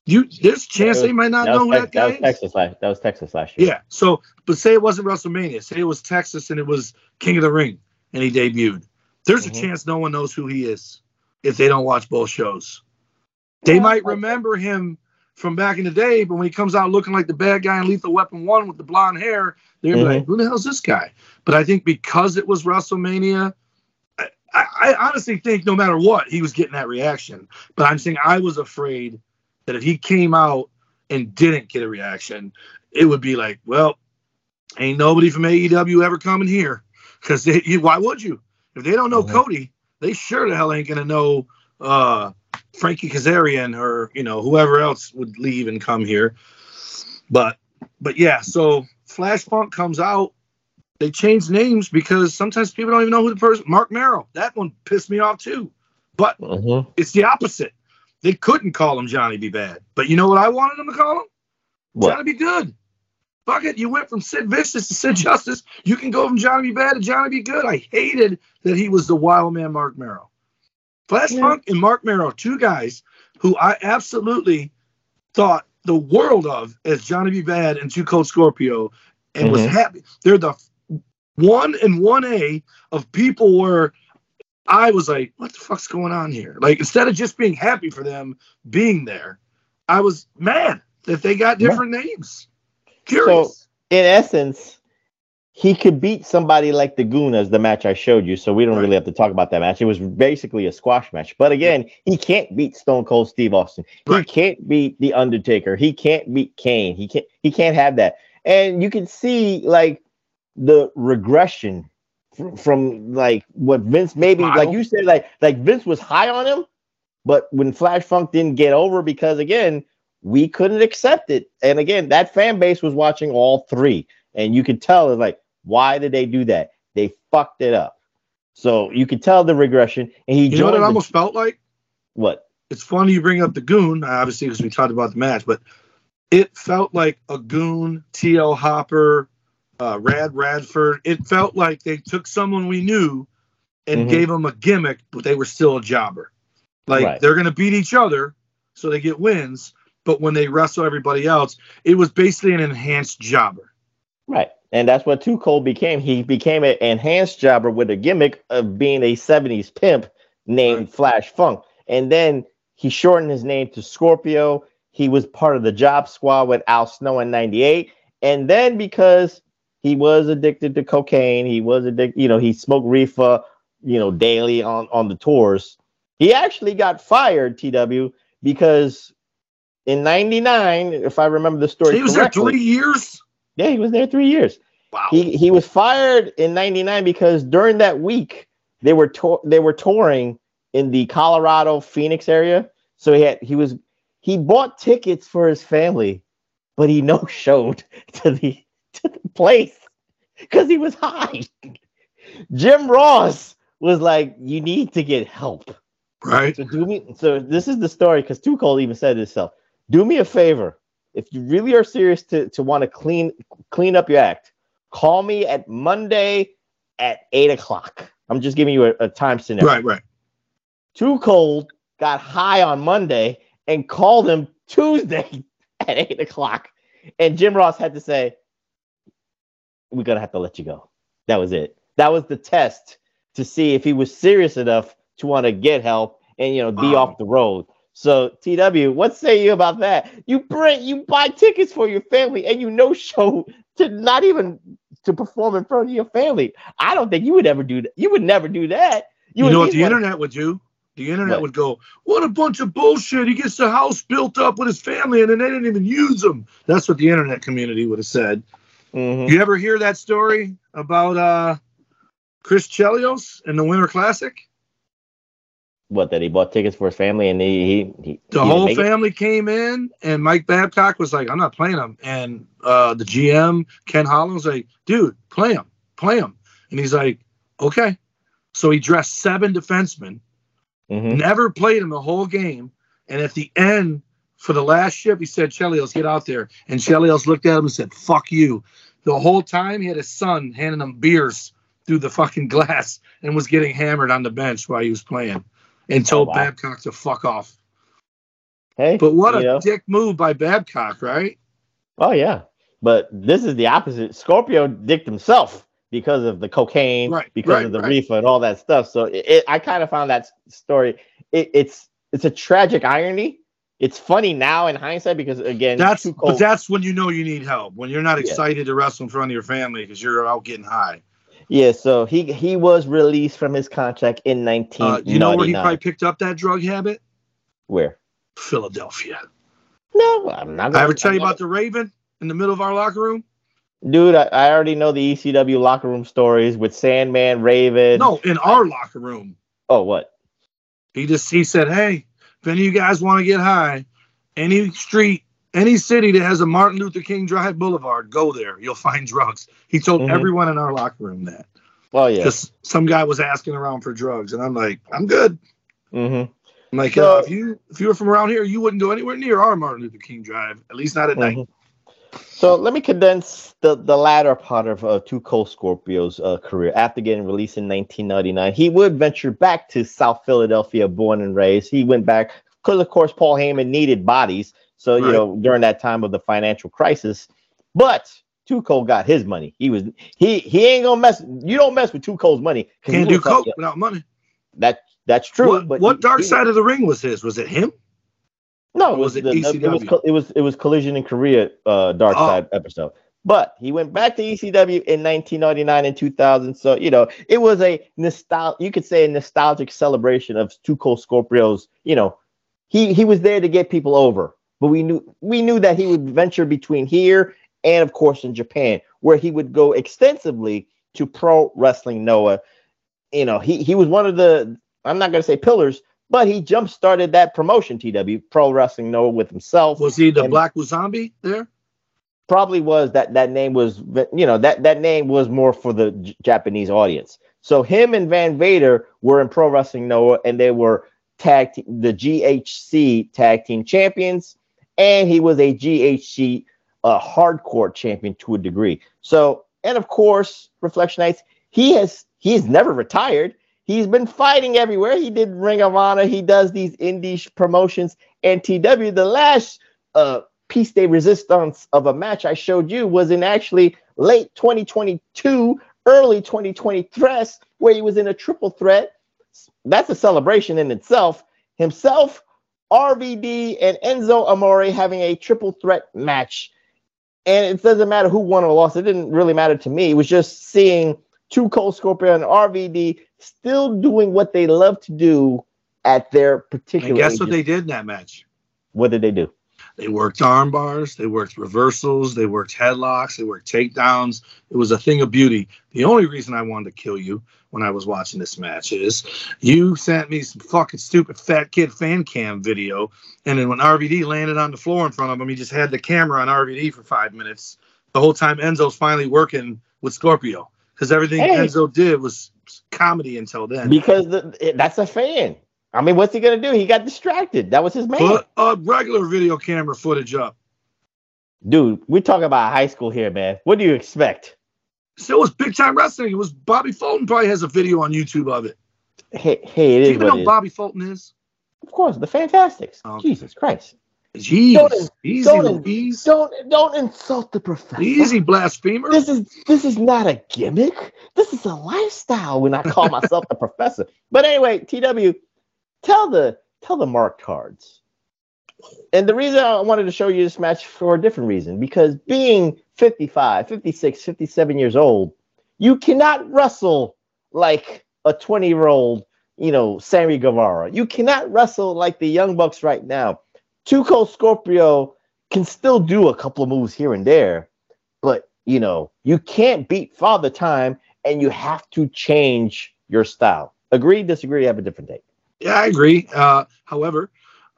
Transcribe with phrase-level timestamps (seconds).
[0.05, 2.15] you there's a chance they might not that know was who Tex- that guy was
[2.15, 2.21] is.
[2.21, 2.79] Texas last.
[2.79, 3.67] That was Texas last year.
[3.67, 3.81] Yeah.
[3.89, 5.61] So, but say it wasn't WrestleMania.
[5.61, 7.79] Say it was Texas and it was King of the Ring
[8.13, 8.83] and he debuted.
[9.29, 9.49] There's Mhm.
[9.49, 11.01] a chance no one knows who he is
[11.43, 12.81] if they don't watch both shows.
[13.63, 14.97] They might remember him
[15.35, 17.79] from back in the day, but when he comes out looking like the bad guy
[17.79, 20.03] in Lethal Weapon 1 with the blonde hair, they're Mhm.
[20.03, 21.13] like, who the hell's this guy?
[21.45, 23.53] But I think because it was WrestleMania,
[24.17, 27.47] I, I, I honestly think no matter what, he was getting that reaction.
[27.75, 29.21] But I'm saying I was afraid
[29.67, 30.71] that if he came out
[31.11, 32.51] and didn't get a reaction,
[32.91, 33.99] it would be like, well,
[34.79, 36.83] ain't nobody from AEW ever coming here.
[37.21, 37.47] Because
[37.79, 38.41] why would you?
[38.75, 39.31] If they don't know Mhm.
[39.31, 41.47] Cody, they sure the hell ain't gonna know
[41.81, 42.31] uh,
[42.77, 46.35] Frankie Kazarian or you know whoever else would leave and come here.
[47.29, 47.57] But
[48.01, 50.33] but yeah, so Flash Funk comes out.
[50.99, 53.65] They change names because sometimes people don't even know who the person.
[53.67, 55.71] Marc Mero, that one pissed me off too.
[56.17, 56.89] But Mm-hmm.
[56.97, 57.73] it's the opposite.
[58.21, 59.79] They couldn't call him Johnny Be Bad.
[59.95, 61.27] But you know what I wanted them to call him?
[61.93, 62.17] What?
[62.17, 62.75] Johnny Be Good.
[63.49, 63.77] Fuck it.
[63.79, 65.63] You went from Sid Vicious to Sid Justice.
[65.83, 67.65] You can go from Johnny Be Bad to Johnny Be Good.
[67.65, 70.29] I hated that he was the wild man Marc Mero.
[71.07, 71.41] Flash Yeah.
[71.41, 73.01] Funk and Marc Mero, two guys
[73.39, 74.71] who I absolutely
[75.33, 78.91] thought the world of as Johnny Be Bad and Two Cold Scorpio
[79.33, 79.69] and was Mhm.
[79.69, 80.03] happy.
[80.23, 80.53] They're the
[81.35, 82.61] one and one A
[82.91, 83.93] of people where
[84.67, 86.57] I was like, what the fuck's going on here?
[86.61, 88.37] Like instead of just being happy for them
[88.69, 89.39] being there,
[89.87, 92.47] I was mad that they got different names.
[93.09, 93.67] Curious.
[93.89, 94.79] in essence,
[95.51, 98.63] he could beat somebody like the Goon as the match I showed you, so we
[98.63, 99.81] don't really have to talk about that match.
[99.81, 101.37] It was basically a squash match.
[101.37, 103.83] But again, he can't beat Stone Cold Steve Austin.
[104.07, 105.75] He can't beat The Undertaker.
[105.75, 106.95] He can't beat Kane.
[106.95, 108.15] He can't he can't have that.
[108.45, 110.01] And you can see like
[110.55, 111.89] the regression
[112.37, 116.45] fr- from like what Vince maybe like you said like like Vince was high on
[116.45, 116.65] him,
[117.25, 119.83] but when Flash Funk didn't get over because again,
[120.21, 121.49] we couldn't accept it.
[121.61, 124.07] And again, that fan base was watching all three.
[124.35, 126.71] And you could tell it's like, why did they do that?
[126.95, 127.97] They fucked it up.
[128.53, 130.11] So you could tell the regression.
[130.27, 131.59] And he you know what it the- almost felt like?
[132.13, 132.45] what?
[132.69, 135.59] It's funny you bring up the goon, obviously, because we talked about the match, but
[136.29, 139.27] it felt like a goon, TL Hopper,
[139.79, 140.99] uh, Rad Radford.
[141.03, 143.25] It felt like they took someone we knew
[143.87, 144.09] and Mhm.
[144.09, 146.31] gave them a gimmick, but they were still a jobber.
[146.85, 147.19] Like Right.
[147.21, 148.35] they're going to beat each other,
[148.75, 149.73] so they get wins.
[150.09, 153.71] But when they wrestle everybody else, it was basically an enhanced jobber.
[154.25, 154.49] Right.
[154.71, 155.99] And that's what Two Cold became.
[155.99, 160.07] He became an enhanced jobber with a gimmick of being a 70s pimp
[160.47, 161.59] named Flash Funk.
[161.87, 164.63] And then he shortened his name to Scorpio.
[164.89, 167.91] He was part of the job squad with Al Snow in 98.
[168.23, 169.43] And then because
[169.83, 173.43] he was addicted to cocaine, he was addicted, you know, he smoked reefer,
[173.83, 175.77] you know, daily on, on the tours.
[176.17, 178.11] He actually got fired, TW,
[178.41, 179.13] because
[179.89, 183.19] in 99, if I remember the story he was there three years.
[183.55, 184.59] yeah, he was there three years.
[184.93, 185.07] Wow.
[185.09, 188.47] He he was fired in '99 because during that week
[188.81, 190.37] they were tour- they were touring
[190.73, 192.69] in the Colorado Phoenix area.
[192.97, 193.75] So he had he was
[194.21, 196.21] he bought tickets for his family,
[196.77, 197.83] but he no showed
[198.13, 198.63] to the
[198.93, 199.75] to the place
[200.39, 201.41] because he was high.
[202.53, 205.75] Jim Ross was like, "You need to get help."
[206.23, 206.55] Right.
[206.55, 207.05] So do me.
[207.15, 209.51] So this is the story because Two Cold even said it himself.
[209.89, 210.79] Do me a favor.
[211.13, 213.31] If you really are serious to, to want to clean
[213.71, 214.53] clean up your act,
[214.91, 216.51] call me at Monday
[216.99, 218.11] at eight o'clock.
[218.29, 219.67] I'm just giving you a, a time scenario.
[219.71, 220.01] Right, right.
[220.93, 225.43] Two Cold got high on Monday and called him Tuesday
[225.81, 226.69] at eight o'clock.
[227.17, 228.35] And Jim Ross had to say,
[229.89, 230.89] We're gonna have to let you go.
[231.27, 231.77] That was it.
[231.97, 232.97] That was the test
[233.35, 236.71] to see if he was serious enough to want to get help and you know
[236.71, 237.03] be Wow.
[237.07, 237.65] off the road.
[237.99, 240.09] So TW, what say you about that?
[240.25, 243.45] You bring you buy tickets for your family and you no show
[243.75, 244.57] to not even
[245.03, 246.53] to perform in front of your family.
[246.79, 247.91] I don't think you would ever do that.
[247.97, 249.07] You would never do that.
[249.33, 250.61] You, would know what the wanna- internet would do?
[250.95, 251.41] The internet What?
[251.41, 253.27] would go, "What a bunch of bullshit!
[253.27, 256.21] He gets the house built up with his family, and then they didn't even use
[256.21, 258.43] them." That's what the internet community would have said.
[258.93, 259.29] Mhm.
[259.29, 261.55] You ever hear that story about uh,
[262.43, 264.35] Chris Chelios and the Winter Classic?
[265.89, 268.77] What that he bought tickets for his family and he he, he The whole make
[268.77, 268.81] it?
[268.81, 273.03] family came in, and Mike Babcock was like, "I'm not playing him." And uh, the
[273.03, 275.65] GM Ken Holland was like, "Dude, play him,
[275.97, 276.35] play him."
[276.69, 277.19] And he's like,
[277.59, 277.97] "Okay."
[278.53, 280.19] So he dressed seven defensemen,
[280.91, 281.17] Mhm.
[281.17, 282.71] never played him the whole game,
[283.07, 284.03] and at the end
[284.37, 287.65] for the last shift, he said, "Chelios, get out there." And Chelios looked at him
[287.65, 288.63] and said, "Fuck you."
[289.05, 291.51] The whole time he had his son handing him beers
[291.87, 295.43] through the fucking glass and was getting hammered on the bench while he was playing,
[295.89, 296.35] and told oh, wow.
[296.35, 297.55] Babcock to fuck off.
[298.77, 299.59] Hey, But what a know?
[299.59, 301.37] dick move by Babcock, right?
[301.97, 302.41] Oh yeah,
[302.81, 304.15] but this is the opposite.
[304.15, 307.89] Scorpio dicked himself because of the cocaine, Right, because right, of the right.
[307.89, 308.87] reefer and all that stuff.
[308.87, 310.97] So it, it- I kind of found that story.
[311.31, 313.39] It, it's it's a tragic irony.
[313.79, 317.43] It's funny now in hindsight because again, That's but that's when you know you need
[317.43, 317.75] help.
[317.75, 318.25] When you're not Yeah.
[318.31, 321.01] excited to wrestle in front of your family because you're out getting high.
[321.49, 321.73] Yeah.
[321.73, 325.53] So he he was released from his contract in nineteen Uh, you know where he
[325.53, 327.01] probably picked up that drug habit?
[327.67, 327.97] Where?
[328.37, 329.19] Philadelphia.
[329.93, 330.75] No, I'm not.
[330.75, 333.23] I ever tell you about the Raven in the middle of our locker room?
[333.87, 334.15] dude?
[334.15, 337.99] I, I already know the ECW locker room stories with Sandman, Raven.
[337.99, 339.35] No, in our locker room.
[339.67, 340.11] Oh, what?
[340.93, 342.05] He just he said, "Hey,
[342.41, 343.85] if any of you guys want to get high,
[344.35, 345.23] any street,
[345.53, 348.59] any city that has a Martin Luther King Drive Boulevard, go there.
[348.59, 350.09] You'll find drugs." He told Mhm.
[350.11, 351.45] everyone in our locker room that
[351.93, 352.17] Oh yeah.
[352.19, 355.37] because some guy was asking around for drugs, and I'm like, "I'm good."
[355.93, 356.31] mm-hmm.
[356.71, 358.91] I'm like, So- uh, if you if you were from around here, you wouldn't go
[358.91, 361.37] anywhere near our Martin Luther King Drive, at least not at night.
[361.37, 361.47] Mhm.
[362.27, 366.71] So let me condense the, the latter part of uh, Two Cold Scorpio's uh, career.
[366.75, 371.69] After getting released in 1999, he would venture back to South Philadelphia, born and raised.
[371.69, 372.31] He went back
[372.63, 374.53] because, of course, Paul Heyman needed bodies.
[374.79, 375.11] So you Right.
[375.13, 377.27] know during that time of the financial crisis,
[377.75, 378.09] but
[378.63, 379.53] Cold got his money.
[379.59, 379.83] He was
[380.17, 381.21] he he ain't gonna mess.
[381.43, 382.69] You don't mess with Two money.
[382.83, 384.03] Can't do coke without money.
[384.57, 385.49] That that's true.
[385.49, 387.23] What, but what he- dark he- side of the ring was his?
[387.23, 387.71] Was it him?
[388.73, 390.01] No, it was, it the, it was ECW?
[390.05, 392.27] it was it was collision in Korea uh dark Oh.
[392.27, 392.93] side episode.
[393.25, 396.55] But he went back to ECW in 1999 and 2000.
[396.55, 401.01] So you know it was a nostal you could say a nostalgic celebration of Cold
[401.01, 401.67] Scorpio's.
[401.83, 402.17] You know
[402.69, 405.85] he he was there to get people over, but we knew we knew that he
[405.87, 411.05] would venture between here and of course in Japan, where he would go extensively to
[411.05, 412.39] Pro Wrestling Noah.
[413.11, 416.41] You know he he was one of the I'm not gonna say pillars, but he
[416.41, 419.79] jump started that promotion, TW Pro Wrestling Noah with himself.
[419.79, 421.47] Was he the And- Black Zombie there?
[422.27, 423.79] Probably was that that name was
[424.13, 427.17] you know that that name was more for the J- Japanese audience.
[427.41, 430.85] So him and Van Vader were in Pro Wrestling Noah, and they were
[431.17, 434.37] tag te- the GHC tag team champions,
[434.79, 436.45] and he was a GHC
[436.83, 438.81] uh, hardcore champion to a degree.
[439.01, 441.19] So and of course Reflection Reflectionites,
[441.51, 443.35] he has he's never retired.
[443.65, 444.97] He's been fighting everywhere.
[444.97, 446.05] He did Ring of Honor.
[446.05, 447.95] He does these indie promotions.
[448.23, 449.61] And TW, the last
[449.93, 455.61] uh, piece de resistance of a match I showed you was in actually late 2022,
[455.85, 457.25] early 2023,
[457.59, 458.93] where he was in a triple threat.
[459.65, 461.23] That's a celebration in itself.
[461.57, 462.23] Himself,
[462.71, 466.51] RVD, and Enzo Amore having a triple threat match.
[467.25, 468.75] And it doesn't matter who won or lost.
[468.75, 469.91] It didn't really matter to me.
[469.91, 470.97] It was just seeing
[471.29, 475.43] Two Cold Scorpio and RVD still doing what they love to do
[475.85, 476.89] at their particular.
[476.89, 478.25] And guess what they did in that match?
[478.71, 479.31] What did they do?
[479.79, 484.21] They worked arm bars, they worked reversals, they worked headlocks, they worked takedowns.
[484.51, 485.47] It was a thing of beauty.
[485.71, 489.05] The only reason I wanted to kill you when I was watching this match is
[489.39, 492.91] you sent me some fucking stupid fat kid fan cam video,
[493.25, 495.71] and then when RVD landed on the floor in front of him, he just had
[495.71, 497.57] the camera on RVD for five minutes.
[497.93, 501.37] The whole time Enzo's finally working with Scorpio because everything Hey.
[501.37, 502.31] Enzo did was
[502.69, 503.69] comedy until then.
[503.69, 505.37] Because the, that's a fan.
[505.73, 506.51] I mean, what's he gonna do?
[506.51, 507.51] He got distracted.
[507.51, 507.99] That was his man.
[507.99, 510.35] Put a regular video camera footage up.
[511.47, 513.37] Dude, we're talking about high school here, man.
[513.43, 514.35] What do you expect?
[514.97, 516.11] So it was big time wrestling.
[516.11, 518.57] It was Bobby Fulton probably has a video on YouTube of it.
[519.11, 520.25] Hey, hey, it Do is you even what know.
[520.25, 521.13] Bobby Fulton is?
[521.63, 522.81] Of course, the Fantastics.
[523.01, 523.75] Jesus Christ.
[524.17, 525.63] Jeez, Don't- easy, don't-.
[526.03, 527.81] Don't don't insult the professor.
[527.81, 528.89] Easy, blasphemer.
[528.89, 530.93] This is this is not a gimmick.
[531.15, 533.85] This is a lifestyle when I call myself the professor.
[534.11, 535.13] But anyway, TW,
[535.83, 537.81] tell the tell the marked cards.
[538.91, 541.95] And the reason I wanted to show you this match for a different reason, because
[541.95, 545.13] being 55, 56, 57 years old,
[545.59, 546.97] you cannot wrestle
[547.31, 549.03] like a 20 year old,
[549.37, 550.71] you know, Sammy Guevara.
[550.71, 553.21] You cannot wrestle like the Young Bucks right now.
[553.65, 554.95] Two Cold Scorpio
[555.31, 557.49] can still do a couple of moves here and there,
[558.01, 563.53] but you know, you can't beat Father Time and you have to change your style.
[563.71, 565.03] Agree, disagree, have a different take.
[565.39, 566.07] Yeah, I agree.
[566.13, 567.11] Uh, however,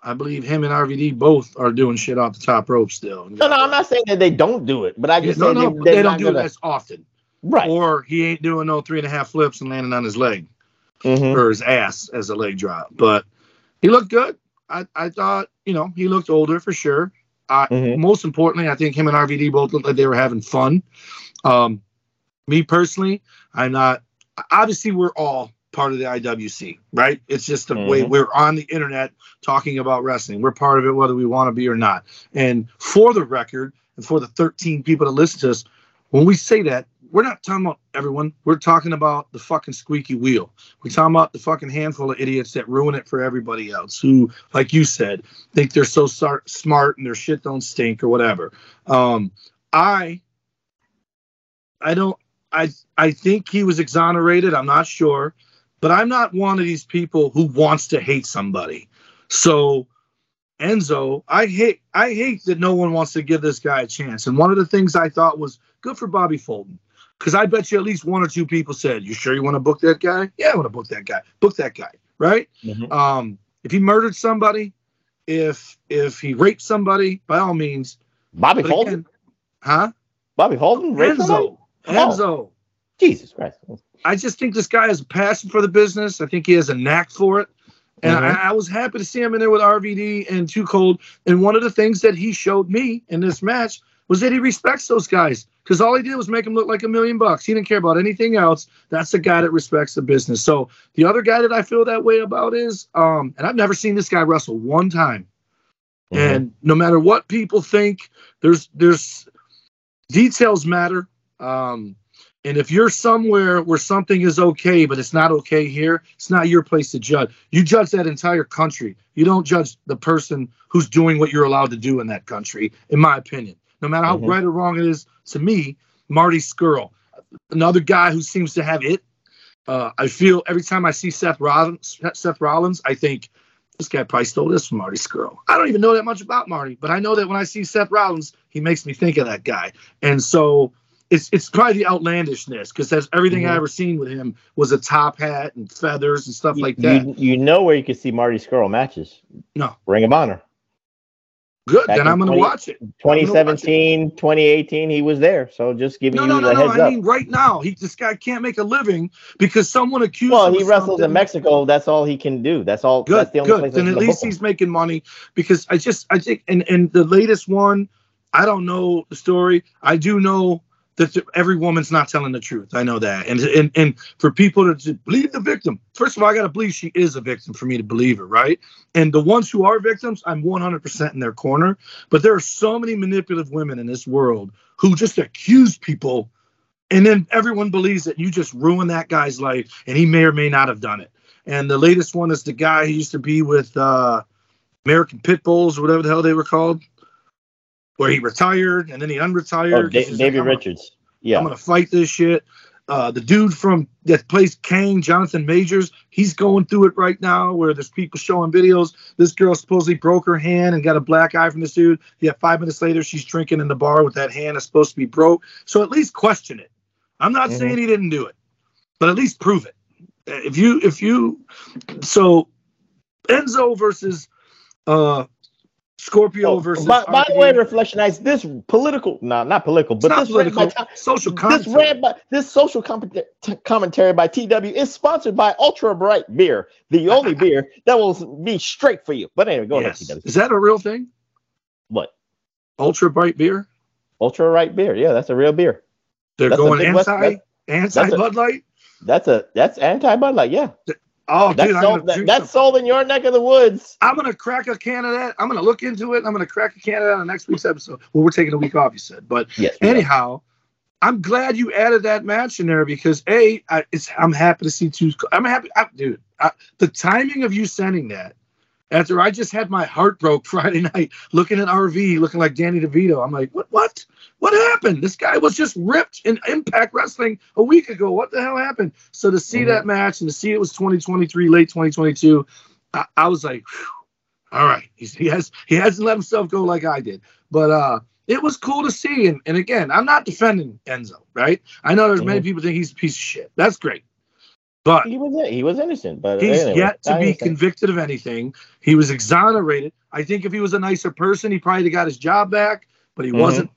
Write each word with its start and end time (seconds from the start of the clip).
I 0.04 0.14
believe 0.14 0.44
him 0.44 0.64
and 0.64 0.74
RVD 0.74 1.18
both 1.18 1.58
are 1.60 1.72
doing 1.72 1.96
shit 1.96 2.18
off 2.18 2.38
the 2.40 2.46
top 2.46 2.70
rope 2.70 2.92
still. 2.92 3.30
No, 3.30 3.48
no, 3.48 3.56
I'm 3.56 3.72
not 3.72 3.88
saying 3.88 4.04
that 4.08 4.20
they 4.20 4.30
don't 4.30 4.66
do 4.66 4.86
it, 4.86 4.96
but 5.00 5.10
I 5.10 5.18
Yeah, 5.18 5.26
just 5.28 5.40
no, 5.40 5.54
no, 5.54 5.70
they, 5.84 5.92
they're 5.96 6.04
don't 6.04 6.18
do 6.18 6.26
gonna, 6.26 6.40
it 6.40 6.46
as 6.46 6.58
often. 6.64 7.06
Right. 7.44 7.70
Or 7.70 8.04
he 8.04 8.24
ain't 8.26 8.42
doing 8.42 8.68
no 8.68 8.82
three 8.82 9.00
and 9.00 9.08
a 9.08 9.10
half 9.10 9.30
flips 9.30 9.62
and 9.62 9.70
landing 9.70 9.94
on 9.94 10.04
his 10.04 10.16
leg 10.18 10.48
Mhm. 11.04 11.36
or 11.36 11.50
his 11.50 11.62
ass 11.64 12.10
as 12.14 12.30
a 12.30 12.36
leg 12.36 12.58
drop. 12.58 12.90
But 12.92 13.26
he 13.82 13.90
looked 13.90 14.10
good. 14.10 14.38
I, 14.70 14.86
I 14.96 15.10
thought, 15.10 15.48
you 15.66 15.74
know, 15.74 15.92
he 15.96 16.08
looked 16.08 16.30
older 16.30 16.60
for 16.60 16.72
sure. 16.72 17.12
I, 17.50 17.68
Mhm. 17.68 17.98
Most 17.98 18.24
importantly, 18.24 18.70
I 18.70 18.76
think 18.76 18.96
him 18.96 19.08
and 19.08 19.18
RVD 19.18 19.52
both 19.52 19.74
looked 19.74 19.86
like 19.86 19.96
they 19.96 20.06
were 20.08 20.16
having 20.16 20.42
fun. 20.42 20.84
Um, 21.44 21.82
me 22.48 22.64
personally, 22.64 23.22
I'm 23.54 23.72
not. 23.72 24.04
Obviously, 24.52 24.92
we're 24.92 25.12
all 25.16 25.52
part 25.72 25.94
of 25.94 26.00
the 26.00 26.06
IWC, 26.06 26.80
right? 26.94 27.22
It's 27.28 27.46
just 27.46 27.68
the 27.68 27.76
way 27.76 28.04
Mhm. 28.04 28.10
we're 28.10 28.34
on 28.34 28.56
the 28.56 28.64
internet 28.64 29.12
talking 29.42 29.80
about 29.80 30.04
wrestling. 30.04 30.42
We're 30.42 30.52
part 30.52 30.80
of 30.80 30.86
it, 30.86 30.92
whether 30.92 31.16
we 31.16 31.26
want 31.26 31.48
to 31.48 31.52
be 31.52 31.68
or 31.68 31.76
not. 31.76 32.06
And 32.34 32.68
for 32.78 33.14
the 33.14 33.24
record, 33.24 33.74
and 33.96 34.06
for 34.06 34.20
the 34.20 34.28
13 34.28 34.84
people 34.84 35.06
that 35.06 35.12
listen 35.12 35.40
to 35.42 35.52
us, 35.52 35.64
when 36.10 36.26
we 36.26 36.36
say 36.36 36.62
that, 36.64 36.88
we're 37.12 37.24
not 37.24 37.44
talking 37.44 37.66
about 37.66 37.80
everyone. 37.94 38.32
We're 38.46 38.58
talking 38.58 38.94
about 38.94 39.32
the 39.34 39.40
fucking 39.40 39.74
squeaky 39.74 40.16
wheel. 40.16 40.54
We're 40.82 40.92
talking 40.92 41.14
about 41.14 41.34
the 41.34 41.40
fucking 41.40 41.70
handful 41.70 42.12
of 42.12 42.20
idiots 42.20 42.54
that 42.54 42.70
ruin 42.70 42.96
it 42.96 43.08
for 43.08 43.22
everybody 43.22 43.70
else 43.70 44.00
who, 44.00 44.32
like 44.54 44.72
you 44.72 44.86
said, 44.86 45.24
think 45.54 45.74
they're 45.74 45.84
so 45.84 46.08
smart 46.08 46.98
and 46.98 47.06
their 47.06 47.16
shit 47.16 47.44
don't 47.44 47.62
stink 47.62 48.02
or 48.02 48.08
whatever. 48.08 48.54
Um, 48.88 49.32
I, 49.74 50.22
I 51.82 51.94
don't, 51.94 52.18
I, 52.52 52.70
I 52.98 53.12
think 53.12 53.50
he 53.50 53.64
was 53.64 53.80
exonerated. 53.80 54.54
I'm 54.54 54.66
not 54.66 54.88
sure, 54.88 55.34
but 55.82 55.92
I'm 55.92 56.08
not 56.08 56.34
one 56.34 56.60
of 56.60 56.66
these 56.66 56.86
people 56.86 57.30
who 57.32 57.46
wants 57.48 57.88
to 57.90 58.00
hate 58.00 58.26
somebody. 58.26 58.88
So, 59.30 59.88
Enzo, 60.60 61.24
I 61.28 61.48
hate, 61.48 61.82
I 61.94 62.14
hate 62.14 62.46
that 62.46 62.60
no 62.60 62.76
one 62.76 62.94
wants 62.94 63.14
to 63.14 63.24
give 63.24 63.42
this 63.42 63.60
guy 63.60 63.82
a 63.82 63.88
chance. 63.88 64.28
And 64.28 64.38
one 64.38 64.52
of 64.52 64.58
the 64.58 64.66
things 64.66 64.96
I 64.96 65.10
thought 65.10 65.40
was 65.40 65.60
good 65.82 65.98
for 65.98 66.08
Bobby 66.08 66.38
Fulton. 66.38 66.78
Because 67.18 67.36
I 67.36 67.46
bet 67.46 67.72
you 67.72 67.78
at 67.78 67.84
least 67.84 68.06
one 68.06 68.24
or 68.24 68.28
two 68.28 68.48
people 68.48 68.74
said, 68.74 69.04
"You 69.04 69.14
sure 69.14 69.36
you 69.36 69.44
want 69.44 69.54
to 69.56 69.60
book 69.60 69.80
that 69.82 70.00
guy? 70.00 70.32
Yeah, 70.38 70.50
I 70.54 70.56
want 70.56 70.66
to 70.66 70.70
book 70.72 70.88
that 70.88 71.06
guy. 71.06 71.22
Book 71.40 71.56
that 71.58 71.76
guy, 71.76 71.92
right? 72.18 72.50
Mhm. 72.64 72.92
Um, 72.92 73.38
if 73.64 73.72
he 73.72 73.78
murdered 73.80 74.16
somebody, 74.16 74.74
if 75.28 75.78
if 75.90 76.20
he 76.20 76.34
raped 76.34 76.64
somebody, 76.64 77.22
by 77.28 77.38
all 77.38 77.54
means, 77.54 78.00
Bobby 78.34 78.64
Fulton? 78.64 78.94
again- 78.94 79.06
huh? 79.62 79.92
Bobby 80.36 80.58
Fulton? 80.58 80.96
Raped 80.96 81.18
somebody? 81.18 81.50
Enzo, 81.50 81.58
Enzo. 81.86 82.50
Jesus 83.00 83.34
Christ. 83.34 83.60
I 84.06 84.16
just 84.16 84.40
think 84.40 84.54
this 84.56 84.68
guy 84.68 84.88
has 84.88 85.02
a 85.02 85.06
passion 85.06 85.50
for 85.50 85.62
the 85.62 85.68
business. 85.68 86.22
I 86.22 86.26
think 86.26 86.48
he 86.48 86.54
has 86.54 86.70
a 86.70 86.76
knack 86.76 87.12
for 87.12 87.40
it. 87.42 87.50
And 88.04 88.16
Mhm. 88.20 88.24
I, 88.24 88.50
I 88.50 88.52
was 88.52 88.68
happy 88.68 88.98
to 88.98 89.06
see 89.06 89.22
him 89.22 89.34
in 89.34 89.40
there 89.40 89.50
with 89.52 89.62
RVD 89.62 90.26
and 90.30 90.50
Two 90.50 90.66
Cold. 90.66 91.00
And 91.28 91.42
one 91.42 91.56
of 91.56 91.62
the 91.64 91.70
things 91.72 92.02
that 92.02 92.16
he 92.16 92.32
showed 92.32 92.70
me 92.70 93.04
in 93.10 93.20
this 93.20 93.44
match 93.44 93.80
was 94.08 94.20
that 94.22 94.32
he 94.32 94.40
respects 94.40 94.88
those 94.88 95.08
guys 95.08 95.46
because 95.64 95.80
all 95.80 95.96
he 95.96 96.04
did 96.04 96.16
was 96.16 96.28
make 96.28 96.46
him 96.46 96.54
look 96.54 96.68
like 96.68 96.84
a 96.84 96.88
million 96.88 97.18
bucks. 97.18 97.46
He 97.46 97.54
didn't 97.54 97.68
care 97.68 97.78
about 97.78 97.98
anything 97.98 98.36
else. 98.36 98.68
That's 98.90 99.12
the 99.12 99.20
guy 99.20 99.42
that 99.42 99.52
respects 99.52 99.94
the 99.94 100.02
business. 100.02 100.42
So 100.44 100.68
the 100.96 101.06
other 101.06 101.22
guy 101.22 101.42
that 101.42 101.54
I 101.54 101.62
feel 101.62 101.86
that 101.86 102.04
way 102.04 102.20
about 102.20 102.54
is, 102.56 102.88
um, 102.96 103.34
and 103.38 103.48
I've 103.48 103.56
never 103.56 103.74
seen 103.74 103.96
this 103.96 104.10
guy 104.10 104.22
wrestle 104.22 104.58
one 104.58 104.90
time. 104.90 105.28
And 106.12 106.52
no 106.62 106.76
matter 106.76 107.00
what 107.00 107.30
people 107.30 107.62
think, 107.62 108.10
there's 108.42 108.68
there's 108.74 109.30
details 110.10 110.66
matter. 110.66 111.08
Um, 111.40 111.96
and 112.44 112.58
if 112.58 112.72
you're 112.72 112.90
somewhere 112.90 113.62
where 113.62 113.78
something 113.78 114.22
is 114.22 114.40
okay, 114.40 114.86
but 114.86 114.98
it's 114.98 115.14
not 115.14 115.32
okay 115.32 115.68
here, 115.68 116.04
it's 116.16 116.30
not 116.30 116.50
your 116.50 116.64
place 116.64 116.92
to 116.92 117.00
judge. 117.00 117.32
You 117.52 117.64
judge 117.64 117.92
that 117.92 118.08
entire 118.08 118.44
country. 118.44 118.96
You 119.14 119.26
don't 119.26 119.46
judge 119.46 119.78
the 119.86 119.96
person 119.96 120.52
who's 120.68 120.90
doing 120.90 121.20
what 121.20 121.32
you're 121.32 121.44
allowed 121.44 121.70
to 121.72 121.78
do 121.78 122.00
in 122.00 122.08
that 122.08 122.26
country, 122.26 122.72
in 122.90 123.00
my 123.00 123.18
opinion. 123.18 123.56
No 123.82 123.88
matter 123.88 124.06
how 124.06 124.18
Mhm. 124.18 124.28
right 124.28 124.44
or 124.44 124.52
wrong 124.52 124.78
it 124.78 124.86
is 124.86 125.06
to 125.28 125.40
me, 125.40 125.78
Marty 126.10 126.40
Scurll, 126.40 126.92
another 127.52 127.80
guy 127.80 128.12
who 128.12 128.22
seems 128.22 128.54
to 128.56 128.64
have 128.64 128.84
it. 128.84 129.04
Uh, 129.68 129.92
I 129.98 130.08
feel 130.08 130.42
every 130.48 130.64
time 130.64 130.86
I 130.86 130.92
see 130.92 131.12
Seth 131.12 131.40
Rollins, 131.40 132.00
Seth 132.14 132.42
Rollins, 132.42 132.82
I 132.86 132.96
think 132.96 133.30
this 133.78 133.88
guy 133.88 134.04
probably 134.04 134.26
stole 134.26 134.50
this 134.50 134.68
from 134.68 134.80
Marty 134.80 134.98
Scurll. 134.98 135.38
I 135.48 135.58
don't 135.58 135.70
even 135.70 135.82
know 135.82 135.94
that 135.94 136.06
much 136.06 136.22
about 136.22 136.48
Marty, 136.48 136.76
but 136.80 136.90
I 136.90 137.00
know 137.00 137.16
that 137.16 137.28
when 137.28 137.38
I 137.38 137.44
see 137.44 137.64
Seth 137.64 137.92
Rollins, 137.92 138.34
he 138.50 138.60
makes 138.60 138.86
me 138.86 138.94
think 138.94 139.18
of 139.18 139.28
that 139.28 139.44
guy. 139.44 139.74
And 140.02 140.22
so 140.22 140.74
it's 141.12 141.30
it's 141.32 141.50
probably 141.50 141.74
the 141.74 141.86
outlandishness 141.86 142.72
because 142.72 142.90
that's 142.90 143.08
everything 143.14 143.46
I 143.46 143.52
Mhm. 143.52 143.58
ever 143.58 143.68
seen 143.68 144.00
with 144.00 144.10
him 144.10 144.34
was 144.56 144.72
a 144.72 144.78
top 144.80 145.20
hat 145.20 145.56
and 145.56 145.72
feathers 145.72 146.26
and 146.26 146.34
stuff 146.36 146.58
like 146.58 146.78
that. 146.78 147.06
You, 147.06 147.14
you 147.18 147.38
know 147.38 147.62
where 147.62 147.76
you 147.76 147.84
can 147.84 147.96
see 147.96 148.12
Marty 148.12 148.38
Scurll 148.38 148.70
matches? 148.72 149.22
No. 149.56 149.76
Ring 149.86 150.04
of 150.06 150.14
Honor. 150.14 150.42
Good, 151.68 151.86
Back 151.86 151.98
then 151.98 152.08
I'm 152.08 152.18
gonna 152.18 152.32
watch 152.36 152.68
it. 152.70 152.78
I'm 152.82 152.88
gonna 153.04 153.20
watch 153.22 153.28
it. 153.28 153.28
2017, 153.28 154.12
2018, 154.16 154.90
he 154.90 155.04
was 155.04 155.20
there. 155.20 155.48
So 155.54 155.74
just 155.76 156.00
giving 156.00 156.16
No, 156.18 156.24
you 156.24 156.30
no, 156.30 156.36
the 156.38 156.42
no, 156.42 156.54
no. 156.54 156.68
heads 156.70 156.80
I 156.80 156.84
up. 156.88 156.94
mean, 156.94 157.02
right 157.04 157.30
now, 157.30 157.60
he 157.62 157.76
this 157.76 157.96
guy 157.96 158.16
can't 158.16 158.42
make 158.42 158.58
a 158.58 158.64
living 158.64 159.12
because 159.38 159.70
someone 159.70 160.02
accused 160.02 160.32
him. 160.34 160.40
well, 160.40 160.52
he 160.52 160.64
of 160.64 160.68
wrestles 160.68 161.02
in. 161.02 161.14
Mexico. 161.14 161.66
That's 161.66 161.88
all 161.88 162.04
he 162.04 162.18
can 162.18 162.42
do. 162.42 162.64
That's 162.64 162.84
all. 162.84 163.04
Good, 163.04 163.18
that's 163.18 163.32
the 163.32 163.40
only 163.42 163.52
good. 163.54 163.60
place 163.60 163.74
Then 163.76 163.88
at 163.90 163.98
least 163.98 164.24
he's 164.24 164.42
making 164.42 164.70
money 164.70 165.04
because 165.36 165.68
I 165.70 165.78
just 165.78 166.08
I 166.10 166.18
think 166.18 166.44
and 166.48 166.68
and 166.68 166.92
the 166.94 167.04
latest 167.04 167.48
one, 167.48 167.88
I 168.34 168.46
don't 168.46 168.66
know 168.66 169.06
the 169.10 169.16
story. 169.16 169.64
I 169.84 169.98
do 169.98 170.20
know 170.20 170.64
that 170.98 171.16
every 171.34 171.56
woman's 171.56 171.92
not 171.92 172.10
telling 172.10 172.32
the 172.32 172.40
truth. 172.40 172.74
I 172.74 172.84
know 172.84 173.00
that, 173.00 173.28
and 173.28 173.40
and 173.40 173.72
and 173.76 174.00
for 174.18 174.32
people 174.32 174.76
to 174.76 174.94
believe 174.94 175.32
the 175.32 175.40
victim, 175.40 175.80
first 175.94 176.18
of 176.18 176.24
all, 176.24 176.30
I 176.30 176.36
got 176.36 176.44
to 176.44 176.50
believe 176.50 176.74
she 176.74 176.92
is 176.94 177.16
a 177.16 177.22
victim 177.22 177.54
for 177.54 177.66
me 177.66 177.78
to 177.78 177.84
believe 177.84 178.18
her, 178.18 178.28
right? 178.28 178.60
And 178.94 179.14
the 179.14 179.22
ones 179.22 179.50
who 179.50 179.64
are 179.64 179.80
victims, 179.80 180.22
I'm 180.26 180.44
100% 180.44 181.14
in 181.14 181.20
their 181.20 181.32
corner. 181.32 181.78
But 182.10 182.24
there 182.24 182.34
are 182.34 182.42
so 182.42 182.78
many 182.78 182.96
manipulative 182.96 183.52
women 183.52 183.80
in 183.80 183.86
this 183.86 184.06
world 184.06 184.52
who 184.78 184.96
just 184.96 185.18
accuse 185.18 185.78
people, 185.78 186.30
and 186.90 187.06
then 187.06 187.28
everyone 187.32 187.70
believes 187.70 188.04
that 188.04 188.20
you 188.20 188.30
just 188.30 188.54
ruined 188.54 188.90
that 188.90 189.08
guy's 189.08 189.40
life, 189.40 189.84
and 189.88 189.98
he 189.98 190.06
may 190.06 190.24
or 190.26 190.34
may 190.34 190.50
not 190.50 190.68
have 190.68 190.82
done 190.82 191.02
it. 191.02 191.12
And 191.46 191.70
the 191.70 191.78
latest 191.78 192.16
one 192.16 192.32
is 192.32 192.44
the 192.44 192.54
guy 192.54 192.86
who 192.86 192.92
used 192.92 193.12
to 193.12 193.20
be 193.20 193.42
with 193.42 193.76
uh, 193.76 194.24
American 194.86 195.20
Pit 195.20 195.44
Bulls 195.44 195.78
or 195.78 195.82
whatever 195.82 196.02
the 196.02 196.10
hell 196.10 196.22
they 196.22 196.34
were 196.34 196.44
called, 196.44 196.84
where 198.02 198.10
he 198.12 198.20
retired 198.20 198.90
and 198.90 199.02
then 199.02 199.10
he 199.10 199.18
unretired. 199.18 199.86
Oh, 199.86 199.88
Da- 199.88 200.40
like, 200.40 200.46
Richards. 200.46 200.92
Yeah. 201.22 201.38
I'm 201.38 201.44
gonna 201.44 201.56
fight 201.56 201.92
this 201.92 202.10
shit. 202.10 202.44
uh, 202.88 203.12
the 203.12 203.22
dude 203.22 203.54
from 203.54 203.88
that 204.06 204.28
plays 204.28 204.56
Kane, 204.56 205.02
Jonathan 205.02 205.46
Majors, 205.46 205.92
he's 206.10 206.34
going 206.34 206.66
through 206.66 206.88
it 206.88 206.98
right 206.98 207.22
now. 207.22 207.54
Where 207.54 207.74
there's 207.74 207.92
people 207.92 208.18
showing 208.18 208.52
videos. 208.52 208.94
This 209.18 209.32
girl 209.32 209.54
supposedly 209.56 209.94
broke 209.94 210.26
her 210.26 210.38
hand 210.38 210.74
and 210.76 210.84
got 210.84 210.98
a 210.98 211.00
black 211.00 211.36
eye 211.36 211.50
from 211.52 211.62
this 211.62 211.74
dude. 211.76 212.00
Yeah, 212.20 212.32
five 212.42 212.60
minutes 212.60 212.82
later, 212.82 213.04
she's 213.04 213.24
drinking 213.24 213.62
in 213.62 213.68
the 213.68 213.76
bar 213.76 214.04
with 214.04 214.16
that 214.16 214.32
hand 214.32 214.56
that's 214.56 214.66
supposed 214.66 214.90
to 214.90 214.98
be 214.98 215.06
broke. 215.06 215.44
So 215.66 215.84
at 215.84 215.92
least 215.92 216.14
question 216.14 216.60
it. 216.60 216.72
I'm 217.20 217.32
not 217.32 217.50
Mhm. 217.52 217.60
saying 217.60 217.78
he 217.78 217.86
didn't 217.86 218.10
do 218.10 218.26
it, 218.26 218.36
but 219.00 219.10
at 219.10 219.16
least 219.16 219.40
prove 219.40 219.66
it. 219.68 219.76
If 220.26 220.58
you, 220.58 220.82
if 220.84 221.02
you, 221.04 221.40
so 222.02 222.48
Enzo 223.30 223.78
versus 223.78 224.28
uh 224.88 225.26
Scorpio 226.02 226.50
oh, 226.50 226.60
versus. 226.60 226.86
Oh, 226.86 226.88
by, 226.88 227.04
by 227.06 227.26
the 227.30 227.36
way, 227.36 227.54
RVD. 227.54 227.70
Reflectionites 227.70 228.24
this 228.24 228.44
political, 228.68 229.20
no, 229.22 229.44
not 229.44 229.64
political, 229.64 229.96
but 229.96 230.08
this 230.10 230.10
not 230.10 230.28
by 230.28 230.50
political, 230.50 230.72
Ti- 230.72 230.96
social 230.96 231.32
this 231.34 231.40
commentary. 231.42 231.76
rant 231.76 232.02
by 232.02 232.16
this 232.32 232.50
social 232.52 232.82
comment- 232.82 233.16
t- 233.42 233.56
commentary 233.66 234.12
by 234.12 234.28
TW 234.28 234.66
is 234.76 234.92
sponsored 234.92 235.36
by 235.36 235.54
Ultra 235.60 235.94
Right 235.94 236.24
Beer, 236.36 236.70
the 236.90 237.10
only 237.18 237.36
beer 237.36 237.70
that 237.86 238.00
will 238.00 238.16
be 238.44 238.58
straight 238.58 239.06
for 239.06 239.14
you. 239.14 239.30
But 239.36 239.48
anyway, 239.48 239.68
go 239.68 239.80
Yes. 239.80 240.02
ahead, 240.10 240.22
TW. 240.24 240.28
Is 240.28 240.34
that 240.34 240.52
a 240.52 240.58
real 240.58 240.80
thing? 240.80 241.08
What? 241.90 242.16
Ultra 242.80 243.10
right 243.10 243.38
beer? 243.38 243.68
Ultra 244.20 244.50
Right 244.50 244.76
Beer? 244.76 244.96
Yeah, 244.96 245.14
that's 245.14 245.30
a 245.30 245.36
real 245.36 245.54
beer. 245.54 245.84
They're 246.38 246.50
That's 246.50 246.60
going 246.60 246.84
anti 246.84 247.04
that's- 247.04 247.96
anti 247.98 248.18
Bud 248.18 248.34
Light. 248.36 248.64
That's 249.04 249.28
a 249.28 249.46
that's 249.54 249.78
anti 249.78 250.16
Bud 250.16 250.34
Light. 250.34 250.50
Yeah, 250.50 250.72
Oh, 251.34 251.54
that's 251.54 251.72
dude, 251.72 251.82
sold. 251.82 252.08
That, 252.08 252.26
that's 252.26 252.52
sold 252.52 252.76
in 252.76 252.86
your 252.86 253.04
neck 253.06 253.24
of 253.24 253.32
the 253.32 253.42
woods. 253.42 253.98
I'm 254.02 254.16
gonna 254.16 254.34
crack 254.34 254.68
a 254.68 254.78
can 254.78 255.06
of 255.06 255.14
that. 255.14 255.34
I'm 255.40 255.48
gonna 255.48 255.62
look 255.62 255.82
into 255.82 256.14
it. 256.14 256.26
I'm 256.26 256.34
gonna 256.34 256.46
crack 256.46 256.76
a 256.76 256.80
can 256.80 256.96
of 256.96 257.04
that 257.04 257.14
on 257.14 257.26
next 257.28 257.48
week's 257.48 257.64
episode. 257.66 258.02
Well, 258.12 258.24
we're 258.26 258.32
taking 258.32 258.54
a 258.54 258.58
week 258.58 258.76
off, 258.76 258.92
you 258.92 259.00
said, 259.00 259.28
but 259.30 259.48
Yes. 259.58 259.78
we 259.82 259.88
are. 259.88 259.92
anyhow, 259.92 260.42
I'm 261.02 261.22
glad 261.22 261.56
you 261.56 261.72
added 261.74 262.04
that 262.04 262.26
match 262.26 262.60
in 262.60 262.68
there 262.68 262.86
because 262.86 263.24
a, 263.30 263.64
I, 263.70 263.86
it's 263.92 264.10
I'm 264.18 264.34
happy 264.34 264.66
to 264.66 264.72
see 264.72 264.90
two. 264.90 265.14
I'm 265.32 265.46
happy, 265.46 265.70
I, 265.76 265.88
dude. 265.96 266.22
I, 266.40 266.52
the 266.80 266.88
timing 266.88 267.44
of 267.44 267.54
you 267.54 267.66
sending 267.66 268.10
that 268.10 268.36
after 268.92 269.20
I 269.22 269.32
just 269.32 269.52
had 269.52 269.70
my 269.70 269.86
heart 269.86 270.20
broke 270.20 270.46
Friday 270.48 270.82
night 270.82 271.12
looking 271.32 271.60
at 271.60 271.68
RV 271.68 272.20
looking 272.20 272.40
like 272.40 272.56
Danny 272.56 272.80
DeVito. 272.80 273.24
I'm 273.24 273.32
like, 273.32 273.50
what? 273.52 273.68
What? 273.72 274.06
What 274.40 274.54
happened? 274.72 275.04
This 275.04 275.16
guy 275.16 275.38
was 275.38 275.56
just 275.56 275.76
ripped 275.78 276.22
in 276.26 276.40
Impact 276.48 276.94
Wrestling 276.94 277.40
a 277.56 277.64
week 277.64 277.90
ago. 277.90 278.12
What 278.12 278.32
the 278.32 278.42
hell 278.42 278.58
happened? 278.58 278.92
So 279.12 279.30
to 279.32 279.40
see 279.40 279.62
Mhm. 279.62 279.68
that 279.68 279.86
match 279.86 280.22
and 280.22 280.30
to 280.30 280.36
see 280.36 280.52
it 280.52 280.60
was 280.60 280.74
2023, 280.74 281.48
late 281.48 281.70
2022, 281.70 282.46
I, 282.94 283.06
I 283.18 283.28
was 283.28 283.44
like, 283.44 283.64
"Phew, 283.68 283.86
all 284.52 284.66
right, 284.66 284.90
He's, 284.96 285.14
he 285.16 285.28
has 285.28 285.52
he 285.68 285.76
hasn't 285.76 286.06
let 286.06 286.14
himself 286.16 286.50
go 286.50 286.64
like 286.64 286.86
I 286.86 287.00
did, 287.02 287.22
but 287.52 287.70
uh, 287.72 288.00
it 288.28 288.42
was 288.42 288.58
cool 288.58 288.84
to 288.84 288.92
see. 288.92 289.28
And, 289.28 289.40
and 289.46 289.58
again, 289.58 289.92
I'm 289.92 290.06
not 290.06 290.26
defending 290.26 290.80
Enzo, 290.88 291.22
right? 291.34 291.62
I 291.84 291.94
know 291.96 292.08
there's 292.08 292.24
many 292.24 292.40
Mhm. 292.40 292.44
people 292.44 292.62
think 292.64 292.76
he's 292.76 292.92
a 292.92 292.96
piece 292.96 293.14
of 293.14 293.20
shit. 293.20 293.52
That's 293.56 293.78
great, 293.78 294.04
but 294.84 295.06
He 295.06 295.18
was 295.18 295.50
he 295.50 295.64
was 295.64 295.80
innocent, 295.80 296.22
but 296.22 296.40
He's 296.42 296.62
anyway, 296.62 296.78
yet 296.78 297.04
to 297.04 297.12
I 297.12 297.20
be 297.20 297.26
understand. 297.28 297.50
convicted 297.50 297.90
of 297.90 297.98
anything. 297.98 298.54
He 298.80 298.96
was 298.96 299.10
exonerated. 299.12 299.94
I 300.12 300.24
think 300.24 300.46
if 300.46 300.52
he 300.52 300.60
was 300.60 300.74
a 300.74 300.80
nicer 300.80 301.12
person, 301.12 301.52
he 301.52 301.60
probably 301.60 301.90
got 301.90 302.08
his 302.08 302.18
job 302.18 302.52
back, 302.52 302.88
but 303.16 303.26
he 303.26 303.32
Mhm. 303.32 303.40
wasn't. 303.40 303.70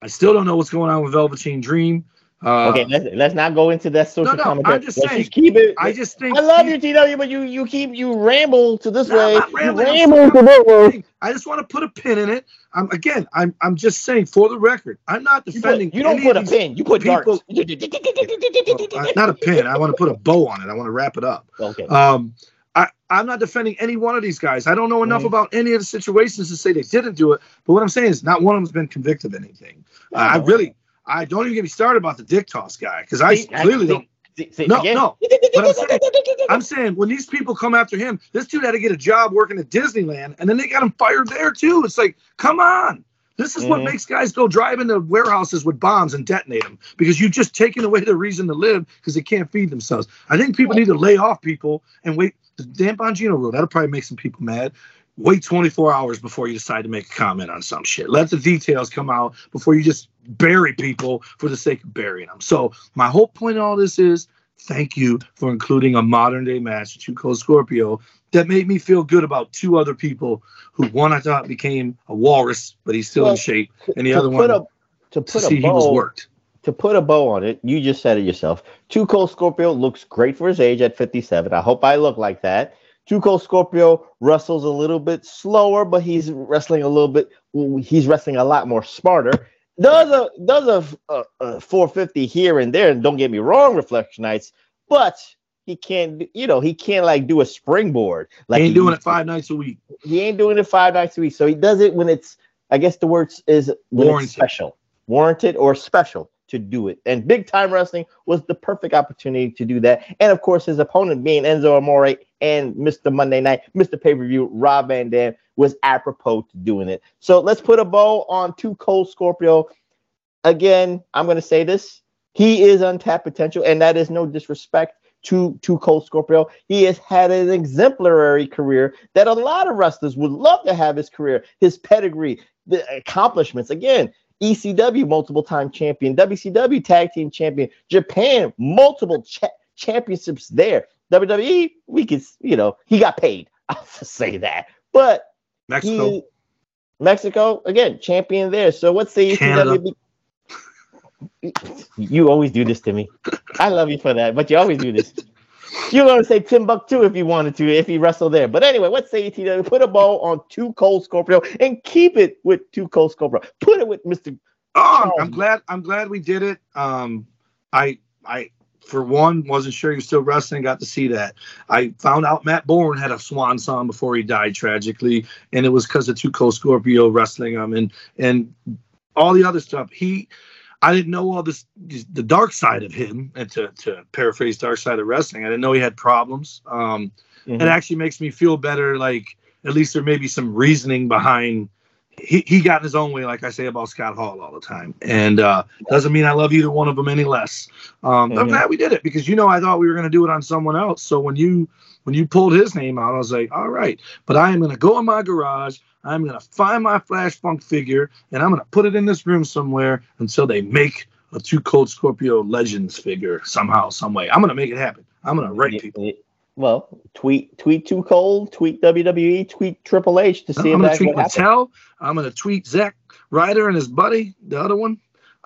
I 0.00 0.06
still 0.06 0.32
don't 0.32 0.46
know 0.46 0.56
what's 0.56 0.70
going 0.70 0.90
on 0.90 1.02
with 1.02 1.12
Velveteen 1.12 1.60
Dream. 1.60 2.04
Uh, 2.44 2.68
Okay, 2.68 2.84
let's, 2.84 3.04
let's 3.14 3.34
not 3.34 3.54
go 3.54 3.70
into 3.70 3.90
that 3.90 4.08
social 4.08 4.26
no, 4.26 4.36
no, 4.36 4.42
commentary. 4.44 4.74
I'm 4.76 4.82
just 4.82 4.96
Let's 4.98 5.10
saying, 5.10 5.22
just 5.22 5.32
keep 5.32 5.56
it. 5.56 5.74
I 5.76 5.92
just 5.92 6.18
think 6.20 6.36
I 6.38 6.40
love 6.40 6.66
you, 6.68 6.78
TW, 6.78 7.16
but 7.18 7.28
you 7.28 7.42
you 7.42 7.66
keep 7.66 7.92
you 7.94 8.16
ramble 8.16 8.78
to 8.78 8.90
this 8.92 9.08
No, 9.08 9.16
way. 9.16 9.36
I'm 9.36 9.50
You 9.50 9.56
rambling. 9.56 9.86
I'm 9.88 10.12
ramble 10.12 10.40
to 10.40 10.46
that 10.46 10.64
way. 10.66 11.04
I 11.20 11.32
just 11.32 11.48
want 11.48 11.58
to 11.60 11.64
put 11.72 11.82
a 11.82 11.88
pin 11.88 12.16
in 12.18 12.30
it. 12.30 12.46
I'm 12.74 12.88
again. 12.92 13.26
I'm 13.34 13.54
I'm 13.60 13.74
just 13.74 14.02
saying 14.02 14.26
for 14.26 14.48
the 14.48 14.58
record. 14.58 14.98
I'm 15.08 15.24
not 15.24 15.42
You, 15.46 15.54
defending. 15.54 15.90
put, 15.90 15.96
you 15.96 16.02
don't 16.04 16.22
put 16.22 16.36
a 16.36 16.42
pin. 16.44 16.76
You 16.76 16.84
put 16.84 17.02
people- 17.02 17.40
darts. 17.48 18.94
Uh, 18.94 19.12
not 19.16 19.28
a 19.30 19.34
pin. 19.34 19.66
I 19.66 19.76
want 19.76 19.90
to 19.90 19.96
put 19.96 20.08
a 20.08 20.14
bow 20.14 20.46
on 20.46 20.62
it. 20.62 20.70
I 20.70 20.74
want 20.74 20.86
to 20.86 20.92
wrap 20.92 21.16
it 21.16 21.24
up. 21.24 21.48
okay. 21.58 21.86
Um, 21.86 22.34
I, 22.76 22.88
I'm 23.10 23.26
not 23.26 23.40
defending 23.40 23.74
any 23.80 23.96
one 23.96 24.14
of 24.14 24.22
these 24.22 24.38
guys. 24.38 24.68
I 24.68 24.74
don't 24.76 24.88
know 24.88 25.02
enough 25.02 25.22
Mhm. 25.22 25.26
about 25.26 25.48
any 25.52 25.72
of 25.72 25.80
the 25.80 25.84
situations 25.84 26.48
to 26.50 26.56
say 26.56 26.72
they 26.72 26.82
didn't 26.82 27.14
do 27.16 27.32
it. 27.32 27.40
But 27.66 27.72
what 27.72 27.82
I'm 27.82 27.88
saying 27.88 28.10
is, 28.10 28.22
not 28.22 28.42
one 28.42 28.54
of 28.54 28.60
them's 28.60 28.70
been 28.70 28.86
convicted 28.86 29.34
of 29.34 29.42
anything. 29.42 29.84
Uh, 30.14 30.18
I 30.18 30.36
really, 30.36 30.74
I 31.08 31.24
don't 31.24 31.42
even 31.46 31.54
get 31.54 31.62
me 31.62 31.68
started 31.68 31.98
about 31.98 32.16
the 32.18 32.22
dick 32.22 32.46
toss 32.46 32.76
guy 32.76 33.00
because 33.02 33.20
I 33.20 33.34
See, 33.36 33.48
I 33.54 33.62
clearly 33.62 33.86
see- 33.86 33.92
don't. 33.92 34.08
see- 34.36 34.50
see, 34.52 34.66
No, 34.66 34.82
no. 34.82 35.16
But 35.54 35.64
I'm 35.66 35.72
saying, 35.72 36.00
I'm 36.50 36.62
saying 36.62 36.94
when 36.96 37.08
these 37.08 37.26
people 37.26 37.54
come 37.54 37.74
after 37.74 37.96
him, 37.96 38.20
this 38.32 38.46
dude 38.46 38.62
had 38.64 38.72
to 38.72 38.78
get 38.78 38.92
a 38.92 38.96
job 38.96 39.32
working 39.32 39.58
at 39.58 39.70
Disneyland, 39.70 40.36
and 40.38 40.48
then 40.48 40.56
they 40.56 40.68
got 40.68 40.82
him 40.82 40.92
fired 40.98 41.28
there 41.28 41.50
too. 41.50 41.82
It's 41.84 41.98
like, 41.98 42.16
come 42.36 42.60
on. 42.60 43.04
This 43.36 43.56
is 43.56 43.64
what 43.64 43.80
Mhm. 43.80 43.84
makes 43.84 44.04
guys 44.04 44.32
go 44.32 44.48
drive 44.48 44.80
into 44.80 44.98
warehouses 44.98 45.64
with 45.64 45.78
bombs 45.78 46.12
and 46.12 46.26
detonate 46.26 46.64
them 46.64 46.76
because 46.96 47.20
you've 47.20 47.30
just 47.30 47.54
taken 47.54 47.84
away 47.84 48.00
their 48.00 48.16
reason 48.16 48.48
to 48.48 48.54
live 48.54 48.84
because 49.00 49.14
they 49.14 49.22
can't 49.22 49.50
feed 49.52 49.70
themselves. 49.70 50.08
I 50.28 50.36
think 50.36 50.56
people 50.56 50.74
need 50.74 50.86
to 50.86 50.94
lay 50.94 51.16
off 51.16 51.40
people 51.40 51.82
and 52.04 52.16
wait. 52.16 52.34
The 52.56 52.64
Dan 52.64 52.96
Bongino 52.96 53.38
rule 53.38 53.52
that'll 53.52 53.68
probably 53.68 53.90
make 53.90 54.02
some 54.02 54.16
people 54.16 54.42
mad. 54.42 54.72
Wait 55.16 55.44
24 55.44 55.92
hours 55.94 56.18
before 56.18 56.48
you 56.48 56.54
decide 56.54 56.82
to 56.82 56.88
make 56.88 57.06
a 57.06 57.14
comment 57.14 57.50
on 57.50 57.62
some 57.62 57.84
shit. 57.84 58.10
Let 58.10 58.30
the 58.30 58.36
details 58.36 58.90
come 58.90 59.08
out 59.10 59.34
before 59.52 59.74
you 59.76 59.84
just 59.84 60.08
bury 60.28 60.72
people 60.74 61.22
for 61.38 61.48
the 61.48 61.56
sake 61.56 61.82
of 61.84 61.94
burying 61.94 62.28
them. 62.28 62.40
So 62.40 62.72
my 62.94 63.08
whole 63.08 63.28
point 63.28 63.56
in 63.56 63.62
all 63.62 63.76
this 63.76 63.98
is 63.98 64.28
thank 64.62 64.96
you 64.96 65.18
for 65.36 65.50
including 65.50 65.94
a 65.94 66.02
modern 66.02 66.44
day 66.44 66.58
match 66.58 66.98
Two 66.98 67.14
Cold 67.14 67.38
Scorpio 67.38 68.00
that 68.32 68.48
made 68.48 68.68
me 68.68 68.78
feel 68.78 69.02
good 69.04 69.24
about 69.24 69.52
two 69.52 69.78
other 69.78 69.94
people 69.94 70.42
who 70.72 70.86
one 70.88 71.12
I 71.12 71.20
thought 71.20 71.48
became 71.48 71.96
a 72.08 72.14
walrus, 72.14 72.76
but 72.84 72.94
he's 72.94 73.10
still 73.10 73.24
Well, 73.24 73.32
in 73.32 73.36
shape, 73.36 73.72
and 73.96 74.06
the 74.06 74.12
to 74.12 74.18
other 74.18 74.30
put 74.30 74.50
one 74.50 74.50
a, 74.50 74.60
to 75.12 75.22
to 75.22 75.22
put 75.22 75.42
see 75.42 75.56
a 75.56 75.60
he 75.60 75.70
was 75.70 75.86
bow 75.86 75.92
worked. 75.92 76.28
to 76.62 76.72
put 76.72 76.96
a 76.96 77.00
bow 77.02 77.28
on 77.28 77.44
it, 77.44 77.60
you 77.62 77.80
just 77.80 78.02
said 78.02 78.18
it 78.18 78.22
yourself. 78.22 78.62
Two 78.88 79.06
Cold 79.06 79.30
Scorpio 79.30 79.72
looks 79.72 80.04
great 80.04 80.36
for 80.36 80.48
his 80.48 80.60
age 80.60 80.80
at 80.82 80.96
57. 80.96 81.52
I 81.52 81.60
hope 81.60 81.84
I 81.84 81.96
look 81.96 82.18
like 82.18 82.42
that. 82.42 82.74
Two 83.06 83.20
Cold 83.20 83.42
Scorpio 83.42 84.06
wrestles 84.20 84.64
a 84.64 84.68
little 84.68 85.00
bit 85.00 85.24
slower, 85.24 85.84
but 85.86 86.02
he's 86.02 86.30
wrestling 86.30 86.82
a 86.82 86.88
little 86.88 87.08
bit. 87.08 87.30
He's 87.82 88.06
wrestling 88.06 88.36
a 88.36 88.44
lot 88.44 88.68
more 88.68 88.82
smarter. 88.82 89.48
Does 89.80 90.10
a 90.10 90.28
does 90.44 90.66
a, 91.08 91.14
a, 91.14 91.24
a 91.40 91.60
450 91.60 92.26
here 92.26 92.58
and 92.58 92.74
there, 92.74 92.90
and 92.90 93.02
don't 93.02 93.16
get 93.16 93.30
me 93.30 93.38
wrong, 93.38 93.76
Reflectionites, 93.76 94.52
but 94.88 95.16
he 95.66 95.76
can't. 95.76 96.24
You 96.34 96.46
know, 96.46 96.60
he 96.60 96.74
can't 96.74 97.04
like 97.06 97.26
do 97.26 97.40
a 97.40 97.46
springboard. 97.46 98.28
Like 98.48 98.58
He 98.60 98.66
ain't 98.66 98.70
he 98.70 98.74
doing 98.74 98.94
it 98.94 99.02
five 99.02 99.26
nights 99.26 99.50
a 99.50 99.56
week. 99.56 99.78
he 100.02 100.20
ain't 100.20 100.38
doing 100.38 100.58
it 100.58 100.66
five 100.66 100.94
nights 100.94 101.16
a 101.18 101.20
week. 101.20 101.34
So 101.34 101.46
he 101.46 101.54
does 101.54 101.80
it 101.80 101.94
when 101.94 102.08
it's, 102.08 102.36
I 102.70 102.78
guess 102.78 102.96
the 102.96 103.06
word 103.06 103.32
is 103.46 103.72
when 103.90 104.08
Warranted. 104.08 104.24
it's 104.24 104.32
special, 104.32 104.76
warranted 105.06 105.56
or 105.56 105.74
special 105.74 106.30
to 106.48 106.58
do 106.58 106.88
it. 106.88 106.98
And 107.06 107.26
big 107.26 107.46
time 107.46 107.72
wrestling 107.72 108.04
was 108.26 108.44
the 108.44 108.54
perfect 108.54 108.94
opportunity 108.94 109.50
to 109.52 109.64
do 109.64 109.80
that. 109.80 110.02
And 110.20 110.32
of 110.32 110.42
course, 110.42 110.66
his 110.66 110.78
opponent 110.78 111.24
being 111.24 111.44
Enzo 111.44 111.76
Amore 111.76 112.16
and 112.40 112.74
Mr. 112.74 113.12
Monday 113.12 113.40
Night, 113.40 113.62
Mr. 113.76 114.00
Pay 114.00 114.14
Per 114.14 114.26
View, 114.26 114.48
Rob 114.52 114.88
Van 114.88 115.10
Dam 115.10 115.34
was 115.56 115.74
apropos 115.82 116.42
to 116.42 116.56
doing 116.58 116.88
it. 116.88 117.02
So 117.20 117.40
let's 117.40 117.60
put 117.60 117.78
a 117.78 117.84
bow 117.84 118.24
on 118.28 118.54
Two 118.56 118.74
Cold 118.76 119.10
Scorpio. 119.10 119.68
Again, 120.44 121.02
I'm 121.14 121.26
going 121.26 121.36
to 121.36 121.42
say 121.42 121.64
this. 121.64 122.02
He 122.34 122.62
is 122.62 122.80
untapped 122.80 123.24
potential, 123.24 123.64
and 123.66 123.82
that 123.82 123.96
is 123.96 124.10
no 124.10 124.24
disrespect 124.24 124.94
to 125.24 125.58
Two 125.62 125.78
Cold 125.78 126.06
Scorpio. 126.06 126.48
He 126.68 126.84
has 126.84 126.98
had 126.98 127.32
an 127.32 127.50
exemplary 127.50 128.46
career 128.46 128.94
that 129.14 129.26
a 129.26 129.32
lot 129.32 129.68
of 129.68 129.76
wrestlers 129.76 130.16
would 130.16 130.30
love 130.30 130.64
to 130.64 130.74
have 130.74 130.94
his 130.96 131.10
career, 131.10 131.44
his 131.58 131.76
pedigree, 131.76 132.40
the 132.66 132.88
accomplishments. 132.94 133.70
Again, 133.70 134.12
ECW 134.42 135.08
multiple 135.08 135.42
time 135.42 135.70
champion, 135.70 136.14
WCW 136.14 136.84
tag 136.84 137.12
team 137.12 137.30
champion, 137.30 137.68
Japan 137.88 138.52
multiple 138.58 139.22
cha- 139.22 139.48
championships 139.76 140.48
there. 140.48 140.86
WWE, 141.12 141.72
we 141.86 142.06
could, 142.06 142.22
you 142.40 142.56
know, 142.56 142.76
he 142.86 142.98
got 142.98 143.16
paid. 143.16 143.48
I'll 143.68 143.86
just 143.98 144.12
say 144.12 144.36
that. 144.38 144.66
But 144.92 145.24
Mexico. 145.68 146.10
he, 146.10 146.22
Mexico 147.00 147.62
again, 147.64 147.98
champion 148.00 148.50
there. 148.50 148.72
So 148.72 148.92
what's 148.92 149.14
the 149.14 149.36
ECW? 149.36 149.94
You 151.96 152.30
always 152.30 152.52
do 152.52 152.64
this 152.64 152.80
to 152.82 152.92
me. 152.92 153.08
I 153.58 153.70
love 153.70 153.90
you 153.90 153.98
for 153.98 154.14
that, 154.14 154.36
but 154.36 154.50
you 154.50 154.56
always 154.56 154.78
do 154.78 154.92
this. 154.92 155.12
You're 155.90 156.06
gonna 156.06 156.24
say 156.24 156.40
Timbuktu 156.40 157.02
if 157.02 157.16
you 157.16 157.26
wanted 157.26 157.56
to, 157.56 157.68
if 157.68 157.86
he 157.86 157.98
wrestled 157.98 158.32
there. 158.32 158.48
But 158.48 158.62
anyway, 158.62 158.88
let's 158.88 159.10
say 159.10 159.30
ETW 159.30 159.66
put 159.66 159.82
a 159.82 159.86
bow 159.86 160.20
on 160.20 160.40
Two 160.48 160.72
Cold 160.74 161.04
Scorpio 161.04 161.40
and 161.60 161.82
keep 161.84 162.16
it 162.16 162.38
with 162.44 162.70
Two 162.72 162.88
Cold 162.88 163.12
Scorpio. 163.12 163.40
Put 163.60 163.80
it 163.80 163.88
with 163.88 164.04
Mr. 164.04 164.38
Oh, 164.74 165.12
I'm 165.18 165.30
glad. 165.30 165.62
I'm 165.68 165.82
glad 165.82 166.08
we 166.08 166.20
did 166.20 166.42
it. 166.42 166.58
Um, 166.74 167.26
I, 167.72 167.98
I, 168.24 168.50
for 168.86 169.02
one, 169.02 169.44
wasn't 169.46 169.74
sure 169.74 169.90
he 169.90 169.96
was 169.96 170.06
still 170.06 170.22
wrestling. 170.22 170.62
Got 170.62 170.80
to 170.80 170.86
see 170.86 171.08
that. 171.08 171.34
I 171.68 171.94
found 171.98 172.24
out 172.24 172.44
Matt 172.44 172.66
Bourne 172.66 172.96
had 172.96 173.10
a 173.10 173.18
swan 173.18 173.58
song 173.58 173.86
before 173.86 174.14
he 174.14 174.22
died 174.22 174.54
tragically, 174.54 175.26
and 175.52 175.66
it 175.66 175.70
was 175.70 175.86
because 175.86 176.08
of 176.08 176.16
Two 176.16 176.30
Cold 176.30 176.54
Scorpio 176.54 177.08
wrestling 177.08 177.54
him 177.54 177.72
and 177.72 177.92
and 178.18 178.54
all 179.16 179.34
the 179.34 179.44
other 179.44 179.60
stuff. 179.60 179.90
He, 179.90 180.28
I 180.82 180.94
didn't 180.94 181.10
know 181.10 181.32
all 181.32 181.42
this, 181.42 181.66
the 182.12 182.22
dark 182.22 182.52
side 182.52 182.82
of 182.82 182.92
him. 182.92 183.32
And 183.34 183.50
to 183.52 183.68
to 183.78 184.04
paraphrase 184.12 184.58
Dark 184.58 184.78
Side 184.78 184.98
of 184.98 185.06
Wrestling, 185.06 185.44
I 185.44 185.48
didn't 185.48 185.60
know 185.60 185.72
he 185.72 185.80
had 185.80 185.96
problems. 185.96 186.62
Um, 186.66 187.10
Mhm. 187.46 187.62
it 187.62 187.68
actually 187.68 187.96
makes 187.96 188.20
me 188.20 188.30
feel 188.30 188.56
better. 188.56 188.96
Like 188.98 189.36
at 189.64 189.74
least 189.74 189.92
there 189.92 190.02
may 190.02 190.16
be 190.18 190.28
some 190.28 190.54
reasoning 190.54 191.08
behind 191.08 191.68
he, 192.20 192.42
he 192.46 192.60
got 192.60 192.80
in 192.80 192.84
his 192.84 192.94
own 192.96 193.12
way, 193.12 193.24
like 193.24 193.44
I 193.44 193.50
say 193.50 193.66
about 193.66 193.88
Scott 193.88 194.16
Hall 194.16 194.40
all 194.40 194.52
the 194.52 194.60
time. 194.60 194.94
And 195.02 195.40
uh, 195.40 195.62
doesn't 195.88 196.12
mean 196.12 196.24
I 196.24 196.32
love 196.32 196.52
either 196.52 196.70
one 196.70 196.88
of 196.88 196.96
them 196.96 197.08
any 197.08 197.24
less. 197.24 197.68
Um, 198.02 198.32
I'm 198.36 198.46
Mhm. 198.46 198.48
glad 198.48 198.70
we 198.70 198.76
did 198.76 198.92
it 198.92 199.02
because 199.02 199.28
you 199.28 199.36
know 199.36 199.48
I 199.48 199.60
thought 199.60 199.78
we 199.78 199.86
were 199.86 199.94
going 199.94 200.04
to 200.04 200.10
do 200.10 200.24
it 200.24 200.30
on 200.30 200.42
someone 200.42 200.76
else. 200.76 201.02
So 201.02 201.20
when 201.20 201.36
you 201.36 201.68
when 202.04 202.14
you 202.14 202.26
pulled 202.26 202.54
his 202.54 202.74
name 202.74 202.98
out, 202.98 203.14
I 203.14 203.18
was 203.18 203.32
like, 203.32 203.50
all 203.52 203.68
right. 203.68 204.00
But 204.26 204.36
I 204.36 204.50
am 204.50 204.58
going 204.60 204.70
to 204.72 204.76
go 204.78 204.98
in 204.98 205.04
my 205.04 205.22
garage. 205.22 205.78
I'm 206.04 206.26
going 206.26 206.38
to 206.38 206.46
find 206.52 206.84
my 206.84 206.98
Flash 206.98 207.36
Funk 207.36 207.62
figure 207.62 208.10
and 208.32 208.42
I'm 208.42 208.50
going 208.50 208.60
to 208.60 208.66
put 208.70 208.86
it 208.86 208.94
in 208.94 209.04
this 209.04 209.26
room 209.26 209.44
somewhere 209.44 210.02
until 210.18 210.46
they 210.46 210.62
make 210.62 211.08
a 211.32 211.40
Two 211.40 211.60
Cold 211.60 211.90
Scorpio 211.90 212.42
Legends 212.42 212.98
figure 212.98 213.42
somehow, 213.44 213.90
some 213.90 214.14
way. 214.14 214.30
I'm 214.30 214.40
going 214.40 214.48
to 214.48 214.54
make 214.54 214.70
it 214.70 214.78
happen. 214.78 215.04
I'm 215.24 215.36
going 215.36 215.48
to 215.48 215.54
write 215.54 215.80
people. 215.80 216.12
Well, 216.56 216.88
tweet 217.14 217.56
tweet 217.58 217.86
Two 217.86 218.02
Cold, 218.02 218.52
tweet 218.52 218.82
WWE, 218.82 219.48
tweet 219.48 219.84
Triple 219.84 220.18
H 220.18 220.44
to 220.46 220.54
see 220.54 220.72
I'm 220.72 220.80
if 220.80 220.88
that's 220.88 220.98
tweet 220.98 221.14
what. 221.14 221.26
Mattel. 221.26 221.68
I'm 222.00 222.14
going 222.16 222.28
to 222.28 222.34
tweet 222.34 222.66
Zack 222.66 222.96
Ryder 223.30 223.68
and 223.68 223.76
his 223.76 223.88
buddy, 223.88 224.34
the 224.46 224.60
other 224.60 224.74
one. 224.74 224.98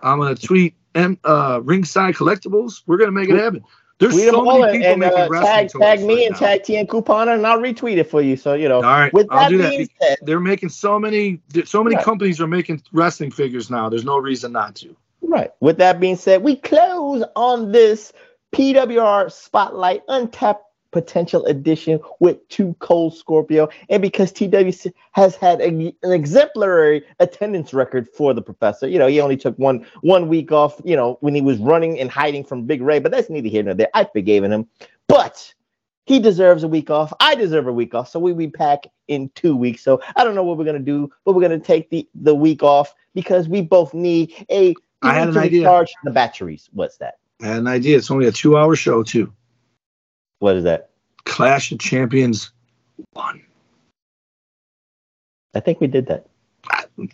I'm 0.03 0.19
going 0.19 0.35
to 0.35 0.47
tweet 0.47 0.75
M, 0.95 1.19
uh, 1.25 1.61
Ringside 1.63 2.15
Collectibles. 2.15 2.83
We're 2.87 2.97
going 2.97 3.09
to 3.09 3.13
make 3.13 3.29
it 3.29 3.39
happen. 3.39 3.63
There's 4.03 4.15
Tweet 4.15 4.31
so 4.31 4.45
many 4.45 4.63
and, 4.63 4.73
people 4.73 4.91
and 4.91 5.01
making 5.01 5.19
uh, 5.19 5.29
wrestling 5.29 5.69
tag 5.69 5.99
tag 5.99 6.01
me 6.03 6.15
right 6.17 6.27
and 6.27 6.33
now. 6.33 6.39
tag 6.39 6.63
TN 6.63 6.87
Couponer 6.89 7.35
and 7.35 7.47
I'll 7.47 7.59
retweet 7.61 7.99
it 7.99 8.11
for 8.11 8.21
you. 8.21 8.37
So 8.37 8.55
you 8.55 8.69
know. 8.69 8.77
All 8.77 8.83
right, 8.83 9.13
With 9.13 9.29
I'll 9.31 9.41
that 9.41 9.49
do 9.49 9.59
that. 9.59 9.71
being 9.71 9.89
said, 10.01 10.19
They're 10.23 10.41
making 10.41 10.71
so 10.71 10.99
many, 10.99 11.41
so 11.65 11.85
many 11.85 11.95
Right. 11.97 12.05
companies 12.05 12.41
are 12.41 12.49
making 12.49 12.83
wrestling 12.93 13.31
figures 13.31 13.71
now. 13.71 13.89
There's 13.89 14.05
no 14.05 14.19
reason 14.19 14.53
not 14.53 14.75
to. 14.77 14.97
Right. 15.23 15.51
With 15.61 15.79
that 15.79 16.01
being 16.01 16.17
said, 16.17 16.43
we 16.43 16.57
close 16.57 17.23
on 17.37 17.71
this 17.73 18.13
PWR 18.53 19.31
Spotlight 19.31 20.03
Untapped 20.09 20.65
Potential 20.93 21.45
addition 21.47 21.99
with 22.21 22.47
Two 22.49 22.77
Cold 22.79 23.17
Scorpio. 23.17 23.69
And 23.89 24.01
because 24.01 24.33
TWC 24.33 24.93
has 25.13 25.35
had 25.35 25.61
a, 25.61 25.69
an 25.69 26.13
exemplary 26.13 27.05
attendance 27.19 27.75
record 27.75 28.09
for 28.09 28.33
the 28.35 28.43
professor, 28.43 28.87
you 28.87 28.99
know, 28.99 29.07
he 29.09 29.21
only 29.21 29.37
took 29.37 29.59
one 29.59 29.85
one 30.03 30.29
week 30.29 30.53
off, 30.53 30.81
you 30.85 30.95
know, 30.95 31.17
when 31.21 31.35
he 31.35 31.41
was 31.41 31.59
running 31.59 31.99
and 31.99 32.11
hiding 32.11 32.45
from 32.45 32.67
Big 32.67 32.83
Ray, 32.83 32.99
but 32.99 33.11
that's 33.11 33.31
neither 33.31 33.49
here 33.49 33.63
nor 33.63 33.75
there. 33.75 33.89
I 33.95 34.05
forgave 34.05 34.45
him. 34.45 34.69
But 35.09 35.53
he 36.05 36.19
deserves 36.19 36.63
a 36.63 36.69
week 36.69 36.91
off. 36.91 37.13
I 37.21 37.35
deserve 37.35 37.67
a 37.67 37.73
week 37.73 37.95
off. 37.95 38.09
So 38.09 38.19
we'll 38.19 38.35
be 38.35 38.47
back 38.47 38.87
in 39.09 39.31
two 39.35 39.57
weeks. 39.57 39.83
So 39.83 40.01
I 40.17 40.25
don't 40.25 40.35
know 40.35 40.43
what 40.45 40.59
we're 40.59 40.65
gonna 40.65 40.79
do, 40.79 41.11
but 41.25 41.35
we're 41.35 41.43
gonna 41.43 41.59
take 41.59 41.91
the, 41.91 42.09
the 42.15 42.35
week 42.35 42.63
off 42.63 42.95
because 43.15 43.49
we 43.49 43.63
both 43.63 43.95
need 43.95 44.33
a 44.51 44.75
I 45.03 45.15
had 45.15 45.29
an 45.29 45.35
to 45.35 45.41
idea. 45.41 45.61
recharge 45.61 45.93
the 46.05 46.11
batteries. 46.11 46.69
What's 46.73 46.99
that? 46.99 47.15
I 47.41 47.47
had 47.47 47.59
an 47.59 47.67
idea. 47.67 47.97
It's 47.97 48.11
only 48.11 48.27
a 48.27 48.33
two-hour 48.33 48.77
show 48.77 49.03
too. 49.03 49.33
What 50.43 50.57
is 50.57 50.65
that? 50.65 50.91
Clash 51.25 51.71
of 51.71 51.79
Champions 51.79 52.51
one. 53.13 53.45
I 55.55 55.61
think 55.61 55.81
we 55.81 55.87
did 55.87 56.07
that. 56.07 56.27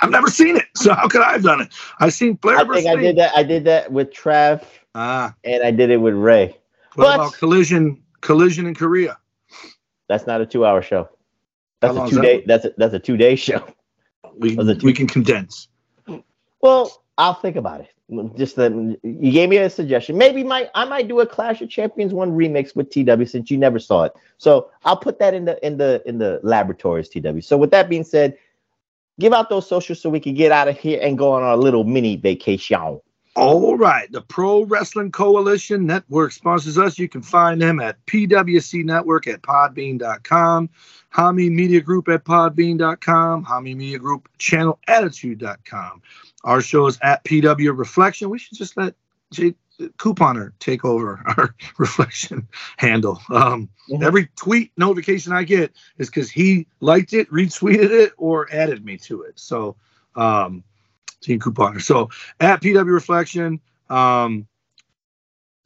I've 0.00 0.10
never 0.10 0.28
seen 0.28 0.56
it, 0.56 0.64
so 0.74 0.94
how 0.94 1.09
could 1.09 1.20
I 1.20 1.32
have 1.32 1.42
done 1.42 1.60
it? 1.60 1.68
I've 2.00 2.14
seen 2.14 2.38
Flair 2.38 2.56
I 2.56 2.64
think 2.64 2.86
I 2.88 2.96
did 2.96 3.16
that. 3.18 3.36
I 3.36 3.42
did 3.42 3.64
that 3.66 3.92
with 3.92 4.14
Trav 4.14 4.64
Ah, 4.94 5.34
and 5.44 5.62
I 5.62 5.70
did 5.70 5.90
it 5.90 5.98
with 5.98 6.14
Ray. 6.14 6.56
what 6.94 7.05
But- 7.05 7.14
about 7.16 7.34
Collision? 7.34 8.02
Collision 8.22 8.66
in 8.66 8.74
Korea. 8.74 9.18
That's 10.09 10.26
not 10.26 10.40
a 10.40 10.46
two-hour 10.46 10.80
show. 10.80 11.10
That's 11.82 11.98
a 11.98 12.09
two-day. 12.09 12.38
that? 12.38 12.46
That's 12.46 12.64
a 12.64 12.72
that's 12.78 12.94
a 12.94 12.98
two-day 12.98 13.36
show. 13.36 13.62
We 14.38 14.56
it 14.59 14.82
we 14.82 14.94
can 14.94 15.06
condense. 15.06 15.68
Well, 16.62 17.05
I'll 17.18 17.34
think 17.34 17.56
about 17.56 17.82
it. 17.82 17.90
Just 18.36 18.56
that 18.56 18.72
you 19.02 19.30
gave 19.32 19.51
me 19.51 19.59
a 19.59 19.68
suggestion. 19.68 20.16
Maybe 20.16 20.43
my 20.43 20.70
I 20.74 20.86
might 20.86 21.09
do 21.09 21.20
a 21.20 21.26
Clash 21.26 21.60
of 21.60 21.68
Champions 21.68 22.14
one 22.14 22.32
remix 22.32 22.74
with 22.74 22.89
TW 22.89 23.28
since 23.28 23.51
you 23.51 23.59
never 23.59 23.78
saw 23.78 24.05
it. 24.05 24.14
So 24.39 24.70
I'll 24.85 24.97
put 24.97 25.18
that 25.18 25.35
in 25.35 25.44
the 25.44 25.64
in 25.66 25.76
the 25.76 26.02
in 26.06 26.16
the 26.16 26.40
laboratories, 26.43 27.10
TW. 27.10 27.43
So 27.43 27.59
with 27.59 27.70
that 27.72 27.90
being 27.90 28.05
said, 28.05 28.39
give 29.20 29.35
out 29.35 29.51
those 29.51 29.68
socials 29.68 30.01
so 30.01 30.09
we 30.09 30.20
can 30.20 30.32
get 30.32 30.52
out 30.52 30.68
of 30.68 30.78
here 30.78 30.98
and 31.02 31.18
go 31.18 31.32
on 31.32 31.43
our 31.43 31.56
little 31.56 31.85
mini 31.85 32.16
vacation. 32.16 32.98
All 33.39 33.77
right. 33.77 34.10
The 34.10 34.20
Pro 34.23 34.62
Wrestling 34.65 35.12
Coalition 35.12 35.86
Network 35.86 36.32
sponsors 36.32 36.77
us. 36.77 36.98
You 36.98 37.09
can 37.09 37.23
find 37.23 37.62
them 37.62 37.78
at 37.78 38.05
PWC 38.06 38.85
Network 38.85 39.28
at 39.28 39.43
podbean.com, 39.43 40.69
Hami 41.15 41.48
Media 41.48 41.81
Group 41.81 42.09
at 42.09 42.24
podbean.com, 42.24 43.44
Hami 43.44 43.77
Media 43.77 44.01
Group 44.01 44.28
Channel 44.39 44.77
Attitude.com. 44.89 46.02
Our 46.43 46.60
show 46.60 46.89
is 46.89 46.98
at 47.02 47.23
PW 47.23 47.78
Reflection. 47.78 48.28
We 48.28 48.40
should 48.40 48.59
just 48.59 48.77
let 48.77 48.97
Jay 49.32 49.55
Couponer 49.98 50.51
take 50.59 50.85
over 50.85 51.23
our 51.27 51.55
reflection 51.78 52.48
handle. 52.77 53.20
Um, 53.31 53.69
Mhm. 53.89 54.02
Every 54.02 54.28
tweet 54.36 54.70
notification 54.77 55.32
I 55.32 55.44
get 55.44 55.73
is 55.97 56.09
because 56.10 56.28
he 56.31 56.66
liked 56.81 57.15
it, 57.15 57.31
retweeted 57.31 57.90
it, 57.90 58.12
or 58.19 58.47
added 58.52 58.85
me 58.85 58.98
to 58.98 59.23
it. 59.23 59.39
So, 59.39 59.77
um, 60.15 60.62
Team 61.20 61.39
Couponer. 61.40 61.81
So, 61.82 62.11
at 62.40 62.61
PW 62.62 62.93
Reflection. 62.93 63.61
Um, 63.90 64.47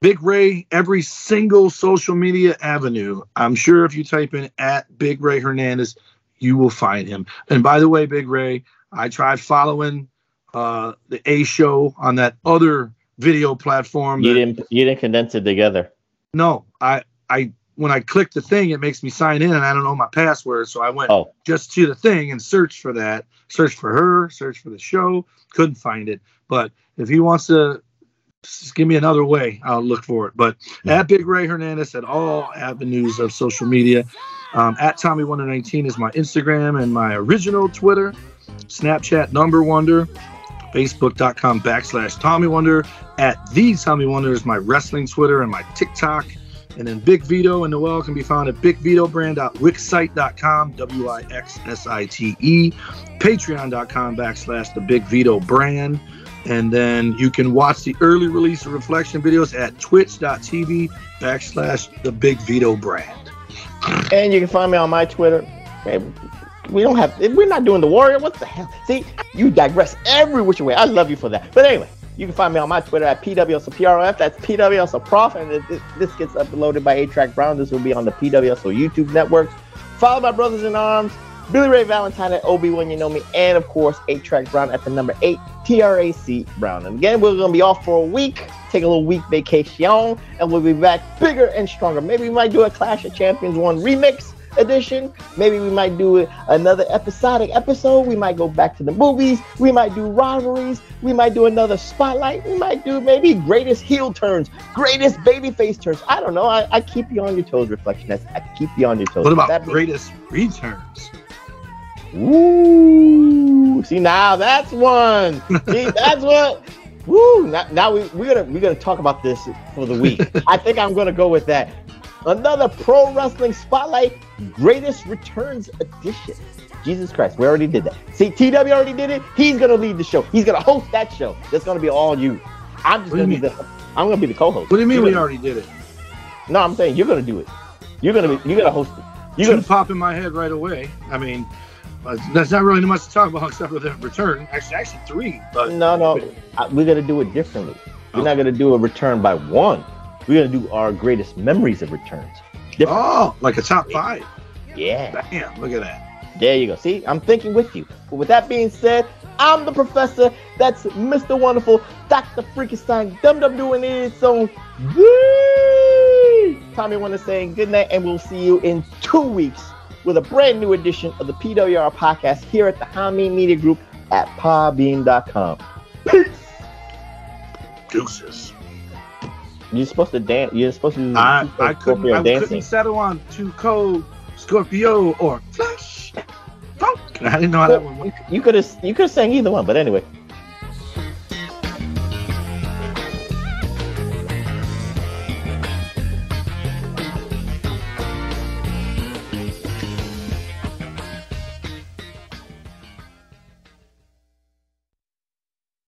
Big 0.01 0.21
Ray, 0.21 0.67
every 0.73 1.01
single 1.01 1.71
social 1.71 2.17
media 2.17 2.57
avenue. 2.61 3.23
I'm 3.37 3.55
sure 3.55 3.85
if 3.85 3.95
you 3.95 4.03
type 4.03 4.35
in 4.35 4.51
at 4.59 4.99
Big 4.99 5.23
Ray 5.23 5.39
Hernandez, 5.39 5.97
you 6.41 6.57
will 6.57 6.71
find 6.71 7.07
him. 7.07 7.25
And 7.49 7.63
by 7.63 7.79
the 7.79 7.89
way, 7.89 8.07
Big 8.07 8.29
Ray, 8.29 8.65
I 8.91 9.09
tried 9.09 9.39
following 9.39 10.09
uh, 10.55 10.95
the 11.09 11.23
A 11.31 11.45
show 11.45 11.95
on 11.99 12.17
that 12.17 12.35
other 12.45 12.93
video 13.19 13.55
platform. 13.55 14.23
You 14.23 14.35
that- 14.35 14.41
didn't 14.41 14.61
you 14.71 14.85
didn't 14.85 14.99
condense 14.99 15.37
it 15.37 15.45
together. 15.45 15.93
no, 16.35 16.65
I, 16.81 17.05
I, 17.31 17.53
when 17.77 17.91
I 17.91 18.01
click 18.01 18.33
the 18.33 18.43
thing, 18.43 18.71
it 18.71 18.81
makes 18.81 19.03
me 19.03 19.11
sign 19.11 19.43
in, 19.43 19.53
and 19.53 19.65
I 19.65 19.73
don't 19.73 19.85
know 19.85 19.97
my 19.97 20.09
password, 20.13 20.69
so 20.69 20.83
I 20.83 20.91
went 20.91 21.11
Oh. 21.11 21.33
just 21.47 21.73
to 21.75 21.87
the 21.87 21.95
thing 21.95 22.31
and 22.31 22.41
searched 22.41 22.81
for 22.83 22.93
that. 22.93 23.25
Searched 23.49 23.79
for 23.79 23.93
her, 23.93 24.31
searched 24.31 24.63
for 24.63 24.71
the 24.71 24.79
show, 24.79 25.27
couldn't 25.53 25.77
find 25.77 26.09
it. 26.09 26.21
But 26.49 26.73
if 26.97 27.09
he 27.09 27.21
wants 27.21 27.47
to 27.49 27.83
just 28.43 28.75
give 28.75 28.89
me 28.89 28.97
another 28.97 29.25
way, 29.25 29.61
I'll 29.65 29.83
look 29.83 30.05
for 30.05 30.27
it. 30.27 30.33
But 30.37 30.57
at 30.87 31.07
Big 31.09 31.27
Ray 31.27 31.47
Hernandez 31.47 31.95
at 31.95 32.05
all 32.05 32.51
avenues 32.57 33.19
of 33.19 33.33
social 33.33 33.67
media. 33.67 34.05
Um, 34.55 34.77
at 34.81 34.99
Tommy 34.99 35.25
Wonder 35.25 35.47
19 35.47 35.87
is 35.87 35.97
my 35.97 36.11
Instagram 36.13 36.83
and 36.83 36.93
my 36.93 37.15
original 37.15 37.69
Twitter. 37.69 38.13
Snapchat 38.67 39.33
number 39.33 39.63
wonder. 39.63 40.07
Facebook.com 40.75 41.61
backslash 41.61 42.19
Tommy 42.19 42.47
Wonder. 42.49 42.85
At 43.19 43.39
the 43.53 43.75
Tommy 43.77 44.07
Wonder 44.07 44.33
is 44.33 44.45
my 44.47 44.57
wrestling 44.57 45.07
Twitter 45.07 45.43
and 45.43 45.51
my 45.51 45.63
TikTok. 45.75 46.27
And 46.79 46.89
then 46.89 47.01
Big 47.01 47.23
Vito 47.23 47.65
and 47.65 47.73
Noel 47.73 48.03
can 48.03 48.15
be 48.15 48.23
found 48.23 48.49
at 48.49 48.55
bigvitobrand.wixsite.com, 48.57 50.73
W 50.73 51.09
I 51.09 51.21
X 51.31 51.59
S 51.67 51.87
I 51.87 52.07
T 52.07 52.35
E, 52.41 52.71
patreon.com 53.19 54.17
backslash 54.17 54.75
the 54.75 54.81
Big 54.81 55.03
Vito 55.05 55.39
brand. 55.41 56.01
And 56.45 56.73
then 56.73 57.13
you 57.19 57.31
can 57.31 57.55
watch 57.55 57.85
the 57.85 57.95
early 58.01 58.27
release 58.29 58.67
of 58.67 58.73
reflection 58.73 59.23
videos 59.23 59.57
at 59.59 59.79
twitch.tv 59.79 60.91
backslash 61.21 62.03
the 62.03 62.11
Big 62.11 62.39
Vito 62.39 62.75
brand. 62.75 63.31
And 64.13 64.33
you 64.33 64.41
can 64.41 64.49
find 64.49 64.73
me 64.73 64.79
on 64.79 64.91
my 64.91 65.05
Twitter. 65.05 65.47
We 66.71 66.83
don't 66.83 66.97
have 66.97 67.17
we're 67.19 67.47
not 67.47 67.65
doing 67.65 67.81
the 67.81 67.87
warrior. 67.87 68.19
What 68.19 68.35
the 68.35 68.47
hell? 68.47 68.69
See, 68.87 69.05
you 69.35 69.51
digress 69.51 69.97
every 70.07 70.43
which 70.43 70.61
way. 70.61 70.75
I 70.75 70.85
love 70.85 71.11
you 71.11 71.17
for 71.17 71.29
that. 71.29 71.53
But 71.53 71.67
anyway, 71.67 71.89
you 72.17 72.27
can 72.27 72.35
find 72.35 72.53
me 72.53 72.61
on 72.61 72.69
my 72.69 72.81
Twitter 72.81 73.07
at 73.07 73.23
PWHUSTLEPROF. 73.23 74.19
That's 74.19 74.39
PWHUSTLEPROF. 74.39 75.35
And 75.35 75.53
it- 75.53 75.83
this 75.99 76.13
gets 76.17 76.33
uploaded 76.33 76.85
by 76.85 76.95
A 76.95 77.07
Track 77.07 77.35
Brown. 77.35 77.59
This 77.59 77.71
will 77.71 77.79
be 77.79 77.95
on 77.95 78.05
the 78.05 78.13
PWSO 78.13 78.71
YouTube 78.71 79.13
network. 79.13 79.51
Follow 79.99 80.21
my 80.21 80.33
brothers 80.33 80.65
in 80.65 80.75
arms, 80.75 81.13
Billy 81.53 81.69
Ray 81.69 81.85
Valentine 81.85 82.33
at 82.33 82.45
Obi-Wan 82.45 82.91
You 82.91 82.97
Know 82.97 83.09
Me, 83.09 83.23
and 83.35 83.57
of 83.57 83.67
course, 83.69 83.97
A 84.09 84.19
Track 84.19 84.51
Brown 84.51 84.71
at 84.73 84.85
the 84.85 84.91
number 84.91 85.15
8, 85.23 85.39
TRAC 85.65 86.47
Brown. 86.59 86.87
And 86.87 86.99
again, 86.99 87.21
we're 87.21 87.37
going 87.37 87.49
to 87.49 87.53
be 87.53 87.63
off 87.63 87.85
for 87.85 88.03
a 88.03 88.07
week, 88.07 88.47
take 88.71 88.83
a 88.83 88.87
little 88.87 89.05
week 89.05 89.23
vacation, 89.31 90.19
and 90.41 90.51
we'll 90.51 90.61
be 90.61 90.73
back 90.73 91.01
bigger 91.21 91.47
and 91.47 91.69
stronger. 91.69 92.01
Maybe 92.01 92.25
we 92.25 92.31
might 92.31 92.53
do 92.53 92.63
a 92.63 92.71
Clash 92.71 93.05
of 93.05 93.15
Champions 93.15 93.57
1 93.57 93.79
remix 93.79 94.32
edition. 94.59 95.13
Maybe 95.37 95.59
we 95.59 95.71
might 95.71 95.97
do 95.99 96.27
another 96.49 96.85
episodic 96.91 97.51
episode. 97.53 98.07
We 98.07 98.17
might 98.17 98.37
go 98.37 98.49
back 98.49 98.77
to 98.79 98.83
the 98.83 98.93
movies. 98.93 99.41
We 99.59 99.73
might 99.73 99.95
do 99.95 100.07
rivalries. 100.07 100.81
We 101.03 101.13
might 101.13 101.35
do 101.35 101.47
another 101.47 101.77
spotlight. 101.77 102.47
We 102.47 102.57
might 102.57 102.85
do 102.85 103.01
maybe 103.01 103.35
greatest 103.35 103.83
heel 103.83 104.13
turns, 104.13 104.51
greatest 104.75 105.17
babyface 105.21 105.81
turns. 105.81 106.03
I 106.09 106.21
don't 106.21 106.35
know. 106.35 106.47
I, 106.47 106.69
I 106.71 106.81
keep 106.81 107.11
you 107.11 107.25
on 107.25 107.37
your 107.37 107.45
toes, 107.45 107.69
reflection. 107.69 108.09
That's, 108.09 108.25
I 108.27 108.41
keep 108.57 108.71
you 108.77 108.87
on 108.87 108.99
your 108.99 109.07
toes. 109.07 109.25
What 109.25 109.33
about 109.33 109.49
That 109.49 109.65
greatest 109.65 110.13
returns? 110.31 111.11
Ooh, 112.15 113.83
see 113.85 113.99
now 113.99 114.37
that's 114.37 114.71
one. 114.71 115.43
See 115.67 115.91
that's 115.97 116.23
what. 116.23 116.63
Woo! 117.07 117.49
Now, 117.49 117.67
now 117.73 117.93
we 117.93 118.05
we're 118.09 118.33
gonna 118.35 118.45
we're 118.45 118.61
gonna 118.61 118.75
talk 118.75 118.99
about 118.99 119.23
this 119.23 119.49
for 119.75 119.87
the 119.87 119.99
week. 119.99 120.21
I 120.47 120.57
think 120.57 120.79
I'm 120.79 120.95
gonna 120.95 121.13
go 121.13 121.29
with 121.29 121.47
that. 121.47 121.71
Another 122.27 122.69
pro 122.69 123.13
wrestling 123.13 123.53
spotlight, 123.53 124.17
greatest 124.53 125.07
returns 125.07 125.69
edition. 125.81 126.35
Jesus 126.85 127.13
Christ, 127.13 127.39
we 127.39 127.47
already 127.47 127.67
did 127.67 127.85
that. 127.85 127.95
See, 128.13 128.31
TW 128.31 128.55
already 128.55 128.93
did 128.93 129.11
it. 129.11 129.23
He's 129.37 129.59
gonna 129.59 129.75
lead 129.75 129.99
the 129.99 130.05
show. 130.05 130.23
He's 130.23 130.45
gonna 130.45 130.61
host 130.61 130.91
that 130.93 131.13
show. 131.13 131.37
That's 131.51 131.65
gonna 131.65 131.81
be 131.81 131.89
all 131.89 132.19
you. 132.19 132.41
I'm 132.85 133.03
just 133.03 133.13
What 133.13 133.19
gonna 133.21 133.35
you 133.35 133.41
be 133.41 133.49
the. 133.49 133.67
I'm 133.97 134.07
gonna 134.09 134.17
be 134.17 134.27
the 134.27 134.35
co-host. 134.35 134.71
What 134.71 134.77
do 134.79 134.81
you 134.81 134.87
mean 134.87 134.97
You're 134.97 135.05
we 135.05 135.11
gonna- 135.11 135.21
already 135.21 135.39
did 135.39 135.59
it? 135.59 135.67
No, 136.49 136.61
I'm 136.61 136.75
saying 136.75 136.97
you're 136.97 137.07
gonna 137.07 137.23
do 137.23 137.39
it. 137.39 137.49
You're 138.01 138.15
gonna 138.15 138.37
be. 138.37 138.49
You're 138.49 138.59
gonna 138.59 138.71
host 138.73 138.91
it. 138.99 139.05
You 139.37 139.47
two 139.47 139.53
gotta- 139.57 139.67
pop 139.69 139.91
in 139.91 139.99
my 139.99 140.15
head 140.15 140.33
right 140.33 140.51
away. 140.51 140.91
I 141.11 141.19
mean, 141.19 141.47
uh, 142.05 142.17
that's 142.33 142.51
not 142.51 142.63
really 142.65 142.81
much 142.85 143.05
to 143.05 143.11
talk 143.13 143.29
about 143.31 143.49
except 143.51 143.73
for 143.73 143.79
the 143.79 143.93
return. 143.97 144.49
Actually, 144.51 144.77
actually 144.77 145.01
three. 145.07 145.41
But 145.55 145.73
No, 145.73 145.97
no, 145.97 146.21
I- 146.59 146.67
we're 146.69 146.87
gonna 146.87 147.03
do 147.03 147.21
it 147.21 147.33
differently. 147.33 147.75
We're 148.15 148.23
not 148.25 148.37
gonna 148.37 148.51
do 148.53 148.75
a 148.75 148.79
return 148.79 149.23
by 149.23 149.35
one. 149.35 149.85
We're 150.29 150.47
gonna 150.47 150.59
do 150.61 150.69
our 150.71 150.93
greatest 150.93 151.37
memories 151.37 151.83
of 151.83 151.93
returns. 151.93 152.37
Different. 152.71 152.91
oh, 153.03 153.37
like 153.41 153.57
a 153.59 153.63
top 153.63 153.91
five. 153.91 154.25
Yeah, 154.75 155.23
Damn, 155.31 155.61
look 155.61 155.73
at 155.73 155.81
that. 155.83 156.39
there 156.41 156.57
you 156.57 156.67
go. 156.67 156.77
See, 156.77 157.05
I'm 157.07 157.21
thinking 157.21 157.53
with 157.53 157.75
you. 157.77 157.87
But 158.09 158.17
with 158.17 158.29
that 158.29 158.49
being 158.49 158.71
said, 158.71 159.07
I'm 159.39 159.65
the 159.67 159.73
professor. 159.73 160.33
That's 160.59 160.85
Mr. 160.85 161.39
Wonderful, 161.39 161.83
Dr. 162.09 162.43
Freakenstein, 162.55 163.21
Dum 163.21 163.41
Dum 163.41 163.57
doing 163.57 163.85
it. 163.85 164.15
So, 164.15 164.49
yay! 164.97 166.59
Tommy 166.75 166.97
Wonder 166.97 167.19
saying 167.19 167.55
good 167.55 167.69
night, 167.69 167.89
and 167.91 168.05
we'll 168.05 168.19
see 168.19 168.43
you 168.43 168.61
in 168.61 168.83
two 169.03 169.21
weeks 169.21 169.63
with 170.05 170.17
a 170.17 170.21
brand 170.23 170.61
new 170.61 170.73
edition 170.73 171.13
of 171.21 171.27
the 171.27 171.35
PWR 171.35 171.93
podcast 171.93 172.43
here 172.45 172.67
at 172.67 172.79
the 172.79 172.85
Hameen 172.87 173.35
Media 173.35 173.57
Group 173.57 173.79
at 174.11 174.27
podbean.com. 174.39 175.59
Peace. 176.09 176.29
Deuces. 177.91 178.52
You're 179.73 179.87
supposed 179.87 180.11
to 180.13 180.21
dance. 180.21 180.53
You're 180.53 180.73
supposed 180.73 180.97
to 180.97 181.15
I, 181.17 181.45
Super 181.45 181.63
I 181.63 181.75
couldn't 181.75 181.81
Scorpio 181.81 182.15
I 182.21 182.23
dancing. 182.23 182.49
couldn't 182.49 182.63
settle 182.63 182.97
on 182.97 183.21
Two 183.31 183.51
Cold 183.53 184.05
Scorpio 184.37 185.13
or 185.15 185.41
Flash. 185.53 186.13
I 187.21 187.37
didn't 187.37 187.53
know 187.53 187.59
how 187.59 187.69
that 187.69 187.83
one 187.83 187.99
went. 187.99 188.15
You 188.29 188.43
could 188.43 188.55
have 188.57 188.67
you 188.83 188.95
could 188.95 189.03
have 189.05 189.11
sang 189.11 189.33
either 189.33 189.51
one, 189.51 189.65
but 189.65 189.77
anyway, 189.77 190.03